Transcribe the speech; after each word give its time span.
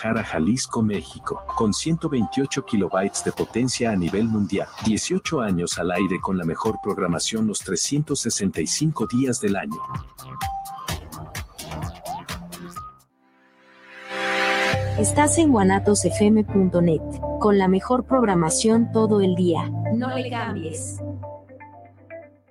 Jara, 0.00 0.22
Jalisco, 0.22 0.80
México, 0.80 1.42
con 1.56 1.74
128 1.74 2.64
kilobytes 2.64 3.24
de 3.24 3.32
potencia 3.32 3.90
a 3.90 3.96
nivel 3.96 4.28
mundial, 4.28 4.68
18 4.84 5.40
años 5.40 5.76
al 5.76 5.90
aire 5.90 6.20
con 6.20 6.38
la 6.38 6.44
mejor 6.44 6.76
programación 6.80 7.48
los 7.48 7.58
365 7.58 9.08
días 9.08 9.40
del 9.40 9.56
año. 9.56 9.76
Estás 15.00 15.36
en 15.38 15.50
guanatosfm.net, 15.50 17.00
con 17.40 17.58
la 17.58 17.66
mejor 17.66 18.04
programación 18.04 18.92
todo 18.92 19.20
el 19.20 19.34
día. 19.34 19.68
No 19.94 20.14
le 20.14 20.30
cambies. 20.30 21.00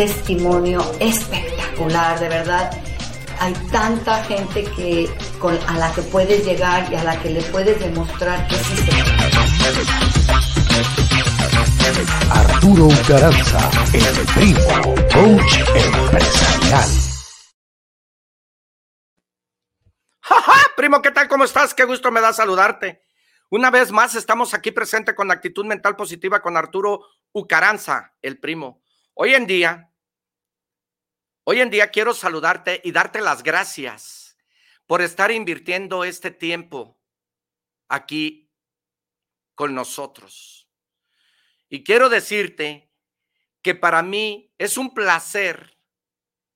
testimonio 0.00 0.80
espectacular, 0.98 2.18
de 2.18 2.28
verdad. 2.30 2.70
Hay 3.38 3.52
tanta 3.70 4.24
gente 4.24 4.64
que 4.64 5.10
con, 5.38 5.58
a 5.68 5.76
la 5.76 5.92
que 5.92 6.00
puedes 6.00 6.42
llegar 6.42 6.90
y 6.90 6.94
a 6.94 7.04
la 7.04 7.20
que 7.20 7.28
le 7.28 7.42
puedes 7.42 7.78
demostrar 7.78 8.48
que 8.48 8.56
sí 8.56 8.76
se 8.76 8.92
Arturo 12.30 12.86
Ucaranza, 12.86 13.70
el 13.92 14.16
primo, 14.34 14.94
coach 15.12 15.58
empresarial. 15.74 16.90
¡Ja, 20.22 20.62
Primo, 20.78 21.02
¿qué 21.02 21.10
tal? 21.10 21.28
¿Cómo 21.28 21.44
estás? 21.44 21.74
Qué 21.74 21.84
gusto 21.84 22.10
me 22.10 22.22
da 22.22 22.32
saludarte. 22.32 23.02
Una 23.50 23.70
vez 23.70 23.92
más 23.92 24.14
estamos 24.14 24.54
aquí 24.54 24.70
presente 24.70 25.14
con 25.14 25.30
actitud 25.30 25.66
mental 25.66 25.94
positiva 25.94 26.40
con 26.40 26.56
Arturo 26.56 27.02
Ucaranza, 27.32 28.14
el 28.22 28.38
primo. 28.40 28.80
Hoy 29.12 29.34
en 29.34 29.46
día 29.46 29.89
Hoy 31.52 31.60
en 31.60 31.70
día 31.70 31.90
quiero 31.90 32.14
saludarte 32.14 32.80
y 32.84 32.92
darte 32.92 33.20
las 33.20 33.42
gracias 33.42 34.38
por 34.86 35.02
estar 35.02 35.32
invirtiendo 35.32 36.04
este 36.04 36.30
tiempo 36.30 36.96
aquí 37.88 38.52
con 39.56 39.74
nosotros. 39.74 40.68
Y 41.68 41.82
quiero 41.82 42.08
decirte 42.08 42.92
que 43.62 43.74
para 43.74 44.00
mí 44.04 44.54
es 44.58 44.78
un 44.78 44.94
placer 44.94 45.76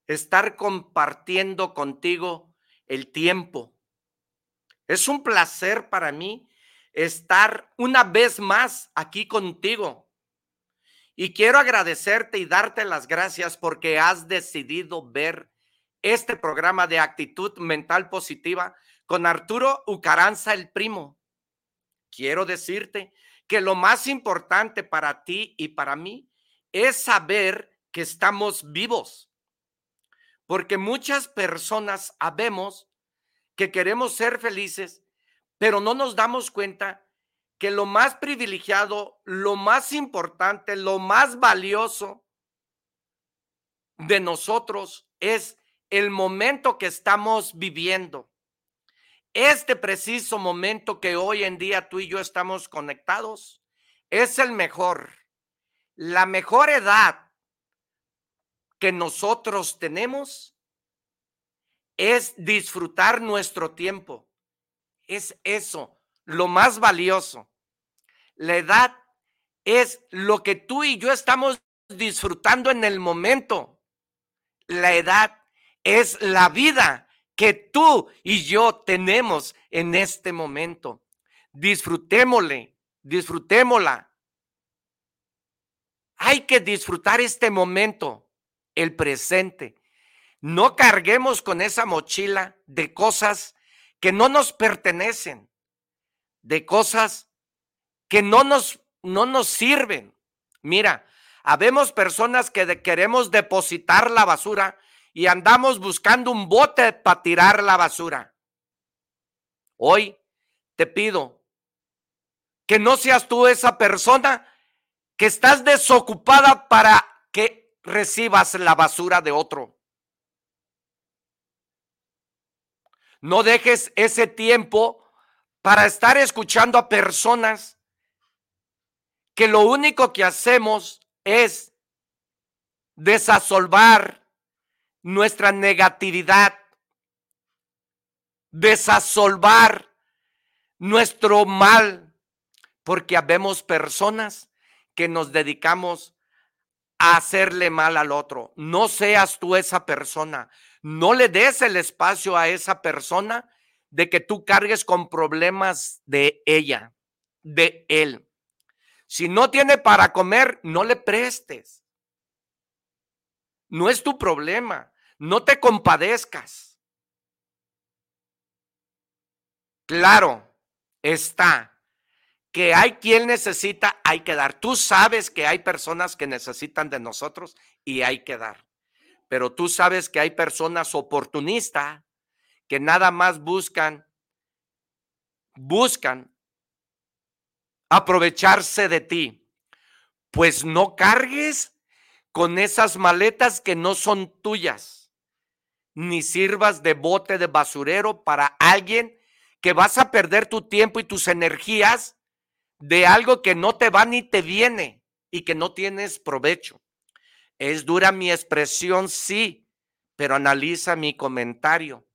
estar 0.07 0.55
compartiendo 0.55 1.75
contigo 1.75 2.55
el 2.87 3.11
tiempo. 3.11 3.75
Es 4.87 5.09
un 5.09 5.25
placer 5.25 5.91
para 5.91 6.13
mí 6.13 6.49
estar 6.93 7.69
una 7.79 8.05
vez 8.05 8.39
más 8.39 8.93
aquí 8.95 9.27
contigo 9.27 10.04
y 11.17 11.33
quiero 11.33 11.59
agradecerte 11.59 12.39
y 12.39 12.47
darte 12.47 12.85
las 12.85 13.07
gracias 13.07 13.57
porque 13.57 13.99
has 13.99 14.27
decidido 14.27 15.11
ver 15.11 15.51
este 16.03 16.37
programa 16.37 16.87
de 16.87 16.99
actitud 16.99 17.57
mental 17.59 18.11
positiva 18.11 18.75
con 19.07 19.27
Arturo 19.27 19.83
Ucaranza, 19.87 20.53
el 20.53 20.71
primo. 20.71 21.19
Quiero 22.11 22.45
decirte 22.45 23.13
que 23.47 23.61
lo 23.61 23.75
más 23.75 24.07
importante 24.07 24.83
para 24.83 25.25
ti 25.25 25.55
y 25.57 25.69
para 25.69 25.97
mí 25.97 26.31
es 26.73 26.97
saber 26.97 27.71
que 27.93 28.01
estamos 28.01 28.73
vivos. 28.73 29.31
Porque 30.47 30.79
muchas 30.79 31.29
personas 31.29 32.15
sabemos 32.21 32.89
que 33.57 33.71
queremos 33.71 34.15
ser 34.15 34.39
felices, 34.39 35.03
pero 35.59 35.81
no 35.81 35.95
nos 35.95 36.17
damos 36.17 36.51
cuenta 36.51 37.04
que 37.65 37.71
lo 37.71 37.87
más 37.87 38.17
privilegiado, 38.17 39.23
lo 39.25 39.57
más 39.57 39.95
importante, 39.95 40.77
lo 40.77 40.99
más 40.99 41.41
valioso 41.41 42.23
de 43.97 44.21
nosotros 44.21 45.09
es 45.19 45.57
el 45.89 46.11
momento 46.11 46.77
que 46.77 46.85
estamos 46.85 47.59
viviendo. 47.59 48.31
Este 49.33 49.77
preciso 49.77 50.37
momento 50.37 51.01
que 51.01 51.17
hoy 51.17 51.43
en 51.43 51.57
día 51.57 51.89
tú 51.89 52.01
y 52.01 52.07
yo 52.07 52.21
estamos 52.21 52.69
conectados 52.69 53.63
es 54.11 54.39
el 54.39 54.53
mejor. 54.53 55.15
La 55.97 56.27
mejor 56.27 56.69
edad 56.69 57.33
que 58.79 58.93
nosotros 58.93 59.79
tenemos 59.79 60.55
es 61.97 62.35
disfrutar 62.37 63.23
nuestro 63.23 63.71
tiempo. 63.71 64.29
Es 65.07 65.41
eso 65.45 65.99
lo 66.27 66.47
más 66.47 66.79
valioso. 66.79 67.49
La 68.37 68.57
edad 68.57 68.97
es 69.65 70.05
lo 70.11 70.43
que 70.43 70.55
tú 70.55 70.85
y 70.85 70.99
yo 70.99 71.13
estamos 71.13 71.61
disfrutando 71.89 72.71
en 72.71 72.85
el 72.85 73.01
momento. 73.01 73.81
La 74.67 74.95
edad 74.95 75.45
es 75.83 76.21
la 76.21 76.49
vida 76.49 77.09
que 77.37 77.53
tú 77.53 78.09
y 78.23 78.45
yo 78.45 78.77
tenemos 78.87 79.55
en 79.71 79.95
este 79.95 80.33
momento. 80.33 81.03
Disfrutémosle, 81.53 82.77
disfrutémosla. 83.03 84.11
Hay 86.17 86.43
que 86.43 86.61
disfrutar 86.61 87.21
este 87.21 87.51
momento, 87.51 88.31
el 88.75 88.95
presente. 88.95 89.77
No 90.41 90.77
carguemos 90.77 91.43
con 91.43 91.61
esa 91.61 91.87
mochila 91.87 92.57
de 92.67 92.95
cosas 92.95 93.55
que 94.01 94.13
no 94.13 94.29
nos 94.29 94.53
pertenecen, 94.53 95.51
de 96.43 96.67
cosas 96.67 97.31
que 98.09 98.23
no 98.23 98.45
nos, 98.45 98.81
no 99.03 99.27
nos 99.27 99.49
sirven. 99.49 100.15
Mira, 100.63 101.07
habemos 101.43 101.93
personas 101.93 102.51
que 102.51 102.83
queremos 102.83 103.31
depositar 103.31 104.11
la 104.11 104.25
basura 104.25 104.79
y 105.13 105.27
andamos 105.27 105.79
buscando 105.79 106.31
un 106.31 106.49
bote 106.49 106.93
para 106.93 107.23
tirar 107.23 107.63
la 107.63 107.77
basura. 107.77 108.35
Hoy 109.77 110.17
te 110.77 110.87
pido 110.87 111.43
que 112.67 112.79
no 112.79 112.97
seas 112.97 113.29
tú 113.29 113.47
esa 113.47 113.79
persona 113.79 114.47
que 115.17 115.27
estás 115.27 115.65
desocupada 115.65 116.69
para 116.69 117.05
que 117.31 117.79
recibas 117.83 118.55
la 118.55 118.75
basura 118.75 119.21
de 119.21 119.31
otro. 119.31 119.79
No 123.21 123.43
dejes 123.43 123.93
ese 123.97 124.27
tiempo 124.27 125.03
para 125.63 125.87
estar 125.87 126.17
escuchando 126.17 126.77
a 126.77 126.89
personas 126.89 127.74
que 129.35 129.49
lo 129.49 129.61
único 129.61 130.13
que 130.13 130.25
hacemos 130.25 131.01
es 131.25 131.73
desasolvar 132.97 134.27
nuestra 135.03 135.53
negatividad, 135.53 136.55
desasolvar 138.51 139.91
nuestro 140.79 141.45
mal, 141.45 142.15
porque 142.85 143.17
habemos 143.17 143.63
personas 143.63 144.51
que 144.95 145.09
nos 145.09 145.33
dedicamos 145.33 146.15
a 146.99 147.17
hacerle 147.17 147.71
mal 147.71 147.97
al 147.97 148.13
otro. 148.13 148.53
No 148.57 148.89
seas 148.89 149.39
tú 149.39 149.57
esa 149.57 149.85
persona. 149.85 150.49
No 150.83 151.15
le 151.15 151.29
des 151.29 151.63
el 151.63 151.77
espacio 151.77 152.37
a 152.37 152.49
esa 152.49 152.83
persona 152.83 153.49
de 153.91 154.09
que 154.09 154.21
tú 154.21 154.45
cargues 154.45 154.85
con 154.85 155.09
problemas 155.09 156.03
de 156.05 156.43
ella, 156.47 156.95
de 157.43 157.85
él. 157.89 158.29
Si 159.15 159.29
no 159.29 159.49
tiene 159.49 159.79
para 159.79 160.13
comer, 160.13 160.59
no 160.65 160.83
le 160.83 160.97
prestes. 160.97 161.85
No 163.69 163.89
es 163.89 164.03
tu 164.03 164.19
problema. 164.19 164.93
No 165.19 165.45
te 165.45 165.61
compadezcas. 165.61 166.81
Claro, 169.87 170.53
está 171.01 171.81
que 172.51 172.75
hay 172.75 172.95
quien 172.95 173.29
necesita, 173.29 174.01
hay 174.03 174.23
que 174.23 174.35
dar. 174.35 174.59
Tú 174.59 174.75
sabes 174.75 175.31
que 175.31 175.47
hay 175.47 175.61
personas 175.61 176.17
que 176.17 176.27
necesitan 176.27 176.91
de 176.91 176.99
nosotros 176.99 177.55
y 177.85 178.03
hay 178.03 178.25
que 178.25 178.37
dar. 178.37 178.67
Pero 179.29 179.53
tú 179.53 179.69
sabes 179.69 180.09
que 180.09 180.19
hay 180.19 180.31
personas 180.31 180.93
oportunistas 180.97 182.03
que 182.67 182.81
nada 182.81 183.13
más 183.13 183.39
buscan, 183.39 184.09
buscan 185.55 186.34
aprovecharse 187.97 188.89
de 188.89 189.01
ti. 189.01 189.49
Pues 190.31 190.65
no 190.65 190.97
cargues 190.97 191.75
con 192.33 192.59
esas 192.59 192.97
maletas 192.97 193.61
que 193.61 193.77
no 193.77 193.95
son 193.95 194.41
tuyas, 194.43 195.13
ni 195.95 196.23
sirvas 196.23 196.83
de 196.83 196.95
bote 196.95 197.39
de 197.39 197.47
basurero 197.47 198.25
para 198.25 198.47
alguien 198.59 199.19
que 199.61 199.73
vas 199.73 199.99
a 199.99 200.11
perder 200.11 200.47
tu 200.47 200.63
tiempo 200.69 200.99
y 201.01 201.05
tus 201.05 201.29
energías 201.29 202.17
de 202.81 203.07
algo 203.07 203.41
que 203.41 203.55
no 203.55 203.77
te 203.77 203.91
va 203.91 204.05
ni 204.05 204.23
te 204.23 204.43
viene 204.43 205.03
y 205.31 205.43
que 205.43 205.55
no 205.55 205.73
tienes 205.73 206.19
provecho. 206.19 206.83
Es 207.59 207.87
dura 207.87 208.11
mi 208.13 208.31
expresión, 208.31 209.09
sí, 209.09 209.69
pero 210.17 210.35
analiza 210.35 210.97
mi 210.97 211.17
comentario. 211.17 212.07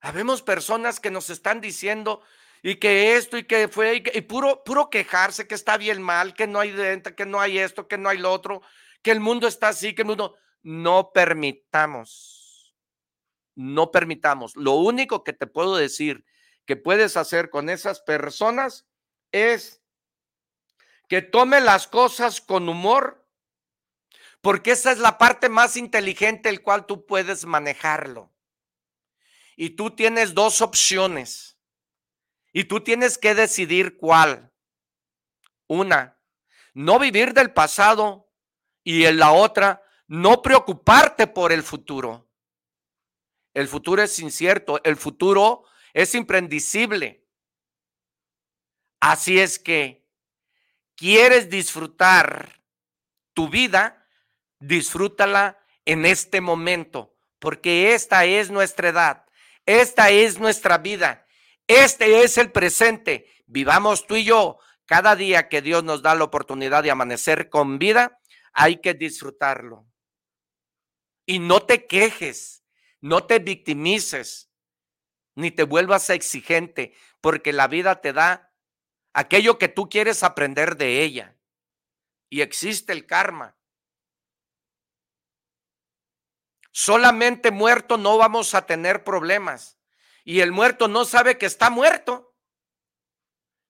Habemos 0.00 0.42
personas 0.42 1.00
que 1.00 1.10
nos 1.10 1.30
están 1.30 1.60
diciendo 1.60 2.22
y 2.62 2.76
que 2.76 3.16
esto 3.16 3.36
y 3.36 3.44
que 3.44 3.66
fue 3.66 4.02
y, 4.14 4.20
puro, 4.22 4.62
puro 4.64 4.88
quejarse 4.88 5.48
que 5.48 5.54
está 5.54 5.76
bien 5.76 6.00
mal, 6.00 6.32
que 6.32 6.46
no 6.46 6.60
hay 6.60 6.70
renta, 6.70 7.14
que 7.14 7.26
no 7.26 7.40
hay 7.40 7.58
esto, 7.58 7.88
que 7.88 7.98
no 7.98 8.08
hay 8.08 8.18
lo 8.18 8.32
otro, 8.32 8.62
que 9.02 9.10
el 9.10 9.20
mundo 9.20 9.48
está 9.48 9.68
así, 9.68 9.94
que 9.94 10.02
el 10.02 10.08
mundo... 10.08 10.36
No 10.64 11.10
permitamos, 11.12 12.72
no 13.56 13.90
permitamos. 13.90 14.54
Lo 14.54 14.74
único 14.74 15.24
que 15.24 15.32
te 15.32 15.48
puedo 15.48 15.74
decir 15.74 16.24
que 16.66 16.76
puedes 16.76 17.16
hacer 17.16 17.50
con 17.50 17.68
esas 17.68 18.00
personas 18.00 18.86
es 19.32 19.82
que 21.08 21.20
tome 21.20 21.60
las 21.60 21.88
cosas 21.88 22.40
con 22.40 22.68
humor, 22.68 23.26
porque 24.40 24.70
esa 24.70 24.92
es 24.92 24.98
la 24.98 25.18
parte 25.18 25.48
más 25.48 25.76
inteligente 25.76 26.48
el 26.48 26.62
cual 26.62 26.86
tú 26.86 27.06
puedes 27.06 27.44
manejarlo. 27.44 28.32
Y 29.56 29.70
tú 29.70 29.90
tienes 29.90 30.32
dos 30.32 30.62
opciones 30.62 31.51
y 32.52 32.64
tú 32.64 32.80
tienes 32.80 33.18
que 33.18 33.34
decidir 33.34 33.96
cuál. 33.96 34.52
Una, 35.66 36.18
no 36.74 36.98
vivir 36.98 37.32
del 37.32 37.52
pasado 37.52 38.30
y 38.84 39.04
en 39.04 39.18
la 39.18 39.32
otra, 39.32 39.82
no 40.06 40.42
preocuparte 40.42 41.26
por 41.26 41.52
el 41.52 41.62
futuro. 41.62 42.28
El 43.54 43.68
futuro 43.68 44.02
es 44.02 44.18
incierto, 44.18 44.80
el 44.84 44.96
futuro 44.96 45.64
es 45.92 46.14
imprendicible. 46.14 47.26
Así 49.00 49.40
es 49.40 49.58
que, 49.58 50.06
¿quieres 50.94 51.50
disfrutar 51.50 52.62
tu 53.34 53.48
vida? 53.48 54.06
Disfrútala 54.58 55.58
en 55.84 56.06
este 56.06 56.40
momento, 56.40 57.14
porque 57.38 57.94
esta 57.94 58.24
es 58.24 58.50
nuestra 58.50 58.90
edad, 58.90 59.26
esta 59.66 60.10
es 60.10 60.38
nuestra 60.38 60.78
vida, 60.78 61.21
este 61.66 62.22
es 62.22 62.38
el 62.38 62.52
presente. 62.52 63.26
Vivamos 63.46 64.06
tú 64.06 64.16
y 64.16 64.24
yo. 64.24 64.58
Cada 64.84 65.16
día 65.16 65.48
que 65.48 65.62
Dios 65.62 65.84
nos 65.84 66.02
da 66.02 66.14
la 66.14 66.24
oportunidad 66.24 66.82
de 66.82 66.90
amanecer 66.90 67.48
con 67.48 67.78
vida, 67.78 68.20
hay 68.52 68.80
que 68.80 68.94
disfrutarlo. 68.94 69.86
Y 71.24 71.38
no 71.38 71.62
te 71.62 71.86
quejes, 71.86 72.64
no 73.00 73.24
te 73.24 73.38
victimices, 73.38 74.50
ni 75.34 75.50
te 75.50 75.62
vuelvas 75.62 76.10
exigente, 76.10 76.94
porque 77.20 77.52
la 77.52 77.68
vida 77.68 78.00
te 78.00 78.12
da 78.12 78.52
aquello 79.12 79.58
que 79.58 79.68
tú 79.68 79.88
quieres 79.88 80.22
aprender 80.22 80.76
de 80.76 81.02
ella. 81.02 81.36
Y 82.28 82.40
existe 82.40 82.92
el 82.92 83.06
karma. 83.06 83.56
Solamente 86.72 87.50
muerto 87.50 87.98
no 87.98 88.16
vamos 88.16 88.54
a 88.54 88.66
tener 88.66 89.04
problemas. 89.04 89.78
Y 90.24 90.40
el 90.40 90.52
muerto 90.52 90.88
no 90.88 91.04
sabe 91.04 91.38
que 91.38 91.46
está 91.46 91.70
muerto. 91.70 92.34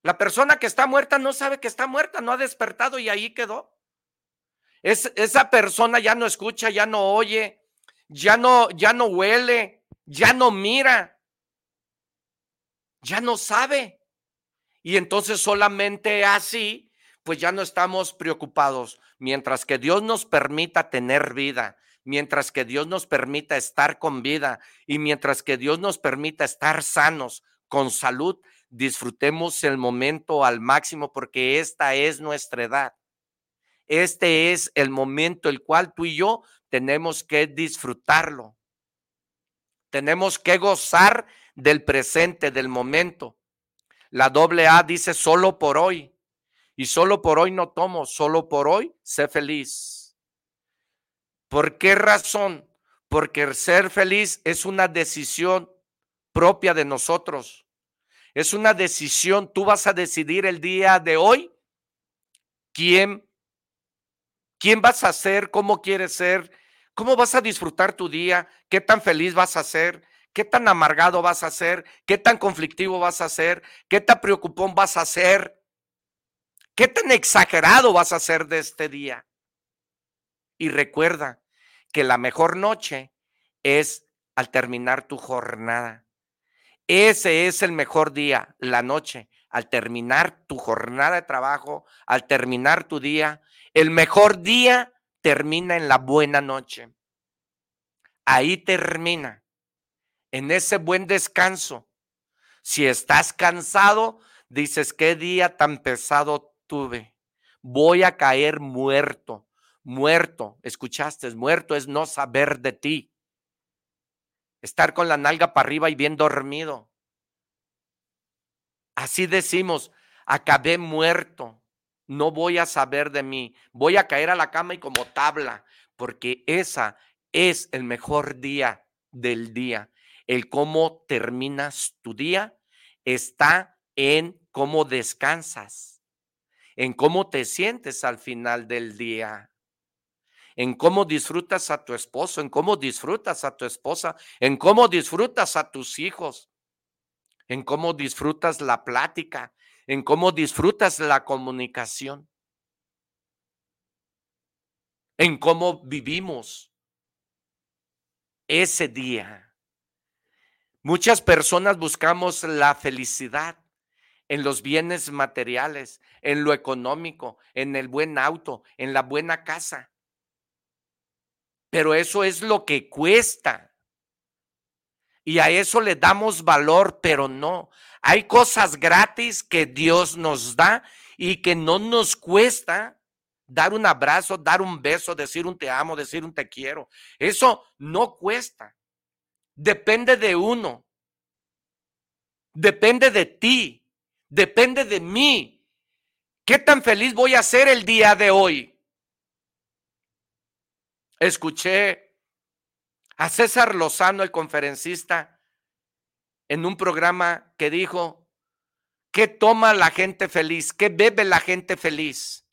La 0.01 0.17
persona 0.17 0.57
que 0.57 0.67
está 0.67 0.85
muerta 0.87 1.17
no 1.17 1.33
sabe 1.33 1.59
que 1.59 1.67
está 1.67 1.87
muerta, 1.87 2.21
no 2.21 2.31
ha 2.31 2.37
despertado 2.37 2.99
y 2.99 3.09
ahí 3.09 3.33
quedó. 3.33 3.77
Es, 4.81 5.11
esa 5.15 5.49
persona 5.49 5.99
ya 5.99 6.13
no 6.13 6.25
escucha, 6.25 6.69
ya 6.69 6.85
no 6.85 7.13
oye, 7.13 7.61
ya 8.09 8.35
no, 8.35 8.69
ya 8.71 8.91
no 8.91 9.05
huele, 9.05 9.85
ya 10.05 10.33
no 10.33 10.51
mira 10.51 11.13
ya 13.03 13.21
no 13.21 13.37
sabe. 13.37 13.99
Y 14.81 14.97
entonces 14.97 15.39
solamente 15.39 16.25
así, 16.25 16.91
pues 17.23 17.37
ya 17.37 17.51
no 17.51 17.61
estamos 17.61 18.13
preocupados. 18.13 18.99
Mientras 19.19 19.65
que 19.65 19.77
Dios 19.77 20.01
nos 20.01 20.25
permita 20.25 20.89
tener 20.89 21.33
vida, 21.33 21.77
mientras 22.03 22.51
que 22.51 22.65
Dios 22.65 22.87
nos 22.87 23.07
permita 23.07 23.57
estar 23.57 23.99
con 23.99 24.23
vida 24.23 24.59
y 24.85 24.99
mientras 24.99 25.43
que 25.43 25.57
Dios 25.57 25.79
nos 25.79 25.97
permita 25.97 26.45
estar 26.45 26.83
sanos, 26.83 27.43
con 27.73 27.89
salud, 27.89 28.39
disfrutemos 28.69 29.63
el 29.63 29.79
momento 29.79 30.45
al 30.45 30.59
máximo 30.59 31.11
porque 31.11 31.59
esta 31.59 31.95
es 31.95 32.21
nuestra 32.21 32.65
edad. 32.65 32.93
Este 33.87 34.51
es 34.51 34.71
el 34.75 34.91
momento 34.91 35.49
el 35.49 35.63
cual 35.63 35.91
tú 35.95 36.05
y 36.05 36.15
yo 36.15 36.43
tenemos 36.69 37.23
que 37.23 37.47
disfrutarlo. 37.47 38.55
Tenemos 39.89 40.37
que 40.37 40.59
gozar 40.59 41.25
del 41.55 41.83
presente, 41.83 42.51
del 42.51 42.67
momento. 42.67 43.39
La 44.11 44.29
doble 44.29 44.67
A 44.67 44.83
dice 44.83 45.15
solo 45.15 45.57
por 45.57 45.79
hoy. 45.79 46.15
Y 46.75 46.85
solo 46.85 47.23
por 47.23 47.39
hoy 47.39 47.49
no 47.49 47.69
tomo, 47.69 48.05
solo 48.05 48.49
por 48.49 48.67
hoy 48.67 48.93
sé 49.01 49.27
feliz. 49.27 49.92
¿Por 51.53 51.77
qué 51.77 51.93
razón? 51.93 52.67
Porque 53.07 53.53
ser 53.53 53.91
feliz 53.91 54.41
es 54.43 54.65
una 54.65 54.87
decisión 54.87 55.69
propia 56.31 56.73
de 56.73 56.83
nosotros. 56.83 57.67
Es 58.33 58.55
una 58.55 58.73
decisión, 58.73 59.53
tú 59.53 59.63
vas 59.63 59.85
a 59.85 59.93
decidir 59.93 60.47
el 60.47 60.59
día 60.59 60.97
de 60.97 61.15
hoy 61.15 61.53
quién 62.71 63.29
quién 64.57 64.81
vas 64.81 65.03
a 65.03 65.13
ser, 65.13 65.51
cómo 65.51 65.79
quieres 65.83 66.15
ser, 66.15 66.49
¿Cómo 66.95 67.15
vas 67.15 67.35
a 67.35 67.41
disfrutar 67.41 67.93
tu 67.93 68.09
día? 68.09 68.47
¿Qué 68.67 68.81
tan 68.81 68.99
feliz 68.99 69.35
vas 69.35 69.55
a 69.55 69.63
ser? 69.63 70.03
¿Qué 70.33 70.45
tan 70.45 70.67
amargado 70.67 71.21
vas 71.21 71.43
a 71.43 71.51
ser? 71.51 71.85
¿Qué 72.07 72.17
tan 72.17 72.39
conflictivo 72.39 72.97
vas 72.97 73.21
a 73.21 73.29
ser? 73.29 73.61
¿Qué 73.87 74.01
tan 74.01 74.21
preocupón 74.21 74.73
vas 74.73 74.97
a 74.97 75.05
ser? 75.05 75.61
¿Qué 76.73 76.87
tan 76.87 77.11
exagerado 77.11 77.93
vas 77.93 78.11
a 78.11 78.19
ser 78.19 78.47
de 78.47 78.57
este 78.57 78.89
día? 78.89 79.27
Y 80.57 80.69
recuerda 80.69 81.42
que 81.93 82.03
la 82.03 82.17
mejor 82.17 82.57
noche 82.57 83.13
es 83.63 84.05
al 84.35 84.49
terminar 84.49 85.07
tu 85.07 85.17
jornada. 85.17 86.05
Ese 86.87 87.47
es 87.47 87.61
el 87.61 87.71
mejor 87.71 88.11
día, 88.11 88.55
la 88.59 88.81
noche, 88.81 89.29
al 89.49 89.69
terminar 89.69 90.45
tu 90.47 90.57
jornada 90.57 91.15
de 91.15 91.21
trabajo, 91.21 91.85
al 92.05 92.27
terminar 92.27 92.83
tu 92.83 92.99
día. 92.99 93.41
El 93.73 93.91
mejor 93.91 94.41
día 94.41 94.91
termina 95.21 95.77
en 95.77 95.87
la 95.87 95.99
buena 95.99 96.41
noche. 96.41 96.93
Ahí 98.25 98.57
termina, 98.57 99.43
en 100.31 100.51
ese 100.51 100.77
buen 100.77 101.07
descanso. 101.07 101.87
Si 102.63 102.85
estás 102.87 103.33
cansado, 103.33 104.19
dices, 104.49 104.93
qué 104.93 105.15
día 105.15 105.57
tan 105.57 105.77
pesado 105.77 106.55
tuve. 106.67 107.15
Voy 107.61 108.03
a 108.03 108.17
caer 108.17 108.59
muerto, 108.59 109.47
muerto. 109.83 110.57
Escuchaste, 110.63 111.33
muerto 111.35 111.75
es 111.75 111.87
no 111.87 112.05
saber 112.05 112.59
de 112.59 112.73
ti 112.73 113.13
estar 114.63 114.93
con 114.93 115.09
la 115.09 115.17
nalga 115.17 115.53
para 115.53 115.67
arriba 115.67 115.89
y 115.89 115.95
bien 115.95 116.15
dormido. 116.15 116.89
Así 118.95 119.27
decimos, 119.27 119.91
acabé 120.25 120.77
muerto, 120.77 121.61
no 122.07 122.31
voy 122.31 122.57
a 122.57 122.65
saber 122.65 123.11
de 123.11 123.23
mí, 123.23 123.55
voy 123.73 123.97
a 123.97 124.07
caer 124.07 124.29
a 124.29 124.35
la 124.35 124.51
cama 124.51 124.73
y 124.73 124.79
como 124.79 125.05
tabla, 125.05 125.65
porque 125.97 126.43
esa 126.47 126.97
es 127.33 127.67
el 127.73 127.83
mejor 127.83 128.39
día 128.39 128.87
del 129.11 129.53
día. 129.53 129.91
El 130.27 130.49
cómo 130.49 131.03
terminas 131.07 131.97
tu 132.01 132.13
día 132.13 132.57
está 133.03 133.77
en 133.97 134.39
cómo 134.51 134.85
descansas, 134.85 136.01
en 136.77 136.93
cómo 136.93 137.29
te 137.29 137.43
sientes 137.43 138.05
al 138.05 138.17
final 138.17 138.67
del 138.69 138.97
día 138.97 139.52
en 140.55 140.73
cómo 140.73 141.05
disfrutas 141.05 141.71
a 141.71 141.83
tu 141.83 141.93
esposo, 141.93 142.41
en 142.41 142.49
cómo 142.49 142.75
disfrutas 142.75 143.43
a 143.43 143.55
tu 143.55 143.65
esposa, 143.65 144.15
en 144.39 144.57
cómo 144.57 144.87
disfrutas 144.87 145.55
a 145.55 145.71
tus 145.71 145.99
hijos, 145.99 146.49
en 147.47 147.63
cómo 147.63 147.93
disfrutas 147.93 148.61
la 148.61 148.83
plática, 148.83 149.53
en 149.87 150.03
cómo 150.03 150.31
disfrutas 150.31 150.99
la 150.99 151.25
comunicación, 151.25 152.27
en 155.17 155.37
cómo 155.37 155.83
vivimos 155.83 156.71
ese 158.47 158.87
día. 158.87 159.53
Muchas 160.81 161.21
personas 161.21 161.77
buscamos 161.77 162.43
la 162.43 162.75
felicidad 162.75 163.57
en 164.27 164.43
los 164.43 164.61
bienes 164.61 165.11
materiales, 165.11 166.01
en 166.21 166.43
lo 166.43 166.53
económico, 166.53 167.37
en 167.53 167.75
el 167.75 167.87
buen 167.87 168.17
auto, 168.17 168.63
en 168.77 168.93
la 168.93 169.01
buena 169.01 169.43
casa. 169.43 169.92
Pero 171.73 171.95
eso 171.95 172.23
es 172.23 172.43
lo 172.43 172.65
que 172.65 172.87
cuesta. 172.87 173.73
Y 175.25 175.39
a 175.39 175.49
eso 175.49 175.81
le 175.81 175.95
damos 175.95 176.43
valor, 176.43 176.99
pero 177.01 177.27
no. 177.27 177.71
Hay 178.03 178.25
cosas 178.25 178.79
gratis 178.79 179.41
que 179.41 179.65
Dios 179.65 180.15
nos 180.15 180.55
da 180.55 180.83
y 181.17 181.41
que 181.41 181.55
no 181.55 181.79
nos 181.79 182.15
cuesta 182.15 183.01
dar 183.47 183.73
un 183.73 183.87
abrazo, 183.87 184.37
dar 184.37 184.61
un 184.61 184.83
beso, 184.83 185.15
decir 185.15 185.47
un 185.47 185.57
te 185.57 185.67
amo, 185.67 185.95
decir 185.95 186.23
un 186.23 186.31
te 186.31 186.47
quiero. 186.47 186.89
Eso 187.17 187.63
no 187.79 188.17
cuesta. 188.17 188.75
Depende 189.55 190.15
de 190.15 190.35
uno. 190.35 190.85
Depende 192.53 193.09
de 193.09 193.25
ti. 193.25 193.83
Depende 194.29 194.85
de 194.85 194.99
mí. 194.99 195.65
¿Qué 196.45 196.59
tan 196.59 196.83
feliz 196.83 197.15
voy 197.15 197.33
a 197.33 197.41
ser 197.41 197.67
el 197.67 197.83
día 197.83 198.13
de 198.13 198.29
hoy? 198.29 198.72
Escuché 201.19 202.15
a 203.17 203.29
César 203.29 203.75
Lozano, 203.75 204.23
el 204.23 204.31
conferencista, 204.31 205.41
en 206.47 206.65
un 206.65 206.77
programa 206.77 207.53
que 207.57 207.69
dijo, 207.69 208.27
¿qué 209.11 209.27
toma 209.27 209.73
la 209.73 209.91
gente 209.91 210.27
feliz? 210.27 210.73
¿Qué 210.73 210.89
bebe 210.89 211.23
la 211.23 211.39
gente 211.39 211.77
feliz? 211.77 212.45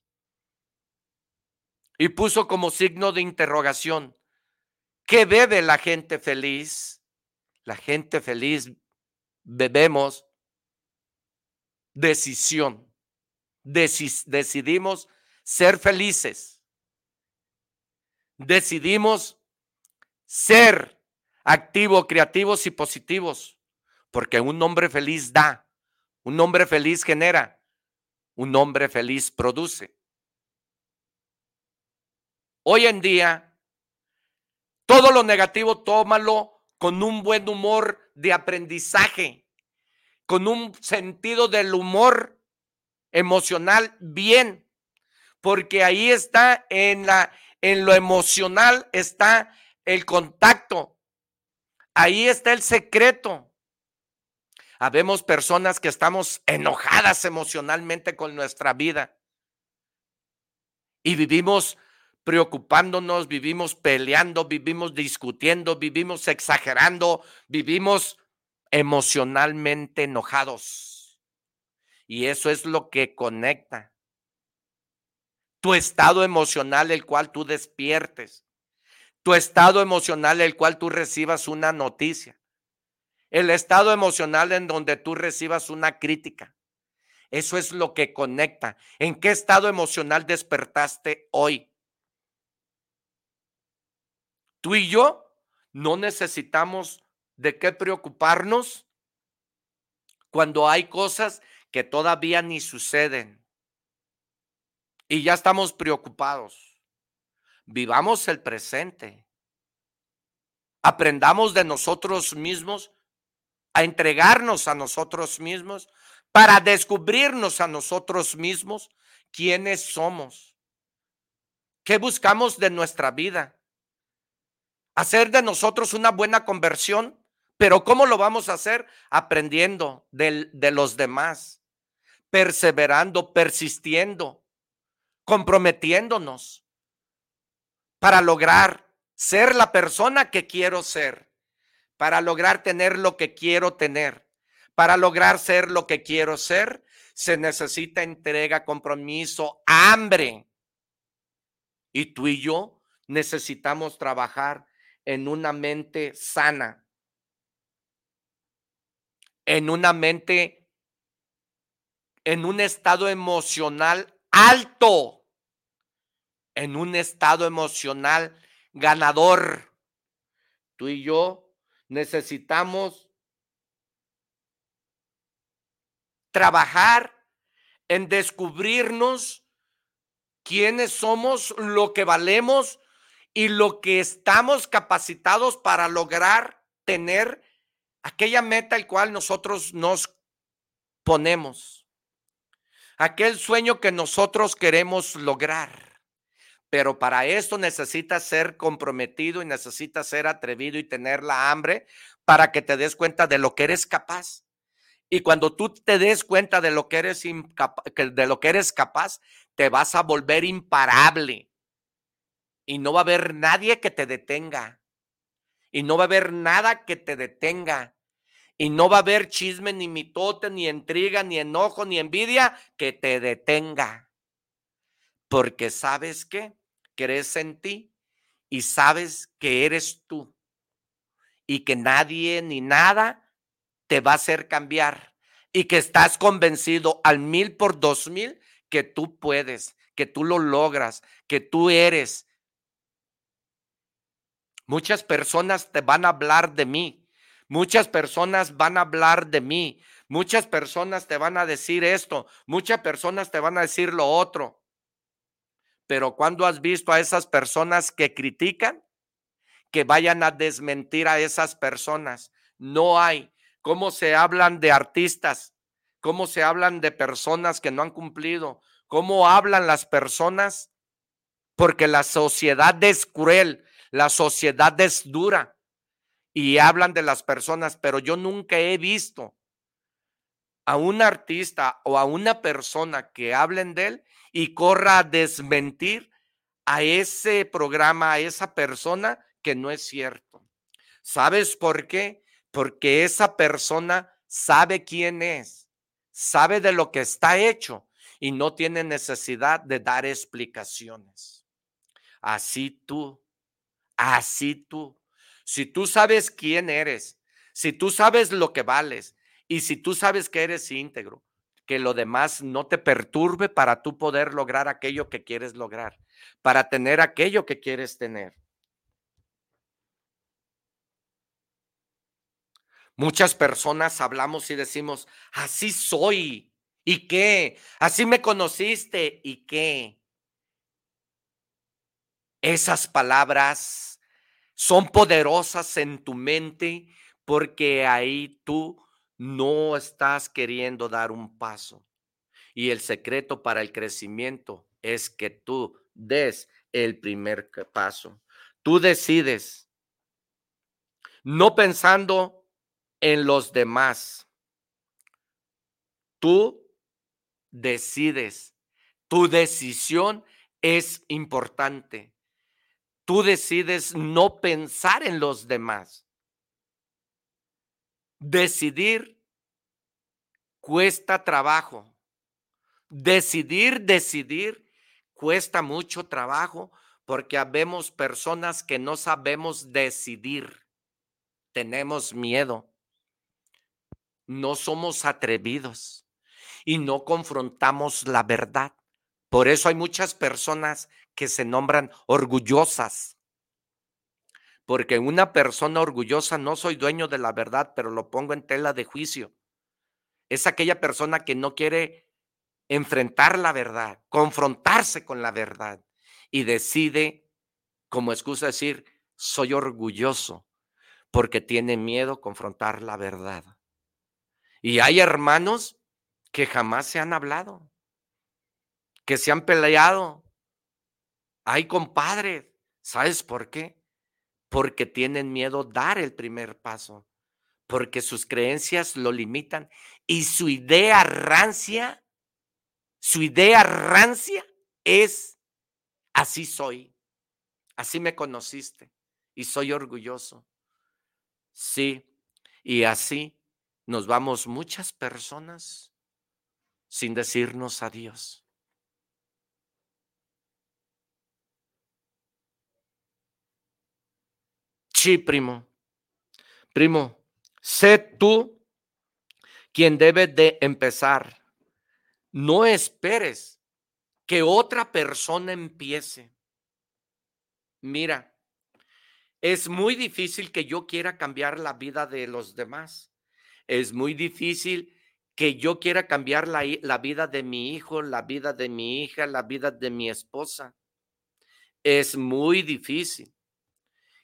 Y 1.99 2.11
puso 2.11 2.49
como 2.49 2.71
signo 2.71 3.13
de 3.13 3.21
interrogación, 3.21 4.17
¿qué 5.07 5.25
bebe 5.25 5.61
la 5.63 5.79
gente 5.79 6.19
feliz? 6.19 7.03
La 7.65 7.77
gente 7.77 8.21
feliz 8.21 8.73
bebemos 9.43 10.25
decisión. 11.93 12.91
decidimos 13.63 15.09
ser 15.43 15.79
felices 15.79 16.50
decidimos 18.47 19.39
ser 20.25 20.99
activos, 21.45 22.07
creativos 22.07 22.67
y 22.67 22.71
positivos, 22.71 23.59
porque 24.11 24.41
un 24.41 24.61
hombre 24.63 24.89
feliz 24.89 25.33
da, 25.33 25.69
un 26.23 26.39
hombre 26.41 26.67
feliz 26.67 27.05
genera, 27.05 27.63
un 28.35 28.55
hombre 28.57 28.89
feliz 28.89 29.31
produce. 29.31 29.95
Hoy 32.63 32.87
en 32.87 33.01
día, 33.01 33.59
todo 34.87 35.11
lo 35.13 35.23
negativo 35.23 35.83
tómalo 35.83 36.63
con 36.79 37.03
un 37.03 37.23
buen 37.23 37.49
humor 37.49 38.11
de 38.15 38.33
aprendizaje, 38.33 39.47
con 40.25 40.49
un 40.49 40.75
sentido 40.83 41.49
del 41.49 41.75
humor 41.75 42.41
emocional 43.13 43.97
bien, 44.01 44.67
porque 45.41 45.85
ahí 45.85 46.11
está 46.11 46.67
en 46.71 47.07
la 47.07 47.33
en 47.61 47.85
lo 47.85 47.95
emocional 47.95 48.89
está 48.93 49.55
el 49.85 50.05
contacto. 50.05 50.97
Ahí 51.95 52.29
está 52.29 52.53
el 52.53 52.63
secreto. 52.63 53.51
Habemos 54.79 55.23
personas 55.23 55.81
que 55.81 55.89
estamos 55.89 56.43
enojadas 56.47 57.25
emocionalmente 57.25 58.17
con 58.17 58.35
nuestra 58.35 58.73
vida 58.73 59.15
y 61.03 61.17
vivimos 61.17 61.77
preocupándonos, 62.25 63.29
vivimos 63.29 63.75
peleando, 63.75 64.47
vivimos 64.47 64.95
discutiendo, 64.95 65.77
vivimos 65.77 66.29
exagerando, 66.29 67.23
vivimos 67.49 68.19
emocionalmente 68.71 70.05
enojados. 70.05 71.21
Y 72.07 72.27
eso 72.27 72.51
es 72.51 72.65
lo 72.65 72.91
que 72.91 73.15
conecta 73.15 73.93
tu 75.61 75.75
estado 75.75 76.25
emocional 76.25 76.91
el 76.91 77.05
cual 77.05 77.31
tú 77.31 77.45
despiertes, 77.45 78.45
tu 79.23 79.35
estado 79.35 79.83
emocional 79.83 80.41
el 80.41 80.57
cual 80.57 80.79
tú 80.79 80.89
recibas 80.89 81.49
una 81.49 81.73
noticia, 81.73 82.41
el 83.31 83.51
estado 83.51 83.93
emocional 83.93 84.53
en 84.53 84.67
donde 84.67 84.97
tú 84.97 85.15
recibas 85.15 85.71
una 85.71 85.99
crítica. 85.99 86.55
Eso 87.31 87.59
es 87.59 87.71
lo 87.71 87.95
que 87.95 88.13
conecta. 88.13 88.77
¿En 88.99 89.15
qué 89.15 89.31
estado 89.31 89.69
emocional 89.69 90.27
despertaste 90.27 91.29
hoy? 91.31 91.71
Tú 94.61 94.75
y 94.75 94.89
yo 94.89 95.33
no 95.73 95.97
necesitamos 95.97 97.05
de 97.37 97.57
qué 97.59 97.73
preocuparnos 97.73 98.87
cuando 100.31 100.69
hay 100.69 100.89
cosas 100.89 101.41
que 101.71 101.85
todavía 101.85 102.43
ni 102.43 102.61
suceden 102.61 103.40
y 105.11 105.25
ya 105.25 105.35
estamos 105.35 105.73
preocupados. 105.73 106.81
Vivamos 107.67 108.29
el 108.29 108.41
presente. 108.41 109.27
Aprendamos 110.83 111.53
de 111.53 111.65
nosotros 111.65 112.35
mismos 112.35 112.93
a 113.75 113.83
entregarnos 113.83 114.69
a 114.69 114.75
nosotros 114.75 115.41
mismos 115.41 115.89
para 116.33 116.61
descubrirnos 116.61 117.61
a 117.61 117.67
nosotros 117.67 118.37
mismos 118.37 118.89
quiénes 119.33 119.85
somos. 119.85 120.57
¿Qué 121.83 121.99
buscamos 121.99 122.59
de 122.59 122.71
nuestra 122.71 123.11
vida? 123.11 123.59
Hacer 124.95 125.33
de 125.33 125.43
nosotros 125.43 125.93
una 125.93 126.13
buena 126.13 126.45
conversión, 126.45 127.19
pero 127.57 127.83
¿cómo 127.83 128.07
lo 128.07 128.17
vamos 128.17 128.49
a 128.49 128.53
hacer? 128.55 128.87
Aprendiendo 129.11 130.07
de, 130.13 130.71
los 130.73 130.97
demás, 130.97 131.63
perseverando, 132.31 133.33
persistiendo, 133.33 134.40
comprometiéndonos 135.31 136.67
para 138.01 138.21
lograr 138.21 138.93
ser 139.15 139.55
la 139.55 139.71
persona 139.71 140.29
que 140.29 140.49
quiero 140.49 140.83
ser, 140.83 141.31
para 141.97 142.21
lograr 142.21 142.65
tener 142.65 142.99
lo 142.99 143.17
que 143.17 143.33
quiero 143.33 143.75
tener, 143.75 144.29
para 144.75 144.97
lograr 144.97 145.39
ser 145.39 145.71
lo 145.71 145.87
que 145.87 146.03
quiero 146.03 146.37
ser, 146.37 146.85
se 147.15 147.37
necesita 147.37 148.03
entrega, 148.03 148.65
compromiso, 148.65 149.63
hambre. 149.67 150.49
Y 151.93 152.07
tú 152.07 152.27
y 152.27 152.41
yo 152.41 152.83
necesitamos 153.07 153.99
trabajar 153.99 154.67
en 155.05 155.29
una 155.29 155.53
mente 155.53 156.13
sana, 156.17 156.85
en 159.47 159.71
una 159.71 159.93
mente, 159.93 160.67
en 162.25 162.45
un 162.45 162.59
estado 162.59 163.09
emocional 163.09 164.13
alto, 164.33 165.20
en 166.55 166.77
un 166.77 166.95
estado 166.95 167.47
emocional 167.47 168.37
ganador. 168.73 169.75
Tú 170.77 170.89
y 170.89 171.03
yo 171.03 171.51
necesitamos 171.89 173.09
trabajar 176.31 177.15
en 177.89 178.09
descubrirnos 178.09 179.45
quiénes 180.43 180.93
somos, 180.93 181.55
lo 181.59 181.93
que 181.93 182.05
valemos 182.05 182.79
y 183.35 183.49
lo 183.49 183.81
que 183.81 184.01
estamos 184.01 184.67
capacitados 184.67 185.57
para 185.57 185.89
lograr 185.89 186.65
tener 186.85 187.43
aquella 188.03 188.43
meta 188.43 188.77
al 188.77 188.87
cual 188.87 189.13
nosotros 189.13 189.75
nos 189.75 190.15
ponemos, 191.05 191.87
aquel 192.97 193.39
sueño 193.39 193.81
que 193.81 193.93
nosotros 193.93 194.57
queremos 194.57 195.17
lograr. 195.17 195.90
Pero 196.71 197.01
para 197.01 197.27
esto 197.27 197.59
necesitas 197.59 198.23
ser 198.23 198.57
comprometido 198.57 199.43
y 199.43 199.45
necesitas 199.45 200.07
ser 200.07 200.29
atrevido 200.29 200.79
y 200.79 200.85
tener 200.85 201.25
la 201.25 201.51
hambre 201.51 201.87
para 202.25 202.53
que 202.53 202.63
te 202.63 202.77
des 202.77 202.95
cuenta 202.95 203.27
de 203.27 203.39
lo 203.39 203.57
que 203.57 203.65
eres 203.65 203.87
capaz. 203.87 204.45
Y 205.11 205.21
cuando 205.21 205.57
tú 205.57 205.75
te 205.75 205.99
des 205.99 206.23
cuenta 206.23 206.61
de 206.61 206.71
lo 206.71 206.89
que 206.89 206.99
eres 206.99 207.23
de 207.25 208.27
lo 208.29 208.39
que 208.39 208.49
eres 208.49 208.73
capaz, 208.73 209.21
te 209.57 209.69
vas 209.69 209.97
a 209.97 210.05
volver 210.05 210.45
imparable. 210.45 211.51
Y 212.65 212.79
no 212.79 212.93
va 212.93 213.01
a 213.01 213.03
haber 213.03 213.35
nadie 213.35 213.81
que 213.81 213.91
te 213.91 214.07
detenga. 214.07 214.81
Y 215.73 215.83
no 215.83 215.97
va 215.97 216.05
a 216.05 216.07
haber 216.07 216.33
nada 216.33 216.85
que 216.85 216.95
te 216.95 217.17
detenga. 217.17 217.97
Y 218.57 218.71
no 218.71 218.89
va 218.89 218.99
a 218.99 219.01
haber 219.01 219.29
chisme, 219.29 219.73
ni 219.73 219.89
mitote, 219.89 220.51
ni 220.51 220.69
intriga, 220.69 221.25
ni 221.25 221.41
enojo, 221.41 221.85
ni 221.85 221.99
envidia 221.99 222.57
que 222.77 222.93
te 222.93 223.19
detenga. 223.19 224.09
Porque 225.29 225.71
sabes 225.71 226.25
que 226.25 226.60
crees 227.01 227.35
en 227.37 227.59
ti 227.59 227.95
y 228.51 228.61
sabes 228.61 229.33
que 229.39 229.65
eres 229.65 230.03
tú. 230.07 230.35
Y 231.47 231.61
que 231.61 231.75
nadie 231.75 232.43
ni 232.43 232.61
nada 232.61 233.27
te 233.87 234.01
va 234.01 234.13
a 234.13 234.17
hacer 234.17 234.49
cambiar 234.49 235.15
y 235.51 235.65
que 235.65 235.79
estás 235.79 236.19
convencido 236.19 237.01
al 237.03 237.19
mil 237.19 237.57
por 237.57 237.81
dos 237.81 238.09
mil 238.09 238.39
que 238.69 238.83
tú 238.83 239.19
puedes, 239.19 239.77
que 239.95 240.05
tú 240.05 240.25
lo 240.25 240.39
logras, 240.39 241.03
que 241.27 241.41
tú 241.41 241.71
eres. 241.71 242.27
Muchas 244.67 245.03
personas 245.03 245.73
te 245.73 245.81
van 245.81 246.05
a 246.05 246.11
hablar 246.11 246.53
de 246.53 246.67
mí. 246.67 247.09
Muchas 247.49 247.89
personas 247.89 248.59
van 248.59 248.77
a 248.77 248.83
hablar 248.83 249.29
de 249.29 249.41
mí. 249.41 249.83
Muchas 250.07 250.47
personas 250.47 251.09
te 251.09 251.17
van 251.17 251.39
a 251.39 251.47
decir 251.47 251.83
esto. 251.83 252.27
Muchas 252.47 252.81
personas 252.81 253.31
te 253.31 253.41
van 253.41 253.57
a 253.57 253.63
decir 253.63 253.93
lo 253.95 254.07
otro. 254.07 254.60
Pero 255.91 256.15
cuando 256.15 256.47
has 256.47 256.61
visto 256.61 256.93
a 256.93 257.01
esas 257.01 257.27
personas 257.27 257.91
que 257.91 258.15
critican, 258.15 258.81
que 259.73 259.83
vayan 259.83 260.23
a 260.23 260.31
desmentir 260.31 261.09
a 261.09 261.19
esas 261.19 261.57
personas, 261.57 262.31
no 262.59 263.01
hay. 263.01 263.35
Cómo 263.61 263.91
se 263.91 264.15
hablan 264.15 264.61
de 264.61 264.71
artistas, 264.71 265.53
cómo 265.99 266.29
se 266.29 266.45
hablan 266.45 266.81
de 266.81 266.93
personas 266.93 267.61
que 267.61 267.73
no 267.73 267.83
han 267.83 267.91
cumplido, 267.91 268.61
cómo 268.87 269.29
hablan 269.29 269.67
las 269.67 269.85
personas, 269.85 270.71
porque 271.57 271.89
la 271.89 272.05
sociedad 272.05 272.81
es 272.85 273.05
cruel, 273.05 273.65
la 273.91 274.11
sociedad 274.11 274.81
es 274.81 275.11
dura 275.11 275.57
y 276.33 276.59
hablan 276.59 276.93
de 276.93 277.03
las 277.03 277.25
personas, 277.25 277.77
pero 277.77 277.99
yo 277.99 278.17
nunca 278.17 278.61
he 278.61 278.79
visto 278.79 279.37
a 280.67 280.77
un 280.77 281.03
artista 281.03 281.81
o 281.85 281.99
a 281.99 282.05
una 282.05 282.43
persona 282.43 283.11
que 283.11 283.35
hablen 283.35 283.75
de 283.75 283.87
él 283.89 284.05
y 284.33 284.55
corra 284.55 284.99
a 284.99 285.03
desmentir 285.05 286.11
a 286.65 286.83
ese 286.83 287.45
programa, 287.45 288.13
a 288.13 288.19
esa 288.21 288.55
persona 288.55 289.25
que 289.43 289.55
no 289.55 289.71
es 289.71 289.83
cierto. 289.83 290.45
¿Sabes 291.03 291.57
por 291.57 291.87
qué? 291.87 292.23
porque 292.51 293.05
esa 293.05 293.37
persona 293.37 294.13
sabe 294.27 294.85
quién 294.85 295.23
es, 295.23 295.69
sabe 296.11 296.61
de 296.61 296.73
lo 296.73 296.91
que 296.91 297.01
está 297.01 297.39
hecho 297.39 297.87
y 298.19 298.33
no 298.33 298.55
tiene 298.55 298.85
necesidad 298.85 299.61
de 299.61 299.81
dar 299.81 300.05
explicaciones. 300.05 301.47
Así 302.21 302.83
tú, 302.87 303.23
así 303.97 304.55
tú. 304.55 304.99
Si 305.45 305.67
tú 305.67 305.87
sabes 305.87 306.31
quién 306.31 306.71
eres, 306.71 307.19
si 307.53 307.73
tú 307.73 307.91
sabes 307.91 308.31
lo 308.31 308.53
que 308.53 308.63
vales 308.63 309.17
y 309.49 309.61
si 309.61 309.77
tú 309.77 309.95
sabes 309.95 310.29
que 310.29 310.43
eres 310.43 310.71
íntegro, 310.71 311.25
que 311.71 311.79
lo 311.79 311.95
demás 311.95 312.43
no 312.43 312.67
te 312.67 312.79
perturbe 312.79 313.49
para 313.49 313.81
tú 313.81 313.97
poder 313.97 314.35
lograr 314.35 314.67
aquello 314.67 315.09
que 315.09 315.23
quieres 315.23 315.55
lograr, 315.55 316.01
para 316.43 316.69
tener 316.69 317.01
aquello 317.01 317.47
que 317.47 317.61
quieres 317.61 317.97
tener. 317.97 318.37
Muchas 322.97 323.37
personas 323.37 324.01
hablamos 324.01 324.51
y 324.51 324.57
decimos, 324.57 325.07
así 325.31 325.71
soy. 325.71 326.53
¿Y 326.85 327.07
qué? 327.07 327.57
Así 327.79 328.05
me 328.05 328.21
conociste. 328.21 329.21
¿Y 329.23 329.47
qué? 329.47 330.03
Esas 332.43 332.89
palabras 332.89 334.01
son 334.57 334.89
poderosas 334.89 335.77
en 335.77 336.03
tu 336.03 336.15
mente 336.15 336.89
porque 337.25 337.87
ahí 337.87 338.41
tú 338.43 338.85
no 339.21 339.77
estás 339.77 340.31
queriendo 340.31 340.89
dar 340.89 341.13
un 341.13 341.37
paso. 341.37 341.85
Y 342.55 342.71
el 342.71 342.81
secreto 342.81 343.43
para 343.43 343.61
el 343.61 343.71
crecimiento 343.71 344.67
es 344.81 345.11
que 345.11 345.29
tú 345.29 345.79
des 345.93 346.49
el 346.73 346.99
primer 346.99 347.51
paso. 347.71 348.19
Tú 348.63 348.81
decides, 348.81 349.69
no 351.23 351.55
pensando 351.55 352.47
en 352.99 353.27
los 353.27 353.53
demás. 353.53 354.27
Tú 356.19 356.67
decides. 357.51 358.55
Tu 359.07 359.29
decisión 359.29 360.25
es 360.63 361.05
importante. 361.09 362.15
Tú 363.05 363.23
decides 363.23 363.95
no 363.95 364.41
pensar 364.41 365.07
en 365.07 365.21
los 365.21 365.47
demás. 365.47 366.07
Decidir 368.21 369.21
cuesta 370.61 371.25
trabajo. 371.25 371.93
Decidir, 372.89 373.81
decidir 373.81 374.65
cuesta 375.15 375.63
mucho 375.63 376.05
trabajo 376.07 376.71
porque 377.05 377.37
habemos 377.37 377.91
personas 377.91 378.63
que 378.63 378.79
no 378.79 378.97
sabemos 378.97 379.73
decidir. 379.73 380.65
Tenemos 381.53 382.15
miedo 382.15 382.71
no 384.31 384.55
somos 384.55 385.05
atrevidos 385.07 386.07
y 386.65 386.79
no 386.79 387.05
confrontamos 387.05 388.07
la 388.07 388.23
verdad. 388.23 388.73
Por 389.29 389.49
eso 389.49 389.69
hay 389.69 389.75
muchas 389.75 390.15
personas 390.15 390.89
que 391.17 391.27
se 391.27 391.45
nombran 391.45 391.91
orgullosas. 392.07 393.17
Porque 394.71 395.01
una 395.01 395.33
persona 395.33 395.81
orgullosa 395.81 396.39
no 396.39 396.55
soy 396.55 396.77
dueño 396.77 397.09
de 397.09 397.19
la 397.19 397.33
verdad, 397.33 397.73
pero 397.75 397.91
lo 397.91 398.09
pongo 398.09 398.35
en 398.35 398.47
tela 398.47 398.73
de 398.73 398.85
juicio. 398.85 399.35
Es 400.29 400.47
aquella 400.47 400.81
persona 400.81 401.25
que 401.25 401.35
no 401.35 401.57
quiere 401.57 402.09
enfrentar 402.69 403.37
la 403.37 403.53
verdad, 403.53 404.01
confrontarse 404.09 405.05
con 405.05 405.23
la 405.23 405.33
verdad 405.33 405.85
y 406.31 406.45
decide 406.45 407.29
como 407.89 408.13
excusa 408.13 408.47
decir, 408.47 408.85
soy 409.17 409.55
orgulloso 409.55 410.47
porque 411.11 411.41
tiene 411.41 411.77
miedo 411.77 412.21
confrontar 412.21 412.81
la 412.81 412.97
verdad. 412.97 413.43
Y 414.63 414.79
hay 414.79 415.01
hermanos 415.01 415.81
que 416.31 416.47
jamás 416.47 416.87
se 416.87 417.01
han 417.01 417.13
hablado, 417.13 417.69
que 419.05 419.19
se 419.19 419.33
han 419.33 419.45
peleado. 419.45 420.25
Hay 421.45 421.67
compadres. 421.67 422.47
¿Sabes 422.83 423.25
por 423.25 423.51
qué? 423.51 423.80
Porque 424.51 424.85
tienen 424.85 425.33
miedo 425.33 425.65
dar 425.65 425.97
el 425.97 426.13
primer 426.13 426.61
paso, 426.61 427.07
porque 427.67 428.03
sus 428.03 428.27
creencias 428.27 428.97
lo 428.97 429.13
limitan 429.13 429.71
y 430.07 430.25
su 430.25 430.51
idea 430.51 431.03
rancia, 431.05 432.05
su 433.01 433.23
idea 433.23 433.63
rancia 433.63 434.45
es, 434.85 435.39
así 436.13 436.45
soy, 436.45 436.95
así 437.77 438.01
me 438.01 438.15
conociste 438.15 438.93
y 439.35 439.45
soy 439.45 439.73
orgulloso. 439.73 440.47
Sí, 441.53 442.05
y 442.63 442.83
así 442.83 443.39
nos 443.87 444.07
vamos 444.07 444.47
muchas 444.47 444.93
personas 444.93 445.93
sin 446.89 447.15
decirnos 447.15 447.83
adiós. 447.83 448.45
Sí, 455.03 455.17
primo. 455.17 455.67
Primo, 456.75 457.25
sé 457.63 457.97
tú 457.97 458.63
quien 459.73 459.97
debe 459.97 460.27
de 460.27 460.59
empezar. 460.61 461.43
No 462.33 462.67
esperes 462.67 463.63
que 464.27 464.43
otra 464.43 464.93
persona 464.93 465.53
empiece. 465.53 466.35
Mira, 467.81 468.37
es 469.41 469.71
muy 469.71 469.95
difícil 469.95 470.53
que 470.53 470.67
yo 470.67 470.87
quiera 470.87 471.17
cambiar 471.17 471.59
la 471.59 471.73
vida 471.73 472.07
de 472.07 472.27
los 472.27 472.55
demás. 472.55 473.11
Es 473.67 473.95
muy 473.95 474.13
difícil 474.13 474.95
que 475.35 475.55
yo 475.55 475.81
quiera 475.81 476.07
cambiar 476.07 476.47
la, 476.47 476.63
la, 476.83 476.99
vida 476.99 477.27
de 477.27 477.43
mi 477.43 477.75
hijo, 477.75 478.03
la 478.03 478.21
vida 478.21 478.53
de 478.53 478.69
mi 478.69 479.03
hija, 479.05 479.27
la 479.27 479.45
vida 479.45 479.71
de 479.71 479.89
mi 479.89 480.11
esposa. 480.11 480.77
Es 481.83 482.19
muy 482.19 482.61
difícil. 482.61 483.33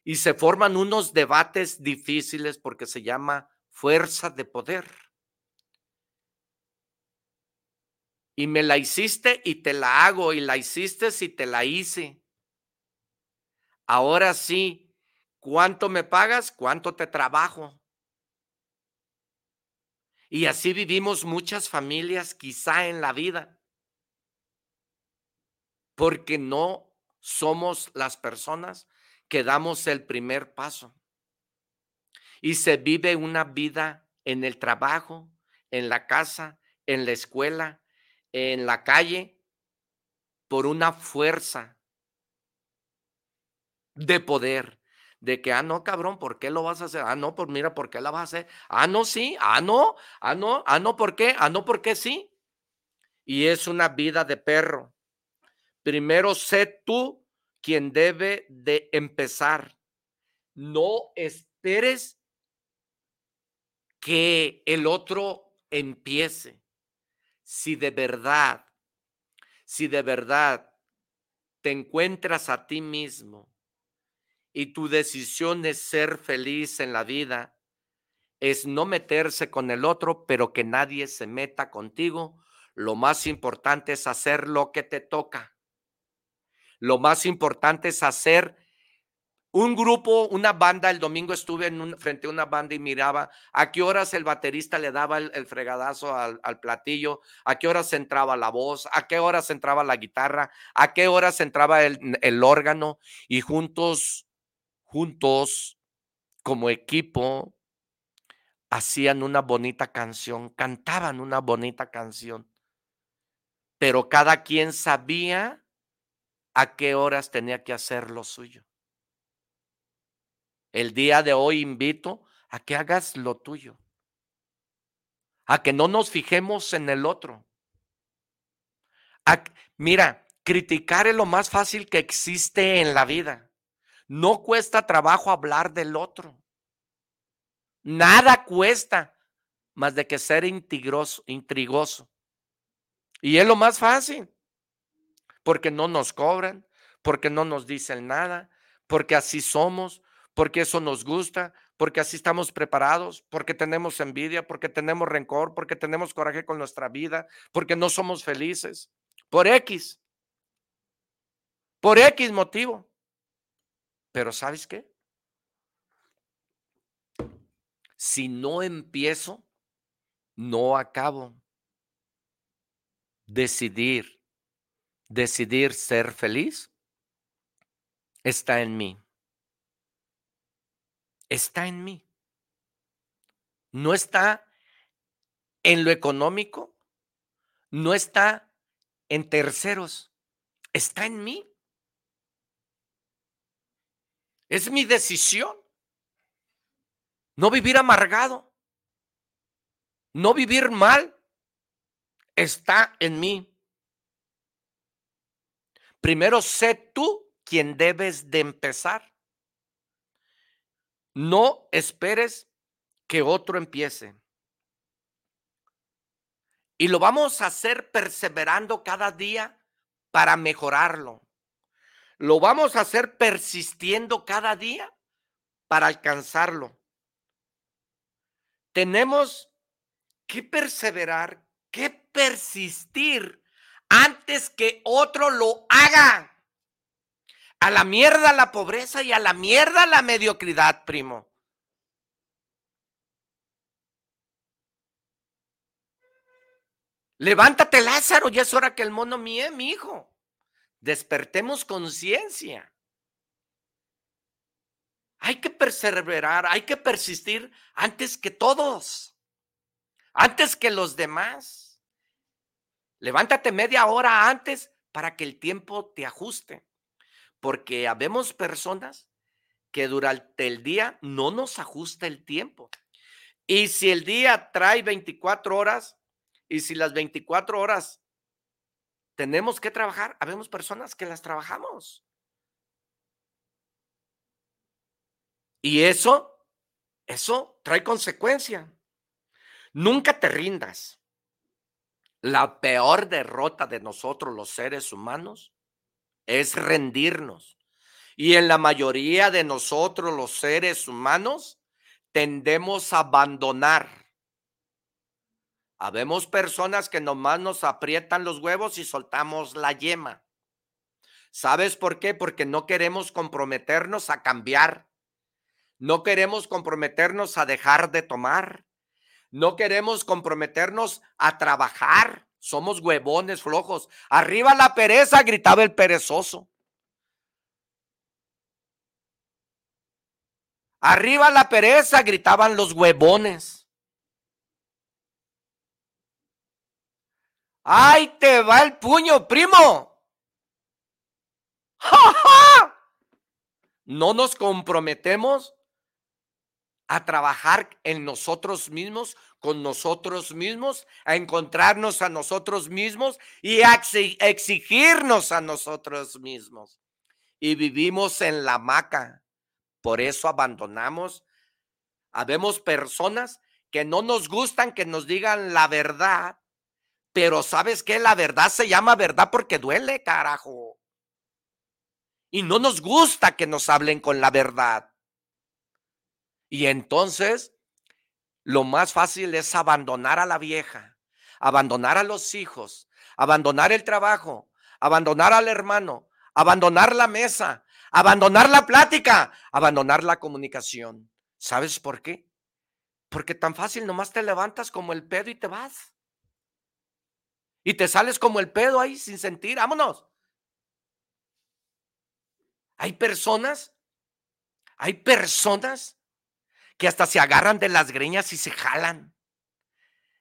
Y 0.08 0.14
se 0.14 0.34
forman 0.34 0.76
unos 0.76 1.12
debates 1.12 1.82
difíciles 1.82 2.58
porque 2.58 2.86
se 2.86 3.02
llama 3.02 3.50
fuerza 3.70 4.30
de 4.30 4.44
poder. 4.44 4.88
Y 8.36 8.46
me 8.46 8.62
la 8.62 8.78
hiciste 8.78 9.42
y 9.44 9.62
te 9.62 9.72
la 9.72 10.06
hago, 10.06 10.32
y 10.32 10.38
la 10.38 10.56
hiciste 10.56 11.08
y 11.20 11.28
te 11.30 11.44
la 11.44 11.64
hice. 11.64 12.22
Ahora 13.88 14.32
sí, 14.34 14.94
¿cuánto 15.40 15.88
me 15.88 16.04
pagas? 16.04 16.52
¿Cuánto 16.52 16.94
te 16.94 17.08
trabajo? 17.08 17.76
Y 20.28 20.46
así 20.46 20.72
vivimos 20.72 21.24
muchas 21.24 21.68
familias 21.68 22.32
quizá 22.32 22.86
en 22.86 23.00
la 23.00 23.12
vida, 23.12 23.58
porque 25.96 26.38
no 26.38 26.94
somos 27.18 27.90
las 27.94 28.16
personas 28.16 28.86
que 29.28 29.44
damos 29.44 29.86
el 29.86 30.04
primer 30.04 30.54
paso. 30.54 30.94
Y 32.40 32.54
se 32.54 32.76
vive 32.76 33.16
una 33.16 33.44
vida 33.44 34.08
en 34.24 34.44
el 34.44 34.58
trabajo, 34.58 35.30
en 35.70 35.88
la 35.88 36.06
casa, 36.06 36.58
en 36.86 37.06
la 37.06 37.12
escuela, 37.12 37.80
en 38.32 38.66
la 38.66 38.84
calle, 38.84 39.40
por 40.48 40.66
una 40.66 40.92
fuerza 40.92 41.76
de 43.94 44.20
poder, 44.20 44.78
de 45.20 45.40
que, 45.40 45.52
ah, 45.52 45.62
no, 45.62 45.82
cabrón, 45.82 46.18
¿por 46.18 46.38
qué 46.38 46.50
lo 46.50 46.62
vas 46.62 46.82
a 46.82 46.84
hacer? 46.84 47.02
Ah, 47.04 47.16
no, 47.16 47.34
pues 47.34 47.48
mira, 47.48 47.74
¿por 47.74 47.90
qué 47.90 48.00
la 48.00 48.10
vas 48.10 48.20
a 48.20 48.38
hacer? 48.38 48.48
Ah, 48.68 48.86
no, 48.86 49.04
sí, 49.04 49.36
ah, 49.40 49.60
no, 49.60 49.96
ah, 50.20 50.34
no, 50.34 50.62
ah, 50.66 50.78
no, 50.78 50.96
¿por 50.96 51.16
qué? 51.16 51.34
Ah, 51.38 51.48
no, 51.48 51.64
¿por 51.64 51.82
qué 51.82 51.96
sí? 51.96 52.30
Y 53.24 53.46
es 53.46 53.66
una 53.66 53.88
vida 53.88 54.24
de 54.24 54.36
perro. 54.36 54.94
Primero 55.82 56.34
sé 56.34 56.82
tú 56.84 57.25
quien 57.66 57.92
debe 57.92 58.46
de 58.48 58.88
empezar. 58.92 59.76
No 60.54 61.10
esperes 61.16 62.16
que 63.98 64.62
el 64.66 64.86
otro 64.86 65.58
empiece. 65.68 66.62
Si 67.42 67.74
de 67.74 67.90
verdad, 67.90 68.66
si 69.64 69.88
de 69.88 70.02
verdad 70.02 70.70
te 71.60 71.72
encuentras 71.72 72.50
a 72.50 72.68
ti 72.68 72.80
mismo 72.80 73.52
y 74.52 74.66
tu 74.66 74.88
decisión 74.88 75.66
es 75.66 75.82
ser 75.82 76.18
feliz 76.18 76.78
en 76.78 76.92
la 76.92 77.02
vida, 77.02 77.58
es 78.38 78.64
no 78.64 78.86
meterse 78.86 79.50
con 79.50 79.72
el 79.72 79.84
otro, 79.84 80.24
pero 80.24 80.52
que 80.52 80.62
nadie 80.62 81.08
se 81.08 81.26
meta 81.26 81.72
contigo. 81.72 82.40
Lo 82.76 82.94
más 82.94 83.26
importante 83.26 83.94
es 83.94 84.06
hacer 84.06 84.46
lo 84.46 84.70
que 84.70 84.84
te 84.84 85.00
toca. 85.00 85.55
Lo 86.86 86.98
más 86.98 87.26
importante 87.26 87.88
es 87.88 88.04
hacer 88.04 88.54
un 89.50 89.74
grupo, 89.74 90.28
una 90.28 90.52
banda, 90.52 90.88
el 90.88 91.00
domingo 91.00 91.32
estuve 91.32 91.66
en 91.66 91.98
frente 91.98 92.28
a 92.28 92.30
una 92.30 92.44
banda 92.44 92.76
y 92.76 92.78
miraba 92.78 93.28
a 93.52 93.72
qué 93.72 93.82
horas 93.82 94.14
el 94.14 94.22
baterista 94.22 94.78
le 94.78 94.92
daba 94.92 95.18
el, 95.18 95.46
fregadazo 95.46 96.14
al, 96.14 96.60
platillo, 96.60 97.22
a 97.44 97.58
qué 97.58 97.66
horas 97.66 97.92
entraba 97.92 98.36
la 98.36 98.50
voz, 98.50 98.86
a 98.92 99.08
qué 99.08 99.18
horas 99.18 99.50
entraba 99.50 99.82
la 99.82 99.96
guitarra, 99.96 100.52
a 100.74 100.94
qué 100.94 101.08
horas 101.08 101.40
entraba 101.40 101.82
el, 101.82 102.18
el 102.22 102.44
órgano. 102.44 103.00
Y 103.26 103.40
juntos 103.40 104.28
juntos 104.84 105.80
como 106.44 106.70
equipo 106.70 107.52
hacían 108.70 109.24
una 109.24 109.40
bonita 109.42 109.90
canción, 109.90 110.50
cantaban 110.50 111.18
una 111.18 111.40
bonita 111.40 111.90
canción, 111.90 112.48
pero 113.78 114.08
cada 114.08 114.44
quien 114.44 114.72
sabía 114.72 115.65
a 116.58 116.74
qué 116.74 116.94
horas 116.94 117.30
tenía 117.30 117.62
que 117.62 117.74
hacer 117.74 118.10
lo 118.10 118.24
suyo. 118.24 118.64
El 120.72 120.94
día 120.94 121.22
de 121.22 121.34
hoy 121.34 121.60
invito 121.60 122.24
a 122.48 122.60
que 122.60 122.74
hagas 122.74 123.14
lo 123.14 123.36
tuyo, 123.36 123.76
a 125.44 125.62
que 125.62 125.74
no 125.74 125.86
nos 125.86 126.08
fijemos 126.08 126.72
en 126.72 126.88
el 126.88 127.04
otro. 127.04 127.44
mira, 129.76 130.26
criticar 130.44 131.06
es 131.06 131.14
lo 131.14 131.26
más 131.26 131.50
fácil 131.50 131.90
que 131.90 131.98
existe 131.98 132.80
en 132.80 132.94
la 132.94 133.04
vida. 133.04 133.50
No 134.08 134.42
cuesta 134.42 134.86
trabajo 134.86 135.30
hablar 135.30 135.74
del 135.74 135.94
otro. 135.94 136.42
Nada 137.82 138.44
cuesta 138.44 139.14
más 139.74 139.94
de 139.94 140.06
que 140.06 140.18
ser 140.18 140.46
intrigoso, 140.46 141.22
intrigoso. 141.26 142.10
Y 143.20 143.36
es 143.36 143.46
lo 143.46 143.56
más 143.56 143.78
fácil, 143.78 144.34
porque 145.46 145.70
no 145.70 145.86
nos 145.86 146.12
cobran, 146.12 146.66
porque 147.02 147.30
no 147.30 147.44
nos 147.44 147.68
dicen 147.68 148.08
nada, 148.08 148.50
porque 148.88 149.14
así 149.14 149.40
somos, 149.40 150.02
porque 150.34 150.62
eso 150.62 150.80
nos 150.80 151.04
gusta, 151.04 151.54
porque 151.76 152.00
así 152.00 152.16
estamos 152.16 152.50
preparados, 152.50 153.22
porque 153.28 153.54
tenemos 153.54 154.00
envidia, 154.00 154.44
porque 154.44 154.68
tenemos 154.68 155.06
rencor, 155.06 155.54
porque 155.54 155.76
tenemos 155.76 156.12
coraje 156.12 156.44
con 156.44 156.58
nuestra 156.58 156.88
vida, 156.88 157.28
porque 157.52 157.76
no 157.76 157.90
somos 157.90 158.24
felices, 158.24 158.90
por 159.30 159.46
X, 159.46 160.00
por 161.78 161.96
X 161.96 162.32
motivo. 162.32 162.90
Pero 164.10 164.32
¿sabes 164.32 164.66
qué? 164.66 164.90
Si 167.96 168.26
no 168.26 168.64
empiezo, 168.64 169.46
no 170.34 170.76
acabo. 170.76 171.40
Decidir, 173.26 174.15
decidir 175.08 175.74
ser 175.74 176.12
feliz, 176.12 176.72
está 178.22 178.60
en 178.60 178.76
mí. 178.76 179.02
Está 181.28 181.66
en 181.66 181.84
mí. 181.84 182.06
No 183.72 183.94
está 183.94 184.46
en 185.62 185.84
lo 185.84 185.90
económico, 185.90 186.76
no 187.70 187.92
está 187.92 188.50
en 189.08 189.28
terceros, 189.28 190.12
está 190.72 191.06
en 191.06 191.22
mí. 191.24 191.48
Es 194.48 194.70
mi 194.70 194.84
decisión. 194.84 195.56
No 197.36 197.50
vivir 197.50 197.76
amargado. 197.76 198.52
No 200.14 200.34
vivir 200.34 200.70
mal. 200.70 201.14
Está 202.36 202.96
en 203.00 203.20
mí. 203.20 203.55
Primero 206.00 206.42
sé 206.42 206.74
tú 206.74 207.32
quien 207.44 207.76
debes 207.76 208.30
de 208.30 208.40
empezar. 208.40 209.14
No 211.14 211.68
esperes 211.72 212.48
que 213.06 213.22
otro 213.22 213.56
empiece. 213.56 214.14
Y 216.78 216.88
lo 216.88 216.98
vamos 216.98 217.40
a 217.40 217.46
hacer 217.46 217.90
perseverando 217.90 218.84
cada 218.84 219.10
día 219.10 219.58
para 220.10 220.36
mejorarlo. 220.36 221.22
Lo 222.18 222.40
vamos 222.40 222.76
a 222.76 222.80
hacer 222.80 223.16
persistiendo 223.16 224.24
cada 224.24 224.56
día 224.56 224.94
para 225.68 225.86
alcanzarlo. 225.86 226.78
Tenemos 228.72 229.50
que 230.26 230.42
perseverar, 230.42 231.46
que 231.70 231.90
persistir 231.90 233.42
antes 233.88 234.50
que 234.50 234.80
otro 234.84 235.30
lo 235.30 235.66
haga. 235.68 236.32
A 237.60 237.70
la 237.70 237.84
mierda 237.84 238.32
la 238.32 238.52
pobreza 238.52 239.02
y 239.02 239.12
a 239.12 239.18
la 239.18 239.32
mierda 239.32 239.86
la 239.86 240.02
mediocridad, 240.02 240.84
primo. 240.84 241.26
Levántate, 247.18 247.80
Lázaro, 247.80 248.28
ya 248.28 248.42
es 248.42 248.52
hora 248.52 248.74
que 248.74 248.82
el 248.82 248.90
mono 248.90 249.16
mie, 249.16 249.50
mi 249.50 249.70
hijo. 249.70 250.14
Despertemos 250.80 251.64
conciencia. 251.64 252.70
Hay 255.18 255.40
que 255.40 255.48
perseverar, 255.48 256.46
hay 256.46 256.62
que 256.62 256.76
persistir 256.76 257.50
antes 257.74 258.18
que 258.18 258.30
todos, 258.30 259.16
antes 260.12 260.54
que 260.56 260.70
los 260.70 260.94
demás. 260.94 261.65
Levántate 262.98 263.52
media 263.52 263.86
hora 263.86 264.28
antes 264.28 264.72
para 264.92 265.16
que 265.16 265.24
el 265.24 265.38
tiempo 265.38 265.92
te 265.94 266.06
ajuste, 266.06 266.66
porque 267.40 267.88
habemos 267.88 268.32
personas 268.32 269.08
que 269.70 269.88
durante 269.88 270.46
el 270.46 270.62
día 270.62 270.98
no 271.02 271.30
nos 271.30 271.58
ajusta 271.58 272.06
el 272.06 272.24
tiempo. 272.24 272.70
Y 273.46 273.68
si 273.68 273.90
el 273.90 274.04
día 274.04 274.50
trae 274.50 274.82
24 274.82 275.56
horas 275.56 275.98
y 276.48 276.60
si 276.60 276.74
las 276.74 276.94
24 276.94 277.60
horas 277.60 278.02
tenemos 279.16 279.60
que 279.60 279.70
trabajar, 279.70 280.16
habemos 280.20 280.48
personas 280.48 280.94
que 280.94 281.06
las 281.06 281.22
trabajamos. 281.22 282.04
Y 285.62 285.82
eso, 285.82 286.38
eso 287.06 287.60
trae 287.62 287.82
consecuencia. 287.82 288.72
Nunca 289.72 290.18
te 290.18 290.28
rindas. 290.28 291.00
La 292.26 292.60
peor 292.60 293.08
derrota 293.08 293.68
de 293.68 293.78
nosotros 293.78 294.34
los 294.34 294.50
seres 294.50 294.92
humanos 294.92 295.54
es 296.26 296.56
rendirnos. 296.56 297.56
Y 298.16 298.34
en 298.34 298.48
la 298.48 298.58
mayoría 298.58 299.30
de 299.30 299.44
nosotros 299.44 300.12
los 300.12 300.32
seres 300.32 300.88
humanos 300.88 301.60
tendemos 302.10 302.92
a 302.92 302.98
abandonar. 302.98 304.10
Habemos 305.78 306.26
personas 306.26 306.88
que 306.88 307.00
nomás 307.00 307.38
nos 307.38 307.62
aprietan 307.62 308.24
los 308.24 308.40
huevos 308.40 308.76
y 308.78 308.84
soltamos 308.84 309.54
la 309.54 309.70
yema. 309.70 310.24
¿Sabes 311.30 311.76
por 311.76 312.00
qué? 312.00 312.12
Porque 312.12 312.44
no 312.44 312.66
queremos 312.66 313.12
comprometernos 313.12 314.10
a 314.10 314.24
cambiar. 314.24 314.88
No 315.78 316.02
queremos 316.02 316.48
comprometernos 316.48 317.38
a 317.38 317.46
dejar 317.46 317.92
de 317.92 318.02
tomar. 318.02 318.65
No 319.36 319.54
queremos 319.54 320.02
comprometernos 320.02 321.02
a 321.18 321.36
trabajar. 321.36 322.26
Somos 322.38 322.80
huevones 322.80 323.42
flojos. 323.42 323.90
Arriba 324.08 324.54
la 324.54 324.74
pereza, 324.74 325.22
gritaba 325.24 325.62
el 325.62 325.74
perezoso. 325.74 326.48
Arriba 330.80 331.30
la 331.30 331.50
pereza, 331.50 332.02
gritaban 332.02 332.56
los 332.56 332.72
huevones. 332.72 333.68
¡Ay, 337.62 338.16
te 338.18 338.40
va 338.40 338.62
el 338.62 338.78
puño, 338.78 339.28
primo! 339.28 340.02
¡Ja, 341.76 342.74
No 343.84 344.14
nos 344.14 344.34
comprometemos 344.34 345.55
a 346.88 347.04
trabajar 347.04 347.70
en 347.84 348.04
nosotros 348.04 348.70
mismos, 348.70 349.16
con 349.40 349.62
nosotros 349.62 350.34
mismos, 350.34 350.86
a 351.04 351.16
encontrarnos 351.16 352.02
a 352.02 352.08
nosotros 352.08 352.68
mismos 352.68 353.18
y 353.42 353.62
a 353.62 353.80
exigirnos 354.20 355.32
a 355.32 355.40
nosotros 355.40 356.18
mismos. 356.20 356.78
Y 357.38 357.54
vivimos 357.54 358.20
en 358.20 358.44
la 358.44 358.58
maca. 358.58 359.22
Por 359.82 360.00
eso 360.00 360.28
abandonamos. 360.28 361.24
Habemos 362.12 362.60
personas 362.60 363.40
que 363.70 363.84
no 363.84 364.02
nos 364.02 364.28
gustan 364.28 364.72
que 364.72 364.86
nos 364.86 365.06
digan 365.06 365.52
la 365.52 365.68
verdad, 365.68 366.38
pero 367.12 367.42
¿sabes 367.42 367.82
qué? 367.82 367.98
La 367.98 368.14
verdad 368.14 368.48
se 368.48 368.68
llama 368.68 368.96
verdad 368.96 369.30
porque 369.30 369.58
duele, 369.58 370.02
carajo. 370.02 370.78
Y 372.30 372.42
no 372.42 372.58
nos 372.58 372.80
gusta 372.80 373.36
que 373.36 373.46
nos 373.46 373.68
hablen 373.68 374.00
con 374.00 374.20
la 374.20 374.30
verdad. 374.30 374.95
Y 376.48 376.66
entonces, 376.66 377.54
lo 378.44 378.64
más 378.64 378.92
fácil 378.92 379.34
es 379.34 379.54
abandonar 379.54 380.18
a 380.18 380.26
la 380.26 380.38
vieja, 380.38 380.96
abandonar 381.40 381.98
a 381.98 382.04
los 382.04 382.34
hijos, 382.34 382.88
abandonar 383.16 383.72
el 383.72 383.84
trabajo, 383.84 384.50
abandonar 384.80 385.32
al 385.32 385.48
hermano, 385.48 386.08
abandonar 386.34 386.94
la 386.94 387.08
mesa, 387.08 387.64
abandonar 387.90 388.48
la 388.48 388.66
plática, 388.66 389.32
abandonar 389.50 390.04
la 390.04 390.20
comunicación. 390.20 391.10
¿Sabes 391.38 391.80
por 391.80 392.02
qué? 392.02 392.28
Porque 393.08 393.34
tan 393.34 393.54
fácil 393.54 393.86
nomás 393.86 394.12
te 394.12 394.22
levantas 394.22 394.70
como 394.70 394.92
el 394.92 395.06
pedo 395.06 395.30
y 395.30 395.34
te 395.34 395.46
vas. 395.46 395.92
Y 397.64 397.74
te 397.74 397.88
sales 397.88 398.18
como 398.18 398.38
el 398.38 398.52
pedo 398.52 398.78
ahí 398.78 398.96
sin 398.96 399.18
sentir, 399.18 399.56
vámonos. 399.56 400.06
Hay 402.76 402.92
personas, 402.92 403.74
hay 404.76 404.94
personas 404.94 405.95
que 406.76 406.88
hasta 406.88 407.06
se 407.06 407.20
agarran 407.20 407.58
de 407.58 407.68
las 407.68 407.90
greñas 407.90 408.32
y 408.32 408.36
se 408.36 408.50
jalan. 408.50 409.14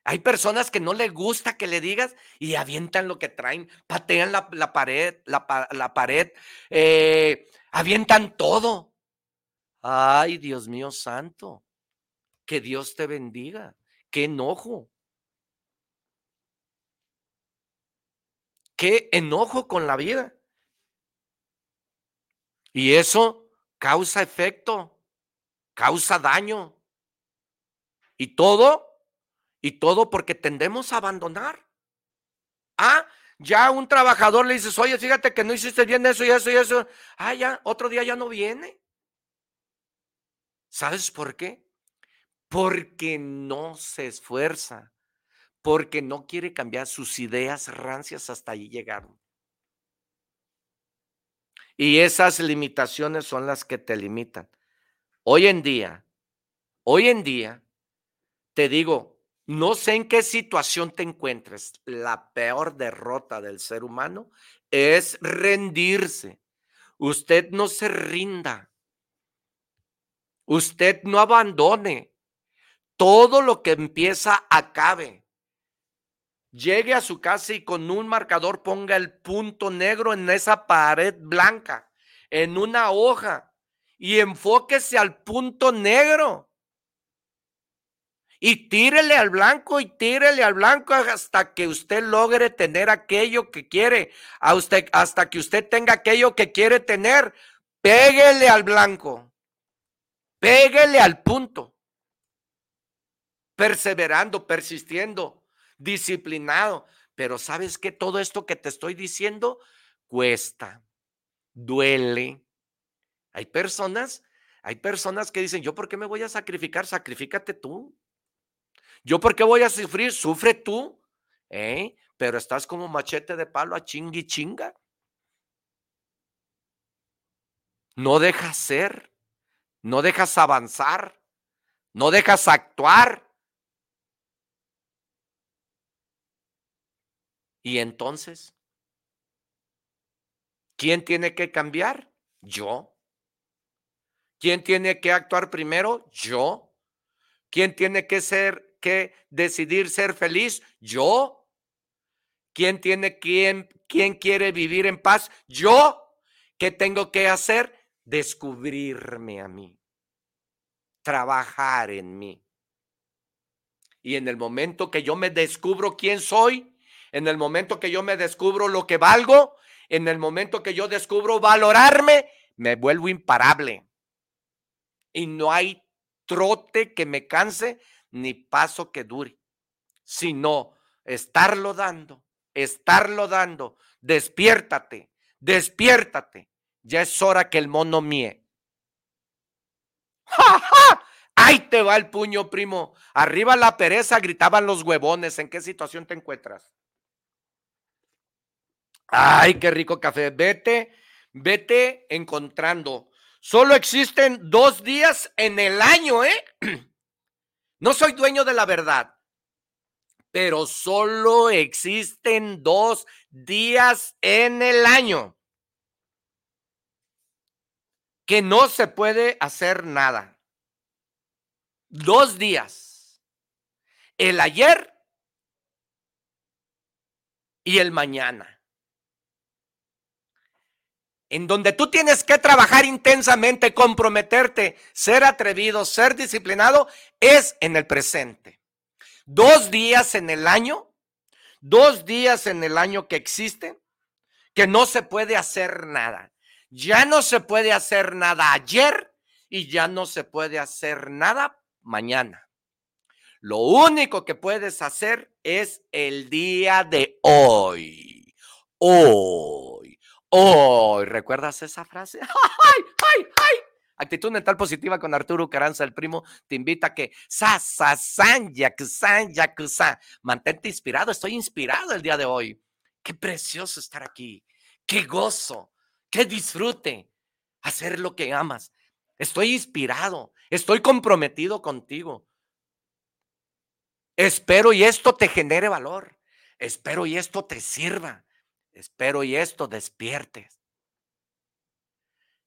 Hay 0.04 0.20
personas 0.20 0.70
que 0.70 0.80
no 0.80 0.94
les 0.94 1.12
gusta 1.12 1.58
que 1.58 1.66
le 1.66 1.82
digas 1.82 2.16
y 2.38 2.56
avientan 2.56 3.08
lo 3.08 3.18
que 3.18 3.28
traen, 3.28 3.70
patean 3.88 4.32
la, 4.32 4.50
pared, 4.72 5.18
la, 5.26 5.94
pared, 5.94 6.32
eh, 6.70 7.50
avientan 7.72 8.38
todo. 8.38 8.94
Ay, 9.82 10.38
Dios 10.38 10.68
mío 10.68 10.92
santo, 10.92 11.66
que 12.46 12.62
Dios 12.62 12.96
te 12.96 13.08
bendiga. 13.08 13.76
Qué 14.12 14.26
enojo. 14.26 14.92
Qué 18.76 19.10
enojo 19.12 19.68
con 19.68 19.88
la 19.88 19.96
vida. 19.96 20.36
Y 22.74 22.94
eso 22.94 23.50
causa 23.80 24.22
efecto 24.22 24.95
causa 25.76 26.18
daño. 26.18 26.76
Y 28.18 28.36
todo, 28.36 28.88
y 29.62 29.74
todo 29.74 30.10
porque 30.10 30.34
tendemos 30.34 30.92
a 30.92 30.98
abandonar. 30.98 31.64
Ah, 32.78 33.08
ya 33.38 33.70
un 33.70 33.88
trabajador 33.88 34.46
le 34.48 34.56
dices, 34.56 34.80
oye, 34.80 34.98
fíjate 34.98 35.34
que 35.34 35.44
no 35.44 35.54
hiciste 35.54 35.86
bien 35.86 36.06
eso 36.06 36.26
y 36.26 36.32
eso 36.32 36.50
y 36.50 36.56
eso. 36.56 36.88
Ah, 37.18 37.34
ya, 37.34 37.62
otro 37.64 37.90
día 37.90 38.04
ya 38.04 38.16
no 38.16 38.30
viene. 38.30 38.80
¿Sabes 40.70 41.12
por 41.12 41.36
qué? 41.36 41.64
Porque 42.48 43.18
no 43.20 43.76
se 43.76 44.08
esfuerza, 44.08 44.94
porque 45.62 46.02
no 46.02 46.26
quiere 46.26 46.54
cambiar 46.54 46.88
sus 46.88 47.20
ideas 47.20 47.68
rancias 47.68 48.30
hasta 48.30 48.54
ahí 48.54 48.70
llegaron. 48.70 49.20
Y 51.78 52.00
esas 52.00 52.40
limitaciones 52.40 53.26
son 53.26 53.46
las 53.46 53.66
que 53.66 53.78
te 53.78 53.98
limitan. 53.98 54.50
Hoy 55.28 55.48
en 55.48 55.64
día, 55.64 56.06
hoy 56.84 57.10
en 57.10 57.24
día, 57.24 57.64
te 58.54 58.70
digo, 58.70 59.20
no 59.48 59.74
sé 59.74 59.96
en 59.96 60.08
qué 60.08 60.22
situación 60.22 60.92
te 60.92 61.02
encuentres. 61.02 61.74
La 61.84 62.32
peor 62.32 62.78
derrota 62.78 63.42
del 63.42 63.60
ser 63.60 63.84
humano 63.84 64.30
es 64.70 65.18
rendirse. 65.22 66.40
Usted 67.00 67.50
no 67.50 67.68
se 67.68 67.88
rinda. 67.88 68.70
Usted 70.46 71.02
no 71.06 71.20
abandone. 71.20 72.14
Todo 72.96 73.42
lo 73.42 73.64
que 73.64 73.72
empieza 73.72 74.46
acabe. 74.48 75.26
Llegue 76.52 76.94
a 76.94 77.02
su 77.02 77.20
casa 77.20 77.56
y 77.56 77.64
con 77.64 77.90
un 77.90 78.08
marcador 78.08 78.62
ponga 78.62 78.96
el 78.96 79.12
punto 79.12 79.72
negro 79.72 80.14
en 80.14 80.30
esa 80.30 80.68
pared 80.68 81.16
blanca, 81.18 81.92
en 82.30 82.60
una 82.60 82.92
hoja 82.92 83.55
y 83.98 84.20
enfóquese 84.20 84.98
al 84.98 85.18
punto 85.24 85.72
negro. 85.72 86.50
Y 88.40 88.70
tírele 88.70 89.16
al 89.16 89.30
blanco 89.30 89.80
y 89.80 89.86
tírele 89.86 90.44
al 90.44 90.54
blanco 90.54 90.94
hasta 90.94 91.54
que 91.54 91.68
usted 91.68 92.04
logre 92.04 92.50
tener 92.50 92.90
aquello 92.90 93.50
que 93.50 93.68
quiere, 93.68 94.12
a 94.40 94.54
usted, 94.56 94.88
hasta 94.92 95.30
que 95.30 95.40
usted 95.40 95.68
tenga 95.68 95.94
aquello 95.94 96.36
que 96.36 96.52
quiere 96.52 96.80
tener. 96.80 97.34
Péguele 97.82 98.50
al 98.50 98.64
blanco, 98.64 99.32
péguele 100.40 101.00
al 101.00 101.24
punto, 101.24 101.76
perseverando, 103.56 104.46
persistiendo, 104.46 105.44
disciplinado. 105.78 106.86
Pero 107.16 107.38
sabes 107.38 107.78
que 107.78 107.92
todo 107.92 108.20
esto 108.20 108.46
que 108.46 108.56
te 108.56 108.70
estoy 108.70 108.94
diciendo 108.94 109.60
cuesta, 110.08 110.84
duele, 111.54 112.45
hay 113.36 113.46
personas, 113.48 114.24
hay 114.64 114.76
personas 114.76 115.30
que 115.30 115.42
dicen, 115.42 115.62
¿yo 115.62 115.76
por 115.76 115.90
qué 115.90 115.98
me 115.98 116.06
voy 116.06 116.24
a 116.24 116.30
sacrificar? 116.30 116.86
Sacrifícate 116.88 117.54
tú. 117.54 117.94
¿Yo 119.04 119.20
por 119.20 119.36
qué 119.36 119.44
voy 119.44 119.62
a 119.62 119.70
sufrir? 119.70 120.14
Sufre 120.14 120.54
tú. 120.54 121.02
¿eh? 121.50 121.98
Pero 122.16 122.38
estás 122.38 122.66
como 122.66 122.88
machete 122.88 123.36
de 123.36 123.46
palo 123.46 123.76
a 123.76 123.84
chingui 123.84 124.26
chinga. 124.26 124.74
No 127.98 128.20
dejas 128.20 128.56
ser, 128.56 129.12
no 129.82 130.02
dejas 130.02 130.38
avanzar, 130.38 131.22
no 131.92 132.10
dejas 132.10 132.48
actuar. 132.48 133.30
Y 137.64 137.80
entonces, 137.80 138.56
¿quién 140.78 141.04
tiene 141.04 141.36
que 141.36 141.52
cambiar? 141.52 142.10
Yo. 142.42 142.95
¿Quién 144.46 144.64
tiene 144.64 145.00
que 145.00 145.12
actuar 145.12 145.50
primero? 145.50 146.08
Yo. 146.12 146.72
¿Quién 147.50 147.76
tiene 147.76 148.06
que 148.06 148.22
ser, 148.22 148.78
que 148.80 149.12
decidir 149.32 149.90
ser 149.90 150.14
feliz? 150.14 150.62
Yo. 150.80 151.50
¿Quién 152.54 152.80
tiene 152.80 153.18
quién, 153.18 153.68
quién 153.88 154.14
quiere 154.14 154.52
vivir 154.52 154.86
en 154.86 155.02
paz? 155.02 155.32
Yo. 155.48 156.00
¿Qué 156.60 156.70
tengo 156.70 157.12
que 157.12 157.28
hacer? 157.28 157.74
descubrirme 158.04 159.42
a 159.42 159.48
mí, 159.48 159.80
trabajar 161.02 161.90
en 161.90 162.20
mí. 162.20 162.46
Y 164.04 164.14
en 164.14 164.28
el 164.28 164.38
momento 164.38 164.92
que 164.92 165.02
yo 165.02 165.16
me 165.16 165.32
descubro 165.32 165.98
quién 165.98 166.22
soy, 166.22 166.78
en 167.12 167.28
el 167.28 167.38
momento 167.38 167.80
que 167.80 167.90
yo 167.90 168.04
me 168.04 168.16
descubro 168.16 168.68
lo 168.68 168.86
que 168.86 168.98
valgo, 168.98 169.56
en 169.90 170.08
el 170.08 170.20
momento 170.20 170.62
que 170.62 170.76
yo 170.76 170.88
descubro 170.88 171.40
valorarme, 171.40 172.30
me 172.58 172.76
vuelvo 172.76 173.10
imparable. 173.10 173.88
Y 175.16 175.28
no 175.28 175.54
hay 175.54 175.82
trote 176.26 176.94
que 176.94 177.06
me 177.06 177.26
canse 177.26 177.80
ni 178.12 178.34
paso 178.34 178.92
que 178.92 179.06
dure, 179.06 179.40
sino 180.04 180.74
estarlo 181.06 181.74
dando, 181.74 182.26
estarlo 182.54 183.30
dando. 183.30 183.78
Despiértate, 184.02 185.10
despiértate. 185.40 186.50
Ya 186.84 187.02
es 187.02 187.22
hora 187.22 187.50
que 187.50 187.58
el 187.58 187.70
mono 187.70 188.02
mie. 188.02 188.46
¡Ja, 190.26 190.60
ja! 190.60 191.02
Ahí 191.36 191.60
te 191.70 191.82
va 191.82 191.96
el 191.96 192.10
puño, 192.10 192.50
primo. 192.50 192.94
Arriba 193.14 193.56
la 193.56 193.78
pereza, 193.78 194.20
gritaban 194.20 194.66
los 194.66 194.84
huevones. 194.84 195.40
¿En 195.40 195.48
qué 195.48 195.62
situación 195.62 196.06
te 196.06 196.14
encuentras? 196.14 196.74
Ay, 199.08 199.60
qué 199.62 199.72
rico 199.72 199.98
café. 200.02 200.30
Vete, 200.32 200.94
vete 201.32 202.06
encontrando. 202.14 203.10
Solo 203.48 203.76
existen 203.76 204.50
dos 204.50 204.82
días 204.84 205.32
en 205.38 205.60
el 205.60 205.80
año, 205.80 206.24
¿eh? 206.24 206.46
No 207.80 207.94
soy 207.94 208.14
dueño 208.14 208.44
de 208.44 208.56
la 208.56 208.66
verdad, 208.66 209.20
pero 210.32 210.66
solo 210.66 211.52
existen 211.52 212.64
dos 212.64 213.06
días 213.30 214.18
en 214.22 214.64
el 214.64 214.84
año 214.88 215.38
que 218.26 218.42
no 218.42 218.68
se 218.68 218.88
puede 218.88 219.38
hacer 219.40 219.84
nada. 219.84 220.40
Dos 221.90 222.40
días. 222.40 223.22
El 224.18 224.40
ayer 224.40 224.92
y 227.64 227.78
el 227.78 227.92
mañana 227.92 228.55
en 231.30 231.48
donde 231.48 231.74
tú 231.74 231.90
tienes 231.90 232.24
que 232.24 232.38
trabajar 232.38 232.86
intensamente, 232.86 233.74
comprometerte, 233.74 234.78
ser 234.94 235.24
atrevido, 235.24 235.86
ser 235.86 236.16
disciplinado, 236.16 236.88
es 237.20 237.56
en 237.62 237.76
el 237.76 237.88
presente. 237.88 238.62
Dos 239.26 239.72
días 239.72 240.16
en 240.16 240.30
el 240.30 240.48
año, 240.48 240.92
dos 241.62 242.06
días 242.06 242.46
en 242.48 242.64
el 242.64 242.78
año 242.78 243.08
que 243.08 243.16
existen, 243.16 243.80
que 244.54 244.68
no 244.68 244.86
se 244.86 245.02
puede 245.02 245.36
hacer 245.36 245.88
nada. 245.88 246.32
Ya 246.70 247.06
no 247.06 247.22
se 247.22 247.40
puede 247.40 247.72
hacer 247.72 248.16
nada 248.16 248.54
ayer 248.54 249.14
y 249.50 249.68
ya 249.70 249.88
no 249.88 250.06
se 250.06 250.24
puede 250.24 250.60
hacer 250.60 251.10
nada 251.10 251.62
mañana. 251.82 252.50
Lo 253.42 253.60
único 253.60 254.26
que 254.26 254.36
puedes 254.36 254.82
hacer 254.82 255.32
es 255.44 255.82
el 255.92 256.30
día 256.30 256.84
de 256.84 257.20
hoy. 257.22 258.36
Hoy. 258.78 259.75
Hoy, 260.38 261.06
¿recuerdas 261.06 261.62
esa 261.62 261.86
frase? 261.86 262.20
¡Ay, 262.22 262.84
ay, 263.16 263.26
ay! 263.38 263.58
Actitud 263.96 264.30
mental 264.32 264.58
positiva 264.58 265.00
con 265.00 265.14
Arturo 265.14 265.50
Caranza, 265.50 265.86
el 265.86 265.94
primo, 265.94 266.26
te 266.48 266.56
invita 266.56 266.88
a 266.88 266.94
que 266.94 267.14
sa, 267.30 267.58
sa, 267.58 267.96
san, 267.96 268.54
yakusan, 268.54 269.34
yakusan. 269.34 269.98
Mantente 270.24 270.68
inspirado, 270.68 271.10
estoy 271.10 271.36
inspirado 271.36 271.94
el 271.94 272.02
día 272.02 272.18
de 272.18 272.26
hoy. 272.26 272.62
Qué 273.02 273.14
precioso 273.14 273.80
estar 273.80 274.04
aquí. 274.04 274.44
Qué 274.86 275.04
gozo, 275.04 275.72
qué 276.10 276.26
disfrute 276.26 277.10
hacer 277.62 277.98
lo 277.98 278.14
que 278.14 278.34
amas. 278.34 278.74
Estoy 279.18 279.54
inspirado, 279.54 280.34
estoy 280.50 280.82
comprometido 280.82 281.62
contigo. 281.62 282.28
Espero 284.18 284.74
y 284.74 284.84
esto 284.84 285.16
te 285.16 285.30
genere 285.30 285.70
valor. 285.70 286.20
Espero 286.60 287.06
y 287.06 287.18
esto 287.18 287.46
te 287.46 287.62
sirva. 287.62 288.26
Espero 288.76 289.24
y 289.24 289.38
esto 289.38 289.68
despiertes. 289.68 290.60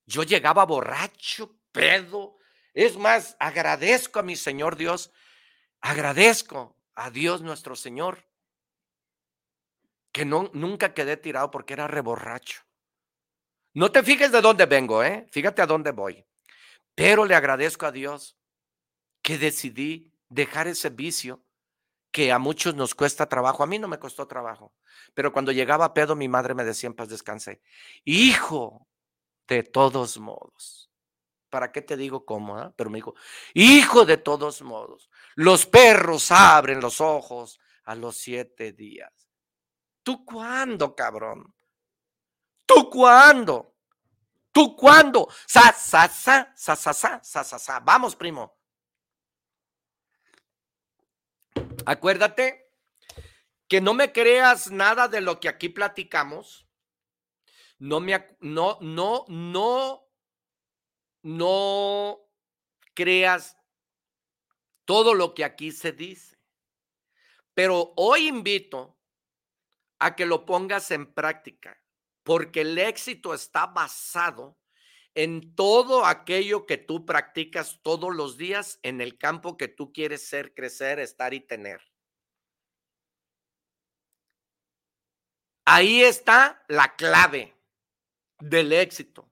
Yo 0.06 0.22
llegaba 0.22 0.66
borracho, 0.66 1.58
pedo. 1.72 2.36
Es 2.74 2.96
más, 2.96 3.34
agradezco 3.40 4.20
a 4.20 4.22
mi 4.22 4.36
Señor 4.36 4.76
Dios, 4.76 5.10
agradezco 5.80 6.76
a 6.94 7.10
Dios 7.10 7.40
nuestro 7.40 7.74
Señor, 7.74 8.28
que 10.12 10.26
no, 10.26 10.50
nunca 10.52 10.92
quedé 10.92 11.16
tirado 11.16 11.50
porque 11.50 11.72
era 11.72 11.86
reborracho. 11.86 12.62
No 13.72 13.90
te 13.90 14.02
fijes 14.02 14.30
de 14.30 14.42
dónde 14.42 14.66
vengo, 14.66 15.02
¿eh? 15.02 15.26
Fíjate 15.30 15.62
a 15.62 15.66
dónde 15.66 15.92
voy. 15.92 16.26
Pero 16.94 17.24
le 17.24 17.34
agradezco 17.34 17.86
a 17.86 17.92
Dios 17.92 18.36
que 19.22 19.38
decidí 19.38 20.12
dejar 20.28 20.68
ese 20.68 20.90
vicio 20.90 21.42
que 22.10 22.32
a 22.32 22.38
muchos 22.38 22.74
nos 22.74 22.94
cuesta 22.94 23.28
trabajo. 23.28 23.62
A 23.62 23.66
mí 23.66 23.78
no 23.78 23.88
me 23.88 23.98
costó 23.98 24.26
trabajo. 24.26 24.72
Pero 25.14 25.32
cuando 25.32 25.52
llegaba 25.52 25.86
a 25.86 25.94
pedo, 25.94 26.16
mi 26.16 26.28
madre 26.28 26.54
me 26.54 26.64
decía 26.64 26.88
en 26.88 26.94
paz 26.94 27.08
descanse, 27.08 27.60
hijo, 28.04 28.86
de 29.46 29.62
todos 29.62 30.18
modos. 30.18 30.90
¿Para 31.50 31.72
qué 31.72 31.80
te 31.80 31.96
digo 31.96 32.26
cómo? 32.26 32.58
Ah? 32.58 32.72
Pero 32.76 32.90
me 32.90 32.98
dijo, 32.98 33.14
hijo 33.54 34.04
de 34.04 34.18
todos 34.18 34.60
modos, 34.62 35.08
los 35.34 35.64
perros 35.66 36.30
abren 36.30 36.80
los 36.80 37.00
ojos 37.00 37.58
a 37.84 37.94
los 37.94 38.16
siete 38.16 38.72
días. 38.72 39.30
¿Tú 40.02 40.24
cuándo, 40.24 40.94
cabrón? 40.94 41.54
¿Tú 42.66 42.90
cuándo? 42.90 43.76
¿Tú 44.52 44.76
cuándo? 44.76 45.28
Sa, 45.46 45.72
sa, 45.72 46.08
sa, 46.08 46.52
sa, 46.54 46.76
sa, 46.76 46.92
sa, 46.92 47.20
sa, 47.22 47.44
sa, 47.44 47.58
sa. 47.58 47.80
Vamos, 47.80 48.14
primo. 48.14 48.57
Acuérdate 51.86 52.70
que 53.68 53.80
no 53.80 53.94
me 53.94 54.12
creas 54.12 54.70
nada 54.70 55.08
de 55.08 55.20
lo 55.20 55.40
que 55.40 55.48
aquí 55.48 55.68
platicamos. 55.68 56.68
No 57.78 58.00
me, 58.00 58.26
no, 58.40 58.78
no, 58.80 59.24
no, 59.28 60.08
no 61.22 62.18
creas 62.94 63.56
todo 64.84 65.14
lo 65.14 65.34
que 65.34 65.44
aquí 65.44 65.70
se 65.70 65.92
dice. 65.92 66.38
Pero 67.54 67.92
hoy 67.96 68.28
invito 68.28 68.98
a 69.98 70.14
que 70.14 70.26
lo 70.26 70.44
pongas 70.44 70.90
en 70.90 71.12
práctica, 71.12 71.80
porque 72.22 72.60
el 72.60 72.78
éxito 72.78 73.34
está 73.34 73.66
basado 73.66 74.57
en 75.18 75.56
todo 75.56 76.06
aquello 76.06 76.64
que 76.64 76.76
tú 76.76 77.04
practicas 77.04 77.80
todos 77.82 78.14
los 78.14 78.36
días 78.36 78.78
en 78.84 79.00
el 79.00 79.18
campo 79.18 79.56
que 79.56 79.66
tú 79.66 79.92
quieres 79.92 80.28
ser, 80.28 80.54
crecer, 80.54 81.00
estar 81.00 81.34
y 81.34 81.40
tener. 81.40 81.80
Ahí 85.64 86.04
está 86.04 86.64
la 86.68 86.94
clave 86.94 87.52
del 88.38 88.72
éxito. 88.72 89.28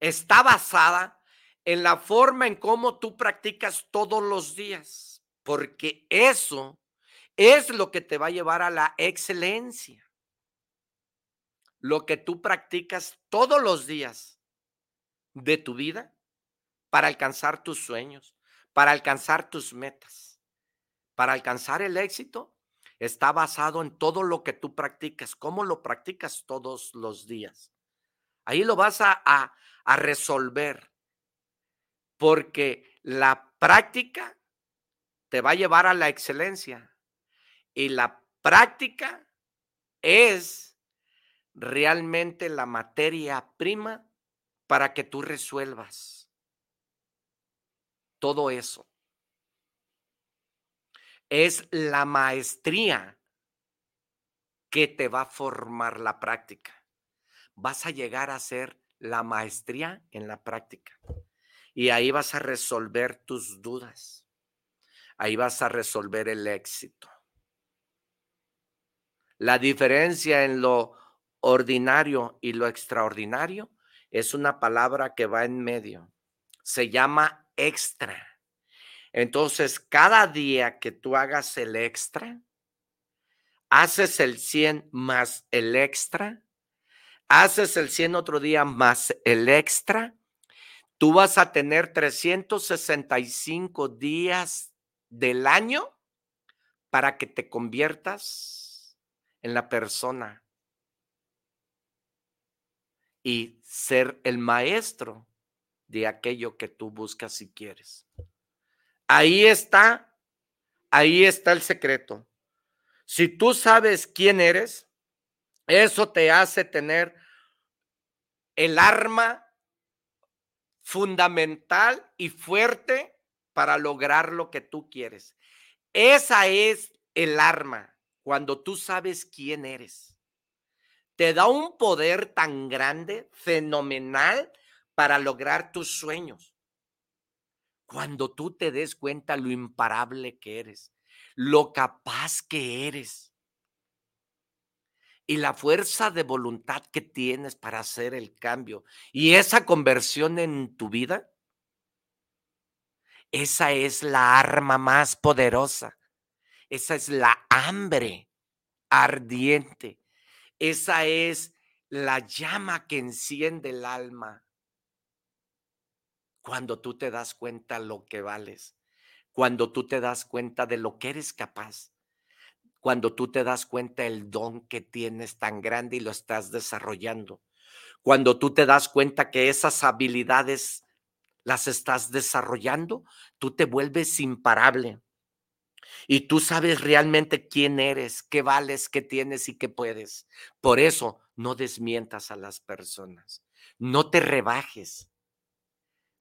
Está 0.00 0.42
basada 0.42 1.22
en 1.64 1.84
la 1.84 1.96
forma 1.96 2.48
en 2.48 2.56
cómo 2.56 2.98
tú 2.98 3.16
practicas 3.16 3.86
todos 3.92 4.20
los 4.20 4.56
días, 4.56 5.22
porque 5.44 6.04
eso 6.10 6.80
es 7.36 7.70
lo 7.70 7.92
que 7.92 8.00
te 8.00 8.18
va 8.18 8.26
a 8.26 8.30
llevar 8.30 8.62
a 8.62 8.70
la 8.70 8.96
excelencia. 8.98 10.04
Lo 11.78 12.06
que 12.06 12.16
tú 12.16 12.42
practicas 12.42 13.20
todos 13.28 13.62
los 13.62 13.86
días 13.86 14.37
de 15.44 15.58
tu 15.58 15.74
vida 15.74 16.14
para 16.90 17.08
alcanzar 17.08 17.62
tus 17.62 17.84
sueños, 17.84 18.34
para 18.72 18.92
alcanzar 18.92 19.50
tus 19.50 19.72
metas, 19.72 20.40
para 21.14 21.32
alcanzar 21.32 21.82
el 21.82 21.96
éxito, 21.96 22.54
está 22.98 23.32
basado 23.32 23.82
en 23.82 23.96
todo 23.96 24.22
lo 24.22 24.42
que 24.42 24.52
tú 24.52 24.74
practicas, 24.74 25.36
cómo 25.36 25.64
lo 25.64 25.82
practicas 25.82 26.44
todos 26.46 26.94
los 26.94 27.26
días. 27.26 27.72
Ahí 28.44 28.64
lo 28.64 28.76
vas 28.76 29.00
a, 29.00 29.22
a, 29.24 29.96
resolver, 29.96 30.90
porque 32.16 32.98
la 33.02 33.52
práctica 33.58 34.36
te 35.28 35.40
va 35.40 35.50
a 35.50 35.54
llevar 35.54 35.86
a 35.86 35.94
la 35.94 36.08
excelencia 36.08 36.94
y 37.74 37.90
la 37.90 38.22
práctica 38.42 39.26
es 40.02 40.78
realmente 41.54 42.48
la 42.48 42.66
materia 42.66 43.50
prima 43.56 44.07
para 44.68 44.94
que 44.94 45.02
tú 45.02 45.22
resuelvas 45.22 46.18
todo 48.18 48.50
eso 48.50 48.86
es 51.28 51.68
la 51.70 52.04
maestría 52.04 53.18
que 54.70 54.88
te 54.88 55.08
va 55.08 55.22
a 55.22 55.26
formar 55.26 56.00
la 56.00 56.20
práctica. 56.20 56.84
Vas 57.54 57.86
a 57.86 57.90
llegar 57.90 58.30
a 58.30 58.38
ser 58.38 58.80
la 58.98 59.22
maestría 59.22 60.02
en 60.10 60.26
la 60.26 60.42
práctica. 60.42 60.98
Y 61.74 61.90
ahí 61.90 62.10
vas 62.10 62.34
a 62.34 62.38
resolver 62.38 63.16
tus 63.16 63.60
dudas. 63.60 64.26
Ahí 65.16 65.36
vas 65.36 65.60
a 65.62 65.68
resolver 65.68 66.28
el 66.28 66.46
éxito. 66.46 67.10
La 69.38 69.58
diferencia 69.58 70.44
en 70.44 70.60
lo 70.60 70.96
ordinario 71.40 72.38
y 72.40 72.54
lo 72.54 72.66
extraordinario 72.66 73.70
es 74.10 74.34
una 74.34 74.60
palabra 74.60 75.14
que 75.14 75.26
va 75.26 75.44
en 75.44 75.60
medio. 75.60 76.10
Se 76.62 76.90
llama 76.90 77.46
extra. 77.56 78.26
Entonces, 79.12 79.80
cada 79.80 80.26
día 80.26 80.78
que 80.78 80.92
tú 80.92 81.16
hagas 81.16 81.56
el 81.56 81.76
extra, 81.76 82.40
haces 83.70 84.20
el 84.20 84.38
100 84.38 84.88
más 84.92 85.46
el 85.50 85.76
extra, 85.76 86.42
haces 87.28 87.76
el 87.76 87.90
100 87.90 88.14
otro 88.14 88.40
día 88.40 88.64
más 88.64 89.16
el 89.24 89.48
extra, 89.48 90.14
tú 90.98 91.12
vas 91.12 91.38
a 91.38 91.52
tener 91.52 91.92
365 91.92 93.88
días 93.88 94.72
del 95.08 95.46
año 95.46 95.96
para 96.90 97.18
que 97.18 97.26
te 97.26 97.48
conviertas 97.48 98.98
en 99.42 99.54
la 99.54 99.68
persona 99.68 100.42
y 103.22 103.60
ser 103.64 104.20
el 104.24 104.38
maestro 104.38 105.26
de 105.86 106.06
aquello 106.06 106.56
que 106.56 106.68
tú 106.68 106.90
buscas 106.90 107.32
si 107.32 107.50
quieres. 107.52 108.06
Ahí 109.06 109.46
está, 109.46 110.14
ahí 110.90 111.24
está 111.24 111.52
el 111.52 111.62
secreto. 111.62 112.26
Si 113.06 113.28
tú 113.28 113.54
sabes 113.54 114.06
quién 114.06 114.40
eres, 114.40 114.86
eso 115.66 116.10
te 116.10 116.30
hace 116.30 116.64
tener 116.64 117.14
el 118.54 118.78
arma 118.78 119.46
fundamental 120.82 122.10
y 122.16 122.28
fuerte 122.28 123.14
para 123.52 123.78
lograr 123.78 124.32
lo 124.32 124.50
que 124.50 124.60
tú 124.60 124.90
quieres. 124.90 125.36
Esa 125.92 126.46
es 126.48 126.92
el 127.14 127.40
arma 127.40 127.94
cuando 128.22 128.60
tú 128.60 128.76
sabes 128.76 129.24
quién 129.24 129.64
eres. 129.64 130.17
Te 131.18 131.34
da 131.34 131.48
un 131.48 131.76
poder 131.76 132.26
tan 132.26 132.68
grande, 132.68 133.28
fenomenal, 133.32 134.52
para 134.94 135.18
lograr 135.18 135.72
tus 135.72 135.98
sueños. 135.98 136.54
Cuando 137.86 138.30
tú 138.30 138.52
te 138.52 138.70
des 138.70 138.94
cuenta 138.94 139.36
lo 139.36 139.50
imparable 139.50 140.38
que 140.38 140.60
eres, 140.60 140.92
lo 141.34 141.72
capaz 141.72 142.40
que 142.40 142.86
eres 142.86 143.34
y 145.26 145.38
la 145.38 145.54
fuerza 145.54 146.12
de 146.12 146.22
voluntad 146.22 146.84
que 146.92 147.00
tienes 147.00 147.56
para 147.56 147.80
hacer 147.80 148.14
el 148.14 148.38
cambio 148.38 148.84
y 149.10 149.34
esa 149.34 149.64
conversión 149.66 150.38
en 150.38 150.76
tu 150.76 150.88
vida, 150.88 151.32
esa 153.32 153.72
es 153.72 154.04
la 154.04 154.38
arma 154.38 154.78
más 154.78 155.16
poderosa. 155.16 155.98
Esa 156.70 156.94
es 156.94 157.08
la 157.08 157.44
hambre 157.50 158.30
ardiente. 158.88 159.97
Esa 160.58 161.04
es 161.06 161.54
la 161.88 162.26
llama 162.26 162.86
que 162.86 162.98
enciende 162.98 163.70
el 163.70 163.84
alma. 163.84 164.44
Cuando 166.42 166.80
tú 166.80 166.98
te 166.98 167.10
das 167.10 167.34
cuenta 167.34 167.78
lo 167.78 168.04
que 168.04 168.22
vales, 168.22 168.76
cuando 169.32 169.72
tú 169.72 169.86
te 169.86 170.00
das 170.00 170.24
cuenta 170.24 170.66
de 170.66 170.76
lo 170.76 170.98
que 170.98 171.10
eres 171.10 171.32
capaz, 171.32 171.92
cuando 172.80 173.14
tú 173.14 173.30
te 173.30 173.44
das 173.44 173.66
cuenta 173.66 174.04
el 174.04 174.30
don 174.30 174.66
que 174.66 174.80
tienes 174.80 175.38
tan 175.38 175.60
grande 175.60 175.96
y 175.96 176.00
lo 176.00 176.10
estás 176.10 176.50
desarrollando, 176.50 177.40
cuando 178.02 178.38
tú 178.38 178.54
te 178.54 178.66
das 178.66 178.88
cuenta 178.88 179.30
que 179.30 179.48
esas 179.48 179.84
habilidades 179.84 180.84
las 181.44 181.68
estás 181.68 182.10
desarrollando, 182.10 183.04
tú 183.38 183.54
te 183.54 183.64
vuelves 183.64 184.20
imparable. 184.20 185.00
Y 186.06 186.22
tú 186.22 186.40
sabes 186.40 186.80
realmente 186.80 187.48
quién 187.48 187.80
eres, 187.80 188.22
qué 188.22 188.42
vales, 188.42 188.88
qué 188.88 189.02
tienes 189.02 189.48
y 189.48 189.58
qué 189.58 189.68
puedes. 189.68 190.26
Por 190.60 190.80
eso 190.80 191.20
no 191.36 191.54
desmientas 191.54 192.30
a 192.30 192.36
las 192.36 192.60
personas. 192.60 193.44
No 193.78 194.10
te 194.10 194.20
rebajes. 194.20 195.10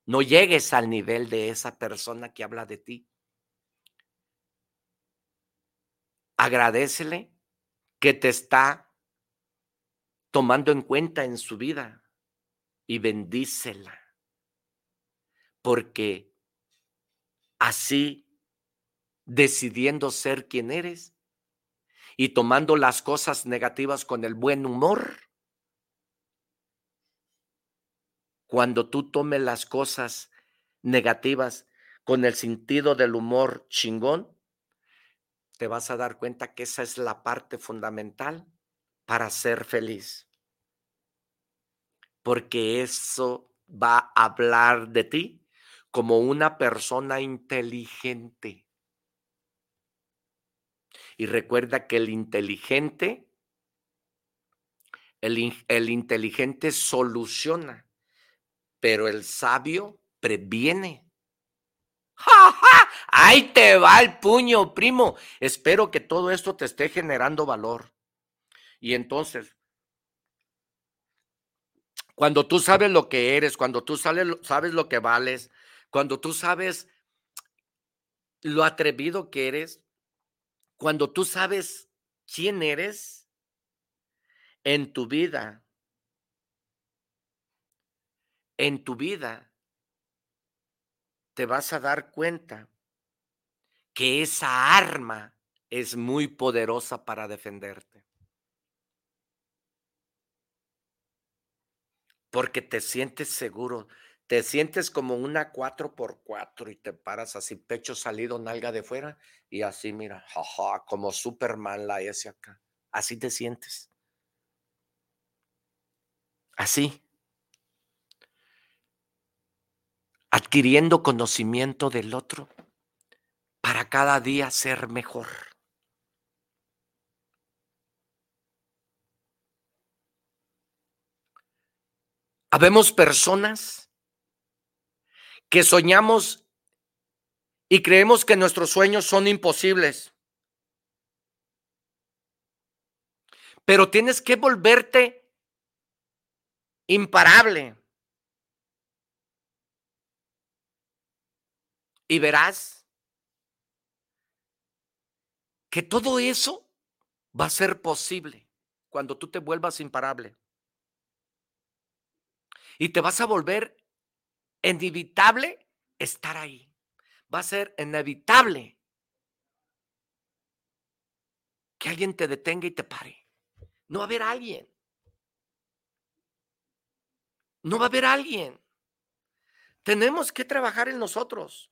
No 0.05 0.21
llegues 0.21 0.73
al 0.73 0.89
nivel 0.89 1.29
de 1.29 1.49
esa 1.49 1.77
persona 1.77 2.33
que 2.33 2.43
habla 2.43 2.65
de 2.65 2.77
ti. 2.77 3.07
Agradecele 6.37 7.31
que 7.99 8.13
te 8.13 8.29
está 8.29 8.93
tomando 10.31 10.71
en 10.71 10.81
cuenta 10.81 11.25
en 11.25 11.37
su 11.37 11.57
vida 11.57 12.03
y 12.85 12.99
bendícela 12.99 14.07
porque 15.67 16.33
así, 17.59 18.26
decidiendo 19.27 20.09
ser 20.09 20.47
quien 20.47 20.71
eres 20.71 21.13
y 22.15 22.29
tomando 22.29 22.77
las 22.77 23.03
cosas 23.03 23.45
negativas 23.45 24.05
con 24.05 24.23
el 24.23 24.33
buen 24.33 24.65
humor, 24.65 25.17
cuando 28.47 28.89
tú 28.89 29.11
tomes 29.11 29.41
las 29.41 29.65
cosas 29.65 30.31
negativas 30.81 31.67
con 32.05 32.23
el 32.23 32.33
sentido 32.33 32.95
del 32.95 33.13
humor 33.13 33.67
chingón, 33.69 34.33
te 35.57 35.67
vas 35.67 35.91
a 35.91 35.97
dar 35.97 36.17
cuenta 36.17 36.53
que 36.53 36.63
esa 36.63 36.81
es 36.81 36.97
la 36.97 37.21
parte 37.21 37.57
fundamental 37.57 38.47
para 39.05 39.29
ser 39.29 39.65
feliz. 39.65 40.29
Porque 42.23 42.81
eso 42.81 43.51
va 43.69 44.11
a 44.15 44.25
hablar 44.25 44.89
de 44.89 45.03
ti 45.03 45.45
como 45.91 46.19
una 46.19 46.57
persona 46.57 47.19
inteligente. 47.19 48.66
Y 51.17 51.25
recuerda 51.25 51.87
que 51.87 51.97
el 51.97 52.09
inteligente, 52.09 53.27
el, 55.19 55.53
el 55.67 55.89
inteligente 55.89 56.71
soluciona, 56.71 57.87
pero 58.79 59.07
el 59.07 59.23
sabio 59.23 59.99
previene. 60.19 61.03
¡Ja, 62.13 62.51
ja! 62.51 62.89
Ahí 63.07 63.51
te 63.53 63.77
va 63.77 63.99
el 63.99 64.19
puño, 64.19 64.73
primo. 64.73 65.17
Espero 65.39 65.89
que 65.89 65.99
todo 65.99 66.31
esto 66.31 66.55
te 66.55 66.65
esté 66.65 66.89
generando 66.89 67.45
valor. 67.45 67.93
Y 68.79 68.93
entonces, 68.93 69.57
cuando 72.13 72.47
tú 72.47 72.59
sabes 72.59 72.91
lo 72.91 73.09
que 73.09 73.37
eres, 73.37 73.57
cuando 73.57 73.83
tú 73.83 73.97
sabes 73.97 74.73
lo 74.73 74.89
que 74.89 74.99
vales, 74.99 75.51
cuando 75.89 76.19
tú 76.19 76.33
sabes 76.33 76.87
lo 78.41 78.63
atrevido 78.63 79.29
que 79.29 79.47
eres, 79.47 79.81
cuando 80.77 81.11
tú 81.11 81.25
sabes 81.25 81.89
quién 82.31 82.61
eres 82.61 83.27
en 84.63 84.93
tu 84.93 85.07
vida, 85.07 85.63
en 88.57 88.83
tu 88.83 88.95
vida, 88.95 89.51
te 91.33 91.45
vas 91.45 91.73
a 91.73 91.79
dar 91.79 92.11
cuenta 92.11 92.69
que 93.93 94.21
esa 94.21 94.77
arma 94.77 95.35
es 95.69 95.95
muy 95.95 96.27
poderosa 96.27 97.05
para 97.05 97.27
defenderte. 97.27 98.05
Porque 102.29 102.61
te 102.61 102.81
sientes 102.81 103.29
seguro, 103.29 103.87
te 104.27 104.43
sientes 104.43 104.91
como 104.91 105.15
una 105.15 105.51
4x4 105.53 106.69
y 106.69 106.75
te 106.75 106.93
paras 106.93 107.35
así, 107.35 107.55
pecho 107.55 107.95
salido, 107.95 108.37
nalga 108.39 108.71
de 108.71 108.83
fuera 108.83 109.17
y 109.49 109.61
así, 109.61 109.93
mira, 109.93 110.23
jaja, 110.27 110.83
como 110.85 111.11
Superman 111.11 111.87
la 111.87 112.01
S 112.01 112.27
acá. 112.27 112.61
Así 112.91 113.17
te 113.17 113.29
sientes. 113.31 113.89
Así. 116.57 117.01
Adquiriendo 120.29 121.03
conocimiento 121.03 121.89
del 121.89 122.13
otro 122.13 122.49
para 123.61 123.89
cada 123.89 124.19
día 124.19 124.51
ser 124.51 124.89
mejor. 124.89 125.27
Habemos 132.51 132.91
personas 132.91 133.86
que 135.49 135.63
soñamos 135.63 136.45
y 137.69 137.81
creemos 137.81 138.25
que 138.25 138.35
nuestros 138.35 138.69
sueños 138.69 139.05
son 139.05 139.27
imposibles. 139.27 140.13
Pero 143.65 143.89
tienes 143.89 144.21
que 144.21 144.37
volverte 144.37 145.29
imparable. 146.87 147.75
Y 152.07 152.19
verás 152.19 152.85
que 155.69 155.83
todo 155.83 156.19
eso 156.19 156.65
va 157.39 157.45
a 157.45 157.49
ser 157.49 157.81
posible 157.81 158.47
cuando 158.89 159.17
tú 159.17 159.27
te 159.27 159.39
vuelvas 159.39 159.81
imparable. 159.81 160.35
Y 162.79 162.89
te 162.89 163.01
vas 163.01 163.19
a 163.19 163.25
volver 163.25 163.76
inevitable 164.61 165.67
estar 165.99 166.37
ahí. 166.37 166.71
Va 167.33 167.39
a 167.39 167.43
ser 167.43 167.73
inevitable 167.77 168.77
que 171.77 171.89
alguien 171.89 172.15
te 172.15 172.27
detenga 172.27 172.67
y 172.67 172.71
te 172.71 172.83
pare. 172.83 173.27
No 173.87 173.99
va 173.99 174.05
a 174.05 174.07
haber 174.07 174.23
alguien. 174.23 174.67
no 177.67 177.77
va 177.77 177.85
a 177.85 177.87
haber 177.89 178.05
alguien. 178.05 178.59
Tenemos 179.83 180.31
que 180.31 180.45
trabajar 180.45 180.89
en 180.89 180.99
nosotros. 180.99 181.71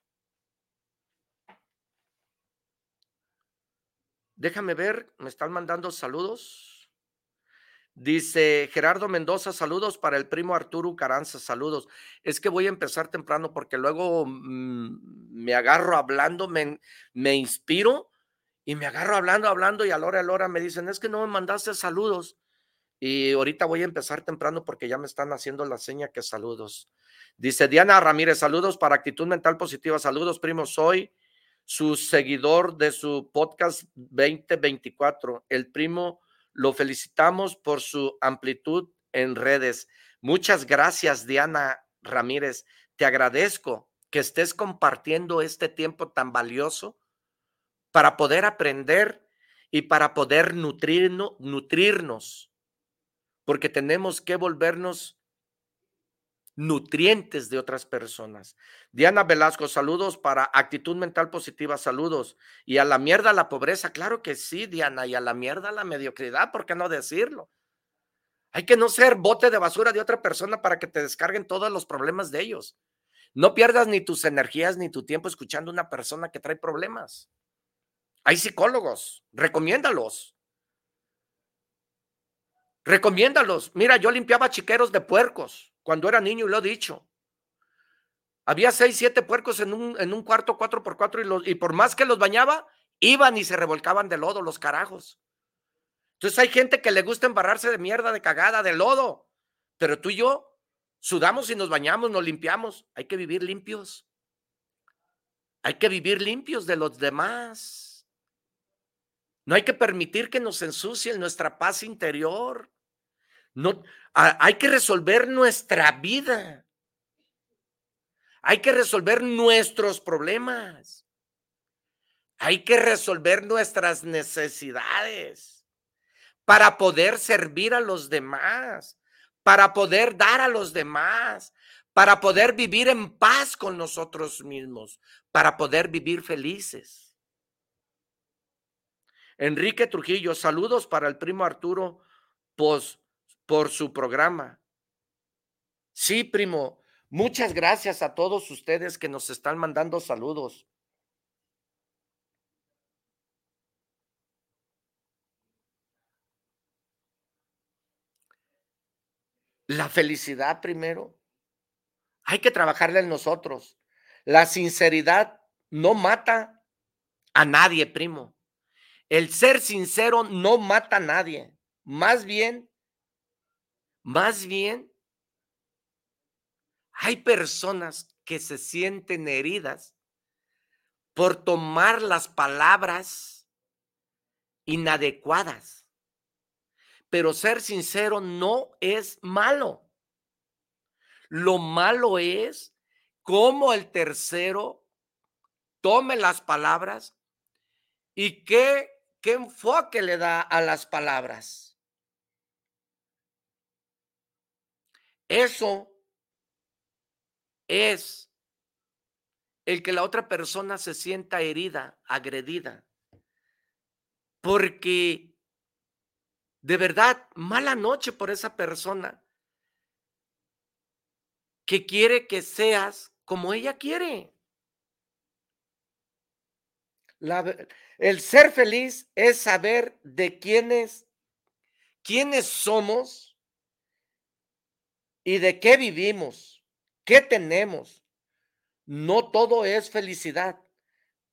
Déjame 4.36 4.74
ver, 4.74 5.14
me 5.18 5.30
están 5.30 5.52
mandando 5.52 5.92
saludos. 5.92 6.75
Dice 7.96 8.70
Gerardo 8.74 9.08
Mendoza, 9.08 9.54
saludos 9.54 9.98
para 9.98 10.18
el 10.18 10.28
primo 10.28 10.54
Arturo 10.54 10.98
Caranza, 10.98 11.40
saludos. 11.40 11.88
Es 12.24 12.42
que 12.42 12.50
voy 12.50 12.66
a 12.66 12.70
empezar 12.70 13.08
temprano 13.08 13.54
porque 13.54 13.78
luego 13.78 14.26
mm, 14.26 15.00
me 15.32 15.56
agarro 15.56 15.96
hablando, 15.96 16.50
me, 16.50 16.82
me 17.14 17.36
inspiro 17.36 18.10
y 18.66 18.76
me 18.76 18.86
agarro 18.86 19.16
hablando, 19.16 19.48
hablando 19.48 19.86
y 19.86 19.92
a 19.92 19.98
la 19.98 20.08
hora 20.08 20.20
a 20.20 20.24
la 20.24 20.34
hora 20.34 20.48
me 20.50 20.60
dicen, 20.60 20.90
es 20.90 21.00
que 21.00 21.08
no 21.08 21.22
me 21.22 21.32
mandaste 21.32 21.74
saludos. 21.74 22.38
Y 23.00 23.32
ahorita 23.32 23.66
voy 23.66 23.82
a 23.82 23.86
empezar 23.86 24.24
temprano 24.24 24.66
porque 24.66 24.90
ya 24.90 24.98
me 24.98 25.06
están 25.06 25.32
haciendo 25.32 25.64
la 25.64 25.78
seña 25.78 26.10
que 26.10 26.22
saludos. 26.22 26.90
Dice 27.38 27.70
Diana 27.70 28.02
Ramírez, 28.02 28.40
saludos 28.40 28.78
para 28.78 28.96
actitud 28.96 29.26
mental 29.26 29.56
positiva. 29.56 30.00
Saludos, 30.00 30.40
primo. 30.40 30.66
Soy 30.66 31.14
su 31.64 31.96
seguidor 31.96 32.78
de 32.78 32.92
su 32.92 33.30
podcast 33.32 33.84
2024. 33.96 35.46
El 35.48 35.72
primo 35.72 36.20
lo 36.56 36.74
felicitamos 36.74 37.56
por 37.56 37.82
su 37.82 38.18
amplitud 38.22 38.90
en 39.12 39.36
redes. 39.36 39.88
Muchas 40.22 40.66
gracias, 40.66 41.28
Diana 41.28 41.86
Ramírez. 42.02 42.66
Te 42.96 43.06
agradezco 43.06 43.90
que 44.10 44.20
estés 44.20 44.54
compartiendo 44.54 45.42
este 45.42 45.70
tiempo 45.70 46.12
tan 46.12 46.32
valioso 46.32 46.98
para 47.92 48.18
poder 48.18 48.46
aprender 48.46 49.28
y 49.70 49.84
para 49.84 50.14
poder 50.14 50.56
nutrirnos, 50.56 51.34
nutrirnos 51.40 52.52
porque 53.46 53.70
tenemos 53.70 54.22
que 54.22 54.36
volvernos 54.36 55.20
nutrientes 56.56 57.50
de 57.50 57.60
otras 57.60 57.86
personas. 57.86 58.56
Diana 58.92 59.24
Velasco, 59.24 59.68
saludos 59.68 60.18
para 60.18 60.50
actitud 60.54 60.96
mental 60.96 61.30
positiva, 61.30 61.78
saludos. 61.78 62.38
Y 62.66 62.78
a 62.78 62.86
la 62.86 62.98
mierda 62.98 63.34
la 63.34 63.50
pobreza, 63.50 63.92
claro 63.92 64.22
que 64.22 64.36
sí, 64.36 64.66
Diana, 64.66 65.06
y 65.06 65.16
a 65.16 65.22
la 65.22 65.34
mierda 65.34 65.72
la 65.72 65.84
mediocridad, 65.84 66.52
¿por 66.52 66.66
qué 66.66 66.76
no 66.76 66.90
decirlo? 66.90 67.50
Hay 68.52 68.66
que 68.66 68.78
no 68.78 68.88
ser 68.88 69.16
bote 69.16 69.50
de 69.50 69.58
basura 69.58 69.92
de 69.92 70.00
otra 70.00 70.22
persona 70.22 70.62
para 70.62 70.80
que 70.80 70.88
te 70.88 71.02
descarguen 71.02 71.46
todos 71.46 71.70
los 71.72 71.86
problemas 71.86 72.32
de 72.32 72.42
ellos. 72.42 72.78
No 73.34 73.54
pierdas 73.54 73.88
ni 73.88 74.00
tus 74.00 74.24
energías 74.24 74.78
ni 74.78 74.90
tu 74.90 75.06
tiempo 75.06 75.28
escuchando 75.28 75.72
a 75.72 75.74
una 75.74 75.90
persona 75.90 76.30
que 76.32 76.40
trae 76.40 76.56
problemas. 76.56 77.30
Hay 78.24 78.38
psicólogos, 78.38 79.26
recomiéndalos. 79.34 80.38
Recomiéndalos. 82.86 83.72
Mira, 83.74 83.98
yo 83.98 84.10
limpiaba 84.10 84.50
chiqueros 84.50 84.92
de 84.92 85.02
puercos 85.02 85.75
cuando 85.86 86.10
era 86.10 86.20
niño 86.20 86.48
y 86.48 86.50
lo 86.50 86.58
he 86.58 86.62
dicho. 86.62 87.08
Había 88.44 88.72
seis, 88.72 88.98
siete 88.98 89.22
puercos 89.22 89.60
en 89.60 89.72
un, 89.72 89.96
en 90.00 90.14
un 90.14 90.24
cuarto 90.24 90.58
cuatro 90.58 90.82
por 90.82 90.98
cuatro 90.98 91.22
y, 91.22 91.26
los, 91.26 91.48
y 91.48 91.54
por 91.54 91.74
más 91.74 91.96
que 91.96 92.06
los 92.06 92.18
bañaba, 92.18 92.66
iban 93.00 93.38
y 93.38 93.44
se 93.44 93.56
revolcaban 93.56 94.10
de 94.10 94.18
lodo 94.18 94.42
los 94.42 94.58
carajos. 94.58 95.22
Entonces 96.14 96.40
hay 96.40 96.50
gente 96.50 96.82
que 96.82 96.90
le 96.90 97.04
gusta 97.04 97.28
embarrarse 97.28 97.70
de 97.70 97.78
mierda, 97.78 98.12
de 98.12 98.20
cagada, 98.22 98.64
de 98.64 98.74
lodo. 98.74 99.30
Pero 99.78 100.02
tú 100.02 100.10
y 100.10 100.16
yo 100.16 100.58
sudamos 101.00 101.52
y 101.52 101.56
nos 101.56 101.70
bañamos, 101.70 102.10
nos 102.10 102.24
limpiamos. 102.24 102.88
Hay 102.96 103.06
que 103.06 103.16
vivir 103.16 103.44
limpios. 103.44 104.08
Hay 105.62 105.76
que 105.76 105.88
vivir 105.88 106.20
limpios 106.20 106.66
de 106.66 106.78
los 106.78 106.98
demás. 106.98 108.08
No 109.46 109.54
hay 109.54 109.62
que 109.62 109.76
permitir 109.76 110.32
que 110.32 110.40
nos 110.40 110.64
ensucien 110.64 111.20
nuestra 111.20 111.60
paz 111.60 111.84
interior. 111.84 112.72
No, 113.56 113.84
hay 114.14 114.56
que 114.56 114.68
resolver 114.68 115.28
nuestra 115.30 115.94
vida. 115.94 116.66
Hay 118.42 118.60
que 118.60 118.72
resolver 118.72 119.24
nuestros 119.24 120.00
problemas. 120.00 121.08
Hay 122.38 122.64
que 122.64 122.78
resolver 122.78 123.46
nuestras 123.46 124.04
necesidades 124.04 125.66
para 126.44 126.78
poder 126.78 127.18
servir 127.18 127.74
a 127.74 127.80
los 127.80 128.10
demás, 128.10 129.00
para 129.42 129.74
poder 129.74 130.18
dar 130.18 130.42
a 130.42 130.50
los 130.50 130.74
demás, 130.74 131.54
para 131.94 132.20
poder 132.20 132.54
vivir 132.54 132.90
en 132.90 133.10
paz 133.18 133.56
con 133.56 133.78
nosotros 133.78 134.44
mismos, 134.44 135.00
para 135.32 135.56
poder 135.56 135.88
vivir 135.88 136.22
felices. 136.22 137.18
Enrique 139.38 139.88
Trujillo, 139.88 140.36
saludos 140.36 140.88
para 140.88 141.08
el 141.08 141.18
primo 141.18 141.46
Arturo 141.46 142.02
Pos 142.56 143.00
por 143.46 143.70
su 143.70 143.94
programa. 143.94 144.60
Sí, 145.94 146.24
primo, 146.24 146.82
muchas 147.10 147.54
gracias 147.54 148.02
a 148.02 148.16
todos 148.16 148.52
ustedes 148.52 148.98
que 148.98 149.10
nos 149.10 149.30
están 149.30 149.58
mandando 149.58 150.00
saludos. 150.00 150.68
La 159.68 159.90
felicidad 159.90 160.62
primero. 160.62 161.18
Hay 162.24 162.40
que 162.40 162.52
trabajarla 162.52 163.00
en 163.00 163.10
nosotros. 163.10 163.80
La 164.24 164.46
sinceridad 164.46 165.42
no 165.70 165.94
mata 165.94 166.64
a 167.34 167.46
nadie, 167.46 167.86
primo. 167.86 168.36
El 169.10 169.32
ser 169.32 169.60
sincero 169.60 170.24
no 170.24 170.58
mata 170.58 170.98
a 170.98 171.00
nadie. 171.00 171.56
Más 171.84 172.26
bien 172.26 172.70
más 174.06 174.46
bien, 174.46 174.94
hay 176.92 177.16
personas 177.16 178.16
que 178.24 178.38
se 178.38 178.60
sienten 178.60 179.28
heridas 179.28 179.96
por 181.16 181.44
tomar 181.44 182.04
las 182.04 182.28
palabras 182.28 183.48
inadecuadas. 184.66 185.88
Pero 187.10 187.34
ser 187.34 187.64
sincero 187.64 188.22
no 188.22 188.78
es 188.80 189.18
malo. 189.24 189.90
Lo 191.28 191.58
malo 191.58 192.20
es 192.20 192.76
cómo 193.24 193.74
el 193.74 193.90
tercero 193.90 194.86
tome 195.82 196.16
las 196.16 196.42
palabras 196.42 197.18
y 198.14 198.46
qué, 198.46 199.04
qué 199.20 199.34
enfoque 199.34 200.04
le 200.04 200.18
da 200.18 200.42
a 200.42 200.62
las 200.62 200.86
palabras. 200.86 201.75
Eso 205.28 205.92
es 207.68 208.32
el 209.66 209.82
que 209.82 209.94
la 209.94 210.04
otra 210.04 210.28
persona 210.28 210.78
se 210.78 210.94
sienta 210.94 211.42
herida, 211.42 211.98
agredida. 212.06 212.86
Porque 214.42 215.36
de 216.66 216.78
verdad, 216.78 217.28
mala 217.36 217.76
noche 217.76 218.12
por 218.12 218.32
esa 218.32 218.56
persona 218.56 219.24
que 221.64 221.86
quiere 221.86 222.26
que 222.26 222.42
seas 222.42 223.14
como 223.24 223.54
ella 223.54 223.78
quiere. 223.78 224.34
el 228.00 228.20
ser 228.20 228.52
feliz 228.52 229.12
es 229.14 229.38
saber 229.38 230.00
de 230.02 230.40
quiénes, 230.40 231.06
quiénes 232.02 232.48
somos 232.48 233.25
¿Y 235.28 235.40
de 235.40 235.60
qué 235.60 235.76
vivimos? 235.76 236.64
¿Qué 237.04 237.20
tenemos? 237.20 238.06
No 238.86 239.32
todo 239.32 239.66
es 239.66 239.90
felicidad, 239.90 240.62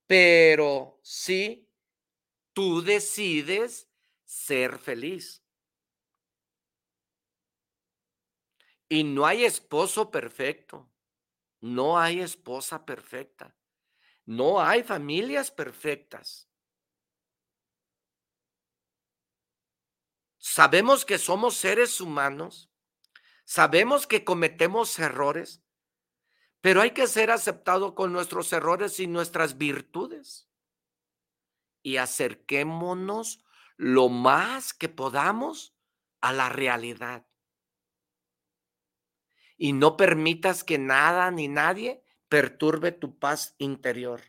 pero 0.06 0.98
sí 1.02 1.68
tú 2.54 2.82
decides 2.82 3.90
ser 4.24 4.78
feliz. 4.78 5.44
Y 8.88 9.04
no 9.04 9.26
hay 9.26 9.44
esposo 9.44 10.10
perfecto, 10.10 10.90
no 11.60 11.98
hay 11.98 12.20
esposa 12.20 12.86
perfecta, 12.86 13.54
no 14.24 14.62
hay 14.62 14.82
familias 14.82 15.50
perfectas. 15.50 16.48
Sabemos 20.38 21.04
que 21.04 21.18
somos 21.18 21.56
seres 21.56 22.00
humanos 22.00 22.71
Sabemos 23.44 24.06
que 24.06 24.24
cometemos 24.24 24.98
errores, 24.98 25.62
pero 26.60 26.80
hay 26.80 26.92
que 26.92 27.06
ser 27.06 27.30
aceptado 27.30 27.94
con 27.94 28.12
nuestros 28.12 28.52
errores 28.52 29.00
y 29.00 29.06
nuestras 29.06 29.58
virtudes. 29.58 30.48
Y 31.82 31.96
acerquémonos 31.96 33.44
lo 33.76 34.08
más 34.08 34.72
que 34.72 34.88
podamos 34.88 35.76
a 36.20 36.32
la 36.32 36.48
realidad. 36.48 37.26
Y 39.56 39.72
no 39.72 39.96
permitas 39.96 40.62
que 40.64 40.78
nada 40.78 41.30
ni 41.30 41.48
nadie 41.48 42.04
perturbe 42.28 42.92
tu 42.92 43.18
paz 43.18 43.54
interior. 43.58 44.22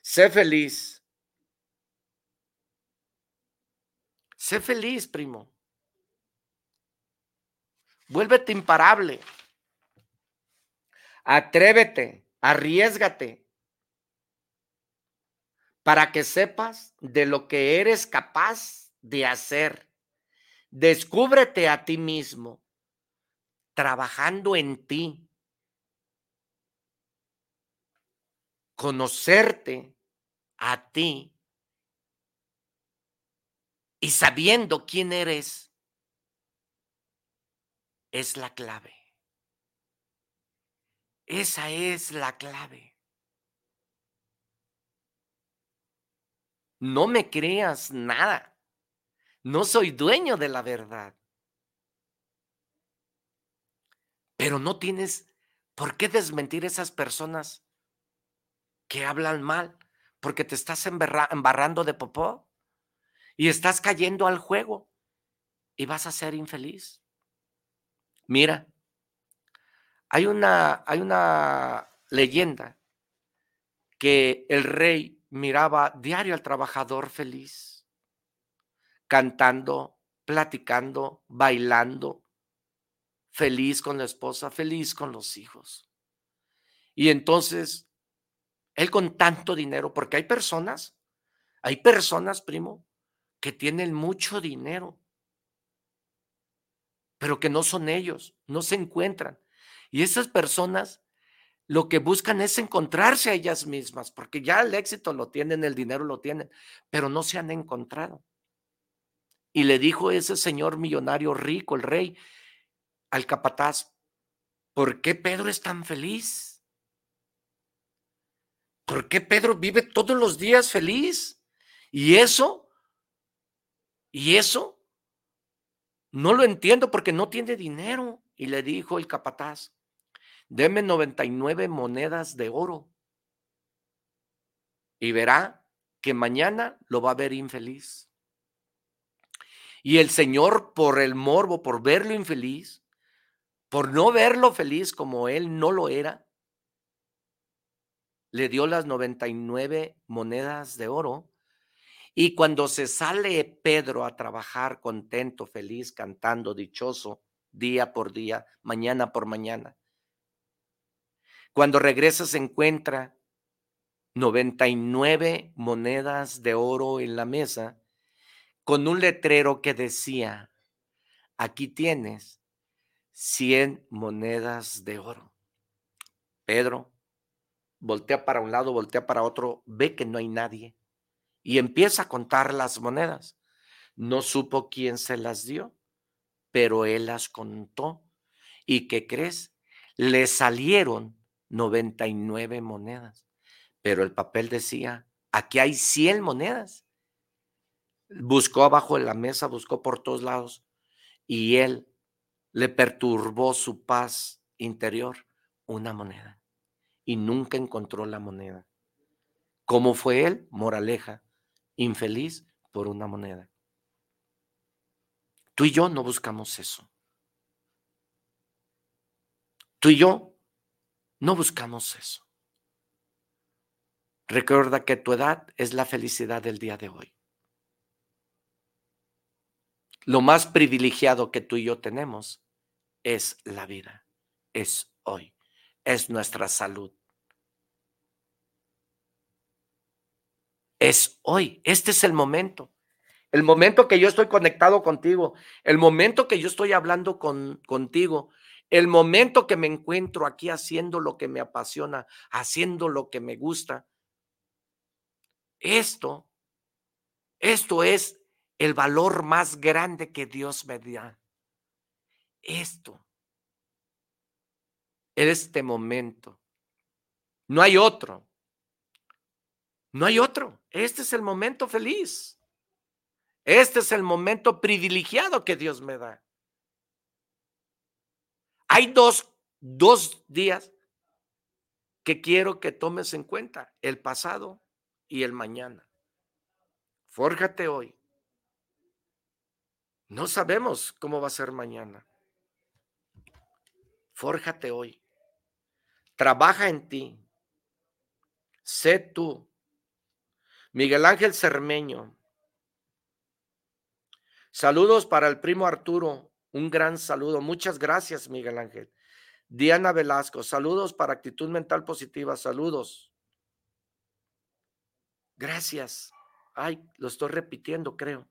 Sé 0.00 0.30
feliz. 0.30 1.04
Sé 4.36 4.60
feliz, 4.60 5.08
primo. 5.08 5.55
Vuélvete 8.08 8.52
imparable. 8.52 9.20
Atrévete, 11.24 12.24
arriesgate 12.40 13.46
para 15.82 16.10
que 16.10 16.24
sepas 16.24 16.94
de 17.00 17.26
lo 17.26 17.46
que 17.46 17.80
eres 17.80 18.06
capaz 18.06 18.92
de 19.02 19.24
hacer. 19.24 19.88
Descúbrete 20.70 21.68
a 21.68 21.84
ti 21.84 21.96
mismo, 21.96 22.60
trabajando 23.74 24.56
en 24.56 24.84
ti. 24.84 25.28
Conocerte 28.74 29.96
a 30.58 30.90
ti 30.90 31.32
y 34.00 34.10
sabiendo 34.10 34.86
quién 34.86 35.12
eres 35.12 35.65
es 38.10 38.36
la 38.36 38.54
clave. 38.54 38.94
Esa 41.26 41.70
es 41.70 42.12
la 42.12 42.36
clave. 42.38 42.94
No 46.78 47.06
me 47.06 47.30
creas 47.30 47.90
nada. 47.90 48.56
No 49.42 49.64
soy 49.64 49.90
dueño 49.90 50.36
de 50.36 50.48
la 50.48 50.62
verdad. 50.62 51.14
Pero 54.36 54.58
no 54.58 54.78
tienes 54.78 55.28
por 55.74 55.96
qué 55.96 56.08
desmentir 56.08 56.64
esas 56.64 56.90
personas 56.90 57.64
que 58.88 59.04
hablan 59.04 59.42
mal, 59.42 59.78
porque 60.20 60.44
te 60.44 60.54
estás 60.54 60.86
embarrando 60.86 61.84
de 61.84 61.94
popó 61.94 62.48
y 63.36 63.48
estás 63.48 63.80
cayendo 63.80 64.26
al 64.26 64.38
juego 64.38 64.90
y 65.76 65.86
vas 65.86 66.06
a 66.06 66.12
ser 66.12 66.34
infeliz. 66.34 67.05
Mira, 68.26 68.66
hay 70.08 70.26
una, 70.26 70.84
hay 70.86 71.00
una 71.00 71.88
leyenda 72.10 72.78
que 73.98 74.46
el 74.48 74.64
rey 74.64 75.22
miraba 75.30 75.92
diario 75.96 76.34
al 76.34 76.42
trabajador 76.42 77.10
feliz, 77.10 77.86
cantando, 79.06 79.98
platicando, 80.24 81.24
bailando, 81.28 82.24
feliz 83.30 83.82
con 83.82 83.98
la 83.98 84.04
esposa, 84.04 84.50
feliz 84.50 84.94
con 84.94 85.12
los 85.12 85.36
hijos. 85.36 85.90
Y 86.94 87.10
entonces, 87.10 87.88
él 88.74 88.90
con 88.90 89.16
tanto 89.16 89.54
dinero, 89.54 89.92
porque 89.92 90.16
hay 90.16 90.24
personas, 90.24 90.96
hay 91.62 91.76
personas, 91.76 92.42
primo, 92.42 92.84
que 93.40 93.52
tienen 93.52 93.92
mucho 93.92 94.40
dinero, 94.40 94.98
pero 97.26 97.40
que 97.40 97.50
no 97.50 97.64
son 97.64 97.88
ellos, 97.88 98.36
no 98.46 98.62
se 98.62 98.76
encuentran. 98.76 99.36
Y 99.90 100.04
esas 100.04 100.28
personas 100.28 101.02
lo 101.66 101.88
que 101.88 101.98
buscan 101.98 102.40
es 102.40 102.56
encontrarse 102.56 103.30
a 103.30 103.32
ellas 103.32 103.66
mismas, 103.66 104.12
porque 104.12 104.42
ya 104.42 104.60
el 104.60 104.72
éxito 104.74 105.12
lo 105.12 105.32
tienen, 105.32 105.64
el 105.64 105.74
dinero 105.74 106.04
lo 106.04 106.20
tienen, 106.20 106.48
pero 106.88 107.08
no 107.08 107.24
se 107.24 107.38
han 107.38 107.50
encontrado. 107.50 108.22
Y 109.52 109.64
le 109.64 109.80
dijo 109.80 110.12
ese 110.12 110.36
señor 110.36 110.78
millonario 110.78 111.34
rico, 111.34 111.74
el 111.74 111.82
rey, 111.82 112.16
al 113.10 113.26
capataz, 113.26 113.92
¿por 114.72 115.00
qué 115.00 115.16
Pedro 115.16 115.48
es 115.48 115.60
tan 115.60 115.84
feliz? 115.84 116.62
¿Por 118.84 119.08
qué 119.08 119.20
Pedro 119.20 119.56
vive 119.56 119.82
todos 119.82 120.16
los 120.16 120.38
días 120.38 120.70
feliz? 120.70 121.42
Y 121.90 122.18
eso, 122.18 122.68
y 124.12 124.36
eso, 124.36 124.75
no 126.12 126.32
lo 126.32 126.44
entiendo 126.44 126.90
porque 126.90 127.12
no 127.12 127.28
tiene 127.28 127.56
dinero. 127.56 128.22
Y 128.36 128.46
le 128.46 128.62
dijo 128.62 128.98
el 128.98 129.06
capataz, 129.06 129.72
deme 130.48 130.82
99 130.82 131.68
monedas 131.68 132.36
de 132.36 132.50
oro 132.50 132.88
y 134.98 135.12
verá 135.12 135.64
que 136.00 136.14
mañana 136.14 136.78
lo 136.86 137.00
va 137.00 137.12
a 137.12 137.14
ver 137.14 137.32
infeliz. 137.32 138.10
Y 139.82 139.98
el 139.98 140.10
Señor, 140.10 140.74
por 140.74 141.00
el 141.00 141.14
morbo, 141.14 141.62
por 141.62 141.82
verlo 141.82 142.12
infeliz, 142.12 142.82
por 143.68 143.92
no 143.92 144.12
verlo 144.12 144.52
feliz 144.52 144.92
como 144.92 145.28
él 145.28 145.58
no 145.58 145.70
lo 145.70 145.88
era, 145.88 146.26
le 148.30 148.48
dio 148.48 148.66
las 148.66 148.84
99 148.84 149.96
monedas 150.06 150.76
de 150.76 150.88
oro. 150.88 151.30
Y 152.18 152.34
cuando 152.34 152.66
se 152.66 152.86
sale 152.86 153.44
Pedro 153.44 154.06
a 154.06 154.16
trabajar 154.16 154.80
contento, 154.80 155.46
feliz, 155.46 155.92
cantando, 155.92 156.54
dichoso, 156.54 157.22
día 157.52 157.92
por 157.92 158.14
día, 158.14 158.46
mañana 158.62 159.12
por 159.12 159.26
mañana, 159.26 159.76
cuando 161.52 161.78
regresa 161.78 162.24
se 162.24 162.38
encuentra 162.38 163.18
99 164.14 165.52
monedas 165.56 166.42
de 166.42 166.54
oro 166.54 167.00
en 167.00 167.16
la 167.16 167.26
mesa 167.26 167.82
con 168.64 168.88
un 168.88 169.00
letrero 169.00 169.60
que 169.60 169.74
decía, 169.74 170.50
aquí 171.36 171.68
tienes 171.68 172.40
100 173.12 173.86
monedas 173.90 174.84
de 174.84 174.98
oro. 174.98 175.34
Pedro 176.46 176.94
voltea 177.78 178.24
para 178.24 178.40
un 178.40 178.52
lado, 178.52 178.72
voltea 178.72 179.06
para 179.06 179.22
otro, 179.22 179.62
ve 179.66 179.94
que 179.94 180.06
no 180.06 180.16
hay 180.16 180.28
nadie 180.28 180.76
y 181.46 181.58
empieza 181.58 182.02
a 182.02 182.08
contar 182.08 182.52
las 182.52 182.80
monedas. 182.80 183.38
No 183.94 184.20
supo 184.20 184.68
quién 184.68 184.98
se 184.98 185.16
las 185.16 185.44
dio, 185.44 185.76
pero 186.50 186.86
él 186.86 187.06
las 187.06 187.28
contó. 187.28 188.02
¿Y 188.66 188.88
qué 188.88 189.06
crees? 189.06 189.54
Le 189.96 190.26
salieron 190.26 191.16
99 191.50 192.60
monedas, 192.62 193.28
pero 193.80 194.02
el 194.02 194.10
papel 194.10 194.48
decía, 194.48 195.06
aquí 195.30 195.60
hay 195.60 195.74
100 195.74 196.20
monedas. 196.20 196.84
Buscó 198.08 198.64
abajo 198.64 198.98
de 198.98 199.04
la 199.04 199.14
mesa, 199.14 199.46
buscó 199.46 199.82
por 199.82 200.02
todos 200.02 200.24
lados 200.24 200.64
y 201.28 201.58
él 201.58 201.86
le 202.50 202.68
perturbó 202.68 203.54
su 203.54 203.84
paz 203.84 204.42
interior 204.58 205.28
una 205.64 205.92
moneda 205.92 206.40
y 207.04 207.14
nunca 207.14 207.56
encontró 207.56 208.04
la 208.04 208.18
moneda. 208.18 208.66
¿Cómo 209.64 209.94
fue 209.94 210.24
él? 210.24 210.48
Moraleja, 210.50 211.22
infeliz 211.76 212.46
por 212.72 212.88
una 212.88 213.06
moneda. 213.06 213.50
Tú 215.54 215.64
y 215.64 215.70
yo 215.70 215.88
no 215.88 216.02
buscamos 216.02 216.58
eso. 216.58 216.90
Tú 219.78 219.90
y 219.90 219.96
yo 219.96 220.36
no 221.20 221.36
buscamos 221.36 221.96
eso. 221.96 222.26
Recuerda 224.28 224.84
que 224.84 224.96
tu 224.96 225.12
edad 225.12 225.46
es 225.56 225.72
la 225.72 225.86
felicidad 225.86 226.42
del 226.42 226.58
día 226.58 226.76
de 226.76 226.88
hoy. 226.88 227.14
Lo 230.04 230.20
más 230.20 230.46
privilegiado 230.46 231.30
que 231.30 231.40
tú 231.40 231.56
y 231.56 231.64
yo 231.64 231.80
tenemos 231.80 232.44
es 233.02 233.38
la 233.44 233.66
vida, 233.66 234.06
es 234.52 234.92
hoy, 235.04 235.34
es 235.84 236.10
nuestra 236.10 236.48
salud. 236.48 236.92
Es 240.78 241.18
hoy, 241.22 241.60
este 241.64 241.90
es 241.90 242.04
el 242.04 242.12
momento. 242.12 242.72
El 243.32 243.42
momento 243.42 243.88
que 243.88 243.98
yo 243.98 244.08
estoy 244.08 244.28
conectado 244.28 244.82
contigo, 244.82 245.34
el 245.64 245.78
momento 245.78 246.28
que 246.28 246.38
yo 246.38 246.48
estoy 246.48 246.72
hablando 246.72 247.18
con, 247.18 247.60
contigo, 247.66 248.30
el 248.70 248.88
momento 248.88 249.46
que 249.46 249.56
me 249.56 249.66
encuentro 249.66 250.26
aquí 250.26 250.48
haciendo 250.48 251.00
lo 251.00 251.16
que 251.16 251.28
me 251.28 251.40
apasiona, 251.40 252.06
haciendo 252.30 252.88
lo 252.88 253.10
que 253.10 253.20
me 253.20 253.36
gusta. 253.36 253.86
Esto, 255.60 256.26
esto 257.38 257.82
es 257.82 258.20
el 258.58 258.74
valor 258.74 259.22
más 259.22 259.60
grande 259.60 260.12
que 260.12 260.26
Dios 260.26 260.66
me 260.66 260.78
da. 260.78 261.18
Esto. 262.42 263.04
Este 265.14 265.62
momento. 265.62 266.40
No 267.48 267.62
hay 267.62 267.76
otro. 267.76 268.26
No 269.96 270.04
hay 270.04 270.18
otro. 270.18 270.60
Este 270.68 271.00
es 271.00 271.14
el 271.14 271.22
momento 271.22 271.66
feliz. 271.66 272.38
Este 273.44 273.78
es 273.78 273.92
el 273.92 274.02
momento 274.02 274.60
privilegiado 274.60 275.42
que 275.42 275.56
Dios 275.56 275.80
me 275.80 275.96
da. 275.96 276.22
Hay 278.68 278.88
dos, 278.88 279.26
dos 279.58 280.22
días 280.28 280.70
que 282.02 282.20
quiero 282.20 282.60
que 282.60 282.72
tomes 282.72 283.14
en 283.14 283.24
cuenta, 283.24 283.74
el 283.80 283.98
pasado 283.98 284.62
y 285.08 285.22
el 285.22 285.32
mañana. 285.32 285.88
Fórjate 287.08 287.66
hoy. 287.66 287.98
No 290.08 290.26
sabemos 290.26 290.92
cómo 290.92 291.22
va 291.22 291.28
a 291.28 291.30
ser 291.30 291.52
mañana. 291.52 292.06
Fórjate 294.12 294.70
hoy. 294.70 295.02
Trabaja 296.16 296.68
en 296.68 296.86
ti. 296.86 297.18
Sé 298.62 298.98
tú. 298.98 299.48
Miguel 300.76 301.06
Ángel 301.06 301.32
Cermeño. 301.32 302.14
Saludos 304.50 305.06
para 305.06 305.26
el 305.26 305.40
primo 305.40 305.66
Arturo 305.66 306.30
un 306.52 306.68
gran 306.68 306.98
saludo. 306.98 307.40
Muchas 307.40 307.78
gracias, 307.78 308.28
Miguel 308.28 308.58
Ángel. 308.58 308.92
Diana 309.48 309.92
Velasco, 309.92 310.42
saludos 310.42 310.92
para 310.92 311.14
actitud 311.14 311.48
mental 311.48 311.82
positiva, 311.86 312.36
saludos. 312.36 313.10
Gracias. 315.38 316.12
Ay, 316.52 316.86
lo 316.98 317.08
estoy 317.08 317.30
repitiendo, 317.30 317.96
creo. 317.96 318.28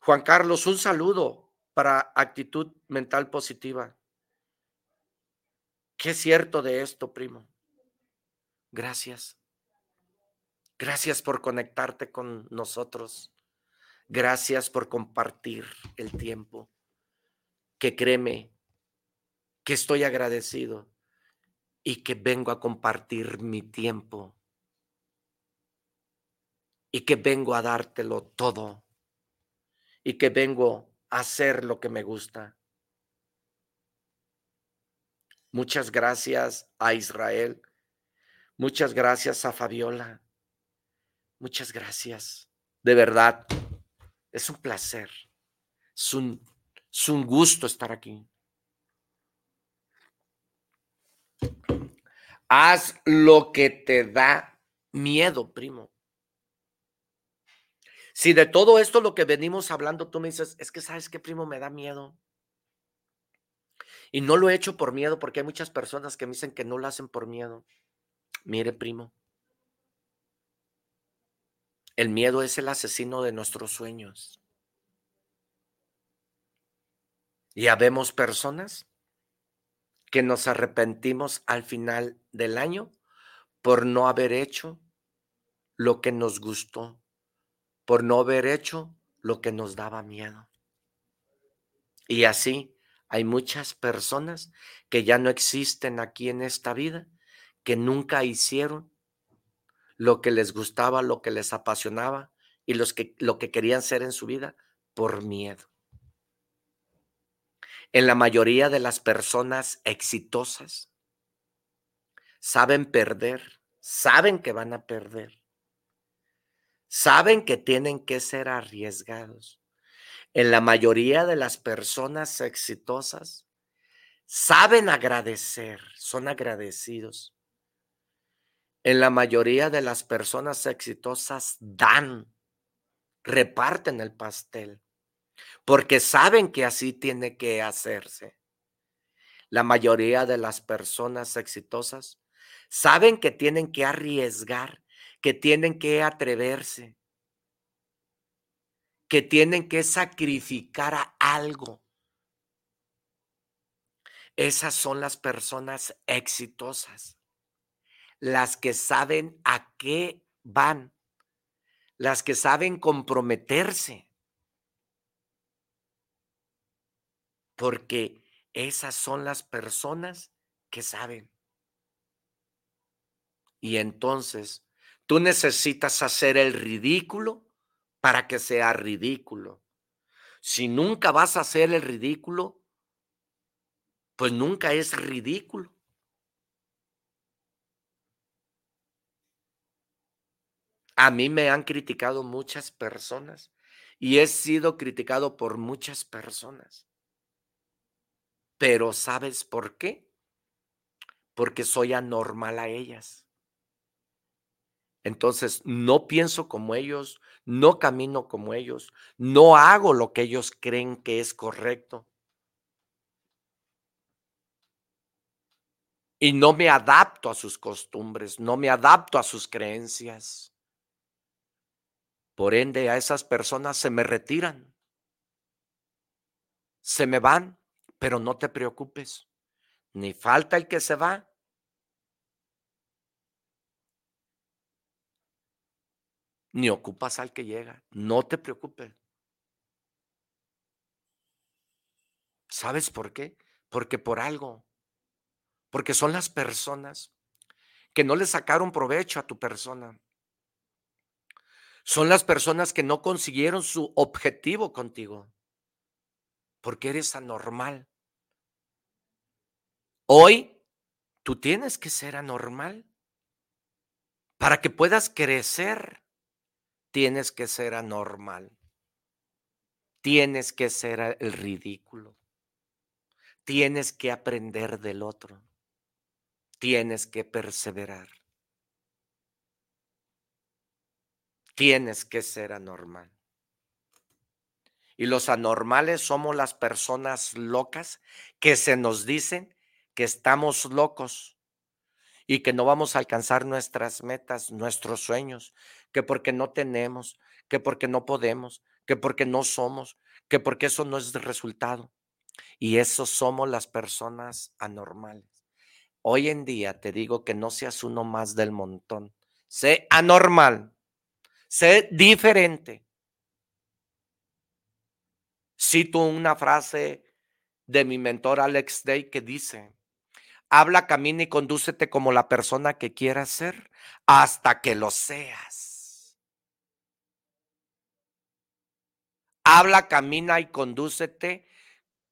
Juan 0.00 0.22
Carlos, 0.22 0.66
un 0.66 0.78
saludo 0.78 1.52
para 1.74 2.10
actitud 2.14 2.74
mental 2.86 3.28
positiva. 3.28 3.98
¿Qué 5.98 6.12
es 6.12 6.16
cierto 6.16 6.62
de 6.62 6.80
esto, 6.80 7.12
primo? 7.12 7.46
Gracias. 8.72 9.38
Gracias 10.78 11.22
por 11.22 11.40
conectarte 11.40 12.12
con 12.12 12.46
nosotros. 12.50 13.34
Gracias 14.06 14.70
por 14.70 14.88
compartir 14.88 15.64
el 15.96 16.12
tiempo. 16.12 16.70
Que 17.78 17.96
créeme 17.96 18.52
que 19.64 19.72
estoy 19.72 20.04
agradecido 20.04 20.88
y 21.82 22.02
que 22.02 22.14
vengo 22.14 22.52
a 22.52 22.60
compartir 22.60 23.42
mi 23.42 23.62
tiempo 23.62 24.36
y 26.92 27.00
que 27.00 27.16
vengo 27.16 27.54
a 27.54 27.62
dártelo 27.62 28.22
todo 28.22 28.84
y 30.04 30.14
que 30.14 30.30
vengo 30.30 30.94
a 31.10 31.20
hacer 31.20 31.64
lo 31.64 31.80
que 31.80 31.88
me 31.88 32.02
gusta. 32.02 32.56
Muchas 35.50 35.90
gracias 35.90 36.70
a 36.78 36.94
Israel. 36.94 37.60
Muchas 38.56 38.94
gracias 38.94 39.44
a 39.44 39.52
Fabiola. 39.52 40.22
Muchas 41.38 41.72
gracias. 41.72 42.48
De 42.82 42.94
verdad, 42.94 43.46
es 44.32 44.50
un 44.50 44.56
placer. 44.56 45.10
Es 45.94 46.14
un, 46.14 46.40
es 46.92 47.08
un 47.08 47.26
gusto 47.26 47.66
estar 47.66 47.92
aquí. 47.92 48.26
Haz 52.48 53.00
lo 53.04 53.52
que 53.52 53.70
te 53.70 54.04
da 54.04 54.58
miedo, 54.92 55.52
primo. 55.52 55.90
Si 58.14 58.32
de 58.32 58.46
todo 58.46 58.80
esto 58.80 59.00
lo 59.00 59.14
que 59.14 59.24
venimos 59.24 59.70
hablando, 59.70 60.08
tú 60.08 60.18
me 60.18 60.28
dices, 60.28 60.56
es 60.58 60.72
que 60.72 60.80
sabes 60.80 61.08
qué, 61.08 61.20
primo, 61.20 61.46
me 61.46 61.60
da 61.60 61.70
miedo. 61.70 62.18
Y 64.10 64.22
no 64.22 64.36
lo 64.36 64.50
he 64.50 64.54
hecho 64.54 64.76
por 64.76 64.92
miedo, 64.92 65.18
porque 65.18 65.40
hay 65.40 65.44
muchas 65.44 65.70
personas 65.70 66.16
que 66.16 66.26
me 66.26 66.32
dicen 66.32 66.52
que 66.52 66.64
no 66.64 66.78
lo 66.78 66.88
hacen 66.88 67.06
por 67.06 67.26
miedo. 67.26 67.64
Mire, 68.44 68.72
primo, 68.72 69.12
el 71.98 72.08
miedo 72.08 72.42
es 72.42 72.56
el 72.58 72.68
asesino 72.68 73.22
de 73.22 73.32
nuestros 73.32 73.72
sueños. 73.72 74.40
Y 77.54 77.66
habemos 77.66 78.12
personas 78.12 78.86
que 80.10 80.22
nos 80.22 80.46
arrepentimos 80.46 81.42
al 81.46 81.64
final 81.64 82.18
del 82.32 82.56
año 82.56 82.92
por 83.60 83.84
no 83.84 84.08
haber 84.08 84.32
hecho 84.32 84.80
lo 85.76 86.00
que 86.00 86.12
nos 86.12 86.40
gustó 86.40 87.00
por 87.88 88.04
no 88.04 88.20
haber 88.20 88.44
hecho 88.44 88.94
lo 89.22 89.40
que 89.40 89.50
nos 89.50 89.74
daba 89.74 90.02
miedo. 90.02 90.46
Y 92.06 92.24
así 92.24 92.76
hay 93.08 93.24
muchas 93.24 93.72
personas 93.72 94.52
que 94.90 95.04
ya 95.04 95.16
no 95.16 95.30
existen 95.30 95.98
aquí 95.98 96.28
en 96.28 96.42
esta 96.42 96.74
vida, 96.74 97.08
que 97.64 97.76
nunca 97.76 98.24
hicieron 98.24 98.92
lo 99.98 100.22
que 100.22 100.30
les 100.30 100.54
gustaba, 100.54 101.02
lo 101.02 101.20
que 101.20 101.30
les 101.30 101.52
apasionaba 101.52 102.32
y 102.64 102.72
los 102.74 102.94
que, 102.94 103.14
lo 103.18 103.38
que 103.38 103.50
querían 103.50 103.82
ser 103.82 104.02
en 104.02 104.12
su 104.12 104.24
vida 104.24 104.56
por 104.94 105.22
miedo. 105.22 105.70
En 107.92 108.06
la 108.06 108.14
mayoría 108.14 108.70
de 108.70 108.80
las 108.80 109.00
personas 109.00 109.82
exitosas 109.84 110.90
saben 112.40 112.86
perder, 112.86 113.60
saben 113.80 114.38
que 114.38 114.52
van 114.52 114.72
a 114.72 114.86
perder 114.86 115.38
saben 116.88 117.44
que 117.44 117.56
tienen 117.56 118.04
que 118.04 118.18
ser 118.20 118.48
arriesgados. 118.48 119.60
En 120.34 120.50
la 120.50 120.60
mayoría 120.60 121.24
de 121.26 121.36
las 121.36 121.56
personas 121.56 122.40
exitosas 122.40 123.46
saben 124.24 124.88
agradecer, 124.88 125.80
son 125.96 126.28
agradecidos. 126.28 127.34
En 128.88 129.00
la 129.00 129.10
mayoría 129.10 129.68
de 129.68 129.82
las 129.82 130.02
personas 130.02 130.64
exitosas 130.64 131.58
dan, 131.60 132.32
reparten 133.22 134.00
el 134.00 134.14
pastel, 134.14 134.80
porque 135.66 136.00
saben 136.00 136.50
que 136.50 136.64
así 136.64 136.94
tiene 136.94 137.36
que 137.36 137.60
hacerse. 137.60 138.38
La 139.50 139.62
mayoría 139.62 140.24
de 140.24 140.38
las 140.38 140.62
personas 140.62 141.36
exitosas 141.36 142.18
saben 142.70 143.20
que 143.20 143.30
tienen 143.30 143.72
que 143.72 143.84
arriesgar 143.84 144.82
que 145.20 145.34
tienen 145.34 145.78
que 145.78 146.02
atreverse, 146.02 146.96
que 149.06 149.20
tienen 149.20 149.68
que 149.68 149.82
sacrificar 149.82 150.94
a 150.94 151.14
algo. 151.18 151.82
Esas 154.36 154.74
son 154.74 155.00
las 155.00 155.18
personas 155.18 155.94
exitosas, 156.06 157.17
las 158.20 158.56
que 158.56 158.74
saben 158.74 159.40
a 159.44 159.72
qué 159.76 160.22
van, 160.42 160.92
las 161.96 162.22
que 162.22 162.34
saben 162.34 162.78
comprometerse. 162.78 164.08
Porque 167.56 168.22
esas 168.52 168.94
son 168.94 169.24
las 169.24 169.42
personas 169.42 170.32
que 170.70 170.82
saben. 170.82 171.30
Y 173.60 173.78
entonces 173.78 174.68
Tú 175.08 175.20
necesitas 175.20 176.02
hacer 176.02 176.36
el 176.36 176.52
ridículo 176.52 177.50
para 177.98 178.26
que 178.28 178.38
sea 178.38 178.74
ridículo. 178.74 179.64
Si 180.42 180.68
nunca 180.68 181.12
vas 181.12 181.38
a 181.38 181.40
hacer 181.40 181.72
el 181.72 181.80
ridículo, 181.80 182.62
pues 184.16 184.32
nunca 184.32 184.74
es 184.74 184.94
ridículo. 184.94 185.74
A 191.00 191.12
mí 191.12 191.30
me 191.30 191.48
han 191.48 191.62
criticado 191.62 192.24
muchas 192.24 192.72
personas 192.72 193.52
y 194.00 194.18
he 194.18 194.26
sido 194.26 194.76
criticado 194.76 195.36
por 195.36 195.56
muchas 195.56 196.04
personas. 196.04 196.88
Pero 198.58 198.92
¿sabes 198.92 199.44
por 199.44 199.76
qué? 199.76 200.10
Porque 201.34 201.62
soy 201.62 201.92
anormal 201.92 202.58
a 202.58 202.66
ellas. 202.66 203.24
Entonces, 205.04 205.62
no 205.64 206.08
pienso 206.08 206.48
como 206.48 206.74
ellos, 206.74 207.20
no 207.44 207.78
camino 207.78 208.26
como 208.26 208.52
ellos, 208.52 208.92
no 209.18 209.56
hago 209.56 209.94
lo 209.94 210.12
que 210.12 210.22
ellos 210.22 210.50
creen 210.50 210.96
que 210.96 211.20
es 211.20 211.32
correcto. 211.32 212.08
Y 216.18 216.32
no 216.32 216.54
me 216.54 216.68
adapto 216.68 217.30
a 217.30 217.36
sus 217.36 217.56
costumbres, 217.56 218.40
no 218.40 218.56
me 218.56 218.68
adapto 218.68 219.16
a 219.16 219.22
sus 219.22 219.46
creencias. 219.46 220.57
Por 222.38 222.54
ende, 222.54 222.88
a 222.88 222.96
esas 222.96 223.24
personas 223.24 223.76
se 223.76 223.90
me 223.90 224.04
retiran, 224.04 224.72
se 226.80 227.04
me 227.08 227.18
van, 227.18 227.58
pero 227.98 228.20
no 228.20 228.38
te 228.38 228.48
preocupes, 228.48 229.28
ni 229.94 230.14
falta 230.14 230.56
el 230.56 230.68
que 230.68 230.78
se 230.78 230.94
va, 230.94 231.28
ni 236.52 236.70
ocupas 236.70 237.18
al 237.18 237.32
que 237.32 237.44
llega. 237.44 237.82
No 237.90 238.22
te 238.22 238.38
preocupes. 238.38 238.94
¿Sabes 242.48 242.90
por 242.90 243.12
qué? 243.12 243.36
Porque 243.68 243.98
por 243.98 244.20
algo. 244.20 244.64
Porque 245.70 245.92
son 245.92 246.12
las 246.12 246.28
personas 246.28 247.12
que 247.92 248.04
no 248.04 248.14
le 248.14 248.26
sacaron 248.26 248.70
provecho 248.70 249.18
a 249.18 249.26
tu 249.26 249.40
persona. 249.40 249.98
Son 251.88 252.10
las 252.10 252.22
personas 252.22 252.74
que 252.74 252.82
no 252.82 253.00
consiguieron 253.00 253.62
su 253.62 253.94
objetivo 253.96 254.74
contigo. 254.74 255.32
Porque 256.60 256.90
eres 256.90 257.16
anormal. 257.16 257.88
Hoy 260.04 260.62
tú 261.22 261.40
tienes 261.40 261.78
que 261.78 261.88
ser 261.88 262.16
anormal 262.16 262.84
para 264.36 264.60
que 264.60 264.68
puedas 264.68 265.08
crecer 265.08 266.04
tienes 266.90 267.32
que 267.32 267.46
ser 267.46 267.72
anormal. 267.72 268.54
Tienes 270.02 270.52
que 270.52 270.68
ser 270.68 271.16
el 271.20 271.32
ridículo. 271.32 272.18
Tienes 273.44 273.94
que 273.94 274.12
aprender 274.12 274.78
del 274.78 275.02
otro. 275.02 275.42
Tienes 276.58 277.06
que 277.06 277.24
perseverar. 277.24 278.17
Tienes 281.58 282.04
que 282.04 282.22
ser 282.22 282.52
anormal. 282.52 283.10
Y 284.96 285.06
los 285.06 285.28
anormales 285.28 286.00
somos 286.00 286.36
las 286.36 286.54
personas 286.54 287.36
locas 287.36 288.00
que 288.38 288.54
se 288.54 288.76
nos 288.76 289.06
dicen 289.06 289.56
que 289.94 290.04
estamos 290.04 290.66
locos 290.66 291.36
y 292.28 292.44
que 292.44 292.52
no 292.52 292.64
vamos 292.64 292.94
a 292.94 293.00
alcanzar 293.00 293.44
nuestras 293.44 294.04
metas, 294.04 294.52
nuestros 294.52 295.00
sueños, 295.00 295.52
que 295.90 296.04
porque 296.04 296.32
no 296.32 296.50
tenemos, 296.50 297.18
que 297.48 297.58
porque 297.58 297.88
no 297.88 298.06
podemos, 298.06 298.62
que 298.86 298.94
porque 298.94 299.26
no 299.26 299.42
somos, 299.42 299.98
que 300.28 300.38
porque 300.38 300.66
eso 300.66 300.84
no 300.84 300.96
es 300.96 301.12
resultado. 301.14 301.90
Y 302.60 302.76
eso 302.76 303.04
somos 303.04 303.48
las 303.48 303.66
personas 303.66 304.54
anormales. 304.60 305.44
Hoy 306.02 306.28
en 306.28 306.44
día 306.44 306.80
te 306.80 306.92
digo 306.92 307.24
que 307.24 307.34
no 307.34 307.50
seas 307.50 307.82
uno 307.82 308.04
más 308.04 308.36
del 308.36 308.52
montón. 308.52 309.12
Sé 309.48 309.88
anormal. 309.90 310.77
Sé 311.48 311.88
diferente. 311.90 312.84
Cito 315.58 316.00
una 316.00 316.36
frase 316.36 317.02
de 317.66 317.84
mi 317.84 317.98
mentor 317.98 318.40
Alex 318.40 318.84
Day 318.84 319.10
que 319.10 319.22
dice, 319.22 319.72
habla, 320.50 320.86
camina 320.86 321.22
y 321.22 321.26
condúcete 321.28 321.90
como 321.90 322.12
la 322.12 322.28
persona 322.28 322.74
que 322.74 322.94
quieras 322.94 323.30
ser 323.30 323.70
hasta 324.06 324.60
que 324.60 324.74
lo 324.74 324.90
seas. 324.90 326.18
Habla, 329.44 329.88
camina 329.88 330.40
y 330.40 330.46
condúcete 330.50 331.46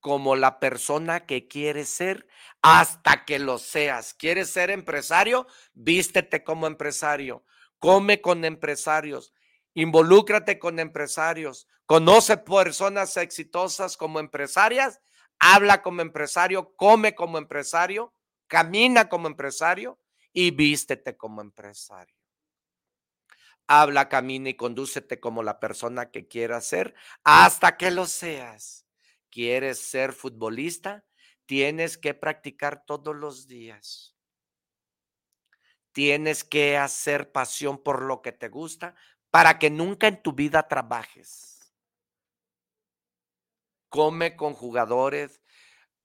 como 0.00 0.36
la 0.36 0.58
persona 0.58 1.26
que 1.26 1.46
quieres 1.46 1.90
ser 1.90 2.26
hasta 2.62 3.26
que 3.26 3.38
lo 3.38 3.58
seas. 3.58 4.14
¿Quieres 4.14 4.48
ser 4.50 4.70
empresario? 4.70 5.46
Vístete 5.74 6.42
como 6.42 6.66
empresario. 6.66 7.44
Come 7.78 8.20
con 8.20 8.44
empresarios. 8.44 9.32
Involúcrate 9.74 10.58
con 10.58 10.78
empresarios. 10.78 11.68
Conoce 11.84 12.38
personas 12.38 13.16
exitosas 13.16 13.96
como 13.96 14.20
empresarias. 14.20 15.00
Habla 15.38 15.82
como 15.82 16.00
empresario. 16.00 16.74
Come 16.76 17.14
como 17.14 17.38
empresario. 17.38 18.14
Camina 18.46 19.08
como 19.08 19.26
empresario. 19.26 19.98
Y 20.32 20.50
vístete 20.50 21.16
como 21.16 21.40
empresario. 21.42 22.16
Habla, 23.68 24.08
camina 24.08 24.48
y 24.48 24.54
condúcete 24.54 25.18
como 25.18 25.42
la 25.42 25.58
persona 25.58 26.10
que 26.10 26.28
quieras 26.28 26.66
ser 26.66 26.94
hasta 27.24 27.76
que 27.76 27.90
lo 27.90 28.06
seas. 28.06 28.86
¿Quieres 29.30 29.78
ser 29.80 30.12
futbolista? 30.12 31.04
Tienes 31.46 31.98
que 31.98 32.14
practicar 32.14 32.84
todos 32.86 33.14
los 33.14 33.46
días. 33.46 34.15
Tienes 35.96 36.44
que 36.44 36.76
hacer 36.76 37.32
pasión 37.32 37.82
por 37.82 38.02
lo 38.02 38.20
que 38.20 38.30
te 38.30 38.50
gusta 38.50 38.94
para 39.30 39.58
que 39.58 39.70
nunca 39.70 40.06
en 40.06 40.22
tu 40.22 40.34
vida 40.34 40.68
trabajes. 40.68 41.72
Come 43.88 44.36
con 44.36 44.52
jugadores, 44.52 45.40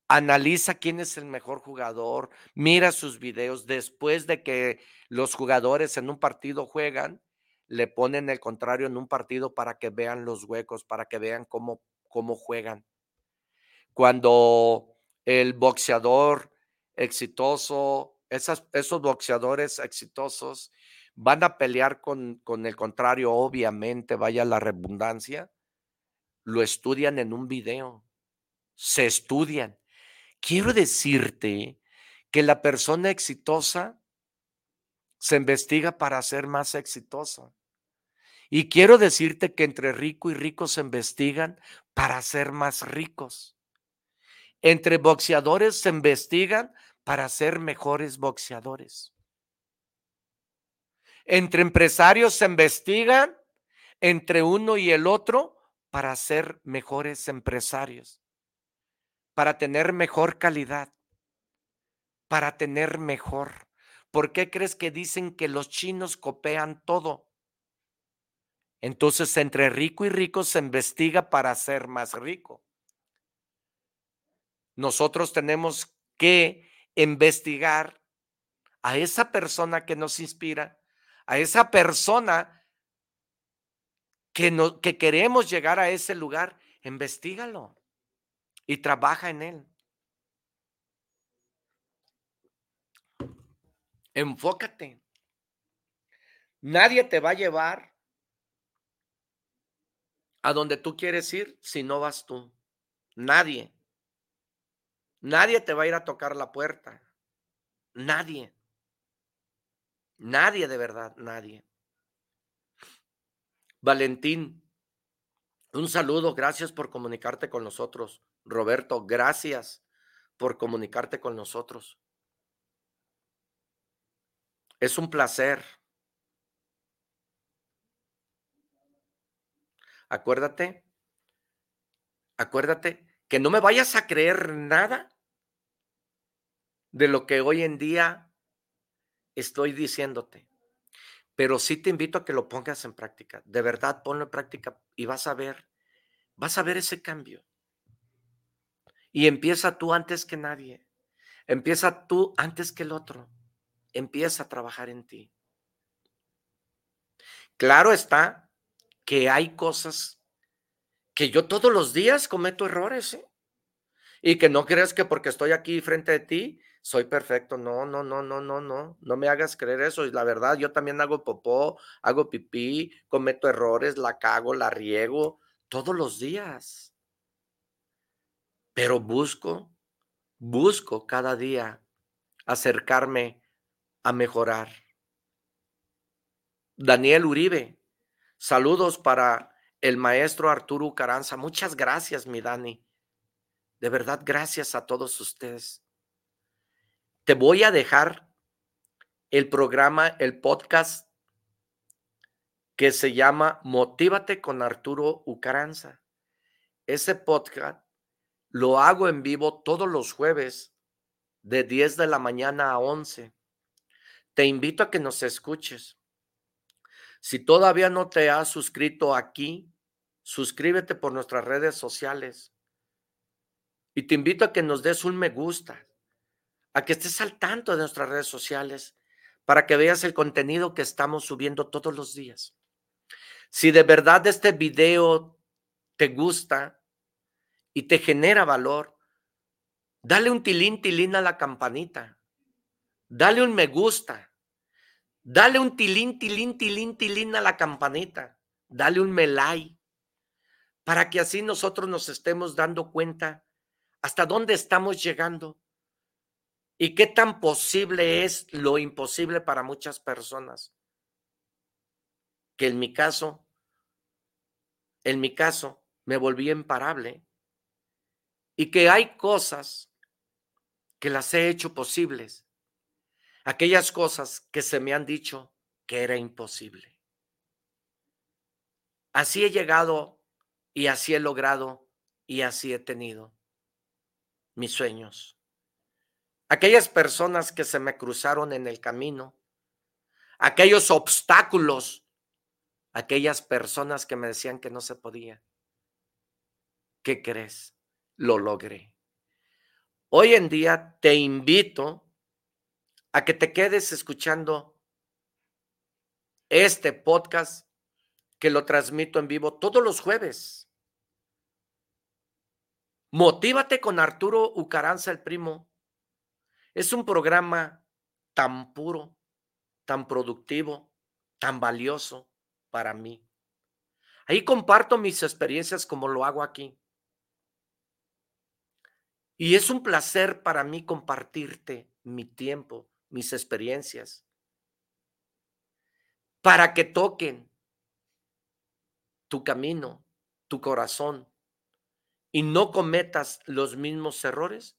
analiza 0.08 0.76
quién 0.76 1.02
es 1.02 1.18
el 1.18 1.26
mejor 1.26 1.60
jugador, 1.60 2.30
mira 2.56 2.94
sus 2.94 3.20
videos. 3.20 3.66
Después 3.66 4.28
de 4.28 4.44
que 4.44 4.80
los 5.10 5.36
jugadores 5.36 5.98
en 5.98 6.10
un 6.10 6.22
partido 6.22 6.68
juegan, 6.68 7.22
le 7.68 7.88
ponen 7.88 8.30
el 8.30 8.40
contrario 8.40 8.88
en 8.88 8.96
un 8.96 9.10
partido 9.10 9.54
para 9.54 9.78
que 9.78 9.90
vean 9.90 10.24
los 10.24 10.46
huecos, 10.46 10.86
para 10.86 11.10
que 11.10 11.20
vean 11.20 11.44
cómo, 11.44 11.82
cómo 12.08 12.38
juegan. 12.38 12.86
Cuando 13.94 14.96
el 15.26 15.52
boxeador 15.52 16.50
exitoso, 16.96 18.21
esos 18.32 19.02
boxeadores 19.02 19.80
exitosos 19.80 20.72
van 21.16 21.44
a 21.44 21.58
pelear 21.58 22.02
con, 22.02 22.40
con 22.44 22.66
el 22.66 22.76
contrario, 22.76 23.34
obviamente, 23.34 24.16
vaya 24.16 24.46
la 24.46 24.60
redundancia, 24.60 25.52
lo 26.44 26.64
estudian 26.64 27.20
en 27.20 27.34
un 27.34 27.48
video, 27.48 28.04
se 28.76 29.06
estudian. 29.06 29.78
Quiero 30.40 30.74
decirte 30.74 31.78
que 32.32 32.42
la 32.42 32.62
persona 32.62 33.10
exitosa 33.10 34.02
se 35.20 35.36
investiga 35.36 35.98
para 35.98 36.22
ser 36.22 36.48
más 36.48 36.74
exitosa. 36.74 37.54
Y 38.50 38.70
quiero 38.70 38.98
decirte 38.98 39.54
que 39.54 39.64
entre 39.64 39.92
rico 39.92 40.32
y 40.32 40.34
rico 40.34 40.68
se 40.68 40.82
investigan 40.82 41.60
para 41.94 42.22
ser 42.22 42.52
más 42.52 42.82
ricos. 42.82 43.56
Entre 44.62 44.98
boxeadores 44.98 45.80
se 45.80 45.90
investigan 45.90 46.74
para 47.04 47.28
ser 47.30 47.60
mejores 47.60 48.18
boxeadores. 48.18 49.14
Entre 51.26 51.62
empresarios 51.62 52.34
se 52.34 52.46
investigan 52.46 53.38
entre 54.00 54.42
uno 54.44 54.78
y 54.78 54.92
el 54.92 55.08
otro 55.08 55.58
para 55.92 56.16
ser 56.16 56.60
mejores 56.64 57.28
empresarios, 57.28 58.22
para 59.34 59.58
tener 59.58 59.94
mejor 59.94 60.40
calidad, 60.40 60.94
para 62.28 62.58
tener 62.58 62.98
mejor. 62.98 63.68
¿Por 64.10 64.32
qué 64.32 64.50
crees 64.50 64.76
que 64.76 64.92
dicen 64.92 65.36
que 65.36 65.48
los 65.48 65.70
chinos 65.70 66.18
copian 66.18 66.82
todo? 66.86 67.30
Entonces, 68.82 69.38
entre 69.38 69.70
rico 69.70 70.06
y 70.06 70.10
rico 70.10 70.44
se 70.44 70.60
investiga 70.60 71.30
para 71.30 71.54
ser 71.54 71.88
más 71.88 72.14
rico. 72.14 72.64
Nosotros 74.76 75.34
tenemos 75.34 75.96
que 76.18 76.71
investigar 76.96 78.02
a 78.82 78.98
esa 78.98 79.32
persona 79.32 79.86
que 79.86 79.96
nos 79.96 80.20
inspira, 80.20 80.80
a 81.26 81.38
esa 81.38 81.72
persona 81.72 82.66
que, 84.34 84.56
que 84.82 84.98
queremos 84.98 85.50
llegar 85.50 85.80
a 85.80 85.90
ese 85.90 86.16
lugar, 86.16 86.60
investigalo 86.84 87.76
y 88.66 88.78
trabaja 88.78 89.30
en 89.30 89.42
él. 89.42 89.68
Enfócate. 94.14 95.02
Nadie 96.62 97.04
te 97.04 97.20
va 97.20 97.32
a 97.32 97.34
llevar 97.34 97.94
a 100.42 100.54
donde 100.54 100.78
tú 100.78 100.96
quieres 100.98 101.34
ir 101.34 101.58
si 101.62 101.84
no 101.84 102.00
vas 102.00 102.26
tú. 102.26 102.52
Nadie. 103.16 103.72
Nadie 105.22 105.62
te 105.62 105.74
va 105.74 105.84
a 105.84 105.88
ir 105.88 105.94
a 105.94 106.04
tocar 106.04 106.36
la 106.36 106.52
puerta. 106.52 107.02
Nadie. 107.94 108.54
Nadie 110.18 110.68
de 110.68 110.78
verdad, 110.78 111.16
nadie. 111.18 111.64
Valentín, 113.82 114.62
un 115.74 115.88
saludo, 115.88 116.36
gracias 116.36 116.72
por 116.72 116.90
comunicarte 116.90 117.50
con 117.50 117.64
nosotros. 117.64 118.22
Roberto, 118.46 119.06
gracias 119.06 119.84
por 120.38 120.58
comunicarte 120.58 121.20
con 121.20 121.36
nosotros. 121.36 121.98
Es 124.80 124.98
un 124.98 125.10
placer. 125.10 125.64
Acuérdate, 130.10 130.84
acuérdate 132.38 133.11
que 133.32 133.40
no 133.40 133.50
me 133.50 133.62
vayas 133.62 133.96
a 133.96 134.08
creer 134.08 134.54
nada 134.54 135.10
de 136.92 137.08
lo 137.08 137.26
que 137.26 137.40
hoy 137.40 137.64
en 137.64 137.78
día 137.78 138.30
estoy 139.36 139.72
diciéndote. 139.72 140.50
Pero 141.34 141.58
sí 141.58 141.78
te 141.78 141.90
invito 141.90 142.18
a 142.18 142.26
que 142.26 142.34
lo 142.34 142.50
pongas 142.50 142.84
en 142.84 142.92
práctica. 142.92 143.42
De 143.46 143.62
verdad, 143.62 144.04
ponlo 144.04 144.26
en 144.26 144.32
práctica 144.32 144.82
y 144.98 145.06
vas 145.06 145.28
a 145.28 145.34
ver, 145.34 145.70
vas 146.36 146.58
a 146.58 146.64
ver 146.64 146.76
ese 146.76 147.02
cambio. 147.02 147.46
Y 149.14 149.28
empieza 149.28 149.78
tú 149.78 149.94
antes 149.94 150.26
que 150.26 150.36
nadie. 150.36 150.86
Empieza 151.48 152.08
tú 152.08 152.34
antes 152.36 152.74
que 152.74 152.84
el 152.84 152.92
otro. 152.92 153.30
Empieza 153.94 154.44
a 154.44 154.50
trabajar 154.50 154.90
en 154.90 155.08
ti. 155.08 155.32
Claro 157.56 157.94
está 157.94 158.52
que 159.06 159.30
hay 159.30 159.56
cosas 159.56 160.21
que 161.22 161.30
yo 161.30 161.46
todos 161.46 161.72
los 161.72 161.94
días 161.94 162.28
cometo 162.28 162.66
errores, 162.66 163.14
¿eh? 163.14 163.30
Y 164.24 164.40
que 164.40 164.50
no 164.50 164.66
creas 164.66 164.92
que 164.92 165.06
porque 165.06 165.30
estoy 165.30 165.52
aquí 165.52 165.80
frente 165.80 166.12
de 166.14 166.20
ti, 166.20 166.60
soy 166.82 167.04
perfecto. 167.04 167.58
No, 167.58 167.86
no, 167.86 168.02
no, 168.02 168.24
no, 168.24 168.42
no, 168.42 168.60
no. 168.60 168.98
No 169.00 169.18
me 169.18 169.28
hagas 169.30 169.56
creer 169.56 169.82
eso. 169.82 170.08
Y 170.08 170.12
la 170.12 170.24
verdad, 170.24 170.58
yo 170.58 170.72
también 170.72 171.00
hago 171.00 171.24
popó, 171.24 171.80
hago 172.02 172.28
pipí, 172.32 172.92
cometo 173.08 173.48
errores, 173.48 174.00
la 174.00 174.18
cago, 174.18 174.56
la 174.56 174.72
riego 174.72 175.40
todos 175.70 175.96
los 175.96 176.18
días. 176.18 176.96
Pero 178.74 179.00
busco, 179.00 179.72
busco 180.40 181.06
cada 181.06 181.36
día 181.36 181.84
acercarme 182.48 183.44
a 184.02 184.12
mejorar. 184.12 184.70
Daniel 186.78 187.26
Uribe, 187.26 187.80
saludos 188.40 188.98
para 188.98 189.51
el 189.82 189.98
maestro 189.98 190.50
Arturo 190.50 190.94
Caranza. 190.96 191.38
Muchas 191.38 191.76
gracias, 191.76 192.28
mi 192.28 192.40
Dani. 192.40 192.86
De 193.80 193.90
verdad, 193.90 194.22
gracias 194.24 194.76
a 194.76 194.86
todos 194.86 195.20
ustedes. 195.20 195.84
Te 197.24 197.34
voy 197.34 197.64
a 197.64 197.72
dejar 197.72 198.30
el 199.32 199.50
programa, 199.50 200.08
el 200.08 200.40
podcast 200.40 201.10
que 202.76 202.92
se 202.92 203.14
llama 203.14 203.60
Motívate 203.64 204.42
con 204.42 204.62
Arturo 204.62 205.24
Ucaranza. 205.26 206.02
ese 206.88 207.16
podcast 207.16 207.86
lo 208.50 208.80
hago 208.80 209.08
en 209.08 209.24
vivo 209.24 209.62
todos 209.64 209.88
los 209.88 210.12
jueves 210.12 210.76
de 211.42 211.64
10 211.64 211.96
de 211.96 212.08
la 212.08 212.20
mañana 212.20 212.72
a 212.72 212.80
11. 212.80 213.34
Te 214.34 214.46
invito 214.46 214.84
a 214.84 214.92
que 214.92 215.00
nos 215.00 215.24
escuches. 215.24 215.98
Si 217.22 217.40
todavía 217.40 217.90
no 217.90 218.10
te 218.10 218.30
has 218.30 218.50
suscrito 218.50 219.16
aquí, 219.16 219.71
suscríbete 220.32 220.96
por 220.96 221.12
nuestras 221.12 221.44
redes 221.44 221.76
sociales. 221.76 222.54
Y 223.94 224.04
te 224.04 224.16
invito 224.16 224.46
a 224.46 224.54
que 224.54 224.64
nos 224.64 224.82
des 224.82 225.04
un 225.04 225.18
me 225.18 225.30
gusta, 225.30 225.86
a 226.74 226.86
que 226.86 226.94
estés 226.94 227.20
al 227.20 227.38
tanto 227.38 227.74
de 227.74 227.80
nuestras 227.80 228.08
redes 228.08 228.28
sociales 228.28 228.96
para 229.44 229.68
que 229.68 229.76
veas 229.76 230.06
el 230.06 230.14
contenido 230.14 230.74
que 230.74 230.84
estamos 230.84 231.26
subiendo 231.26 231.68
todos 231.68 231.94
los 231.94 232.16
días. 232.16 232.56
Si 233.50 233.72
de 233.72 233.84
verdad 233.84 234.26
este 234.26 234.54
video 234.54 235.38
te 235.98 236.08
gusta 236.08 236.80
y 237.74 237.84
te 237.84 238.00
genera 238.00 238.46
valor, 238.46 238.98
dale 240.02 240.32
un 240.32 240.44
tilín, 240.44 240.82
tilín 240.82 241.14
a 241.18 241.22
la 241.22 241.38
campanita. 241.38 242.18
Dale 243.10 243.44
un 243.44 243.54
me 243.54 243.68
gusta. 243.68 244.32
Dale 245.24 245.60
un 245.60 245.76
tilín, 245.76 246.18
tilín, 246.18 246.58
tilín, 246.58 246.96
tilín 246.96 247.36
a 247.36 247.42
la 247.42 247.58
campanita. 247.58 248.40
Dale 248.70 249.02
un 249.02 249.12
me 249.12 249.28
like. 249.28 249.81
Para 250.92 251.10
que 251.10 251.22
así 251.22 251.42
nosotros 251.42 251.88
nos 251.88 252.10
estemos 252.10 252.54
dando 252.54 252.92
cuenta 252.92 253.46
hasta 254.02 254.26
dónde 254.26 254.54
estamos 254.54 255.02
llegando 255.02 255.58
y 256.78 256.96
qué 256.96 257.08
tan 257.08 257.40
posible 257.40 258.26
es 258.26 258.46
lo 258.52 258.78
imposible 258.78 259.40
para 259.40 259.64
muchas 259.64 260.02
personas. 260.02 260.74
Que 262.58 262.68
en 262.68 262.78
mi 262.78 262.92
caso, 262.92 263.48
en 265.06 265.22
mi 265.22 265.34
caso, 265.34 265.82
me 266.04 266.18
volví 266.18 266.52
imparable 266.52 267.26
y 268.58 268.70
que 268.70 268.90
hay 268.90 269.16
cosas 269.16 269.94
que 271.00 271.10
las 271.10 271.34
he 271.34 271.48
hecho 271.48 271.74
posibles, 271.74 272.46
aquellas 273.46 273.94
cosas 273.94 274.42
que 274.42 274.62
se 274.62 274.82
me 274.82 274.94
han 274.94 275.06
dicho 275.06 275.54
que 275.86 276.04
era 276.04 276.18
imposible. 276.18 276.98
Así 279.14 279.46
he 279.46 279.52
llegado 279.52 280.21
y 280.74 280.88
así 280.88 281.14
he 281.14 281.20
logrado 281.20 281.88
y 282.26 282.42
así 282.42 282.74
he 282.74 282.80
tenido 282.80 283.34
mis 284.56 284.72
sueños. 284.72 285.38
Aquellas 286.50 286.90
personas 286.90 287.52
que 287.52 287.64
se 287.64 287.80
me 287.80 287.98
cruzaron 287.98 288.54
en 288.54 288.68
el 288.68 288.80
camino, 288.80 289.38
aquellos 290.38 290.92
obstáculos, 290.92 292.06
aquellas 292.94 293.42
personas 293.42 294.06
que 294.06 294.16
me 294.16 294.28
decían 294.28 294.60
que 294.60 294.70
no 294.70 294.82
se 294.82 294.96
podía. 294.96 295.42
¿Qué 297.04 297.22
crees? 297.22 297.76
Lo 298.18 298.38
logré. 298.38 298.94
Hoy 300.10 300.36
en 300.36 300.50
día 300.50 300.98
te 301.02 301.16
invito 301.16 302.06
a 303.14 303.24
que 303.24 303.34
te 303.34 303.54
quedes 303.54 303.92
escuchando 303.92 304.78
este 306.50 306.92
podcast 306.92 307.71
que 308.42 308.50
lo 308.50 308.66
transmito 308.66 309.20
en 309.20 309.28
vivo 309.28 309.60
todos 309.60 309.84
los 309.84 310.02
jueves. 310.02 310.68
Motívate 313.12 313.80
con 313.80 314.00
Arturo 314.00 314.52
Ucaranza, 314.56 315.12
el 315.12 315.22
primo. 315.22 315.70
Es 316.74 316.92
un 316.92 317.06
programa 317.06 317.86
tan 318.34 318.74
puro, 318.74 319.16
tan 319.86 320.08
productivo, 320.08 320.92
tan 321.38 321.60
valioso 321.60 322.32
para 322.72 322.96
mí. 322.96 323.24
Ahí 324.26 324.44
comparto 324.44 324.98
mis 324.98 325.22
experiencias 325.22 325.86
como 325.86 326.08
lo 326.08 326.26
hago 326.26 326.42
aquí. 326.42 326.80
Y 329.38 329.54
es 329.54 329.70
un 329.70 329.84
placer 329.84 330.42
para 330.42 330.64
mí 330.64 330.84
compartirte 330.84 331.92
mi 332.02 332.26
tiempo, 332.26 332.90
mis 333.10 333.34
experiencias, 333.34 334.26
para 336.42 336.74
que 336.74 336.86
toquen 336.86 337.51
tu 339.32 339.46
camino, 339.46 340.06
tu 340.50 340.60
corazón, 340.60 341.26
y 342.34 342.44
no 342.44 342.72
cometas 342.72 343.40
los 343.46 343.78
mismos 343.78 344.26
errores 344.26 344.78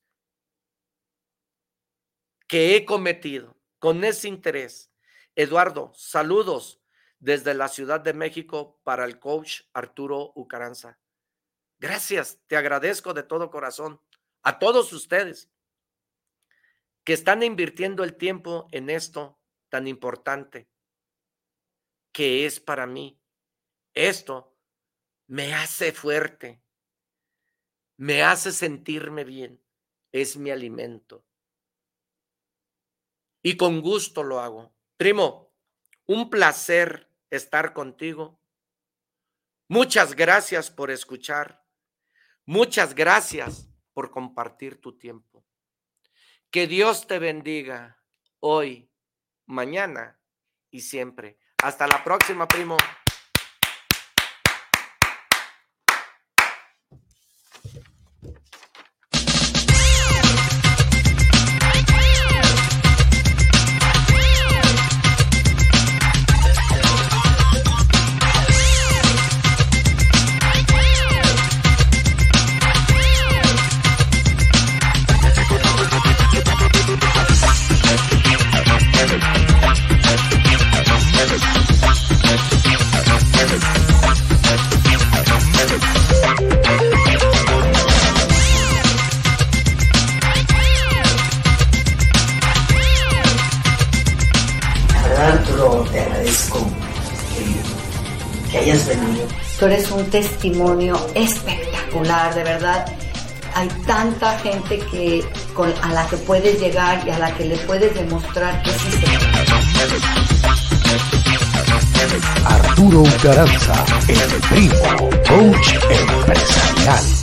que 2.46 2.76
he 2.76 2.84
cometido 2.84 3.57
con 3.78 4.05
ese 4.05 4.28
interés. 4.28 4.92
Eduardo, 5.36 5.90
saludos 5.94 6.82
desde 7.18 7.55
la 7.55 7.68
Ciudad 7.68 8.03
de 8.03 8.12
México 8.12 8.78
para 8.82 9.07
el 9.07 9.18
coach 9.18 9.62
Arturo 9.72 10.32
Ucaranza. 10.34 11.00
Gracias, 11.78 12.38
te 12.46 12.59
agradezco 12.59 13.14
de 13.14 13.22
todo 13.22 13.50
corazón 13.50 14.03
a 14.42 14.59
todos 14.59 14.92
ustedes 14.92 15.50
que 17.05 17.14
están 17.14 17.42
invirtiendo 17.42 18.05
el 18.05 18.18
tiempo 18.18 18.68
en 18.70 18.90
esto 18.90 19.40
tan 19.70 19.88
importante 19.88 20.68
que 22.12 22.44
es 22.44 22.61
para 22.61 22.86
mí. 22.86 23.22
Esto 23.95 24.57
me 25.26 25.55
hace 25.55 25.93
fuerte, 25.93 26.62
me 27.97 28.22
hace 28.22 28.53
sentirme 28.53 29.24
bien, 29.24 29.62
es 30.12 30.36
mi 30.36 30.51
alimento. 30.51 31.24
Y 33.43 33.57
con 33.57 33.80
gusto 33.80 34.22
lo 34.22 34.40
hago. 34.40 34.74
Primo, 34.97 35.53
un 36.07 36.30
placer 36.30 37.11
estar 37.30 37.72
contigo. 37.72 38.40
Muchas 39.68 40.14
gracias 40.14 40.70
por 40.70 40.90
escuchar. 40.90 41.64
Muchas 42.45 42.95
gracias 42.95 43.68
por 43.93 44.11
compartir 44.11 44.80
tu 44.80 44.97
tiempo. 44.97 45.45
Que 46.51 46.66
Dios 46.66 47.07
te 47.07 47.18
bendiga 47.18 48.03
hoy, 48.40 48.90
mañana 49.47 50.20
y 50.70 50.80
siempre. 50.80 51.38
Hasta 51.62 51.86
la 51.86 52.05
próxima, 52.05 52.47
primo. 52.47 52.76
Testimonio 100.12 100.94
espectacular, 101.14 102.34
de 102.34 102.44
verdad. 102.44 102.86
Hay 103.54 103.68
tanta 103.86 104.38
gente 104.38 104.78
que 104.78 105.24
con, 105.54 105.72
a 105.82 105.92
la 105.92 106.06
que 106.06 106.16
puedes 106.18 106.60
llegar 106.60 107.02
y 107.06 107.10
a 107.10 107.18
la 107.18 107.34
que 107.34 107.46
le 107.46 107.56
puedes 107.58 107.94
demostrar 107.94 108.62
que 108.62 108.70
sí 108.70 109.04
Arturo 112.44 113.02
Garanza, 113.22 113.84
el 114.08 114.32
primo, 114.48 115.10
coach 115.28 115.74
empresarial. 115.90 117.22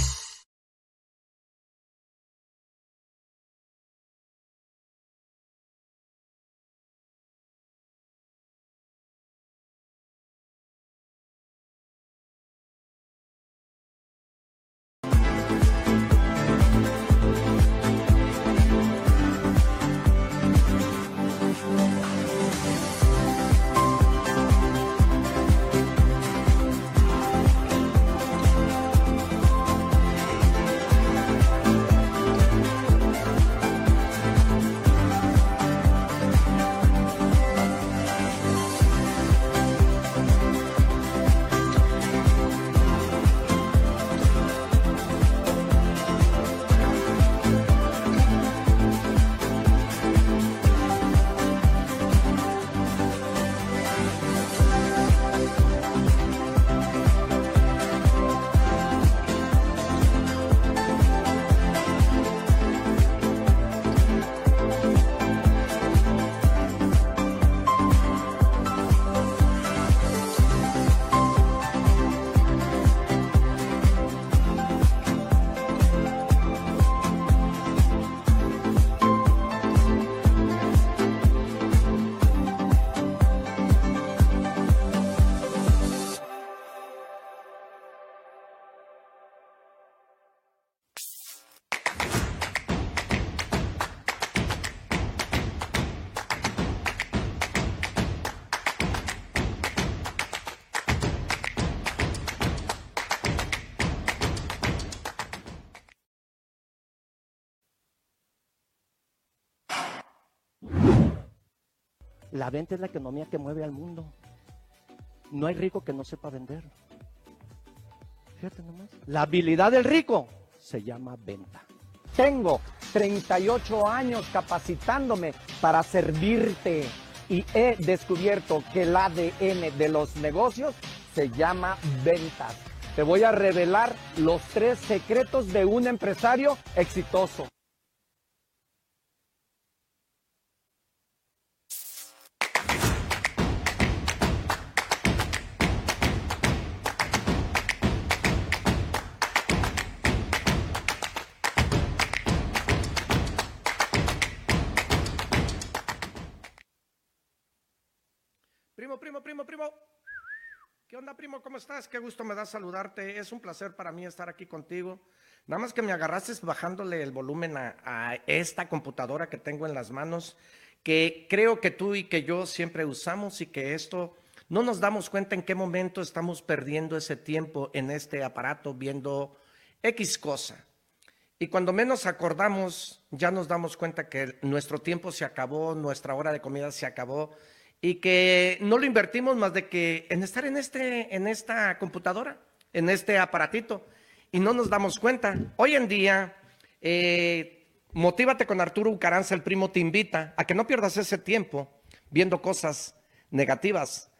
La 112.39 112.49
venta 112.49 112.73
es 112.73 112.79
la 112.79 112.87
economía 112.87 113.25
que 113.25 113.37
mueve 113.37 113.65
al 113.65 113.73
mundo. 113.73 114.13
No 115.29 115.47
hay 115.47 115.55
rico 115.55 115.83
que 115.83 115.91
no 115.91 116.05
sepa 116.05 116.29
vender. 116.29 116.63
Fíjate 118.37 118.63
nomás. 118.63 118.89
La 119.07 119.23
habilidad 119.23 119.73
del 119.73 119.83
rico 119.83 120.29
se 120.57 120.81
llama 120.81 121.17
venta. 121.19 121.65
Tengo 122.15 122.61
38 122.93 123.85
años 123.85 124.25
capacitándome 124.31 125.33
para 125.59 125.83
servirte 125.83 126.85
y 127.27 127.43
he 127.53 127.75
descubierto 127.77 128.63
que 128.71 128.83
el 128.83 128.95
ADN 128.95 129.77
de 129.77 129.89
los 129.89 130.15
negocios 130.15 130.75
se 131.13 131.29
llama 131.31 131.75
ventas. 132.05 132.55
Te 132.95 133.03
voy 133.03 133.23
a 133.23 133.33
revelar 133.33 133.93
los 134.15 134.41
tres 134.53 134.79
secretos 134.79 135.51
de 135.51 135.65
un 135.65 135.87
empresario 135.87 136.57
exitoso. 136.77 137.49
Primo? 161.29 161.43
¿Cómo 161.43 161.57
estás? 161.57 161.87
Qué 161.87 161.99
gusto 161.99 162.23
me 162.23 162.33
da 162.33 162.43
saludarte. 162.43 163.19
Es 163.19 163.31
un 163.31 163.39
placer 163.39 163.75
para 163.75 163.91
mí 163.91 164.03
estar 164.03 164.29
aquí 164.29 164.47
contigo. 164.47 164.99
Nada 165.45 165.61
más 165.61 165.73
que 165.73 165.83
me 165.83 165.91
agarraste 165.91 166.33
bajándole 166.41 167.03
el 167.03 167.11
volumen 167.11 167.55
a, 167.55 167.75
a 167.85 168.15
esta 168.25 168.67
computadora 168.67 169.29
que 169.29 169.37
tengo 169.37 169.67
en 169.67 169.75
las 169.75 169.91
manos, 169.91 170.37
que 170.81 171.27
creo 171.29 171.59
que 171.59 171.69
tú 171.69 171.93
y 171.93 172.05
que 172.05 172.23
yo 172.23 172.47
siempre 172.47 172.83
usamos 172.83 173.41
y 173.41 173.45
que 173.45 173.75
esto 173.75 174.15
no 174.47 174.63
nos 174.63 174.79
damos 174.79 175.11
cuenta 175.11 175.35
en 175.35 175.43
qué 175.43 175.53
momento 175.53 176.01
estamos 176.01 176.41
perdiendo 176.41 176.97
ese 176.97 177.15
tiempo 177.15 177.69
en 177.75 177.91
este 177.91 178.23
aparato 178.23 178.73
viendo 178.73 179.37
X 179.83 180.17
cosa. 180.17 180.65
Y 181.37 181.49
cuando 181.49 181.73
menos 181.73 182.07
acordamos, 182.07 183.05
ya 183.11 183.29
nos 183.29 183.47
damos 183.47 183.77
cuenta 183.77 184.09
que 184.09 184.39
nuestro 184.41 184.79
tiempo 184.79 185.11
se 185.11 185.25
acabó, 185.25 185.75
nuestra 185.75 186.15
hora 186.15 186.31
de 186.31 186.41
comida 186.41 186.71
se 186.71 186.87
acabó 186.87 187.29
y 187.81 187.95
que 187.95 188.57
no 188.61 188.77
lo 188.77 188.85
invertimos 188.85 189.35
más 189.37 189.53
de 189.53 189.67
que 189.67 190.07
en 190.09 190.23
estar 190.23 190.45
en, 190.45 190.57
este, 190.57 191.15
en 191.15 191.27
esta 191.27 191.77
computadora, 191.77 192.41
en 192.73 192.89
este 192.89 193.17
aparatito, 193.17 193.85
y 194.31 194.39
no 194.39 194.53
nos 194.53 194.69
damos 194.69 194.99
cuenta. 194.99 195.35
Hoy 195.55 195.75
en 195.75 195.87
día, 195.87 196.35
eh, 196.81 197.59
Motívate 197.93 198.45
con 198.45 198.61
Arturo 198.61 198.91
Ucaranza, 198.91 199.33
el 199.33 199.41
primo, 199.41 199.71
te 199.71 199.79
invita 199.79 200.35
a 200.37 200.45
que 200.45 200.53
no 200.53 200.67
pierdas 200.67 200.95
ese 200.97 201.17
tiempo 201.17 201.81
viendo 202.11 202.39
cosas 202.41 202.95
negativas. 203.31 204.11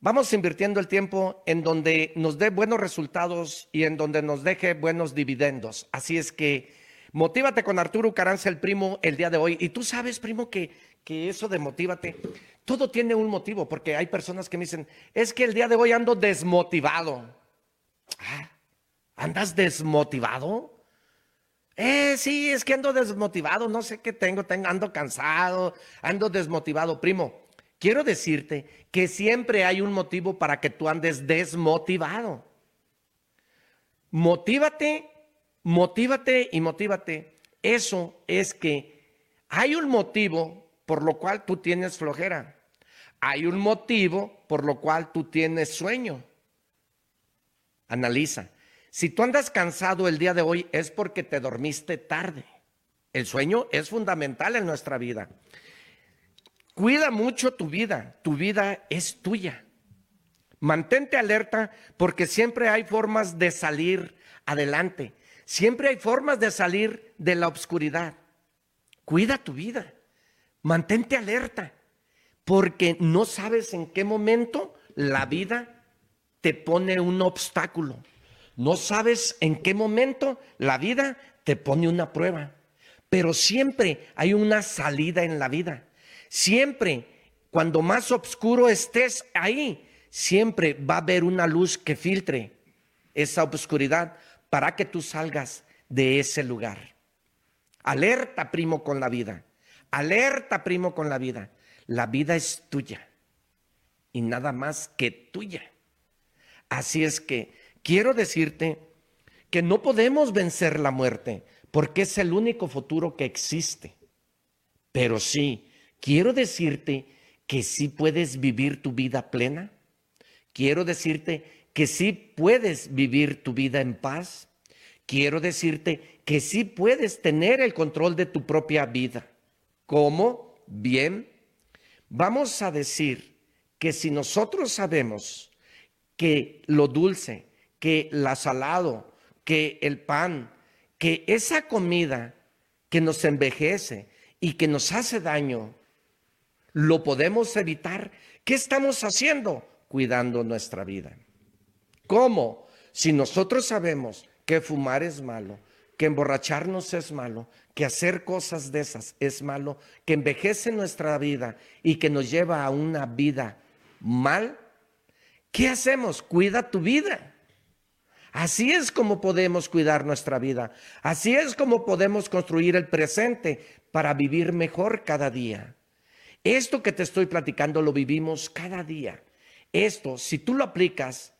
Vamos 0.00 0.32
invirtiendo 0.32 0.80
el 0.80 0.88
tiempo 0.88 1.42
en 1.46 1.62
donde 1.62 2.12
nos 2.16 2.38
dé 2.38 2.50
buenos 2.50 2.80
resultados 2.80 3.68
y 3.70 3.84
en 3.84 3.96
donde 3.96 4.20
nos 4.20 4.42
deje 4.42 4.74
buenos 4.74 5.14
dividendos. 5.14 5.88
Así 5.92 6.18
es 6.18 6.32
que 6.32 6.74
motívate 7.12 7.62
con 7.62 7.78
Arturo 7.78 8.08
Ucaranza, 8.08 8.48
el 8.48 8.58
primo, 8.58 8.98
el 9.02 9.16
día 9.16 9.30
de 9.30 9.36
hoy. 9.36 9.56
Y 9.60 9.68
tú 9.68 9.84
sabes, 9.84 10.18
primo, 10.18 10.50
que, 10.50 10.72
que 11.04 11.28
eso 11.28 11.48
de 11.48 11.58
motívate 11.58 12.16
todo 12.64 12.90
tiene 12.90 13.14
un 13.14 13.28
motivo, 13.28 13.68
porque 13.68 13.94
hay 13.94 14.06
personas 14.06 14.48
que 14.48 14.56
me 14.56 14.64
dicen, 14.64 14.88
es 15.12 15.34
que 15.34 15.44
el 15.44 15.54
día 15.54 15.68
de 15.68 15.76
hoy 15.76 15.92
ando 15.92 16.14
desmotivado. 16.14 17.36
Ah, 18.18 18.50
¿Andas 19.16 19.54
desmotivado? 19.54 20.72
Eh, 21.76 22.16
sí, 22.16 22.50
es 22.50 22.64
que 22.64 22.74
ando 22.74 22.92
desmotivado, 22.92 23.68
no 23.68 23.82
sé 23.82 23.98
qué 23.98 24.12
tengo, 24.12 24.44
tengo, 24.44 24.68
ando 24.68 24.92
cansado, 24.92 25.74
ando 26.00 26.30
desmotivado. 26.30 27.00
Primo, 27.00 27.34
quiero 27.78 28.02
decirte 28.02 28.86
que 28.90 29.08
siempre 29.08 29.64
hay 29.64 29.80
un 29.80 29.92
motivo 29.92 30.38
para 30.38 30.60
que 30.60 30.70
tú 30.70 30.88
andes 30.88 31.26
desmotivado. 31.26 32.44
Motívate, 34.10 35.10
motívate 35.64 36.48
y 36.50 36.60
motívate. 36.60 37.40
Eso 37.60 38.22
es 38.26 38.54
que 38.54 39.18
hay 39.48 39.74
un 39.74 39.88
motivo 39.88 40.63
por 40.86 41.02
lo 41.02 41.18
cual 41.18 41.44
tú 41.44 41.56
tienes 41.58 41.98
flojera 41.98 42.54
hay 43.26 43.46
un 43.46 43.58
motivo 43.58 44.44
por 44.48 44.66
lo 44.66 44.82
cual 44.82 45.10
tú 45.10 45.24
tienes 45.24 45.74
sueño. 45.74 46.22
Analiza. 47.88 48.50
Si 48.90 49.08
tú 49.08 49.22
andas 49.22 49.50
cansado 49.50 50.08
el 50.08 50.18
día 50.18 50.34
de 50.34 50.42
hoy 50.42 50.68
es 50.72 50.90
porque 50.90 51.22
te 51.22 51.40
dormiste 51.40 51.96
tarde. 51.96 52.44
El 53.14 53.24
sueño 53.24 53.66
es 53.72 53.88
fundamental 53.88 54.56
en 54.56 54.66
nuestra 54.66 54.98
vida. 54.98 55.30
Cuida 56.74 57.10
mucho 57.10 57.54
tu 57.54 57.66
vida. 57.66 58.20
Tu 58.22 58.34
vida 58.34 58.84
es 58.90 59.22
tuya. 59.22 59.64
Mantente 60.60 61.16
alerta 61.16 61.70
porque 61.96 62.26
siempre 62.26 62.68
hay 62.68 62.84
formas 62.84 63.38
de 63.38 63.52
salir 63.52 64.18
adelante. 64.44 65.14
Siempre 65.46 65.88
hay 65.88 65.96
formas 65.96 66.40
de 66.40 66.50
salir 66.50 67.14
de 67.16 67.36
la 67.36 67.48
oscuridad. 67.48 68.18
Cuida 69.06 69.38
tu 69.38 69.54
vida. 69.54 69.93
Mantente 70.64 71.14
alerta 71.14 71.74
porque 72.46 72.96
no 72.98 73.26
sabes 73.26 73.74
en 73.74 73.86
qué 73.86 74.02
momento 74.02 74.74
la 74.94 75.26
vida 75.26 75.84
te 76.40 76.54
pone 76.54 76.98
un 77.00 77.20
obstáculo. 77.20 78.02
No 78.56 78.76
sabes 78.76 79.36
en 79.40 79.56
qué 79.62 79.74
momento 79.74 80.40
la 80.56 80.78
vida 80.78 81.18
te 81.44 81.56
pone 81.56 81.86
una 81.86 82.14
prueba. 82.14 82.54
Pero 83.10 83.34
siempre 83.34 84.08
hay 84.16 84.32
una 84.32 84.62
salida 84.62 85.22
en 85.22 85.38
la 85.38 85.48
vida. 85.48 85.84
Siempre, 86.30 87.08
cuando 87.50 87.82
más 87.82 88.10
oscuro 88.10 88.70
estés 88.70 89.26
ahí, 89.34 89.86
siempre 90.08 90.72
va 90.72 90.94
a 90.94 91.02
haber 91.02 91.24
una 91.24 91.46
luz 91.46 91.76
que 91.76 91.94
filtre 91.94 92.52
esa 93.12 93.44
oscuridad 93.44 94.16
para 94.48 94.76
que 94.76 94.86
tú 94.86 95.02
salgas 95.02 95.62
de 95.90 96.20
ese 96.20 96.42
lugar. 96.42 96.96
Alerta, 97.82 98.50
primo, 98.50 98.82
con 98.82 98.98
la 98.98 99.10
vida. 99.10 99.44
Alerta, 99.94 100.64
primo, 100.64 100.92
con 100.92 101.08
la 101.08 101.18
vida. 101.18 101.52
La 101.86 102.06
vida 102.06 102.34
es 102.34 102.64
tuya 102.68 103.08
y 104.12 104.22
nada 104.22 104.50
más 104.50 104.88
que 104.88 105.12
tuya. 105.12 105.70
Así 106.68 107.04
es 107.04 107.20
que 107.20 107.54
quiero 107.84 108.12
decirte 108.12 108.80
que 109.50 109.62
no 109.62 109.82
podemos 109.82 110.32
vencer 110.32 110.80
la 110.80 110.90
muerte 110.90 111.44
porque 111.70 112.02
es 112.02 112.18
el 112.18 112.32
único 112.32 112.66
futuro 112.66 113.16
que 113.16 113.24
existe. 113.24 113.94
Pero 114.90 115.20
sí, 115.20 115.70
quiero 116.00 116.32
decirte 116.32 117.06
que 117.46 117.62
sí 117.62 117.86
puedes 117.86 118.40
vivir 118.40 118.82
tu 118.82 118.90
vida 118.90 119.30
plena. 119.30 119.70
Quiero 120.52 120.84
decirte 120.84 121.68
que 121.72 121.86
sí 121.86 122.12
puedes 122.12 122.92
vivir 122.96 123.44
tu 123.44 123.52
vida 123.52 123.80
en 123.80 123.94
paz. 123.94 124.48
Quiero 125.06 125.40
decirte 125.40 126.20
que 126.24 126.40
sí 126.40 126.64
puedes 126.64 127.22
tener 127.22 127.60
el 127.60 127.74
control 127.74 128.16
de 128.16 128.26
tu 128.26 128.44
propia 128.44 128.86
vida. 128.86 129.30
¿Cómo? 129.86 130.54
Bien, 130.66 131.28
Vamos 132.16 132.62
a 132.62 132.70
decir 132.70 133.40
que 133.76 133.92
si 133.92 134.12
nosotros 134.12 134.70
sabemos 134.70 135.50
que 136.16 136.62
lo 136.66 136.86
dulce, 136.86 137.48
que 137.80 138.08
la 138.12 138.36
salado, 138.36 139.12
que 139.42 139.80
el 139.82 140.00
pan, 140.00 140.48
que 140.96 141.24
esa 141.26 141.66
comida 141.66 142.36
que 142.88 143.00
nos 143.00 143.24
envejece 143.24 144.10
y 144.38 144.52
que 144.52 144.68
nos 144.68 144.92
hace 144.92 145.18
daño, 145.18 145.74
lo 146.72 147.02
podemos 147.02 147.56
evitar, 147.56 148.12
¿qué 148.44 148.54
estamos 148.54 149.02
haciendo? 149.02 149.66
Cuidando 149.88 150.44
nuestra 150.44 150.84
vida. 150.84 151.18
¿Cómo? 152.06 152.68
Si 152.92 153.12
nosotros 153.12 153.66
sabemos 153.66 154.28
que 154.44 154.60
fumar 154.60 155.02
es 155.02 155.20
malo, 155.20 155.58
que 155.98 156.06
emborracharnos 156.06 156.94
es 156.94 157.10
malo, 157.10 157.48
que 157.74 157.84
hacer 157.84 158.24
cosas 158.24 158.70
de 158.72 158.80
esas 158.80 159.16
es 159.20 159.42
malo, 159.42 159.78
que 160.04 160.14
envejece 160.14 160.70
nuestra 160.70 161.18
vida 161.18 161.56
y 161.82 161.96
que 161.96 162.08
nos 162.08 162.30
lleva 162.30 162.64
a 162.64 162.70
una 162.70 163.04
vida 163.04 163.58
mal, 164.00 164.58
¿qué 165.50 165.68
hacemos? 165.68 166.22
Cuida 166.22 166.70
tu 166.70 166.80
vida. 166.80 167.34
Así 168.32 168.72
es 168.72 168.90
como 168.90 169.20
podemos 169.20 169.68
cuidar 169.68 170.04
nuestra 170.04 170.38
vida. 170.38 170.72
Así 171.02 171.34
es 171.34 171.54
como 171.54 171.84
podemos 171.84 172.28
construir 172.28 172.76
el 172.76 172.88
presente 172.88 173.64
para 173.92 174.14
vivir 174.14 174.52
mejor 174.52 175.04
cada 175.04 175.30
día. 175.30 175.76
Esto 176.42 176.82
que 176.82 176.92
te 176.92 177.02
estoy 177.02 177.26
platicando 177.26 177.80
lo 177.80 177.92
vivimos 177.92 178.50
cada 178.50 178.82
día. 178.82 179.22
Esto, 179.72 180.18
si 180.18 180.38
tú 180.38 180.54
lo 180.54 180.64
aplicas, 180.64 181.33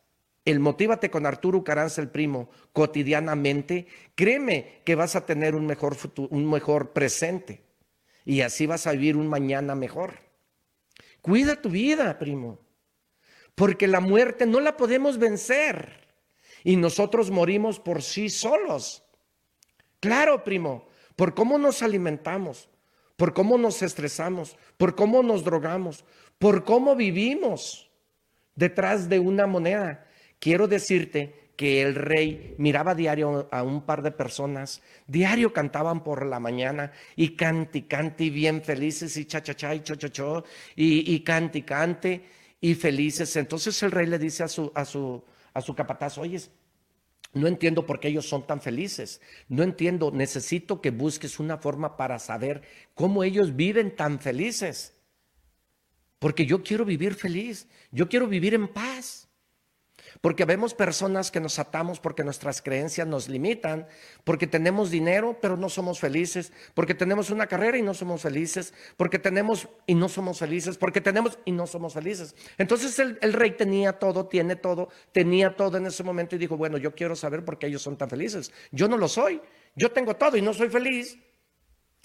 el 0.45 0.61
Motívate 0.61 1.11
con 1.11 1.27
Arturo 1.27 1.65
Caranza 1.65 2.03
el 2.03 2.11
primo 2.11 2.51
cotidianamente, 2.73 3.87
créeme 4.15 4.83
que 4.85 4.95
vas 4.95 5.17
a 5.17 5.25
tener 5.25 5.55
un 5.55 5.67
mejor 5.67 5.95
futuro, 5.95 6.29
un 6.31 6.49
mejor 6.49 6.93
presente 6.93 7.63
y 8.25 8.43
así 8.43 8.67
vas 8.67 8.87
a 8.87 8.93
vivir 8.93 9.17
un 9.17 9.29
mañana 9.29 9.75
mejor. 9.75 10.15
Cuida 11.23 11.61
tu 11.61 11.71
vida, 11.71 12.19
primo, 12.19 12.59
porque 13.55 13.89
la 13.89 14.01
muerte 14.01 14.47
no 14.47 14.61
la 14.61 14.77
podemos 14.77 15.19
vencer 15.19 16.05
y 16.63 16.77
nosotros 16.77 17.31
morimos 17.31 17.81
por 17.81 18.03
sí 18.03 18.29
solos. 18.29 19.03
Claro, 20.01 20.45
primo, 20.45 20.87
por 21.17 21.35
cómo 21.35 21.57
nos 21.57 21.83
alimentamos, 21.83 22.69
por 23.17 23.33
cómo 23.33 23.57
nos 23.57 23.81
estresamos, 23.83 24.57
por 24.77 24.95
cómo 24.95 25.23
nos 25.23 25.45
drogamos, 25.45 26.05
por 26.39 26.65
cómo 26.65 26.97
vivimos 26.97 27.91
detrás 28.55 29.09
de 29.09 29.19
una 29.19 29.47
moneda. 29.47 30.04
Quiero 30.45 30.69
decirte 30.69 31.53
que 31.57 31.81
el 31.81 31.95
rey 31.95 32.55
miraba 32.59 32.95
diario 32.95 33.49
a 33.51 33.63
un 33.63 33.81
par 33.87 34.03
de 34.03 34.11
personas, 34.11 34.83
diario 35.07 35.55
cantaban 35.55 36.05
por 36.05 36.27
la 36.27 36.39
mañana 36.39 36.93
y 37.17 37.35
canti, 37.35 37.85
canti, 37.85 38.29
bien 38.29 38.61
felices 38.63 39.17
y 39.17 39.25
cha, 39.25 39.43
cha, 39.43 39.57
cha 39.57 39.75
y 39.75 39.81
cho, 39.81 39.95
cho, 39.95 40.09
cho, 40.09 40.45
y, 40.77 41.15
y 41.15 41.21
canti, 41.21 41.63
cante 41.63 42.27
y 42.61 42.75
felices. 42.75 43.35
Entonces 43.37 43.83
el 43.83 43.91
rey 43.91 44.07
le 44.07 44.19
dice 44.19 44.43
a 44.43 44.49
su, 44.49 44.71
a 44.75 44.85
su, 44.85 45.25
a 45.55 45.63
su 45.63 45.75
capataz, 45.75 46.19
oye, 46.19 46.39
no 47.33 47.47
entiendo 47.47 47.87
por 47.87 47.99
qué 47.99 48.09
ellos 48.09 48.29
son 48.29 48.47
tan 48.47 48.61
felices. 48.61 49.23
No 49.49 49.63
entiendo, 49.63 50.11
necesito 50.11 50.83
que 50.83 50.91
busques 50.91 51.41
una 51.41 51.57
forma 51.57 51.97
para 51.97 52.19
saber 52.19 52.61
cómo 52.93 53.25
ellos 53.25 53.57
viven 53.57 53.97
tan 53.97 54.21
felices. 54.21 54.93
Porque 56.19 56.45
yo 56.45 56.63
quiero 56.63 56.85
vivir 56.85 57.15
feliz, 57.15 57.67
yo 57.91 58.11
quiero 58.11 58.29
vivir 58.29 58.53
en 58.53 58.69
paz. 58.69 59.24
Porque 60.25 60.47
vemos 60.47 60.73
personas 60.73 61.31
que 61.31 61.39
nos 61.39 61.59
atamos 61.59 62.01
porque 62.01 62.25
nuestras 62.25 62.63
creencias 62.63 63.07
nos 63.07 63.29
limitan, 63.29 63.87
porque 64.25 64.47
tenemos 64.47 64.91
dinero 64.91 65.37
pero 65.39 65.59
no 65.59 65.69
somos 65.69 66.01
felices, 66.01 66.51
porque 66.73 66.95
tenemos 66.95 67.29
una 67.29 67.47
carrera 67.47 67.77
y 67.77 67.83
no 67.83 67.93
somos 67.93 68.23
felices, 68.23 68.73
porque 68.97 69.19
tenemos 69.19 69.69
y 69.87 69.95
no 69.95 70.09
somos 70.09 70.39
felices, 70.39 70.79
porque 70.79 71.03
tenemos 71.03 71.39
y 71.45 71.53
no 71.53 71.67
somos 71.67 71.93
felices. 71.93 72.35
Entonces 72.57 72.99
el, 72.99 73.33
rey 73.35 73.51
tenía 73.51 73.99
todo, 73.99 74.25
tiene 74.25 74.57
todo, 74.57 74.89
tenía 75.13 75.57
todo 75.57 75.77
en 75.77 75.85
ese 75.89 76.03
momento 76.03 76.37
y 76.37 76.39
dijo, 76.39 76.57
bueno, 76.57 76.79
yo 76.79 76.95
quiero 76.95 77.15
saber 77.15 77.45
por 77.45 77.59
qué 77.59 77.67
ellos 77.67 77.83
son 77.83 77.99
tan 77.99 78.09
felices. 78.09 78.51
Yo 78.73 78.89
no 78.89 78.97
lo 78.97 79.09
soy, 79.09 79.43
yo 79.77 79.93
tengo 79.93 80.17
todo 80.17 80.39
y 80.39 80.41
no 80.41 80.55
soy 80.55 80.71
feliz. 80.71 81.19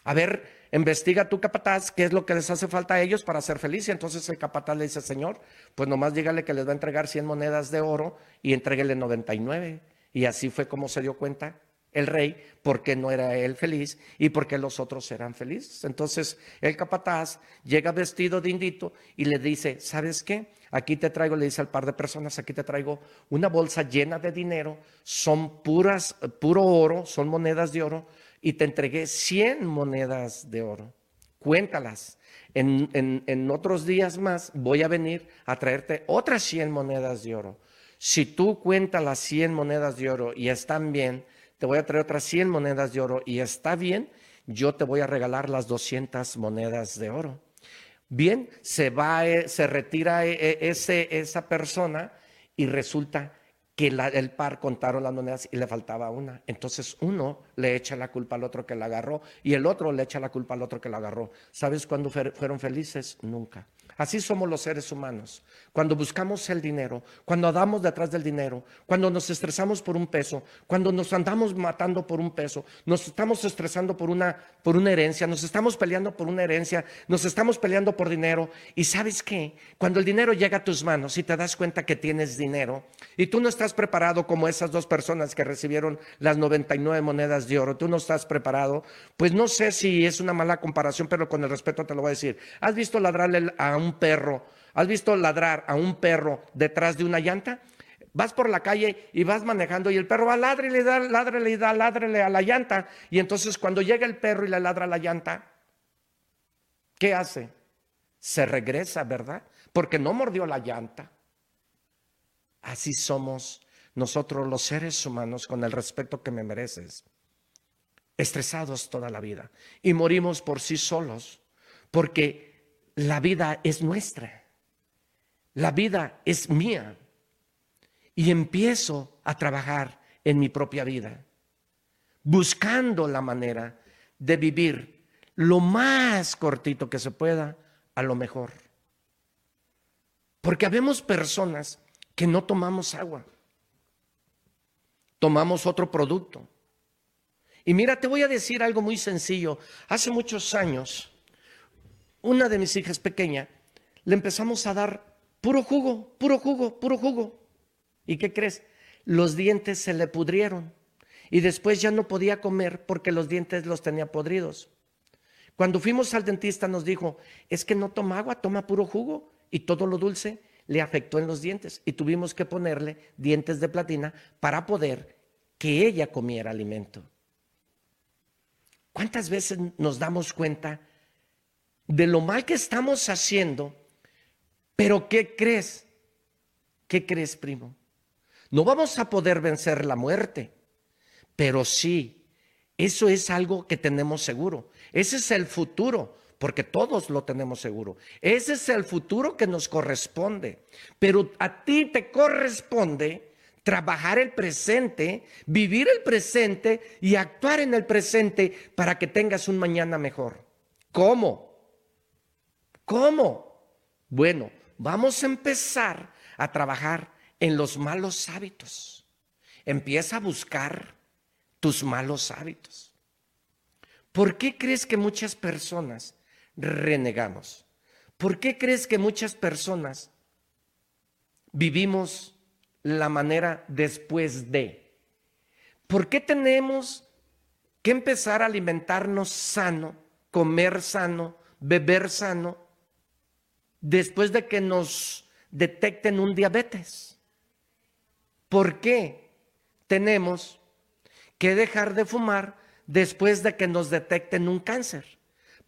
A 0.03 0.13
ver, 0.13 0.58
investiga 0.71 1.29
tu 1.29 1.39
capataz 1.39 1.91
qué 1.91 2.03
es 2.03 2.13
lo 2.13 2.25
que 2.25 2.35
les 2.35 2.49
hace 2.49 2.67
falta 2.67 2.95
a 2.95 3.01
ellos 3.01 3.23
para 3.23 3.41
ser 3.41 3.59
felices. 3.59 3.89
Y 3.89 3.91
entonces 3.91 4.27
el 4.29 4.37
capataz 4.37 4.77
le 4.77 4.83
dice, 4.85 5.01
Señor, 5.01 5.39
pues 5.75 5.89
nomás 5.89 6.13
dígale 6.13 6.43
que 6.43 6.53
les 6.53 6.65
va 6.65 6.71
a 6.71 6.73
entregar 6.73 7.07
100 7.07 7.25
monedas 7.25 7.71
de 7.71 7.81
oro 7.81 8.17
y 8.41 8.53
entréguele 8.53 8.95
99. 8.95 9.81
Y 10.13 10.25
así 10.25 10.49
fue 10.49 10.67
como 10.67 10.87
se 10.87 11.01
dio 11.01 11.17
cuenta 11.17 11.59
el 11.91 12.07
rey 12.07 12.35
por 12.61 12.83
qué 12.83 12.95
no 12.95 13.11
era 13.11 13.35
él 13.35 13.55
feliz 13.55 13.97
y 14.17 14.29
por 14.29 14.47
qué 14.47 14.57
los 14.57 14.79
otros 14.79 15.11
eran 15.11 15.33
felices. 15.33 15.83
Entonces 15.83 16.37
el 16.61 16.75
capataz 16.75 17.39
llega 17.63 17.91
vestido 17.91 18.41
de 18.41 18.49
indito 18.49 18.93
y 19.15 19.25
le 19.25 19.39
dice, 19.39 19.79
¿sabes 19.79 20.23
qué? 20.23 20.53
Aquí 20.71 20.97
te 20.97 21.09
traigo, 21.09 21.35
le 21.35 21.45
dice 21.45 21.61
al 21.61 21.69
par 21.69 21.85
de 21.85 21.93
personas, 21.93 22.37
aquí 22.37 22.53
te 22.53 22.63
traigo 22.63 22.99
una 23.29 23.49
bolsa 23.49 23.81
llena 23.81 24.19
de 24.19 24.31
dinero, 24.31 24.77
son 25.03 25.63
puras, 25.63 26.15
puro 26.39 26.63
oro, 26.63 27.05
son 27.07 27.27
monedas 27.27 27.71
de 27.71 27.81
oro, 27.81 28.05
y 28.41 28.53
te 28.53 28.65
entregué 28.65 29.07
100 29.07 29.65
monedas 29.65 30.49
de 30.49 30.61
oro. 30.61 30.93
Cuéntalas. 31.39 32.17
En, 32.53 32.89
en, 32.93 33.51
otros 33.51 33.85
días 33.85 34.17
más 34.17 34.51
voy 34.53 34.81
a 34.81 34.87
venir 34.87 35.27
a 35.45 35.57
traerte 35.57 36.03
otras 36.07 36.43
100 36.43 36.71
monedas 36.71 37.23
de 37.23 37.35
oro. 37.35 37.59
Si 37.97 38.25
tú 38.25 38.59
cuentas 38.59 39.03
las 39.03 39.19
100 39.19 39.53
monedas 39.53 39.97
de 39.97 40.09
oro 40.09 40.33
y 40.35 40.49
están 40.49 40.91
bien, 40.91 41.25
te 41.57 41.65
voy 41.65 41.77
a 41.77 41.85
traer 41.85 42.03
otras 42.03 42.23
100 42.23 42.49
monedas 42.49 42.93
de 42.93 43.01
oro 43.01 43.21
y 43.25 43.39
está 43.39 43.75
bien, 43.75 44.09
yo 44.47 44.75
te 44.75 44.83
voy 44.83 45.01
a 45.01 45.07
regalar 45.07 45.49
las 45.49 45.67
200 45.67 46.37
monedas 46.37 46.97
de 46.97 47.09
oro. 47.09 47.39
Bien, 48.09 48.49
se 48.61 48.89
va, 48.89 49.27
eh, 49.27 49.47
se 49.47 49.67
retira 49.67 50.25
eh, 50.25 50.31
eh, 50.33 50.57
ese, 50.61 51.07
esa 51.11 51.47
persona 51.47 52.11
y 52.55 52.65
resulta 52.65 53.33
que 53.79 53.87
el 53.87 54.31
par 54.31 54.59
contaron 54.59 55.03
las 55.03 55.13
monedas 55.13 55.47
y 55.53 55.55
le 55.55 55.65
faltaba 55.65 56.09
una. 56.09 56.41
Entonces 56.47 56.97
uno 56.99 57.43
le 57.55 57.77
echa 57.77 57.95
la 57.95 58.11
culpa 58.11 58.35
al 58.35 58.43
otro 58.43 58.65
que 58.65 58.75
la 58.75 58.87
agarró 58.87 59.21
y 59.41 59.53
el 59.53 59.65
otro 59.65 59.93
le 59.93 60.03
echa 60.03 60.19
la 60.19 60.27
culpa 60.27 60.55
al 60.55 60.63
otro 60.63 60.81
que 60.81 60.89
la 60.89 60.97
agarró. 60.97 61.31
¿Sabes 61.49 61.87
cuándo 61.87 62.09
fueron 62.09 62.59
felices? 62.59 63.17
Nunca. 63.21 63.67
Así 63.99 64.21
somos 64.21 64.47
los 64.47 64.61
seres 64.61 64.93
humanos. 64.93 65.43
Cuando 65.73 65.93
buscamos 65.93 66.49
el 66.49 66.61
dinero, 66.61 67.03
cuando 67.25 67.49
andamos 67.49 67.81
detrás 67.81 68.09
del 68.09 68.23
dinero, 68.23 68.63
cuando 68.85 69.11
nos 69.11 69.29
estresamos 69.29 69.81
por 69.81 69.97
un 69.97 70.07
peso, 70.07 70.41
cuando 70.67 70.93
nos 70.93 71.11
andamos 71.11 71.53
matando 71.53 72.07
por 72.07 72.21
un 72.21 72.33
peso, 72.33 72.63
nos 72.85 73.05
estamos 73.05 73.43
estresando 73.43 73.97
por 73.97 74.09
una, 74.09 74.37
por 74.63 74.77
una 74.77 74.93
herencia, 74.93 75.27
nos 75.27 75.43
estamos 75.43 75.75
peleando 75.75 76.15
por 76.15 76.29
una 76.29 76.43
herencia, 76.43 76.85
nos 77.09 77.25
estamos 77.25 77.59
peleando 77.59 77.97
por 77.97 78.07
dinero. 78.07 78.49
Y 78.73 78.85
sabes 78.85 79.21
qué? 79.21 79.57
Cuando 79.77 79.99
el 79.99 80.05
dinero 80.05 80.31
llega 80.31 80.59
a 80.59 80.63
tus 80.63 80.81
manos 80.81 81.17
y 81.17 81.23
te 81.23 81.35
das 81.35 81.57
cuenta 81.57 81.85
que 81.85 81.97
tienes 81.97 82.37
dinero 82.37 82.85
y 83.17 83.27
tú 83.27 83.41
no 83.41 83.49
estás 83.49 83.73
preparado 83.73 84.25
como 84.25 84.47
esas 84.47 84.71
dos 84.71 84.87
personas 84.87 85.35
que 85.35 85.43
recibieron 85.43 85.99
las 86.19 86.37
99 86.37 87.01
monedas 87.01 87.49
de 87.49 87.59
oro, 87.59 87.75
tú 87.75 87.89
no 87.89 87.97
estás 87.97 88.25
preparado, 88.25 88.85
pues 89.17 89.33
no 89.33 89.49
sé 89.49 89.73
si 89.73 90.05
es 90.05 90.21
una 90.21 90.31
mala 90.31 90.61
comparación, 90.61 91.09
pero 91.09 91.27
con 91.27 91.43
el 91.43 91.49
respeto 91.49 91.85
te 91.85 91.93
lo 91.93 92.01
voy 92.01 92.09
a 92.09 92.11
decir. 92.11 92.37
¿Has 92.61 92.75
visto 92.75 92.97
ladrarle 92.97 93.53
a 93.57 93.75
un 93.75 93.88
perro, 93.93 94.45
¿has 94.73 94.87
visto 94.87 95.15
ladrar 95.15 95.65
a 95.67 95.75
un 95.75 95.95
perro 95.95 96.43
detrás 96.53 96.97
de 96.97 97.05
una 97.05 97.19
llanta? 97.19 97.61
Vas 98.13 98.33
por 98.33 98.49
la 98.49 98.61
calle 98.61 99.09
y 99.13 99.23
vas 99.23 99.43
manejando 99.43 99.91
y 99.91 99.95
el 99.95 100.07
perro 100.07 100.25
va 100.25 100.37
ladre 100.37 100.67
y 100.67 100.71
le 100.71 100.83
da, 100.83 100.99
ladre 100.99 101.49
y 101.49 101.57
da, 101.57 101.73
ladrele 101.73 102.21
a 102.21 102.29
la 102.29 102.41
llanta. 102.41 102.87
Y 103.09 103.19
entonces 103.19 103.57
cuando 103.57 103.81
llega 103.81 104.05
el 104.05 104.17
perro 104.17 104.45
y 104.45 104.49
le 104.49 104.59
ladra 104.59 104.85
a 104.85 104.87
la 104.87 104.97
llanta, 104.97 105.51
¿qué 106.97 107.13
hace? 107.13 107.49
Se 108.19 108.45
regresa, 108.45 109.03
¿verdad? 109.03 109.43
Porque 109.71 109.99
no 109.99 110.13
mordió 110.13 110.45
la 110.45 110.57
llanta. 110.57 111.11
Así 112.61 112.93
somos 112.93 113.61
nosotros 113.95 114.47
los 114.47 114.63
seres 114.63 115.05
humanos 115.05 115.47
con 115.47 115.63
el 115.63 115.71
respeto 115.71 116.23
que 116.23 116.31
me 116.31 116.43
mereces, 116.43 117.05
estresados 118.17 118.89
toda 118.89 119.09
la 119.09 119.19
vida 119.19 119.51
y 119.81 119.93
morimos 119.93 120.41
por 120.41 120.59
sí 120.59 120.77
solos, 120.77 121.41
porque 121.91 122.48
la 122.99 123.21
vida 123.21 123.61
es 123.63 123.81
nuestra. 123.81 124.43
La 125.53 125.71
vida 125.71 126.21
es 126.25 126.49
mía. 126.49 126.97
Y 128.13 128.29
empiezo 128.29 129.21
a 129.23 129.37
trabajar 129.37 130.01
en 130.25 130.37
mi 130.37 130.49
propia 130.49 130.83
vida, 130.83 131.23
buscando 132.23 133.07
la 133.07 133.21
manera 133.21 133.79
de 134.17 134.35
vivir 134.35 135.05
lo 135.35 135.61
más 135.61 136.35
cortito 136.35 136.89
que 136.89 136.99
se 136.99 137.11
pueda 137.11 137.57
a 137.95 138.03
lo 138.03 138.15
mejor. 138.15 138.51
Porque 140.41 140.65
habemos 140.65 141.01
personas 141.01 141.79
que 142.15 142.27
no 142.27 142.43
tomamos 142.43 142.95
agua, 142.95 143.25
tomamos 145.19 145.65
otro 145.65 145.89
producto. 145.89 146.45
Y 147.63 147.73
mira, 147.73 147.97
te 147.97 148.07
voy 148.07 148.23
a 148.23 148.27
decir 148.27 148.61
algo 148.61 148.81
muy 148.81 148.97
sencillo. 148.97 149.57
Hace 149.87 150.11
muchos 150.11 150.53
años, 150.53 151.13
una 152.21 152.49
de 152.49 152.59
mis 152.59 152.75
hijas 152.75 152.99
pequeña, 152.99 153.47
le 154.03 154.15
empezamos 154.15 154.65
a 154.67 154.73
dar 154.73 155.17
puro 155.41 155.63
jugo, 155.63 156.15
puro 156.17 156.39
jugo, 156.39 156.79
puro 156.79 156.97
jugo. 156.97 157.39
¿Y 158.05 158.17
qué 158.17 158.33
crees? 158.33 158.63
Los 159.05 159.35
dientes 159.35 159.79
se 159.79 159.93
le 159.93 160.07
pudrieron 160.07 160.73
y 161.29 161.41
después 161.41 161.81
ya 161.81 161.91
no 161.91 162.07
podía 162.07 162.41
comer 162.41 162.85
porque 162.85 163.11
los 163.11 163.29
dientes 163.29 163.65
los 163.65 163.81
tenía 163.81 164.11
podridos. 164.11 164.69
Cuando 165.55 165.79
fuimos 165.79 166.13
al 166.13 166.25
dentista 166.25 166.67
nos 166.67 166.85
dijo, 166.85 167.17
es 167.49 167.65
que 167.65 167.75
no 167.75 167.91
toma 167.91 168.19
agua, 168.19 168.41
toma 168.41 168.65
puro 168.65 168.85
jugo 168.85 169.31
y 169.51 169.61
todo 169.61 169.85
lo 169.85 169.97
dulce 169.97 170.41
le 170.67 170.81
afectó 170.81 171.17
en 171.17 171.27
los 171.27 171.41
dientes 171.41 171.81
y 171.83 171.93
tuvimos 171.93 172.35
que 172.35 172.45
ponerle 172.45 172.97
dientes 173.17 173.59
de 173.59 173.69
platina 173.69 174.13
para 174.39 174.65
poder 174.65 175.17
que 175.57 175.85
ella 175.85 176.11
comiera 176.11 176.51
alimento. 176.51 177.03
¿Cuántas 178.93 179.29
veces 179.29 179.57
nos 179.77 179.97
damos 179.97 180.31
cuenta 180.31 180.79
de 181.89 182.05
lo 182.05 182.21
mal 182.21 182.45
que 182.45 182.53
estamos 182.53 183.09
haciendo, 183.09 183.75
pero 184.75 185.09
¿qué 185.09 185.35
crees? 185.35 185.87
¿Qué 186.87 187.05
crees, 187.05 187.35
primo? 187.35 187.75
No 188.51 188.63
vamos 188.63 188.99
a 188.99 189.09
poder 189.09 189.41
vencer 189.41 189.85
la 189.85 189.95
muerte, 189.95 190.51
pero 191.35 191.65
sí, 191.65 192.23
eso 192.77 193.09
es 193.09 193.29
algo 193.31 193.67
que 193.67 193.75
tenemos 193.75 194.21
seguro. 194.21 194.69
Ese 194.93 195.17
es 195.17 195.31
el 195.31 195.47
futuro, 195.47 196.15
porque 196.37 196.63
todos 196.63 197.09
lo 197.09 197.23
tenemos 197.23 197.59
seguro. 197.59 197.97
Ese 198.21 198.53
es 198.53 198.69
el 198.69 198.83
futuro 198.83 199.35
que 199.35 199.47
nos 199.47 199.67
corresponde, 199.67 200.59
pero 200.99 201.31
a 201.39 201.65
ti 201.65 201.85
te 201.85 202.11
corresponde 202.11 203.33
trabajar 203.63 204.19
el 204.19 204.33
presente, 204.33 205.23
vivir 205.47 205.87
el 205.91 206.03
presente 206.03 206.97
y 207.01 207.15
actuar 207.15 207.59
en 207.59 207.73
el 207.73 207.87
presente 207.87 208.53
para 208.75 208.99
que 208.99 209.07
tengas 209.07 209.47
un 209.47 209.57
mañana 209.57 209.97
mejor. 209.97 210.45
¿Cómo? 210.91 211.48
¿Cómo? 212.89 213.69
Bueno, 214.09 214.49
vamos 214.79 215.21
a 215.21 215.27
empezar 215.27 216.11
a 216.37 216.51
trabajar 216.51 217.13
en 217.39 217.55
los 217.55 217.77
malos 217.77 218.27
hábitos. 218.29 219.05
Empieza 219.63 220.15
a 220.15 220.19
buscar 220.19 220.95
tus 221.59 221.83
malos 221.83 222.31
hábitos. 222.31 222.91
¿Por 224.11 224.39
qué 224.39 224.57
crees 224.57 224.87
que 224.87 224.97
muchas 224.97 225.35
personas 225.35 226.15
renegamos? 226.57 227.63
¿Por 228.17 228.39
qué 228.39 228.57
crees 228.57 228.87
que 228.87 228.97
muchas 228.97 229.35
personas 229.35 230.09
vivimos 231.51 232.39
la 232.81 233.07
manera 233.07 233.65
después 233.67 234.51
de? 234.51 234.97
¿Por 235.85 236.09
qué 236.09 236.21
tenemos 236.21 237.07
que 237.83 237.91
empezar 237.91 238.41
a 238.41 238.47
alimentarnos 238.47 239.29
sano 239.29 239.95
comer 240.31 240.81
sano, 240.81 241.37
beber 241.59 242.09
sano, 242.09 242.68
después 243.81 244.31
de 244.31 244.47
que 244.47 244.61
nos 244.61 245.29
detecten 245.51 246.19
un 246.19 246.35
diabetes? 246.35 247.17
¿Por 248.47 248.79
qué 248.79 249.29
tenemos 249.87 250.59
que 251.37 251.55
dejar 251.55 251.93
de 251.93 252.05
fumar 252.05 252.57
después 252.87 253.43
de 253.43 253.55
que 253.55 253.67
nos 253.67 253.89
detecten 253.89 254.47
un 254.47 254.59
cáncer? 254.59 255.05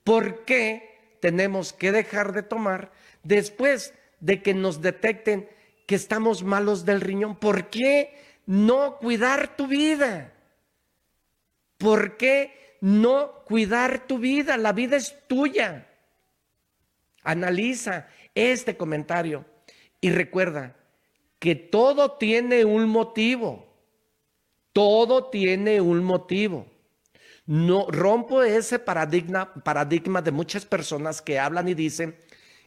¿Por 0.03 0.45
qué 0.45 1.17
tenemos 1.19 1.73
que 1.73 1.91
dejar 1.91 2.33
de 2.33 2.43
tomar 2.43 2.91
después 3.23 3.93
de 4.19 4.41
que 4.41 4.53
nos 4.53 4.81
detecten 4.81 5.49
que 5.85 5.95
estamos 5.95 6.43
malos 6.43 6.85
del 6.85 7.01
riñón? 7.01 7.35
¿Por 7.35 7.69
qué 7.69 8.17
no 8.45 8.97
cuidar 8.97 9.55
tu 9.55 9.67
vida? 9.67 10.33
¿Por 11.77 12.17
qué 12.17 12.77
no 12.81 13.43
cuidar 13.45 14.07
tu 14.07 14.17
vida? 14.17 14.57
La 14.57 14.73
vida 14.73 14.97
es 14.97 15.15
tuya. 15.27 15.87
Analiza 17.23 18.07
este 18.35 18.77
comentario 18.77 19.45
y 19.99 20.09
recuerda 20.09 20.75
que 21.39 21.55
todo 21.55 22.13
tiene 22.13 22.65
un 22.65 22.87
motivo. 22.87 23.67
Todo 24.73 25.29
tiene 25.29 25.81
un 25.81 26.03
motivo. 26.03 26.67
No 27.45 27.87
rompo 27.89 28.43
ese 28.43 28.79
paradigma, 28.79 29.53
paradigma 29.63 30.21
de 30.21 30.31
muchas 30.31 30.65
personas 30.65 31.21
que 31.21 31.39
hablan 31.39 31.67
y 31.67 31.73
dicen 31.73 32.15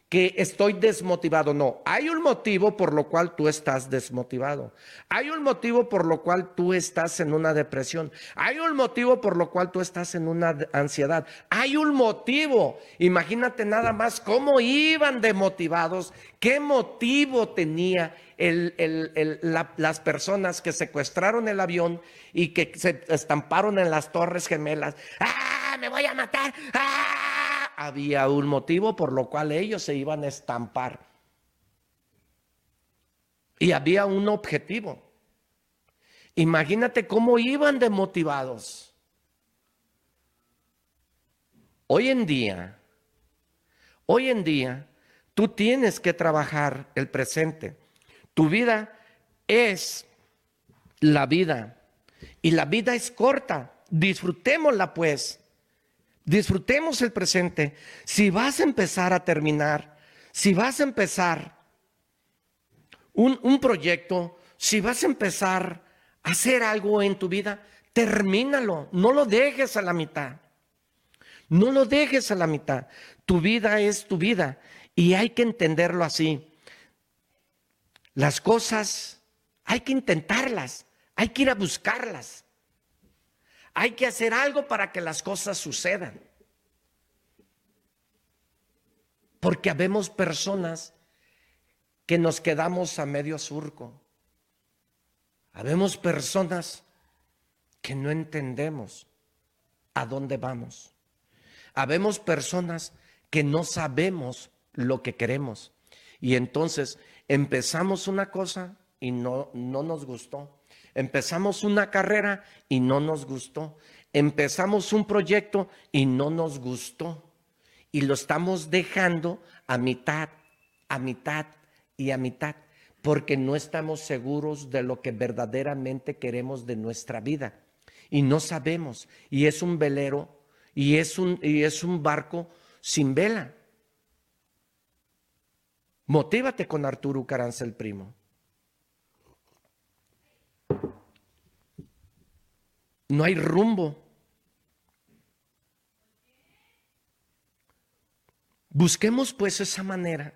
que 0.09 0.35
estoy 0.37 0.73
desmotivado. 0.73 1.53
No, 1.53 1.81
hay 1.85 2.09
un 2.09 2.21
motivo 2.21 2.77
por 2.77 2.93
lo 2.93 3.09
cual 3.09 3.35
tú 3.35 3.47
estás 3.47 3.89
desmotivado. 3.89 4.73
Hay 5.09 5.29
un 5.29 5.41
motivo 5.43 5.89
por 5.89 6.05
lo 6.05 6.21
cual 6.21 6.53
tú 6.55 6.73
estás 6.73 7.19
en 7.19 7.33
una 7.33 7.53
depresión. 7.53 8.11
Hay 8.35 8.59
un 8.59 8.75
motivo 8.75 9.19
por 9.19 9.35
lo 9.35 9.49
cual 9.49 9.71
tú 9.71 9.81
estás 9.81 10.13
en 10.15 10.27
una 10.27 10.55
ansiedad. 10.73 11.25
Hay 11.49 11.75
un 11.75 11.95
motivo. 11.95 12.77
Imagínate 12.99 13.65
nada 13.65 13.93
más 13.93 14.19
cómo 14.19 14.59
iban 14.59 15.21
demotivados, 15.21 16.13
qué 16.39 16.59
motivo 16.59 17.49
tenía 17.49 18.15
las 18.37 19.99
personas 20.01 20.61
que 20.61 20.71
secuestraron 20.71 21.47
el 21.47 21.59
avión 21.59 22.01
y 22.31 22.49
que 22.49 22.71
se 22.75 23.03
estamparon 23.07 23.79
en 23.79 23.89
las 23.89 24.11
torres 24.11 24.47
gemelas. 24.47 24.95
¡Ah, 25.19 25.77
me 25.79 25.89
voy 25.89 26.05
a 26.05 26.13
matar! 26.13 26.53
¡Ah! 26.73 27.34
Había 27.75 28.27
un 28.29 28.47
motivo 28.47 28.95
por 28.95 29.11
lo 29.11 29.29
cual 29.29 29.51
ellos 29.51 29.83
se 29.83 29.95
iban 29.95 30.23
a 30.23 30.27
estampar. 30.27 31.05
Y 33.59 33.71
había 33.71 34.05
un 34.05 34.27
objetivo. 34.27 35.01
Imagínate 36.35 37.07
cómo 37.07 37.39
iban 37.39 37.79
de 37.79 37.89
motivados. 37.89 38.93
Hoy 41.87 42.09
en 42.09 42.25
día, 42.25 42.79
hoy 44.05 44.29
en 44.29 44.43
día, 44.43 44.87
tú 45.33 45.47
tienes 45.47 45.99
que 45.99 46.13
trabajar 46.13 46.89
el 46.95 47.09
presente. 47.09 47.77
Tu 48.33 48.49
vida 48.49 48.99
es 49.47 50.05
la 50.99 51.25
vida. 51.25 51.81
Y 52.41 52.51
la 52.51 52.65
vida 52.65 52.95
es 52.95 53.11
corta. 53.11 53.73
Disfrutémosla 53.89 54.93
pues. 54.93 55.39
Disfrutemos 56.25 57.01
el 57.01 57.11
presente. 57.11 57.75
Si 58.03 58.31
vas 58.31 58.59
a 58.59 58.63
empezar 58.63 59.13
a 59.13 59.23
terminar, 59.23 59.97
si 60.31 60.53
vas 60.53 60.79
a 60.79 60.83
empezar 60.83 61.55
un, 63.13 63.39
un, 63.43 63.59
proyecto, 63.59 64.39
si 64.57 64.81
vas 64.81 65.03
a 65.03 65.05
empezar 65.05 65.83
a 66.23 66.31
hacer 66.31 66.63
algo 66.63 67.01
en 67.01 67.17
tu 67.17 67.29
vida, 67.29 67.63
termínalo. 67.93 68.89
No 68.91 69.13
lo 69.13 69.25
dejes 69.25 69.77
a 69.77 69.81
la 69.83 69.93
mitad. 69.93 70.37
No 71.47 71.71
lo 71.71 71.85
dejes 71.85 72.31
a 72.31 72.35
la 72.35 72.47
mitad. 72.47 72.87
Tu 73.25 73.39
vida 73.39 73.79
es 73.79 74.07
tu 74.07 74.17
vida 74.17 74.59
y 74.95 75.13
hay 75.13 75.29
que 75.29 75.43
entenderlo 75.43 76.03
así. 76.03 76.51
Las 78.15 78.41
cosas 78.41 79.21
hay 79.65 79.81
que 79.81 79.91
intentarlas, 79.91 80.85
hay 81.15 81.29
que 81.29 81.43
ir 81.43 81.49
a 81.49 81.55
buscarlas. 81.55 82.44
Hay 83.75 83.91
que 83.91 84.07
hacer 84.07 84.33
algo 84.33 84.67
para 84.67 84.91
que 84.93 85.01
las 85.01 85.21
cosas 85.21 85.57
sucedan. 85.57 86.19
Porque 89.41 89.69
habemos 89.69 90.09
personas 90.09 90.93
que 92.05 92.17
nos 92.17 92.39
quedamos 92.39 92.97
a 92.99 93.05
medio 93.05 93.37
surco. 93.37 94.01
Habemos 95.51 95.97
personas 95.97 96.83
que 97.81 97.95
no 97.95 98.09
entendemos 98.11 99.07
a 99.93 100.05
dónde 100.05 100.37
vamos. 100.37 100.95
Habemos 101.73 102.17
personas 102.19 102.93
que 103.29 103.43
no 103.43 103.65
sabemos 103.65 104.51
lo 104.71 105.03
que 105.03 105.15
queremos. 105.15 105.73
Y 106.21 106.35
entonces 106.35 106.97
empezamos 107.27 108.07
una 108.07 108.31
cosa 108.31 108.77
y 109.01 109.11
no, 109.11 109.51
no 109.53 109.83
nos 109.83 110.05
gustó. 110.05 110.54
Empezamos 110.95 111.65
una 111.65 111.91
carrera 111.91 112.45
y 112.69 112.79
no 112.79 113.01
nos 113.01 113.25
gustó. 113.25 113.77
Empezamos 114.13 114.93
un 114.93 115.05
proyecto 115.05 115.67
y 115.91 116.05
no 116.05 116.29
nos 116.29 116.59
gustó. 116.59 117.29
Y 117.91 118.01
lo 118.01 118.13
estamos 118.13 118.71
dejando 118.71 119.43
a 119.67 119.77
mitad, 119.77 120.29
a 120.87 120.97
mitad 120.97 121.47
y 121.97 122.11
a 122.11 122.17
mitad, 122.17 122.55
porque 123.01 123.35
no 123.35 123.57
estamos 123.57 123.99
seguros 123.99 124.69
de 124.69 124.83
lo 124.83 125.01
que 125.01 125.11
verdaderamente 125.11 126.17
queremos 126.17 126.65
de 126.65 126.77
nuestra 126.77 127.19
vida. 127.19 127.59
Y 128.09 128.21
no 128.21 128.39
sabemos. 128.39 129.09
Y 129.29 129.47
es 129.47 129.61
un 129.61 129.77
velero 129.77 130.29
y 130.73 130.95
es 130.95 131.19
un, 131.19 131.39
y 131.41 131.63
es 131.63 131.83
un 131.83 132.01
barco 132.01 132.49
sin 132.79 133.13
vela. 133.13 133.53
Motívate 136.05 136.67
con 136.67 136.85
Arturo 136.85 137.25
Caranza 137.25 137.65
el 137.65 137.73
primo. 137.73 138.13
No 143.09 143.23
hay 143.23 143.35
rumbo. 143.35 144.03
Busquemos 148.69 149.33
pues 149.33 149.61
esa 149.61 149.83
manera 149.83 150.33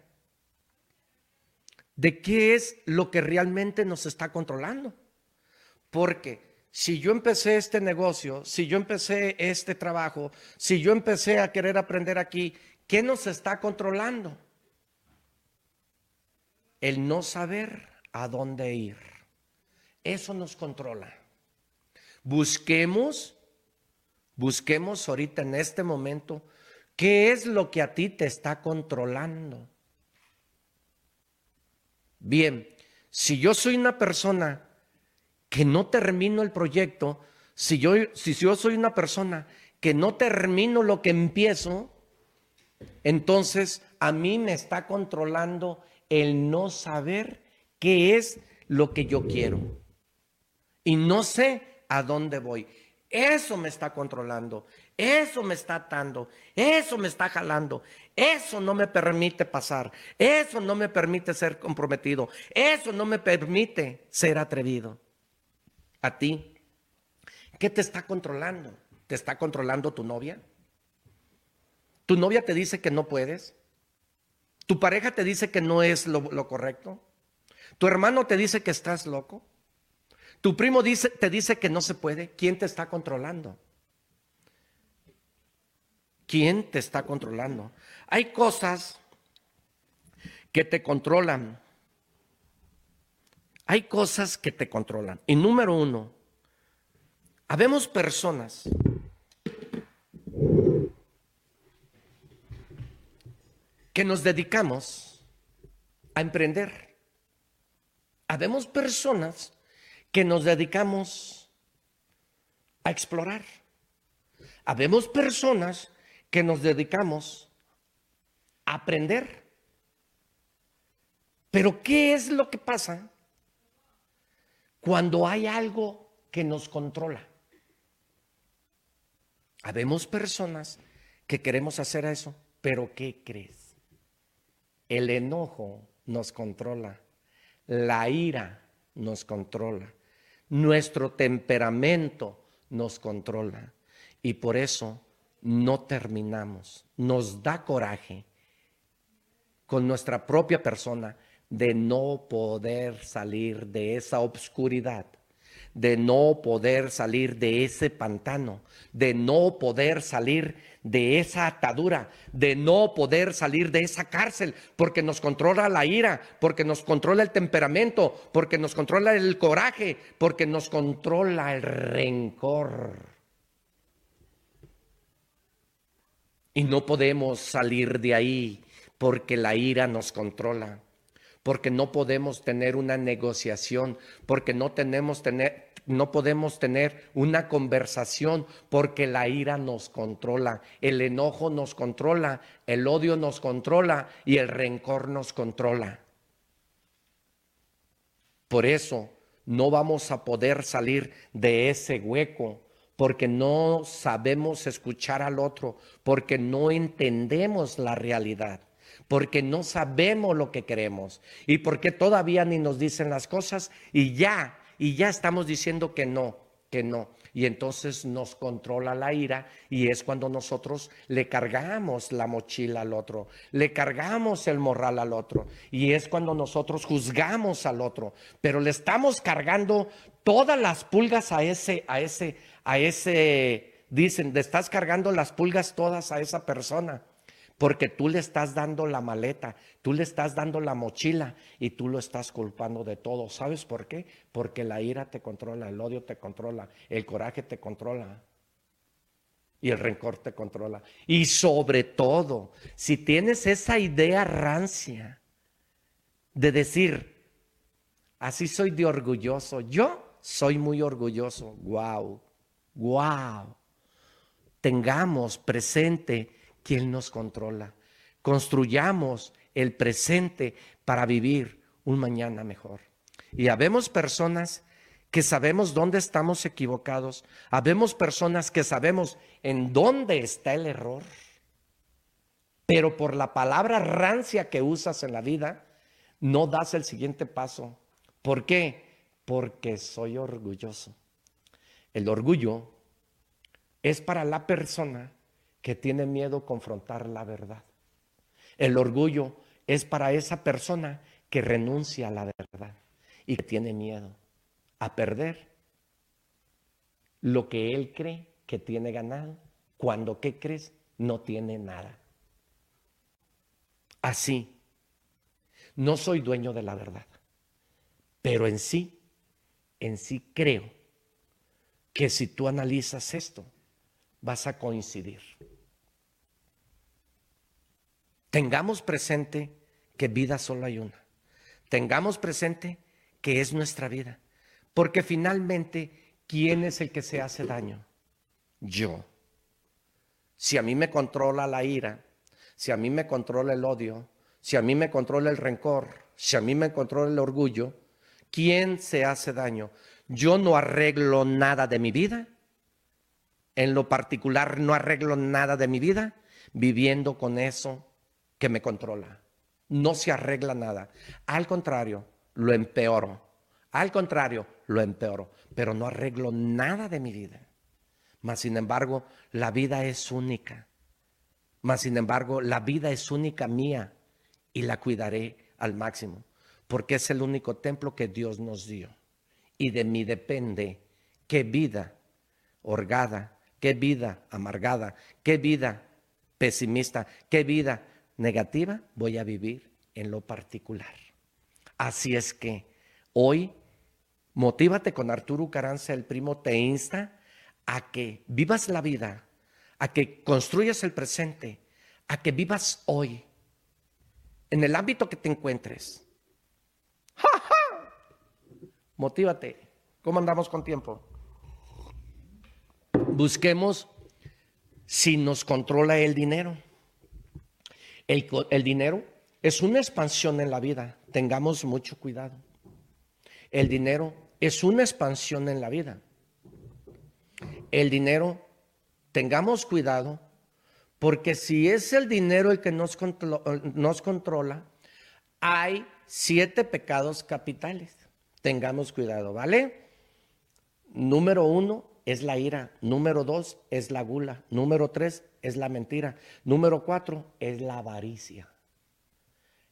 de 1.96 2.22
qué 2.22 2.56
es 2.56 2.78
lo 2.86 3.12
que 3.12 3.20
realmente 3.20 3.84
nos 3.84 4.06
está 4.06 4.32
controlando. 4.32 4.94
Porque 5.90 6.50
si 6.72 7.00
yo 7.00 7.12
empecé 7.12 7.58
este 7.58 7.82
negocio, 7.82 8.46
si 8.46 8.68
yo 8.68 8.78
empecé 8.78 9.36
este 9.38 9.76
trabajo, 9.76 10.32
si 10.56 10.80
yo 10.80 10.94
empecé 10.94 11.40
a 11.40 11.52
querer 11.52 11.78
aprender 11.78 12.18
aquí, 12.18 12.56
¿qué 12.88 13.04
nos 13.04 13.28
está 13.28 13.60
controlando? 13.60 14.38
El 16.80 17.06
no 17.06 17.24
saber 17.24 17.90
a 18.14 18.30
dónde 18.30 18.74
ir. 18.74 19.19
Eso 20.04 20.34
nos 20.34 20.56
controla. 20.56 21.14
Busquemos, 22.24 23.36
busquemos 24.36 25.08
ahorita 25.08 25.42
en 25.42 25.56
este 25.56 25.84
momento 25.84 26.42
qué 26.96 27.32
es 27.32 27.46
lo 27.46 27.72
que 27.72 27.82
a 27.82 27.94
ti 27.94 28.10
te 28.10 28.26
está 28.26 28.62
controlando. 28.62 29.68
Bien, 32.20 32.68
si 33.10 33.40
yo 33.40 33.54
soy 33.54 33.76
una 33.76 33.98
persona 33.98 34.68
que 35.48 35.66
no 35.66 35.88
termino 35.88 36.42
el 36.42 36.52
proyecto, 36.52 37.22
si 37.56 37.80
yo, 37.80 37.94
si 38.14 38.34
yo 38.34 38.56
soy 38.56 38.76
una 38.76 38.94
persona 38.94 39.48
que 39.80 39.94
no 39.94 40.16
termino 40.16 40.84
lo 40.84 41.02
que 41.02 41.10
empiezo, 41.10 41.92
entonces 43.04 43.82
a 44.00 44.12
mí 44.12 44.40
me 44.40 44.54
está 44.54 44.86
controlando 44.86 45.82
el 46.10 46.50
no 46.50 46.70
saber 46.70 47.42
qué 47.80 48.18
es 48.18 48.40
lo 48.68 48.94
que 48.94 49.06
yo 49.06 49.28
quiero. 49.28 49.60
Y 50.84 50.96
no 50.96 51.24
sé 51.24 51.84
a 51.90 52.04
dónde 52.04 52.40
voy. 52.40 52.68
Eso 53.10 53.58
me 53.58 53.70
está 53.70 53.92
controlando, 53.92 54.68
eso 54.96 55.42
me 55.42 55.56
está 55.56 55.76
atando, 55.76 56.30
eso 56.56 56.96
me 56.96 57.08
está 57.08 57.28
jalando, 57.28 57.82
eso 58.16 58.62
no 58.62 58.76
me 58.76 58.86
permite 58.86 59.46
pasar, 59.46 59.92
eso 60.20 60.62
no 60.62 60.76
me 60.76 60.90
permite 60.90 61.34
ser 61.34 61.58
comprometido, 61.58 62.30
eso 62.52 62.94
no 62.94 63.08
me 63.08 63.18
permite 63.18 64.06
ser 64.10 64.38
atrevido. 64.38 65.00
A 66.04 66.20
ti, 66.20 66.54
¿qué 67.58 67.72
te 67.72 67.82
está 67.82 68.06
controlando? 68.06 68.78
¿Te 69.08 69.16
está 69.16 69.40
controlando 69.40 69.92
tu 69.92 70.04
novia? 70.04 70.40
¿Tu 72.06 72.16
novia 72.16 72.46
te 72.46 72.54
dice 72.54 72.80
que 72.80 72.92
no 72.92 73.08
puedes? 73.08 73.56
¿Tu 74.68 74.80
pareja 74.80 75.12
te 75.12 75.24
dice 75.24 75.50
que 75.50 75.62
no 75.62 75.82
es 75.82 76.06
lo, 76.06 76.22
lo 76.32 76.48
correcto? 76.48 77.02
¿Tu 77.80 77.88
hermano 77.88 78.28
te 78.28 78.38
dice 78.38 78.62
que 78.62 78.70
estás 78.70 79.08
loco? 79.08 79.49
Tu 80.42 80.56
primo 80.56 80.82
dice, 80.82 81.10
te 81.10 81.30
dice 81.30 81.60
que 81.60 81.70
no 81.70 81.82
se 81.82 81.96
puede. 81.96 82.30
¿Quién 82.32 82.58
te 82.58 82.66
está 82.66 82.90
controlando? 82.90 83.58
¿Quién 86.26 86.70
te 86.70 86.80
está 86.80 87.06
controlando? 87.06 87.72
Hay 88.08 88.32
cosas 88.32 89.00
que 90.52 90.64
te 90.64 90.82
controlan. 90.82 91.60
Hay 93.66 93.84
cosas 93.84 94.38
que 94.38 94.52
te 94.52 94.70
controlan. 94.70 95.20
Y 95.28 95.36
número 95.36 95.76
uno, 95.76 96.12
habemos 97.48 97.88
personas 97.88 98.70
que 103.92 104.06
nos 104.06 104.24
dedicamos 104.24 105.26
a 106.16 106.22
emprender. 106.22 106.96
Habemos 108.28 108.66
personas 108.66 109.52
que 110.12 110.24
nos 110.24 110.44
dedicamos 110.44 111.50
a 112.84 112.92
explorar. 112.92 113.44
Habemos 114.66 115.08
personas 115.08 115.92
que 116.30 116.44
nos 116.44 116.62
dedicamos 116.62 117.50
a 118.66 118.76
aprender. 118.76 119.44
Pero 121.52 121.82
¿qué 121.82 122.14
es 122.14 122.30
lo 122.30 122.50
que 122.50 122.58
pasa 122.58 123.12
cuando 124.80 125.28
hay 125.28 125.48
algo 125.48 126.14
que 126.32 126.44
nos 126.44 126.70
controla? 126.70 127.28
Habemos 129.64 130.08
personas 130.08 130.80
que 131.28 131.42
queremos 131.42 131.80
hacer 131.80 132.06
eso, 132.06 132.36
pero 132.62 132.94
¿qué 132.96 133.24
crees? 133.24 133.76
El 134.88 135.10
enojo 135.10 135.88
nos 136.06 136.32
controla, 136.32 137.00
la 137.68 138.10
ira 138.10 138.68
nos 138.96 139.26
controla, 139.26 139.94
nuestro 140.50 141.12
temperamento 141.12 142.40
nos 142.70 143.00
controla 143.00 143.74
y 144.22 144.34
por 144.36 144.58
eso 144.58 145.02
no 145.42 145.82
terminamos. 145.82 146.86
Nos 146.98 147.42
da 147.42 147.64
coraje 147.64 148.26
con 149.66 149.88
nuestra 149.88 150.26
propia 150.26 150.62
persona 150.62 151.16
de 151.50 151.74
no 151.74 152.26
poder 152.30 153.04
salir 153.04 153.68
de 153.68 153.96
esa 153.96 154.20
obscuridad 154.20 155.06
de 155.74 155.98
no 155.98 156.42
poder 156.44 156.92
salir 156.92 157.38
de 157.38 157.64
ese 157.64 157.90
pantano, 157.90 158.62
de 158.92 159.14
no 159.14 159.60
poder 159.60 160.02
salir 160.02 160.56
de 160.84 161.20
esa 161.20 161.48
atadura, 161.48 162.10
de 162.32 162.56
no 162.56 162.94
poder 162.94 163.34
salir 163.34 163.72
de 163.72 163.82
esa 163.82 164.06
cárcel, 164.06 164.56
porque 164.76 165.04
nos 165.04 165.22
controla 165.22 165.70
la 165.70 165.86
ira, 165.86 166.22
porque 166.40 166.64
nos 166.64 166.84
controla 166.84 167.24
el 167.24 167.32
temperamento, 167.32 168.30
porque 168.32 168.58
nos 168.58 168.76
controla 168.76 169.16
el 169.16 169.38
coraje, 169.38 169.98
porque 170.18 170.46
nos 170.46 170.70
controla 170.70 171.56
el 171.56 171.62
rencor. 171.62 172.94
Y 176.54 176.64
no 176.64 176.86
podemos 176.86 177.40
salir 177.40 178.00
de 178.00 178.16
ahí 178.16 178.64
porque 178.98 179.38
la 179.38 179.56
ira 179.56 179.88
nos 179.88 180.12
controla 180.12 180.80
porque 181.44 181.72
no 181.72 181.92
podemos 181.92 182.44
tener 182.44 182.76
una 182.76 182.98
negociación, 182.98 183.98
porque 184.26 184.54
no 184.54 184.72
tenemos 184.72 185.24
tener 185.24 185.70
no 185.86 186.12
podemos 186.12 186.60
tener 186.60 187.10
una 187.16 187.48
conversación 187.48 188.46
porque 188.70 189.08
la 189.08 189.28
ira 189.28 189.58
nos 189.58 189.90
controla, 189.90 190.62
el 190.82 191.02
enojo 191.02 191.50
nos 191.50 191.74
controla, 191.74 192.42
el 192.68 192.88
odio 192.88 193.16
nos 193.16 193.40
controla 193.40 194.08
y 194.24 194.38
el 194.38 194.50
rencor 194.50 195.08
nos 195.08 195.34
controla. 195.34 196.02
Por 198.48 198.68
eso 198.68 199.10
no 199.46 199.72
vamos 199.72 200.12
a 200.12 200.24
poder 200.24 200.64
salir 200.64 201.12
de 201.34 201.72
ese 201.72 202.00
hueco 202.00 202.62
porque 202.96 203.28
no 203.28 203.82
sabemos 203.84 204.68
escuchar 204.68 205.24
al 205.24 205.40
otro, 205.40 205.78
porque 206.04 206.38
no 206.38 206.70
entendemos 206.70 207.80
la 207.80 207.96
realidad 207.96 208.62
porque 209.10 209.42
no 209.42 209.64
sabemos 209.64 210.38
lo 210.38 210.52
que 210.54 210.64
queremos 210.64 211.20
y 211.46 211.58
porque 211.58 211.92
todavía 211.92 212.46
ni 212.46 212.60
nos 212.60 212.80
dicen 212.80 213.10
las 213.10 213.28
cosas 213.28 213.72
y 213.92 214.14
ya, 214.14 214.60
y 214.78 214.96
ya 214.96 215.10
estamos 215.10 215.48
diciendo 215.48 215.94
que 215.94 216.06
no, 216.06 216.38
que 216.70 216.84
no. 216.84 217.10
Y 217.34 217.46
entonces 217.46 218.06
nos 218.06 218.36
controla 218.36 218.94
la 218.94 219.12
ira 219.14 219.48
y 219.70 219.90
es 219.90 220.04
cuando 220.04 220.30
nosotros 220.30 220.92
le 221.08 221.28
cargamos 221.28 222.12
la 222.12 222.28
mochila 222.28 222.82
al 222.82 222.94
otro, 222.94 223.28
le 223.52 223.74
cargamos 223.74 224.48
el 224.48 224.60
morral 224.60 225.00
al 225.00 225.14
otro 225.14 225.48
y 225.72 225.94
es 225.94 226.08
cuando 226.08 226.36
nosotros 226.36 226.86
juzgamos 226.86 227.66
al 227.66 227.82
otro, 227.82 228.14
pero 228.42 228.60
le 228.60 228.70
estamos 228.70 229.22
cargando 229.22 229.90
todas 230.24 230.60
las 230.60 230.84
pulgas 230.84 231.32
a 231.32 231.42
ese, 231.42 231.84
a 231.88 232.00
ese, 232.00 232.38
a 232.64 232.78
ese, 232.78 233.86
dicen, 233.90 234.34
le 234.36 234.40
estás 234.40 234.70
cargando 234.70 235.12
las 235.12 235.32
pulgas 235.32 235.76
todas 235.76 236.12
a 236.12 236.22
esa 236.22 236.46
persona 236.46 237.02
porque 237.60 237.90
tú 237.90 238.08
le 238.08 238.20
estás 238.20 238.56
dando 238.56 238.88
la 238.88 239.02
maleta, 239.02 239.58
tú 239.82 239.92
le 239.92 240.02
estás 240.02 240.34
dando 240.34 240.62
la 240.62 240.76
mochila 240.76 241.36
y 241.60 241.72
tú 241.72 241.90
lo 241.90 242.00
estás 242.00 242.32
culpando 242.32 242.86
de 242.86 242.96
todo. 242.96 243.30
¿Sabes 243.30 243.66
por 243.66 243.86
qué? 243.86 244.08
Porque 244.32 244.64
la 244.64 244.82
ira 244.82 245.12
te 245.12 245.22
controla, 245.22 245.68
el 245.68 245.80
odio 245.80 246.02
te 246.02 246.18
controla, 246.18 246.70
el 246.88 247.06
coraje 247.06 247.44
te 247.44 247.60
controla 247.60 248.24
y 249.60 249.72
el 249.72 249.78
rencor 249.78 250.18
te 250.20 250.34
controla. 250.34 250.82
Y 251.06 251.26
sobre 251.26 251.84
todo, 251.84 252.54
si 252.76 252.96
tienes 252.96 253.46
esa 253.46 253.78
idea 253.78 254.24
rancia 254.24 255.20
de 256.34 256.54
decir, 256.54 257.26
así 258.20 258.48
soy 258.48 258.72
de 258.72 258.86
orgulloso, 258.86 259.60
yo 259.60 260.18
soy 260.22 260.58
muy 260.58 260.82
orgulloso, 260.82 261.58
wow, 261.62 262.22
wow. 262.76 263.54
Tengamos 264.62 265.38
presente 265.38 266.39
¿Quién 266.70 266.92
nos 266.92 267.10
controla. 267.10 267.74
Construyamos 268.22 269.34
el 269.56 269.74
presente 269.74 270.54
para 270.86 271.08
vivir 271.08 271.64
un 271.84 271.98
mañana 271.98 272.44
mejor. 272.44 272.82
Y 273.32 273.48
habemos 273.48 273.90
personas 273.90 274.64
que 275.10 275.24
sabemos 275.24 275.74
dónde 275.74 275.98
estamos 275.98 276.46
equivocados. 276.46 277.26
Habemos 277.50 277.96
personas 277.96 278.52
que 278.52 278.64
sabemos 278.64 279.18
en 279.42 279.74
dónde 279.74 280.20
está 280.20 280.54
el 280.54 280.68
error. 280.68 281.02
Pero 282.68 282.98
por 282.98 283.16
la 283.16 283.34
palabra 283.34 283.80
rancia 283.80 284.52
que 284.52 284.62
usas 284.62 285.02
en 285.02 285.14
la 285.14 285.22
vida, 285.22 285.66
no 286.20 286.46
das 286.46 286.76
el 286.76 286.84
siguiente 286.84 287.26
paso. 287.26 287.80
¿Por 288.22 288.46
qué? 288.46 289.08
Porque 289.26 289.78
soy 289.78 290.20
orgulloso. 290.20 290.96
El 291.96 292.08
orgullo 292.10 292.70
es 293.82 294.02
para 294.02 294.24
la 294.24 294.46
persona 294.46 295.14
que 295.62 295.76
tiene 295.76 296.06
miedo 296.06 296.46
confrontar 296.46 297.08
la 297.08 297.24
verdad. 297.24 297.64
El 298.58 298.78
orgullo 298.78 299.36
es 299.68 299.86
para 299.86 300.12
esa 300.14 300.44
persona 300.44 301.02
que 301.30 301.42
renuncia 301.42 302.08
a 302.08 302.12
la 302.12 302.26
verdad 302.26 302.76
y 303.26 303.36
que 303.36 303.44
tiene 303.44 303.74
miedo 303.74 304.16
a 304.80 304.96
perder 304.96 305.50
lo 307.22 307.50
que 307.50 307.74
él 307.74 307.94
cree 307.94 308.28
que 308.46 308.60
tiene 308.60 308.92
ganado, 308.92 309.38
cuando, 309.78 310.20
¿qué 310.20 310.40
crees? 310.40 310.74
No 310.98 311.22
tiene 311.22 311.60
nada. 311.60 312.00
Así, 314.02 314.60
no 315.76 315.98
soy 315.98 316.22
dueño 316.22 316.54
de 316.54 316.64
la 316.64 316.76
verdad, 316.76 317.06
pero 318.22 318.48
en 318.48 318.60
sí, 318.60 319.00
en 319.80 319.98
sí 319.98 320.32
creo 320.34 320.64
que 321.94 322.10
si 322.10 322.28
tú 322.28 322.48
analizas 322.48 323.14
esto, 323.14 323.46
vas 324.22 324.48
a 324.48 324.58
coincidir. 324.58 325.22
Tengamos 328.30 328.82
presente 328.82 329.56
que 329.98 330.08
vida 330.08 330.38
solo 330.38 330.66
hay 330.66 330.80
una. 330.80 331.04
Tengamos 331.68 332.18
presente 332.18 332.78
que 333.22 333.42
es 333.42 333.54
nuestra 333.54 333.88
vida. 333.88 334.20
Porque 334.74 335.04
finalmente, 335.04 336.18
¿quién 336.28 336.64
es 336.64 336.80
el 336.82 336.92
que 336.92 337.02
se 337.02 337.22
hace 337.22 337.44
daño? 337.44 337.86
Yo. 338.60 339.06
Si 340.38 340.58
a 340.58 340.62
mí 340.62 340.76
me 340.76 340.90
controla 340.90 341.48
la 341.48 341.64
ira, 341.64 342.06
si 342.56 342.72
a 342.72 342.78
mí 342.78 342.90
me 342.90 343.08
controla 343.08 343.54
el 343.54 343.66
odio, 343.66 344.08
si 344.42 344.56
a 344.56 344.62
mí 344.62 344.76
me 344.76 344.90
controla 344.90 345.32
el 345.32 345.38
rencor, 345.38 345.90
si 346.16 346.38
a 346.38 346.42
mí 346.42 346.56
me 346.56 346.72
controla 346.72 347.12
el 347.12 347.20
orgullo, 347.20 347.74
¿quién 348.32 348.80
se 348.80 349.06
hace 349.06 349.34
daño? 349.34 349.72
Yo 350.08 350.38
no 350.38 350.56
arreglo 350.56 351.26
nada 351.26 351.68
de 351.68 351.80
mi 351.80 351.92
vida. 351.92 352.28
En 353.56 353.74
lo 353.74 353.90
particular, 353.90 354.60
no 354.60 354.74
arreglo 354.74 355.16
nada 355.16 355.58
de 355.58 355.68
mi 355.68 355.80
vida 355.80 356.16
viviendo 356.54 357.18
con 357.18 357.38
eso 357.38 357.89
que 358.40 358.50
me 358.50 358.62
controla. 358.62 359.22
No 359.68 359.94
se 359.94 360.12
arregla 360.12 360.56
nada. 360.56 360.90
Al 361.28 361.46
contrario, 361.46 362.06
lo 362.34 362.54
empeoro. 362.54 363.22
Al 363.72 363.92
contrario, 363.92 364.48
lo 364.66 364.82
empeoro. 364.82 365.32
Pero 365.54 365.76
no 365.76 365.86
arreglo 365.86 366.32
nada 366.32 366.90
de 366.90 367.00
mi 367.00 367.12
vida. 367.12 367.48
Mas, 368.22 368.40
sin 368.40 368.58
embargo, 368.58 369.06
la 369.32 369.52
vida 369.52 369.86
es 369.86 370.12
única. 370.12 370.68
Mas, 371.62 371.82
sin 371.82 371.98
embargo, 371.98 372.42
la 372.42 372.62
vida 372.62 372.90
es 372.90 373.12
única 373.12 373.48
mía 373.48 373.94
y 374.54 374.64
la 374.64 374.80
cuidaré 374.80 375.38
al 375.58 375.76
máximo. 375.76 376.24
Porque 376.68 376.96
es 376.96 377.10
el 377.12 377.22
único 377.22 377.58
templo 377.58 377.96
que 377.96 378.08
Dios 378.08 378.40
nos 378.40 378.66
dio. 378.66 378.96
Y 379.58 379.72
de 379.72 379.84
mí 379.84 380.06
depende 380.06 380.82
qué 381.28 381.44
vida 381.44 381.96
orgada, 382.62 383.38
qué 383.60 383.74
vida 383.74 384.24
amargada, 384.30 384.96
qué 385.22 385.38
vida 385.38 385.84
pesimista, 386.38 387.06
qué 387.30 387.44
vida 387.44 387.84
negativa 388.20 388.82
voy 388.96 389.18
a 389.18 389.24
vivir 389.24 389.72
en 389.96 390.12
lo 390.12 390.22
particular. 390.22 390.94
Así 391.78 392.16
es 392.16 392.34
que 392.34 392.70
hoy, 393.14 393.54
motívate 394.34 394.94
con 394.94 395.10
Arturo 395.10 395.50
Caranza, 395.50 395.94
el 395.94 396.06
primo, 396.06 396.38
te 396.38 396.58
insta 396.58 397.20
a 397.66 397.92
que 397.92 398.24
vivas 398.28 398.68
la 398.68 398.82
vida, 398.82 399.26
a 399.80 399.94
que 399.94 400.24
construyas 400.24 400.84
el 400.84 400.92
presente, 400.92 401.60
a 402.08 402.22
que 402.22 402.32
vivas 402.32 402.84
hoy 402.86 403.24
en 404.50 404.64
el 404.64 404.76
ámbito 404.76 405.10
que 405.10 405.16
te 405.16 405.30
encuentres. 405.30 406.06
¡Ja, 407.16 407.40
ja! 407.40 407.56
Motívate. 408.98 409.70
¿Cómo 410.02 410.20
andamos 410.20 410.50
con 410.50 410.64
tiempo? 410.64 411.08
Busquemos 412.94 413.88
si 414.86 415.18
nos 415.18 415.46
controla 415.46 415.98
el 416.00 416.16
dinero. 416.16 416.58
El, 418.10 418.64
dinero 418.64 419.04
es 419.44 419.62
una 419.62 419.78
expansión 419.78 420.42
en 420.42 420.50
la 420.50 420.60
vida. 420.60 420.98
Tengamos 421.12 421.64
mucho 421.64 421.96
cuidado. 422.00 422.34
El 423.52 423.70
dinero 423.70 424.16
es 424.40 424.64
una 424.64 424.82
expansión 424.82 425.48
en 425.48 425.62
la 425.62 425.70
vida. 425.70 426.02
El 427.70 427.92
dinero, 427.92 428.44
tengamos 429.12 429.68
cuidado, 429.68 430.20
porque 430.98 431.36
si 431.36 431.70
es 431.70 431.94
el 431.94 432.10
dinero 432.10 432.52
el 432.52 432.62
que 432.62 432.72
nos, 432.72 432.98
nos 433.76 434.02
controla, 434.02 434.66
hay 435.40 435.86
siete 436.08 436.64
pecados 436.64 437.24
capitales. 437.24 437.96
Tengamos 438.42 438.92
cuidado, 438.92 439.34
¿vale? 439.34 439.86
Número 440.88 441.46
uno 441.46 441.86
es 442.08 442.24
la 442.24 442.40
ira. 442.40 442.72
Número 442.82 443.24
dos 443.24 443.60
es 443.70 443.92
la 443.92 444.02
gula. 444.02 444.44
Número 444.50 444.90
tres 444.90 445.29
es 445.42 445.56
la 445.56 445.70
mentira. 445.70 446.16
Número 446.44 446.84
cuatro 446.84 447.34
es 447.40 447.62
la 447.62 447.78
avaricia. 447.78 448.50